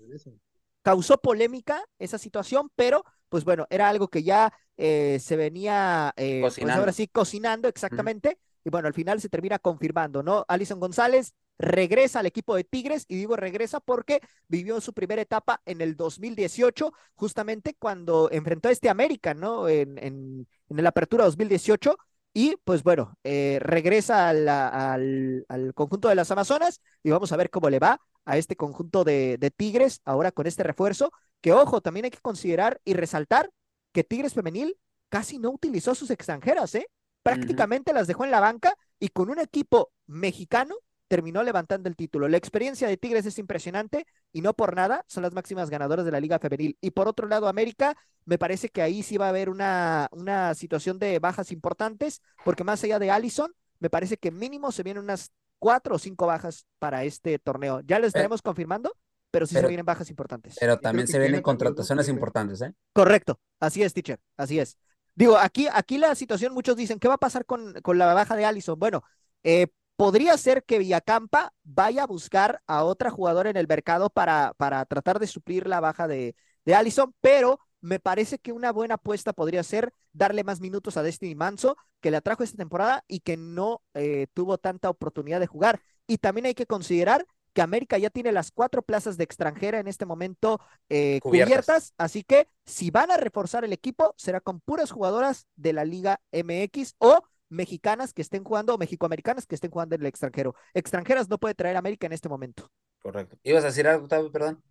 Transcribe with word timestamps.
Causó 0.82 1.18
polémica 1.18 1.82
esa 1.98 2.16
situación, 2.16 2.70
pero 2.76 3.04
pues 3.28 3.42
bueno, 3.44 3.66
era 3.70 3.88
algo 3.88 4.06
que 4.06 4.22
ya 4.22 4.52
eh, 4.76 5.18
se 5.20 5.34
venía, 5.36 6.14
eh, 6.16 6.38
pues 6.42 6.54
Cocinando. 6.54 6.80
ahora 6.80 6.92
sí, 6.92 7.08
cocinando 7.08 7.66
exactamente. 7.66 8.38
Y 8.64 8.70
bueno, 8.70 8.86
al 8.86 8.94
final 8.94 9.20
se 9.20 9.28
termina 9.28 9.58
confirmando, 9.58 10.22
¿no? 10.22 10.44
Alison 10.46 10.78
González 10.78 11.34
regresa 11.58 12.20
al 12.20 12.26
equipo 12.26 12.54
de 12.54 12.62
Tigres 12.62 13.04
y 13.08 13.16
digo 13.16 13.34
regresa 13.34 13.80
porque 13.80 14.20
vivió 14.46 14.80
su 14.80 14.92
primera 14.92 15.20
etapa 15.20 15.60
en 15.66 15.80
el 15.80 15.96
2018, 15.96 16.92
justamente 17.16 17.74
cuando 17.76 18.28
enfrentó 18.30 18.68
a 18.68 18.72
este 18.72 18.88
América, 18.88 19.34
¿no? 19.34 19.68
En, 19.68 19.98
en, 19.98 20.46
en 20.68 20.82
la 20.84 20.90
apertura 20.90 21.24
2018. 21.24 21.96
Y 22.38 22.56
pues 22.64 22.82
bueno, 22.84 23.18
eh, 23.24 23.58
regresa 23.60 24.32
la- 24.32 24.68
al, 24.92 25.44
al 25.48 25.74
conjunto 25.74 26.08
de 26.08 26.14
las 26.14 26.30
Amazonas 26.30 26.80
y 27.02 27.10
vamos 27.10 27.32
a 27.32 27.36
ver 27.36 27.50
cómo 27.50 27.68
le 27.68 27.80
va 27.80 28.00
a 28.24 28.36
este 28.36 28.54
conjunto 28.56 29.02
de, 29.04 29.38
de 29.38 29.50
Tigres 29.50 30.00
ahora 30.04 30.30
con 30.30 30.46
este 30.46 30.62
refuerzo. 30.62 31.10
Que 31.40 31.52
ojo, 31.52 31.80
también 31.80 32.04
hay 32.04 32.10
que 32.12 32.20
considerar 32.20 32.80
y 32.84 32.94
resaltar 32.94 33.50
que 33.92 34.04
Tigres 34.04 34.34
Femenil 34.34 34.76
casi 35.08 35.38
no 35.38 35.50
utilizó 35.50 35.94
sus 35.96 36.10
extranjeras, 36.10 36.74
¿eh? 36.76 36.88
Prácticamente 37.22 37.92
las 37.92 38.06
dejó 38.06 38.24
en 38.24 38.30
la 38.30 38.40
banca 38.40 38.72
y 39.00 39.08
con 39.08 39.30
un 39.30 39.40
equipo 39.40 39.90
mexicano 40.06 40.76
terminó 41.08 41.42
levantando 41.42 41.88
el 41.88 41.96
título. 41.96 42.28
La 42.28 42.36
experiencia 42.36 42.86
de 42.86 42.96
Tigres 42.96 43.26
es 43.26 43.38
impresionante 43.38 44.06
y 44.32 44.42
no 44.42 44.54
por 44.54 44.76
nada 44.76 45.04
son 45.08 45.22
las 45.22 45.32
máximas 45.32 45.70
ganadoras 45.70 46.04
de 46.04 46.12
la 46.12 46.20
Liga 46.20 46.38
Femenil. 46.38 46.76
Y 46.80 46.90
por 46.90 47.08
otro 47.08 47.26
lado, 47.26 47.48
América, 47.48 47.96
me 48.26 48.38
parece 48.38 48.68
que 48.68 48.82
ahí 48.82 49.02
sí 49.02 49.16
va 49.16 49.26
a 49.26 49.30
haber 49.30 49.48
una, 49.48 50.08
una 50.12 50.54
situación 50.54 50.98
de 50.98 51.18
bajas 51.18 51.50
importantes, 51.50 52.22
porque 52.44 52.62
más 52.62 52.84
allá 52.84 52.98
de 52.98 53.10
Allison, 53.10 53.52
me 53.80 53.90
parece 53.90 54.18
que 54.18 54.30
mínimo 54.30 54.70
se 54.70 54.82
vienen 54.82 55.02
unas 55.02 55.32
cuatro 55.58 55.96
o 55.96 55.98
cinco 55.98 56.26
bajas 56.26 56.66
para 56.78 57.04
este 57.04 57.38
torneo. 57.38 57.80
Ya 57.80 57.98
les 57.98 58.08
estaremos 58.08 58.42
confirmando, 58.42 58.94
pero 59.30 59.46
sí 59.46 59.54
se 59.54 59.66
vienen 59.66 59.86
bajas 59.86 60.10
importantes. 60.10 60.56
Pero 60.60 60.78
también 60.78 61.08
se 61.08 61.18
vienen 61.18 61.42
contrataciones 61.42 62.08
importantes, 62.08 62.60
¿eh? 62.60 62.74
Correcto, 62.92 63.40
así 63.60 63.82
es, 63.82 63.92
teacher, 63.94 64.20
así 64.36 64.58
es. 64.58 64.78
Digo, 65.14 65.36
aquí, 65.36 65.66
aquí 65.72 65.98
la 65.98 66.14
situación, 66.14 66.54
muchos 66.54 66.76
dicen, 66.76 66.98
¿qué 67.00 67.08
va 67.08 67.14
a 67.14 67.18
pasar 67.18 67.44
con, 67.44 67.74
con 67.82 67.98
la 67.98 68.14
baja 68.14 68.36
de 68.36 68.44
Allison? 68.44 68.78
Bueno, 68.78 69.02
eh, 69.42 69.66
podría 69.98 70.36
ser 70.38 70.62
que 70.62 70.78
Villacampa 70.78 71.52
vaya 71.64 72.04
a 72.04 72.06
buscar 72.06 72.62
a 72.68 72.84
otra 72.84 73.10
jugadora 73.10 73.50
en 73.50 73.56
el 73.56 73.66
mercado 73.66 74.10
para, 74.10 74.54
para 74.56 74.84
tratar 74.84 75.18
de 75.18 75.26
suplir 75.26 75.66
la 75.66 75.80
baja 75.80 76.06
de, 76.06 76.36
de 76.64 76.74
Allison, 76.76 77.12
pero 77.20 77.58
me 77.80 77.98
parece 77.98 78.38
que 78.38 78.52
una 78.52 78.70
buena 78.70 78.94
apuesta 78.94 79.32
podría 79.32 79.64
ser 79.64 79.92
darle 80.12 80.44
más 80.44 80.60
minutos 80.60 80.96
a 80.96 81.02
Destiny 81.02 81.34
Manso, 81.34 81.76
que 82.00 82.12
la 82.12 82.20
trajo 82.20 82.44
esta 82.44 82.56
temporada 82.56 83.04
y 83.08 83.20
que 83.20 83.36
no 83.36 83.82
eh, 83.94 84.28
tuvo 84.34 84.56
tanta 84.56 84.88
oportunidad 84.88 85.40
de 85.40 85.48
jugar. 85.48 85.80
Y 86.06 86.18
también 86.18 86.46
hay 86.46 86.54
que 86.54 86.66
considerar 86.66 87.26
que 87.52 87.60
América 87.60 87.98
ya 87.98 88.10
tiene 88.10 88.30
las 88.30 88.52
cuatro 88.52 88.82
plazas 88.82 89.16
de 89.16 89.24
extranjera 89.24 89.80
en 89.80 89.88
este 89.88 90.06
momento 90.06 90.60
eh, 90.88 91.18
Cubiertas. 91.20 91.64
cubiertas, 91.66 91.94
así 91.98 92.22
que 92.22 92.46
si 92.64 92.92
van 92.92 93.10
a 93.10 93.16
reforzar 93.16 93.64
el 93.64 93.72
equipo, 93.72 94.14
será 94.16 94.40
con 94.40 94.60
puras 94.60 94.92
jugadoras 94.92 95.48
de 95.56 95.72
la 95.72 95.84
Liga 95.84 96.20
MX 96.30 96.94
o 96.98 97.20
mexicanas 97.48 98.12
que 98.12 98.22
estén 98.22 98.44
jugando 98.44 98.74
o 98.74 98.78
mexicoamericanas 98.78 99.46
que 99.46 99.54
estén 99.54 99.70
jugando 99.70 99.94
en 99.94 100.02
el 100.02 100.06
extranjero. 100.06 100.54
Extranjeras 100.74 101.28
no 101.28 101.38
puede 101.38 101.54
traer 101.54 101.76
América 101.76 102.06
en 102.06 102.12
este 102.12 102.28
momento. 102.28 102.70
Correcto. 103.00 103.36
¿Ibas 103.42 103.64
a 103.64 103.68
decir 103.68 103.86
algo, 103.86 104.04
Octavio? 104.04 104.30
Perdón. 104.30 104.62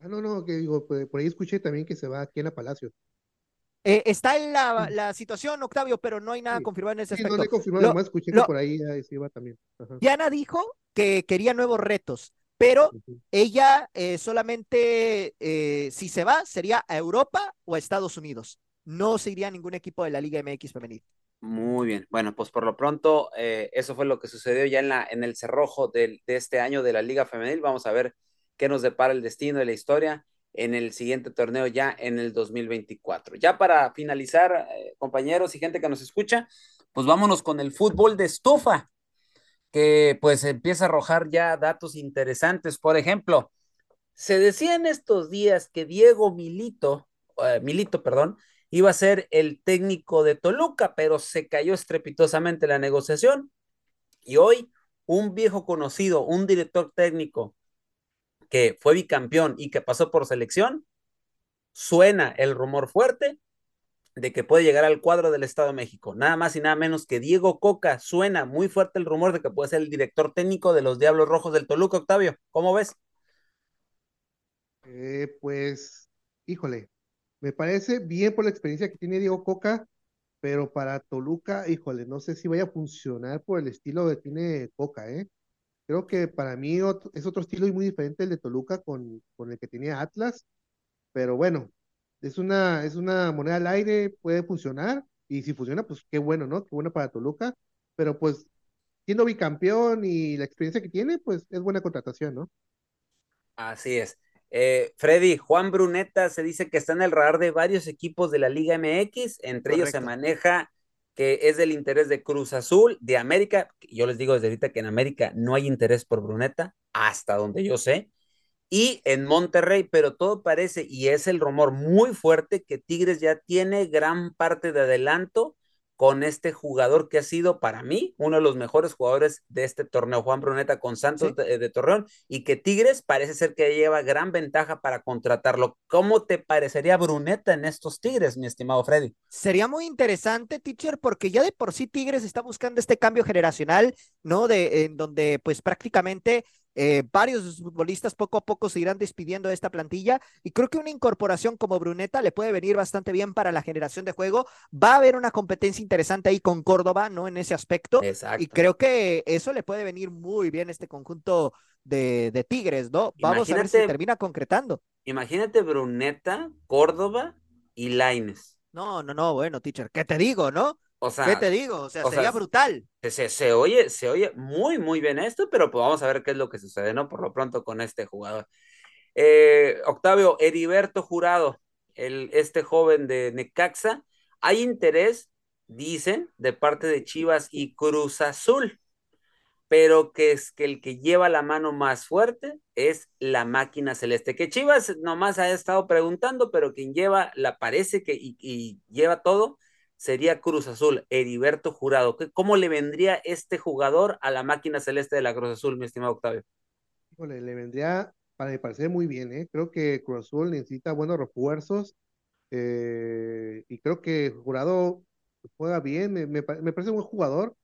Ah, 0.00 0.08
no, 0.08 0.20
no, 0.20 0.44
que 0.44 0.56
digo, 0.56 0.86
pues, 0.86 1.06
por 1.08 1.20
ahí 1.20 1.26
escuché 1.26 1.58
también 1.58 1.86
que 1.86 1.96
se 1.96 2.06
va 2.06 2.20
aquí 2.20 2.40
en 2.40 2.44
la 2.44 2.54
Palacio. 2.54 2.92
Eh, 3.82 4.02
está 4.04 4.36
en 4.36 4.52
la, 4.52 5.14
situación, 5.14 5.62
Octavio, 5.62 5.98
pero 5.98 6.20
no 6.20 6.32
hay 6.32 6.42
nada 6.42 6.58
Sí. 6.58 6.62
confirmado 6.64 6.92
en 6.94 7.00
ese 7.00 7.16
Sí, 7.16 7.22
no 7.22 7.28
aspecto. 7.28 7.42
le 7.44 7.48
confirmó, 7.48 7.80
Lo- 7.80 7.86
además 7.88 8.04
escuché 8.06 8.32
lo- 8.32 8.42
que 8.42 8.46
por 8.46 8.56
ahí 8.56 8.78
ah, 8.82 9.00
se 9.02 9.14
iba 9.14 9.28
también. 9.28 9.56
Ajá. 9.78 9.96
Diana 10.00 10.28
dijo 10.28 10.60
que 10.92 11.24
quería 11.24 11.54
nuevos 11.54 11.78
retos, 11.78 12.32
pero 12.58 12.90
ella 13.30 13.88
eh, 13.94 14.18
solamente, 14.18 15.36
eh, 15.38 15.90
si 15.92 16.08
se 16.08 16.24
va, 16.24 16.44
sería 16.44 16.84
a 16.88 16.96
Europa 16.96 17.54
o 17.64 17.76
a 17.76 17.78
Estados 17.78 18.16
Unidos. 18.16 18.58
No 18.84 19.18
se 19.18 19.30
iría 19.30 19.48
a 19.48 19.50
ningún 19.52 19.74
equipo 19.74 20.02
de 20.04 20.10
la 20.10 20.20
Liga 20.20 20.40
MX 20.42 20.72
femenil. 20.72 21.04
Muy 21.40 21.86
bien. 21.86 22.06
Bueno, 22.10 22.34
pues 22.34 22.50
por 22.50 22.64
lo 22.64 22.76
pronto, 22.76 23.30
eh, 23.36 23.70
eso 23.72 23.94
fue 23.94 24.04
lo 24.06 24.18
que 24.18 24.26
sucedió 24.28 24.64
ya 24.66 24.80
en, 24.80 24.88
la, 24.88 25.06
en 25.08 25.22
el 25.22 25.36
cerrojo 25.36 25.88
del- 25.88 26.22
de 26.26 26.36
este 26.36 26.60
año 26.60 26.82
de 26.82 26.92
la 26.92 27.02
Liga 27.02 27.26
Femenil. 27.26 27.60
Vamos 27.60 27.86
a 27.86 27.92
ver 27.92 28.14
qué 28.56 28.68
nos 28.68 28.82
depara 28.82 29.12
el 29.12 29.22
destino 29.22 29.62
y 29.62 29.66
la 29.66 29.72
historia 29.72 30.26
en 30.54 30.74
el 30.74 30.92
siguiente 30.92 31.30
torneo 31.30 31.66
ya 31.66 31.94
en 31.98 32.18
el 32.18 32.32
2024. 32.32 33.36
Ya 33.36 33.58
para 33.58 33.92
finalizar, 33.92 34.66
eh, 34.76 34.94
compañeros 34.98 35.54
y 35.54 35.58
gente 35.60 35.80
que 35.80 35.88
nos 35.88 36.00
escucha, 36.02 36.48
pues 36.92 37.06
vámonos 37.06 37.42
con 37.42 37.60
el 37.60 37.70
fútbol 37.72 38.16
de 38.16 38.24
estufa, 38.24 38.90
que 39.72 40.18
pues 40.20 40.44
empieza 40.44 40.84
a 40.84 40.88
arrojar 40.88 41.28
ya 41.30 41.56
datos 41.56 41.94
interesantes. 41.96 42.78
Por 42.78 42.96
ejemplo, 42.96 43.50
se 44.14 44.38
decía 44.38 44.74
en 44.76 44.86
estos 44.86 45.30
días 45.30 45.70
que 45.70 45.86
Diego 45.86 46.34
Milito, 46.34 47.08
eh, 47.44 47.60
Milito, 47.62 48.02
perdón, 48.02 48.38
iba 48.70 48.90
a 48.90 48.92
ser 48.94 49.28
el 49.30 49.60
técnico 49.62 50.22
de 50.24 50.34
Toluca, 50.36 50.94
pero 50.94 51.18
se 51.18 51.48
cayó 51.48 51.74
estrepitosamente 51.74 52.66
la 52.66 52.78
negociación. 52.78 53.50
Y 54.22 54.36
hoy, 54.38 54.72
un 55.06 55.34
viejo 55.34 55.64
conocido, 55.66 56.24
un 56.24 56.46
director 56.46 56.92
técnico 56.94 57.54
que 58.50 58.78
fue 58.80 58.94
bicampeón 58.94 59.54
y 59.58 59.70
que 59.70 59.80
pasó 59.80 60.10
por 60.10 60.26
selección, 60.26 60.86
suena 61.72 62.30
el 62.38 62.54
rumor 62.54 62.88
fuerte 62.88 63.38
de 64.16 64.32
que 64.32 64.44
puede 64.44 64.64
llegar 64.64 64.84
al 64.84 65.00
cuadro 65.00 65.30
del 65.30 65.42
Estado 65.42 65.68
de 65.68 65.74
México. 65.74 66.14
Nada 66.14 66.36
más 66.36 66.56
y 66.56 66.60
nada 66.60 66.74
menos 66.76 67.06
que 67.06 67.20
Diego 67.20 67.60
Coca. 67.60 67.98
Suena 68.00 68.44
muy 68.46 68.68
fuerte 68.68 68.98
el 68.98 69.04
rumor 69.04 69.32
de 69.32 69.40
que 69.40 69.50
puede 69.50 69.70
ser 69.70 69.82
el 69.82 69.90
director 69.90 70.32
técnico 70.34 70.72
de 70.72 70.82
los 70.82 70.98
Diablos 70.98 71.28
Rojos 71.28 71.52
del 71.52 71.66
Toluca, 71.66 71.98
Octavio. 71.98 72.36
¿Cómo 72.50 72.72
ves? 72.74 72.96
Eh, 74.84 75.36
pues, 75.40 76.08
híjole, 76.46 76.88
me 77.40 77.52
parece 77.52 78.00
bien 78.00 78.34
por 78.34 78.44
la 78.44 78.50
experiencia 78.50 78.90
que 78.90 78.98
tiene 78.98 79.18
Diego 79.18 79.44
Coca, 79.44 79.86
pero 80.40 80.72
para 80.72 81.00
Toluca, 81.00 81.68
híjole, 81.68 82.06
no 82.06 82.20
sé 82.20 82.36
si 82.36 82.48
vaya 82.48 82.64
a 82.64 82.68
funcionar 82.68 83.42
por 83.44 83.58
el 83.60 83.68
estilo 83.68 84.08
que 84.08 84.16
tiene 84.16 84.70
Coca, 84.76 85.10
¿eh? 85.10 85.28
Creo 85.86 86.06
que 86.06 86.28
para 86.28 86.56
mí 86.56 86.78
es 87.14 87.26
otro 87.26 87.42
estilo 87.42 87.66
y 87.66 87.72
muy 87.72 87.86
diferente 87.86 88.24
el 88.24 88.30
de 88.30 88.38
Toluca 88.38 88.80
con, 88.82 89.22
con 89.36 89.52
el 89.52 89.58
que 89.58 89.68
tenía 89.68 90.00
Atlas, 90.00 90.46
pero 91.12 91.36
bueno, 91.36 91.70
es 92.20 92.38
una, 92.38 92.84
es 92.84 92.96
una 92.96 93.32
moneda 93.32 93.56
al 93.56 93.66
aire, 93.68 94.10
puede 94.22 94.42
funcionar, 94.42 95.04
y 95.28 95.42
si 95.42 95.54
funciona, 95.54 95.84
pues 95.86 96.04
qué 96.10 96.18
bueno, 96.18 96.46
¿no? 96.46 96.64
Qué 96.64 96.70
bueno 96.74 96.92
para 96.92 97.08
Toluca, 97.10 97.54
pero 97.96 98.18
pues 98.18 98.46
siendo 99.06 99.24
bicampeón 99.24 100.04
y 100.04 100.36
la 100.36 100.44
experiencia 100.44 100.82
que 100.82 100.88
tiene, 100.90 101.18
pues 101.18 101.46
es 101.50 101.60
buena 101.60 101.80
contratación, 101.82 102.34
¿no? 102.36 102.50
Así 103.56 103.98
es. 103.98 104.18
Eh, 104.50 104.92
Freddy, 104.96 105.36
Juan 105.36 105.70
Bruneta 105.70 106.28
se 106.30 106.42
dice 106.42 106.70
que 106.70 106.78
está 106.78 106.92
en 106.92 107.02
el 107.02 107.10
radar 107.10 107.38
de 107.38 107.50
varios 107.50 107.86
equipos 107.86 108.30
de 108.30 108.38
la 108.38 108.48
Liga 108.48 108.74
MX, 108.78 109.38
entre 109.42 109.74
ellos 109.74 109.90
se 109.90 110.00
maneja 110.00 110.72
que 111.14 111.40
es 111.42 111.56
del 111.56 111.72
interés 111.72 112.08
de 112.08 112.22
Cruz 112.22 112.52
Azul, 112.52 112.98
de 113.00 113.16
América. 113.16 113.70
Yo 113.80 114.06
les 114.06 114.18
digo 114.18 114.34
desde 114.34 114.48
ahorita 114.48 114.70
que 114.70 114.80
en 114.80 114.86
América 114.86 115.32
no 115.34 115.54
hay 115.54 115.66
interés 115.66 116.04
por 116.04 116.22
Bruneta, 116.22 116.74
hasta 116.92 117.36
donde 117.36 117.64
yo 117.64 117.78
sé, 117.78 118.10
y 118.68 119.00
en 119.04 119.24
Monterrey, 119.24 119.84
pero 119.84 120.14
todo 120.14 120.42
parece, 120.42 120.86
y 120.88 121.08
es 121.08 121.26
el 121.26 121.40
rumor 121.40 121.70
muy 121.70 122.14
fuerte, 122.14 122.62
que 122.62 122.78
Tigres 122.78 123.20
ya 123.20 123.38
tiene 123.38 123.86
gran 123.86 124.34
parte 124.34 124.72
de 124.72 124.80
adelanto 124.80 125.56
con 125.96 126.22
este 126.22 126.52
jugador 126.52 127.08
que 127.08 127.18
ha 127.18 127.22
sido 127.22 127.58
para 127.58 127.82
mí 127.82 128.14
uno 128.18 128.36
de 128.36 128.42
los 128.42 128.56
mejores 128.56 128.94
jugadores 128.94 129.42
de 129.48 129.64
este 129.64 129.84
torneo, 129.84 130.22
Juan 130.22 130.40
Bruneta 130.40 130.78
con 130.78 130.96
Santos 130.96 131.28
Sí. 131.28 131.34
de, 131.36 131.58
de 131.58 131.70
Torreón, 131.70 132.06
y 132.28 132.44
que 132.44 132.56
Tigres 132.56 133.02
parece 133.02 133.34
ser 133.34 133.54
que 133.54 133.74
lleva 133.74 134.02
gran 134.02 134.32
ventaja 134.32 134.80
para 134.80 135.02
contratarlo. 135.02 135.78
¿Cómo 135.86 136.24
te 136.24 136.38
parecería 136.38 136.96
Bruneta 136.96 137.54
en 137.54 137.64
estos 137.64 138.00
Tigres, 138.00 138.36
mi 138.36 138.46
estimado 138.46 138.84
Freddy? 138.84 139.14
Sería 139.28 139.68
muy 139.68 139.86
interesante, 139.86 140.60
teacher, 140.60 140.98
porque 140.98 141.30
ya 141.30 141.42
de 141.42 141.52
por 141.52 141.72
sí 141.72 141.86
Tigres 141.86 142.24
está 142.24 142.42
buscando 142.42 142.80
este 142.80 142.96
cambio 142.96 143.24
generacional, 143.24 143.94
¿no? 144.22 144.48
De, 144.48 144.84
en 144.84 144.96
donde 144.96 145.40
pues 145.42 145.62
prácticamente 145.62 146.44
eh, 146.76 147.02
varios 147.12 147.44
de 147.44 147.50
sus 147.50 147.62
futbolistas 147.64 148.14
poco 148.14 148.38
a 148.38 148.44
poco 148.44 148.68
se 148.68 148.78
irán 148.78 148.98
despidiendo 148.98 149.48
de 149.48 149.54
esta 149.54 149.70
plantilla 149.70 150.20
y 150.44 150.52
creo 150.52 150.68
que 150.68 150.78
una 150.78 150.90
incorporación 150.90 151.56
como 151.56 151.78
Bruneta 151.80 152.22
le 152.22 152.30
puede 152.30 152.52
venir 152.52 152.76
bastante 152.76 153.10
bien 153.10 153.34
para 153.34 153.50
la 153.50 153.62
generación 153.62 154.04
de 154.04 154.12
juego. 154.12 154.46
Va 154.72 154.92
a 154.92 154.96
haber 154.98 155.16
una 155.16 155.32
competencia 155.32 155.82
interesante 155.82 156.28
ahí 156.28 156.38
con 156.38 156.62
Córdoba, 156.62 157.08
¿no? 157.08 157.26
En 157.26 157.36
ese 157.36 157.54
aspecto. 157.54 158.02
Exacto. 158.04 158.42
Y 158.42 158.46
creo 158.46 158.76
que 158.76 159.24
eso 159.26 159.52
le 159.52 159.64
puede 159.64 159.82
venir 159.82 160.10
muy 160.10 160.50
bien 160.50 160.68
a 160.68 160.72
este 160.72 160.86
conjunto 160.86 161.52
de, 161.82 162.30
de 162.32 162.44
Tigres, 162.44 162.90
¿no? 162.92 163.14
Vamos 163.20 163.50
a 163.50 163.54
ver 163.56 163.68
si 163.68 163.76
Imagínate- 163.76 163.86
termina 163.86 164.16
concretando. 164.16 164.82
Imagínate 165.04 165.62
Bruneta, 165.62 166.50
Córdoba 166.66 167.34
y 167.74 167.90
Laines. 167.90 168.58
No, 168.72 169.02
no, 169.02 169.14
no, 169.14 169.32
bueno, 169.34 169.60
teacher, 169.60 169.90
¿qué 169.90 170.04
te 170.04 170.18
digo, 170.18 170.50
no? 170.50 170.78
O 170.98 171.10
sea, 171.10 171.26
¿Qué 171.26 171.36
te 171.36 171.50
digo? 171.50 171.80
O 171.82 171.90
sea, 171.90 172.04
o 172.04 172.10
sea, 172.10 172.16
sería 172.16 172.30
brutal. 172.30 172.86
se, 173.02 173.10
se, 173.10 173.28
se 173.28 173.52
oye, 173.52 173.90
se 173.90 174.08
oye 174.08 174.32
muy, 174.34 174.78
muy 174.78 175.00
bien 175.00 175.18
esto, 175.18 175.48
pero 175.50 175.70
pues 175.70 175.82
vamos 175.82 176.02
a 176.02 176.06
ver 176.06 176.22
qué 176.22 176.32
es 176.32 176.36
lo 176.36 176.48
que 176.48 176.58
sucede, 176.58 176.94
¿no? 176.94 177.08
Por 177.08 177.20
lo 177.22 177.32
pronto 177.32 177.64
con 177.64 177.80
este 177.80 178.06
jugador. 178.06 178.48
Eh, 179.14 179.80
Octavio, 179.86 180.36
Heriberto 180.40 181.02
Jurado, 181.02 181.60
el, 181.94 182.30
este 182.32 182.62
joven 182.62 183.06
de 183.06 183.32
Necaxa, 183.34 184.04
hay 184.40 184.62
interés, 184.62 185.30
dicen, 185.66 186.30
de 186.38 186.52
parte 186.52 186.86
de 186.86 187.04
Chivas 187.04 187.48
y 187.50 187.74
Cruz 187.74 188.20
Azul, 188.20 188.80
pero 189.68 190.12
que 190.12 190.32
es 190.32 190.52
que 190.52 190.64
el 190.64 190.80
que 190.80 190.98
lleva 190.98 191.28
la 191.28 191.42
mano 191.42 191.72
más 191.72 192.06
fuerte 192.06 192.60
es 192.76 193.10
la 193.18 193.44
máquina 193.44 193.94
celeste, 193.94 194.36
que 194.36 194.48
Chivas 194.48 194.96
nomás 195.02 195.38
ha 195.38 195.50
estado 195.50 195.86
preguntando, 195.88 196.50
pero 196.50 196.72
quien 196.72 196.94
lleva, 196.94 197.32
la 197.34 197.58
parece 197.58 198.02
que 198.04 198.14
y, 198.14 198.36
y 198.40 198.80
lleva 198.90 199.22
todo, 199.22 199.58
sería 199.96 200.40
Cruz 200.40 200.68
Azul, 200.68 201.06
Heriberto 201.10 201.72
Jurado. 201.72 202.16
¿Qué- 202.16 202.30
¿Cómo 202.32 202.56
le 202.56 202.68
vendría 202.68 203.16
este 203.24 203.58
jugador 203.58 204.18
a 204.22 204.30
la 204.30 204.42
máquina 204.42 204.80
celeste 204.80 205.16
de 205.16 205.22
la 205.22 205.34
Cruz 205.34 205.50
Azul, 205.50 205.76
mi 205.78 205.86
estimado 205.86 206.12
Octavio? 206.14 206.42
Le 207.18 207.54
vendría, 207.54 208.12
para 208.36 208.50
mi 208.50 208.58
parecer, 208.58 208.90
muy 208.90 209.06
bien, 209.06 209.32
¿eh? 209.32 209.48
Creo 209.50 209.70
que 209.70 210.02
Cruz 210.04 210.26
Azul 210.26 210.50
necesita 210.50 210.92
buenos 210.92 211.18
refuerzos 211.18 211.96
eh, 212.50 213.64
y 213.68 213.78
creo 213.80 214.02
que 214.02 214.30
Jurado 214.44 215.02
juega 215.58 215.80
bien, 215.80 216.12
me, 216.14 216.26
me 216.26 216.42
me 216.42 216.72
parece 216.72 216.90
un 216.90 216.96
buen 216.98 217.08
jugador, 217.08 217.56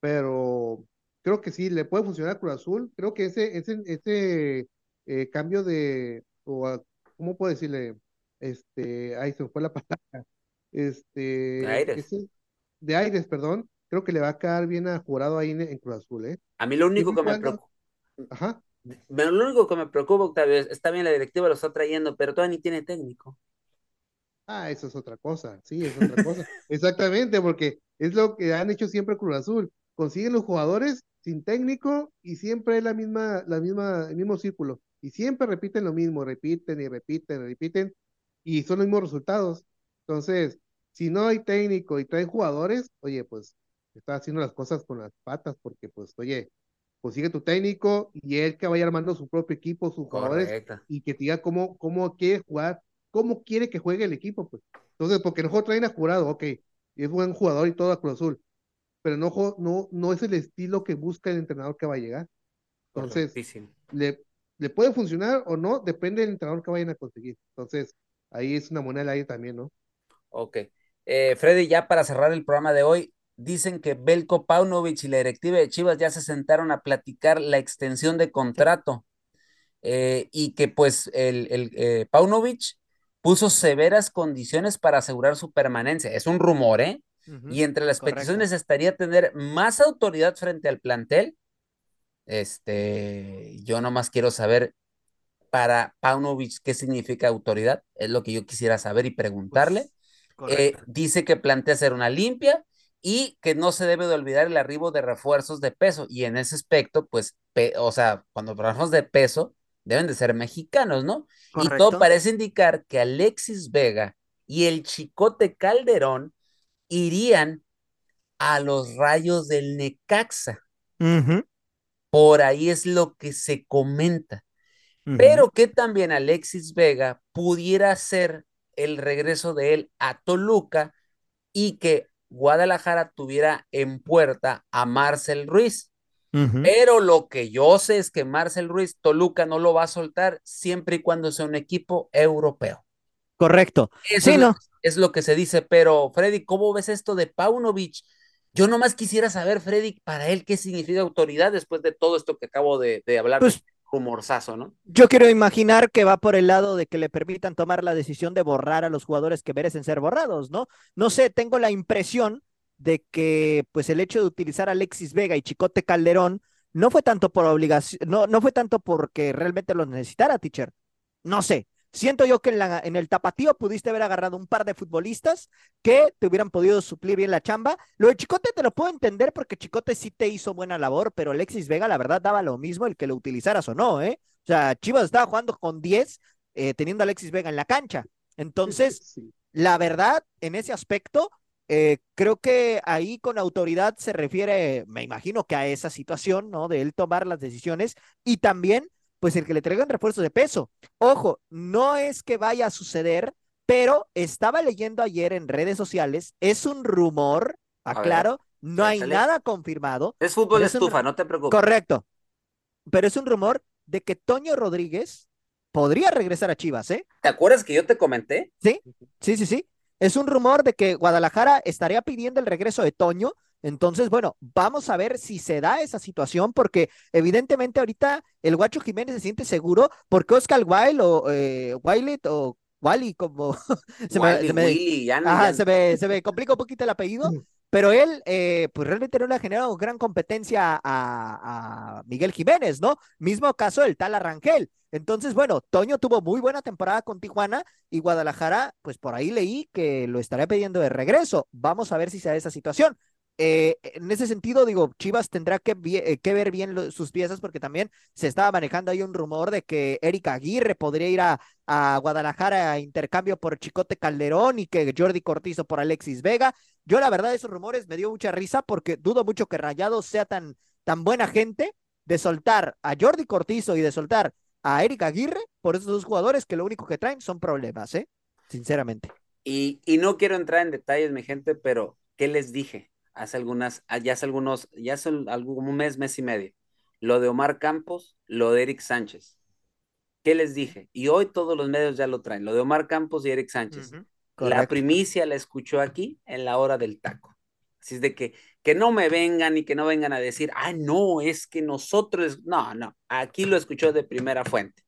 pero 0.00 0.86
creo 1.22 1.40
que 1.42 1.52
sí, 1.52 1.70
le 1.70 1.84
puede 1.86 2.04
funcionar 2.04 2.36
a 2.36 2.40
Cruz 2.40 2.54
Azul. 2.54 2.92
Creo 2.96 3.14
que 3.14 3.26
ese, 3.26 3.58
ese, 3.58 3.82
ese 3.86 4.68
eh, 5.06 5.30
cambio 5.30 5.64
de, 5.64 6.24
o 6.44 6.66
a- 6.68 6.82
¿cómo 7.16 7.36
puedo 7.36 7.50
decirle? 7.52 7.96
Este, 8.40 9.16
ahí 9.18 9.32
se 9.34 9.48
fue 9.48 9.62
la 9.62 9.72
palabra. 9.72 10.26
Este, 10.74 11.10
De 11.58 11.66
aires. 11.68 12.00
ese- 12.00 12.28
de 12.80 12.96
aires, 12.96 13.26
perdón. 13.28 13.68
Creo 13.90 14.04
que 14.04 14.12
le 14.12 14.20
va 14.20 14.30
a 14.30 14.38
quedar 14.40 14.68
bien 14.68 14.88
a 14.88 15.00
Jurado 15.00 15.38
ahí 15.38 15.52
en, 15.52 15.62
en 15.62 15.78
Cruz 15.78 15.96
Azul, 15.96 16.26
¿eh? 16.26 16.38
A 16.58 16.66
mí 16.66 16.76
lo 16.76 16.86
único 16.88 17.14
que 17.14 17.22
me 17.22 17.36
preocupa, 17.36 17.68
Ajá. 18.30 18.62
lo 19.08 19.44
único 19.46 19.66
que 19.66 19.76
me 19.76 19.86
preocupa, 19.88 20.24
Octavio, 20.24 20.56
es, 20.56 20.66
está 20.68 20.90
bien 20.90 21.04
la 21.04 21.10
directiva 21.12 21.48
lo 21.48 21.54
está 21.54 21.72
trayendo, 21.72 22.16
pero 22.16 22.34
todavía 22.34 22.56
ni 22.56 22.62
tiene 22.62 22.82
técnico. 22.82 23.38
Ah, 24.46 24.70
eso 24.70 24.86
es 24.88 24.96
otra 24.96 25.16
cosa, 25.16 25.58
sí, 25.64 25.84
es 25.86 25.96
otra 25.96 26.18
cosa. 26.18 26.44
Exactamente, 26.68 27.40
porque 27.40 27.78
es 27.98 28.14
lo 28.14 28.36
que 28.36 28.52
han 28.54 28.70
hecho 28.70 28.88
siempre 28.88 29.16
Cruz 29.16 29.36
Azul. 29.36 29.72
Consiguen 29.94 30.34
los 30.34 30.44
jugadores 30.44 31.02
sin 31.22 31.42
técnico 31.42 32.12
y 32.22 32.36
siempre 32.36 32.76
es 32.78 32.84
la 32.84 32.92
misma, 32.94 33.42
la 33.46 33.60
misma, 33.60 34.06
el 34.10 34.16
mismo 34.16 34.36
círculo. 34.36 34.80
Y 35.00 35.10
siempre 35.10 35.46
repiten 35.46 35.84
lo 35.84 35.92
mismo, 35.94 36.24
repiten 36.24 36.80
y 36.80 36.88
repiten, 36.88 37.42
y 37.42 37.44
repiten, 37.48 37.94
y 38.44 38.62
son 38.64 38.78
los 38.78 38.86
mismos 38.86 39.02
resultados. 39.04 39.64
Entonces, 40.06 40.58
si 40.94 41.10
no 41.10 41.28
hay 41.28 41.40
técnico 41.44 42.00
y 42.00 42.06
traen 42.06 42.28
jugadores, 42.28 42.90
oye, 43.02 43.24
pues 43.24 43.56
está 43.94 44.16
haciendo 44.16 44.42
las 44.42 44.54
cosas 44.54 44.84
con 44.86 45.00
las 45.00 45.12
patas, 45.24 45.56
porque 45.62 45.90
pues, 45.90 46.14
oye, 46.18 46.50
consigue 47.02 47.30
tu 47.30 47.42
técnico 47.42 48.10
y 48.14 48.38
él 48.38 48.56
que 48.58 48.66
vaya 48.68 48.86
armando 48.86 49.14
su 49.16 49.28
propio 49.28 49.56
equipo, 49.56 49.92
sus 49.92 50.08
jugadores, 50.08 50.56
y 50.88 51.02
que 51.02 51.14
te 51.14 51.20
diga 51.20 51.42
cómo, 51.42 51.76
cómo 51.78 52.16
quiere 52.16 52.42
jugar, 52.46 52.82
cómo 53.12 53.44
quiere 53.44 53.70
que 53.70 53.80
juegue 53.80 54.04
el 54.04 54.14
equipo, 54.14 54.48
pues. 54.48 54.62
Entonces, 54.92 55.20
porque 55.22 55.42
nosotros 55.42 55.66
traen 55.66 55.84
a 55.84 55.90
Jurado, 55.90 56.28
ok, 56.28 56.44
es 56.96 57.10
buen 57.10 57.34
jugador 57.34 57.68
y 57.68 57.74
todo 57.74 57.92
a 57.92 58.00
Cruz 58.00 58.14
Azul, 58.14 58.40
pero 59.02 59.16
no, 59.18 59.32
no, 59.58 59.88
no 59.92 60.12
es 60.12 60.22
el 60.22 60.34
estilo 60.34 60.84
que 60.84 60.94
busca 60.94 61.30
el 61.30 61.38
entrenador 61.38 61.76
que 61.78 61.86
va 61.86 61.94
a 61.96 61.98
llegar. 61.98 62.28
Entonces, 62.94 63.40
le, 63.90 64.24
le 64.58 64.70
puede 64.70 64.92
funcionar 64.94 65.44
o 65.46 65.56
no, 65.56 65.80
depende 65.80 66.22
del 66.22 66.32
entrenador 66.32 66.62
que 66.62 66.70
vayan 66.70 66.90
a 66.90 66.94
conseguir. 66.96 67.36
Entonces, 67.50 67.94
ahí 68.30 68.54
es 68.56 68.70
una 68.70 68.80
moneda 68.82 69.02
al 69.02 69.08
aire 69.10 69.24
también, 69.26 69.56
¿no? 69.56 69.72
Ok. 70.30 70.58
Eh, 71.06 71.36
Freddy, 71.36 71.68
ya 71.68 71.88
para 71.88 72.04
cerrar 72.04 72.32
el 72.32 72.44
programa 72.44 72.72
de 72.72 72.82
hoy, 72.82 73.14
dicen 73.36 73.80
que 73.80 73.94
Belko 73.94 74.46
Paunovic 74.46 75.04
y 75.04 75.08
la 75.08 75.18
directiva 75.18 75.58
de 75.58 75.68
Chivas 75.68 75.98
ya 75.98 76.10
se 76.10 76.22
sentaron 76.22 76.70
a 76.70 76.80
platicar 76.80 77.40
la 77.40 77.58
extensión 77.58 78.16
de 78.18 78.30
contrato 78.30 79.04
eh, 79.82 80.28
y 80.32 80.54
que 80.54 80.68
pues 80.68 81.10
el, 81.14 81.48
el 81.50 81.70
eh, 81.74 82.06
Paunovic 82.10 82.76
puso 83.20 83.50
severas 83.50 84.10
condiciones 84.10 84.78
para 84.78 84.98
asegurar 84.98 85.36
su 85.36 85.52
permanencia. 85.52 86.12
Es 86.12 86.26
un 86.26 86.38
rumor, 86.38 86.80
¿eh? 86.80 87.02
Y 87.50 87.62
entre 87.62 87.84
las 87.86 88.00
correcto. 88.00 88.16
peticiones 88.20 88.52
estaría 88.52 88.96
tener 88.96 89.32
más 89.34 89.80
autoridad 89.80 90.36
frente 90.36 90.68
al 90.68 90.80
plantel, 90.80 91.36
Este, 92.26 93.58
yo 93.64 93.80
nomás 93.80 94.10
quiero 94.10 94.30
saber 94.30 94.74
para 95.50 95.96
Paunovic 96.00 96.58
qué 96.62 96.74
significa 96.74 97.28
autoridad, 97.28 97.82
es 97.94 98.10
lo 98.10 98.22
que 98.22 98.32
yo 98.32 98.46
quisiera 98.46 98.78
saber 98.78 99.06
y 99.06 99.10
preguntarle. 99.10 99.80
Pues, 99.82 99.93
Eh, 100.48 100.74
dice 100.86 101.24
que 101.24 101.36
plantea 101.36 101.74
hacer 101.74 101.92
una 101.92 102.10
limpia 102.10 102.64
y 103.02 103.38
que 103.42 103.54
no 103.54 103.72
se 103.72 103.86
debe 103.86 104.06
de 104.06 104.14
olvidar 104.14 104.46
el 104.46 104.56
arribo 104.56 104.90
de 104.90 105.02
refuerzos 105.02 105.60
de 105.60 105.70
peso. 105.70 106.06
Y 106.08 106.24
en 106.24 106.36
ese 106.36 106.54
aspecto, 106.54 107.06
pues, 107.06 107.36
o 107.76 107.92
sea, 107.92 108.24
cuando 108.32 108.52
hablamos 108.52 108.90
de 108.90 109.02
peso, 109.02 109.54
deben 109.84 110.06
de 110.06 110.14
ser 110.14 110.34
mexicanos, 110.34 111.04
¿no? 111.04 111.26
Y 111.56 111.68
todo 111.76 111.98
parece 111.98 112.30
indicar 112.30 112.84
que 112.86 113.00
Alexis 113.00 113.70
Vega 113.70 114.16
y 114.46 114.64
el 114.64 114.82
Chicote 114.82 115.54
Calderón 115.54 116.32
irían 116.88 117.62
a 118.38 118.60
los 118.60 118.96
rayos 118.96 119.48
del 119.48 119.76
Necaxa. 119.76 120.60
Por 122.10 122.42
ahí 122.42 122.70
es 122.70 122.86
lo 122.86 123.14
que 123.16 123.32
se 123.32 123.64
comenta. 123.66 124.44
Pero 125.16 125.50
que 125.50 125.68
también 125.68 126.12
Alexis 126.12 126.74
Vega 126.74 127.22
pudiera 127.32 127.92
hacer 127.92 128.44
el 128.76 128.96
regreso 128.98 129.54
de 129.54 129.74
él 129.74 129.90
a 129.98 130.20
Toluca 130.22 130.92
y 131.52 131.78
que 131.78 132.08
Guadalajara 132.30 133.12
tuviera 133.14 133.66
en 133.72 134.00
puerta 134.00 134.64
a 134.70 134.86
Marcel 134.86 135.46
Ruiz. 135.46 135.90
Pero 136.62 136.98
lo 137.00 137.28
que 137.28 137.50
yo 137.50 137.78
sé 137.78 137.98
es 137.98 138.10
que 138.10 138.24
Marcel 138.24 138.68
Ruiz, 138.68 138.98
Toluca 139.00 139.46
no 139.46 139.60
lo 139.60 139.72
va 139.72 139.84
a 139.84 139.86
soltar 139.86 140.40
siempre 140.42 140.96
y 140.96 141.02
cuando 141.02 141.30
sea 141.30 141.46
un 141.46 141.54
equipo 141.54 142.08
europeo. 142.12 142.84
Correcto. 143.36 143.90
Eso 144.08 144.30
Sí, 144.30 144.30
es, 144.32 144.38
lo- 144.38 144.46
no. 144.48 144.56
es 144.82 144.96
lo 144.96 145.12
que 145.12 145.22
se 145.22 145.34
dice. 145.34 145.62
Pero, 145.62 146.10
Freddy, 146.14 146.44
¿cómo 146.44 146.72
ves 146.72 146.88
esto 146.88 147.14
de 147.14 147.26
Paunovic? 147.28 147.96
Yo 148.52 148.68
nomás 148.68 148.94
quisiera 148.94 149.30
saber, 149.30 149.60
Freddy, 149.60 150.00
para 150.04 150.28
él 150.28 150.44
qué 150.44 150.56
significa 150.56 151.00
autoridad 151.00 151.52
después 151.52 151.82
de 151.82 151.92
todo 151.92 152.16
esto 152.16 152.36
que 152.36 152.46
acabo 152.46 152.78
de, 152.78 153.02
de 153.06 153.18
hablar, 153.18 153.40
Pues- 153.40 153.62
rumorzazo, 153.94 154.56
¿no? 154.56 154.74
Yo 154.84 155.08
quiero 155.08 155.28
imaginar 155.28 155.90
que 155.90 156.04
va 156.04 156.16
por 156.16 156.34
el 156.34 156.48
lado 156.48 156.76
de 156.76 156.86
que 156.86 156.98
le 156.98 157.08
permitan 157.08 157.54
tomar 157.54 157.84
la 157.84 157.94
decisión 157.94 158.34
de 158.34 158.42
borrar 158.42 158.84
a 158.84 158.90
los 158.90 159.04
jugadores 159.04 159.42
que 159.42 159.54
merecen 159.54 159.84
ser 159.84 160.00
borrados, 160.00 160.50
¿no? 160.50 160.66
No 160.96 161.10
sé, 161.10 161.30
tengo 161.30 161.58
la 161.58 161.70
impresión 161.70 162.42
de 162.76 163.04
que 163.10 163.64
pues 163.72 163.88
el 163.90 164.00
hecho 164.00 164.20
de 164.20 164.26
utilizar 164.26 164.68
a 164.68 164.72
Alexis 164.72 165.14
Vega 165.14 165.36
y 165.36 165.42
Chicote 165.42 165.84
Calderón 165.84 166.42
no 166.72 166.90
fue 166.90 167.02
tanto 167.02 167.30
por 167.30 167.46
obligación, 167.46 168.00
no, 168.08 168.26
no 168.26 168.40
fue 168.40 168.50
tanto 168.50 168.80
porque 168.80 169.32
realmente 169.32 169.74
los 169.74 169.86
necesitara, 169.86 170.38
teacher. 170.38 170.72
No 171.22 171.40
sé. 171.40 171.68
Siento 171.94 172.24
yo 172.26 172.40
que 172.42 172.50
en, 172.50 172.58
la, 172.58 172.80
en 172.84 172.96
el 172.96 173.08
tapatío 173.08 173.54
pudiste 173.54 173.90
haber 173.90 174.02
agarrado 174.02 174.36
un 174.36 174.48
par 174.48 174.64
de 174.64 174.74
futbolistas 174.74 175.48
que 175.80 176.12
te 176.18 176.26
hubieran 176.26 176.50
podido 176.50 176.82
suplir 176.82 177.16
bien 177.16 177.30
la 177.30 177.40
chamba. 177.40 177.78
Lo 177.98 178.08
de 178.08 178.16
Chicote 178.16 178.50
te 178.54 178.64
lo 178.64 178.72
puedo 178.72 178.90
entender 178.90 179.32
porque 179.32 179.56
Chicote 179.56 179.94
sí 179.94 180.10
te 180.10 180.26
hizo 180.26 180.54
buena 180.54 180.76
labor, 180.76 181.12
pero 181.12 181.30
Alexis 181.30 181.68
Vega, 181.68 181.86
la 181.86 181.96
verdad, 181.96 182.20
daba 182.20 182.42
lo 182.42 182.58
mismo 182.58 182.86
el 182.86 182.96
que 182.96 183.06
lo 183.06 183.14
utilizaras 183.14 183.68
o 183.68 183.74
no, 183.76 184.02
¿eh? 184.02 184.18
O 184.42 184.46
sea, 184.46 184.74
Chivas 184.74 185.04
estaba 185.04 185.26
jugando 185.26 185.56
con 185.56 185.80
10, 185.80 186.20
eh, 186.54 186.74
teniendo 186.74 187.02
a 187.02 187.04
Alexis 187.04 187.30
Vega 187.30 187.48
en 187.48 187.56
la 187.56 187.64
cancha. 187.64 188.04
Entonces, 188.36 188.98
Sí. 189.14 189.32
la 189.52 189.78
verdad, 189.78 190.24
en 190.40 190.56
ese 190.56 190.72
aspecto, 190.72 191.30
eh, 191.68 191.98
creo 192.16 192.36
que 192.36 192.80
ahí 192.84 193.18
con 193.18 193.38
autoridad 193.38 193.94
se 193.98 194.12
refiere, 194.12 194.84
me 194.88 195.02
imagino 195.04 195.44
que 195.44 195.54
a 195.56 195.66
esa 195.68 195.90
situación, 195.90 196.50
¿no? 196.50 196.66
De 196.68 196.80
él 196.82 196.92
tomar 196.92 197.26
las 197.26 197.40
decisiones 197.40 197.94
y 198.24 198.38
también, 198.38 198.88
pues, 199.24 199.36
el 199.36 199.46
que 199.46 199.54
le 199.54 199.62
traigan 199.62 199.88
refuerzos 199.88 200.20
de 200.20 200.28
peso. 200.28 200.70
Ojo, 200.98 201.40
no 201.48 201.96
es 201.96 202.22
que 202.22 202.36
vaya 202.36 202.66
a 202.66 202.70
suceder, 202.70 203.32
pero 203.64 204.06
estaba 204.12 204.60
leyendo 204.60 205.02
ayer 205.02 205.32
en 205.32 205.48
redes 205.48 205.78
sociales, 205.78 206.34
es 206.40 206.66
un 206.66 206.84
rumor, 206.84 207.58
aclaro, 207.84 208.38
no 208.60 208.84
hay 208.84 209.00
nada 209.00 209.40
confirmado. 209.40 210.14
Es 210.20 210.34
fútbol 210.34 210.62
es 210.62 210.74
estufa, 210.74 211.02
no 211.02 211.14
te 211.14 211.24
preocupes. 211.24 211.58
Correcto. 211.58 212.04
Pero 212.90 213.06
es 213.06 213.16
un 213.16 213.24
rumor 213.24 213.64
de 213.86 214.02
que 214.02 214.14
Toño 214.14 214.56
Rodríguez 214.56 215.30
podría 215.72 216.10
regresar 216.10 216.50
a 216.50 216.54
Chivas, 216.56 216.90
¿eh? 216.90 217.06
¿Te 217.22 217.30
acuerdas 217.30 217.64
que 217.64 217.72
yo 217.72 217.86
te 217.86 217.96
comenté? 217.96 218.52
Sí, 218.60 218.82
sí, 219.22 219.38
sí, 219.38 219.46
sí. 219.46 219.66
Es 220.00 220.16
un 220.16 220.26
rumor 220.26 220.64
de 220.64 220.74
que 220.74 220.96
Guadalajara 220.96 221.62
estaría 221.64 222.02
pidiendo 222.02 222.40
el 222.40 222.46
regreso 222.46 222.82
de 222.82 222.92
Toño. 222.92 223.32
Entonces, 223.64 224.10
bueno, 224.10 224.36
vamos 224.40 224.90
a 224.90 224.96
ver 224.98 225.18
si 225.18 225.38
se 225.38 225.60
da 225.62 225.80
esa 225.80 225.98
situación, 225.98 226.52
porque 226.52 226.90
evidentemente 227.12 227.80
ahorita 227.80 228.22
el 228.42 228.56
Guacho 228.56 228.80
Jiménez 228.80 229.14
se 229.16 229.20
siente 229.22 229.44
seguro, 229.46 229.88
porque 230.10 230.34
Oscar 230.34 230.64
Wilde 230.66 231.02
o 231.02 231.30
eh, 231.30 231.74
Wiley 231.82 232.20
o 232.26 232.56
Wally, 232.82 233.14
como 233.14 233.56
se 234.10 234.20
me, 234.20 234.38
Willy, 234.38 234.46
se 234.46 234.52
me- 234.52 234.62
Willy, 234.66 235.04
ya 235.06 235.20
no- 235.20 235.30
Ajá, 235.30 235.52
ya- 235.52 235.54
se 235.54 235.64
me, 235.64 235.96
se 235.96 236.08
me 236.08 236.22
complica 236.22 236.52
un 236.52 236.58
poquito 236.58 236.84
el 236.84 236.90
apellido, 236.90 237.34
pero 237.70 237.90
él, 237.92 238.22
eh, 238.26 238.68
pues 238.74 238.86
realmente 238.86 239.18
no 239.18 239.26
le 239.26 239.34
ha 239.34 239.38
generado 239.40 239.76
gran 239.76 239.98
competencia 239.98 240.74
a, 240.84 241.98
a 241.98 242.02
Miguel 242.06 242.32
Jiménez, 242.32 242.80
¿no? 242.80 242.96
Mismo 243.18 243.52
caso 243.54 243.82
del 243.82 243.96
tal 243.96 244.14
Arrangel. 244.14 244.70
Entonces, 244.92 245.34
bueno, 245.34 245.60
Toño 245.60 245.98
tuvo 245.98 246.20
muy 246.22 246.40
buena 246.40 246.62
temporada 246.62 247.02
con 247.02 247.18
Tijuana 247.20 247.64
y 247.90 247.98
Guadalajara, 248.00 248.74
pues 248.82 248.98
por 248.98 249.14
ahí 249.14 249.30
leí 249.32 249.68
que 249.72 250.06
lo 250.06 250.20
estaría 250.20 250.46
pidiendo 250.46 250.78
de 250.80 250.88
regreso. 250.88 251.48
Vamos 251.50 251.90
a 251.90 251.96
ver 251.98 252.10
si 252.10 252.20
se 252.20 252.28
da 252.28 252.36
esa 252.36 252.50
situación. 252.52 252.96
Eh, 253.36 253.78
en 253.82 254.10
ese 254.12 254.28
sentido, 254.28 254.64
digo, 254.64 254.92
Chivas 254.96 255.28
tendrá 255.28 255.58
que, 255.58 255.72
eh, 255.72 256.32
ver 256.32 256.52
bien 256.52 256.92
sus 256.92 257.10
piezas 257.10 257.40
porque 257.40 257.58
también 257.58 257.90
se 258.14 258.28
estaba 258.28 258.52
manejando 258.52 258.92
ahí 258.92 259.02
un 259.02 259.12
rumor 259.12 259.50
de 259.50 259.62
que 259.62 259.98
Erika 260.02 260.34
Aguirre 260.34 260.76
podría 260.76 261.08
ir 261.08 261.20
a, 261.20 261.40
Guadalajara 261.66 262.72
a 262.72 262.78
intercambio 262.78 263.36
por 263.36 263.58
Chicote 263.58 263.96
Calderón 263.96 264.58
y 264.58 264.66
que 264.66 264.92
Jordi 264.96 265.20
Cortizo 265.22 265.64
por 265.64 265.80
Alexis 265.80 266.22
Vega. 266.22 266.54
Yo 266.84 267.00
la 267.00 267.10
verdad 267.10 267.34
esos 267.34 267.50
rumores 267.50 267.88
me 267.88 267.96
dio 267.96 268.10
mucha 268.10 268.30
risa 268.30 268.62
porque 268.62 268.96
dudo 268.96 269.24
mucho 269.24 269.46
que 269.46 269.56
Rayados 269.56 270.06
sea 270.06 270.26
tan, 270.26 270.56
buena 270.98 271.26
gente 271.26 271.74
de 272.04 272.18
soltar 272.18 272.76
a 272.82 272.94
Jordi 273.00 273.24
Cortizo 273.24 273.76
y 273.76 273.80
de 273.80 273.90
soltar 273.90 274.34
a 274.62 274.84
Erika 274.84 275.06
Aguirre 275.06 275.40
por 275.60 275.74
esos 275.74 275.86
dos 275.86 276.04
jugadores 276.04 276.44
que 276.44 276.56
lo 276.56 276.64
único 276.64 276.86
que 276.86 276.98
traen 276.98 277.20
son 277.20 277.40
problemas, 277.40 277.94
¿eh? 277.94 278.08
Sinceramente. 278.48 279.10
Y 279.42 279.80
no 279.98 280.18
quiero 280.18 280.36
entrar 280.36 280.64
en 280.66 280.70
detalles, 280.70 281.10
mi 281.12 281.22
gente, 281.22 281.54
pero 281.54 281.98
¿qué 282.16 282.28
les 282.28 282.52
dije? 282.52 282.93
Hace 283.14 283.36
algunas, 283.36 283.84
ah, 283.86 283.98
ya 283.98 284.14
hace 284.14 284.26
algunos, 284.26 284.68
ya 284.72 284.94
hace 284.94 285.10
algún 285.28 285.68
un 285.68 285.76
mes, 285.76 285.98
mes 285.98 286.18
y 286.18 286.22
medio. 286.22 286.52
Lo 287.00 287.20
de 287.20 287.28
Omar 287.28 287.58
Campos, 287.58 288.16
lo 288.26 288.52
de 288.52 288.62
Eric 288.62 288.80
Sánchez. 288.80 289.38
¿Qué 290.22 290.34
les 290.34 290.54
dije? 290.54 290.88
Y 290.92 291.08
hoy 291.08 291.26
todos 291.26 291.56
los 291.56 291.68
medios 291.68 291.96
ya 291.96 292.06
lo 292.06 292.22
traen, 292.22 292.44
lo 292.44 292.54
de 292.54 292.60
Omar 292.60 292.86
Campos 292.86 293.26
y 293.26 293.30
Eric 293.30 293.50
Sánchez. 293.50 293.92
La 293.92 294.34
Correcto. 294.34 294.68
primicia 294.68 295.26
la 295.26 295.34
escuchó 295.34 295.80
aquí 295.80 296.18
en 296.26 296.44
la 296.44 296.58
hora 296.58 296.78
del 296.78 297.00
taco. 297.00 297.36
Así 297.80 297.96
es 297.96 298.00
de 298.00 298.14
que, 298.14 298.34
que 298.62 298.74
no 298.74 298.90
me 298.90 299.10
vengan 299.10 299.58
y 299.58 299.64
que 299.64 299.74
no 299.74 299.84
vengan 299.84 300.14
a 300.14 300.18
decir, 300.18 300.50
ah, 300.56 300.72
no, 300.72 301.20
es 301.20 301.46
que 301.46 301.60
nosotros, 301.60 302.42
no, 302.44 302.74
no, 302.74 302.96
aquí 303.08 303.44
lo 303.44 303.56
escuchó 303.56 303.92
de 303.92 304.02
primera 304.02 304.44
fuente. 304.44 304.82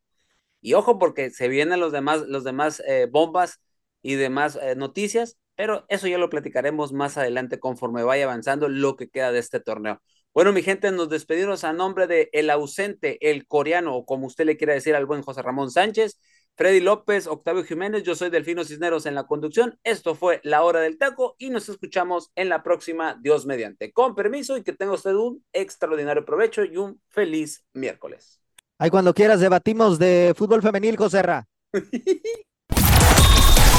Y 0.63 0.73
ojo 0.73 0.99
porque 0.99 1.31
se 1.31 1.49
vienen 1.49 1.79
los 1.79 1.93
demás, 1.93 2.23
los 2.27 2.43
demás 2.43 2.83
eh, 2.87 3.07
bombas 3.11 3.61
y 4.03 4.15
demás 4.15 4.59
eh, 4.61 4.75
noticias, 4.75 5.37
pero 5.57 5.85
eso 5.89 6.07
ya 6.07 6.19
lo 6.19 6.31
platicaremos 6.31 6.93
más 6.93 7.17
adelante 7.17 7.59
conforme 7.59 8.03
vaya 8.05 8.25
avanzando 8.25 8.69
lo 8.69 8.97
que 8.97 9.09
queda 9.09 9.33
de 9.33 9.41
este 9.41 9.59
torneo. 9.61 10.01
Bueno, 10.33 10.53
mi 10.53 10.63
gente, 10.63 10.93
nos 10.93 11.09
despedimos 11.09 11.65
a 11.65 11.73
nombre 11.73 12.07
de 12.07 12.29
el 12.33 12.51
ausente, 12.51 13.19
el 13.29 13.47
coreano, 13.47 13.97
o 13.97 14.05
como 14.05 14.27
usted 14.27 14.45
le 14.45 14.59
quiera 14.59 14.75
decir 14.75 14.95
al 14.95 15.07
buen 15.07 15.23
José 15.23 15.41
Ramón 15.41 15.71
Sánchez, 15.71 16.21
Freddy 16.57 16.81
López, 16.81 17.27
Octavio 17.27 17.65
Jiménez, 17.65 18.03
yo 18.03 18.15
soy 18.15 18.31
Delfino 18.31 18.65
Cisneros 18.65 19.07
en 19.07 19.15
la 19.15 19.25
conducción. 19.25 19.79
Esto 19.83 20.15
fue 20.15 20.41
La 20.43 20.63
Hora 20.63 20.81
del 20.81 20.99
Taco 20.99 21.37
y 21.39 21.51
nos 21.51 21.69
escuchamos 21.69 22.33
en 22.35 22.51
la 22.51 22.63
próxima, 22.63 23.19
Dios 23.23 23.47
mediante. 23.47 23.93
Con 23.93 24.15
permiso 24.15 24.57
y 24.57 24.63
que 24.63 24.73
tenga 24.73 24.93
usted 24.93 25.15
un 25.15 25.43
extraordinario 25.53 26.25
provecho 26.25 26.65
y 26.65 26.77
un 26.77 27.01
feliz 27.09 27.65
miércoles. 27.73 28.41
Ahí 28.79 28.91
cuando 28.91 29.15
quieras 29.15 29.41
debatimos 29.41 29.99
de 29.99 30.35
fútbol 30.37 30.61
femenil, 30.61 30.97
José 30.97 31.23
Ra. 31.23 31.47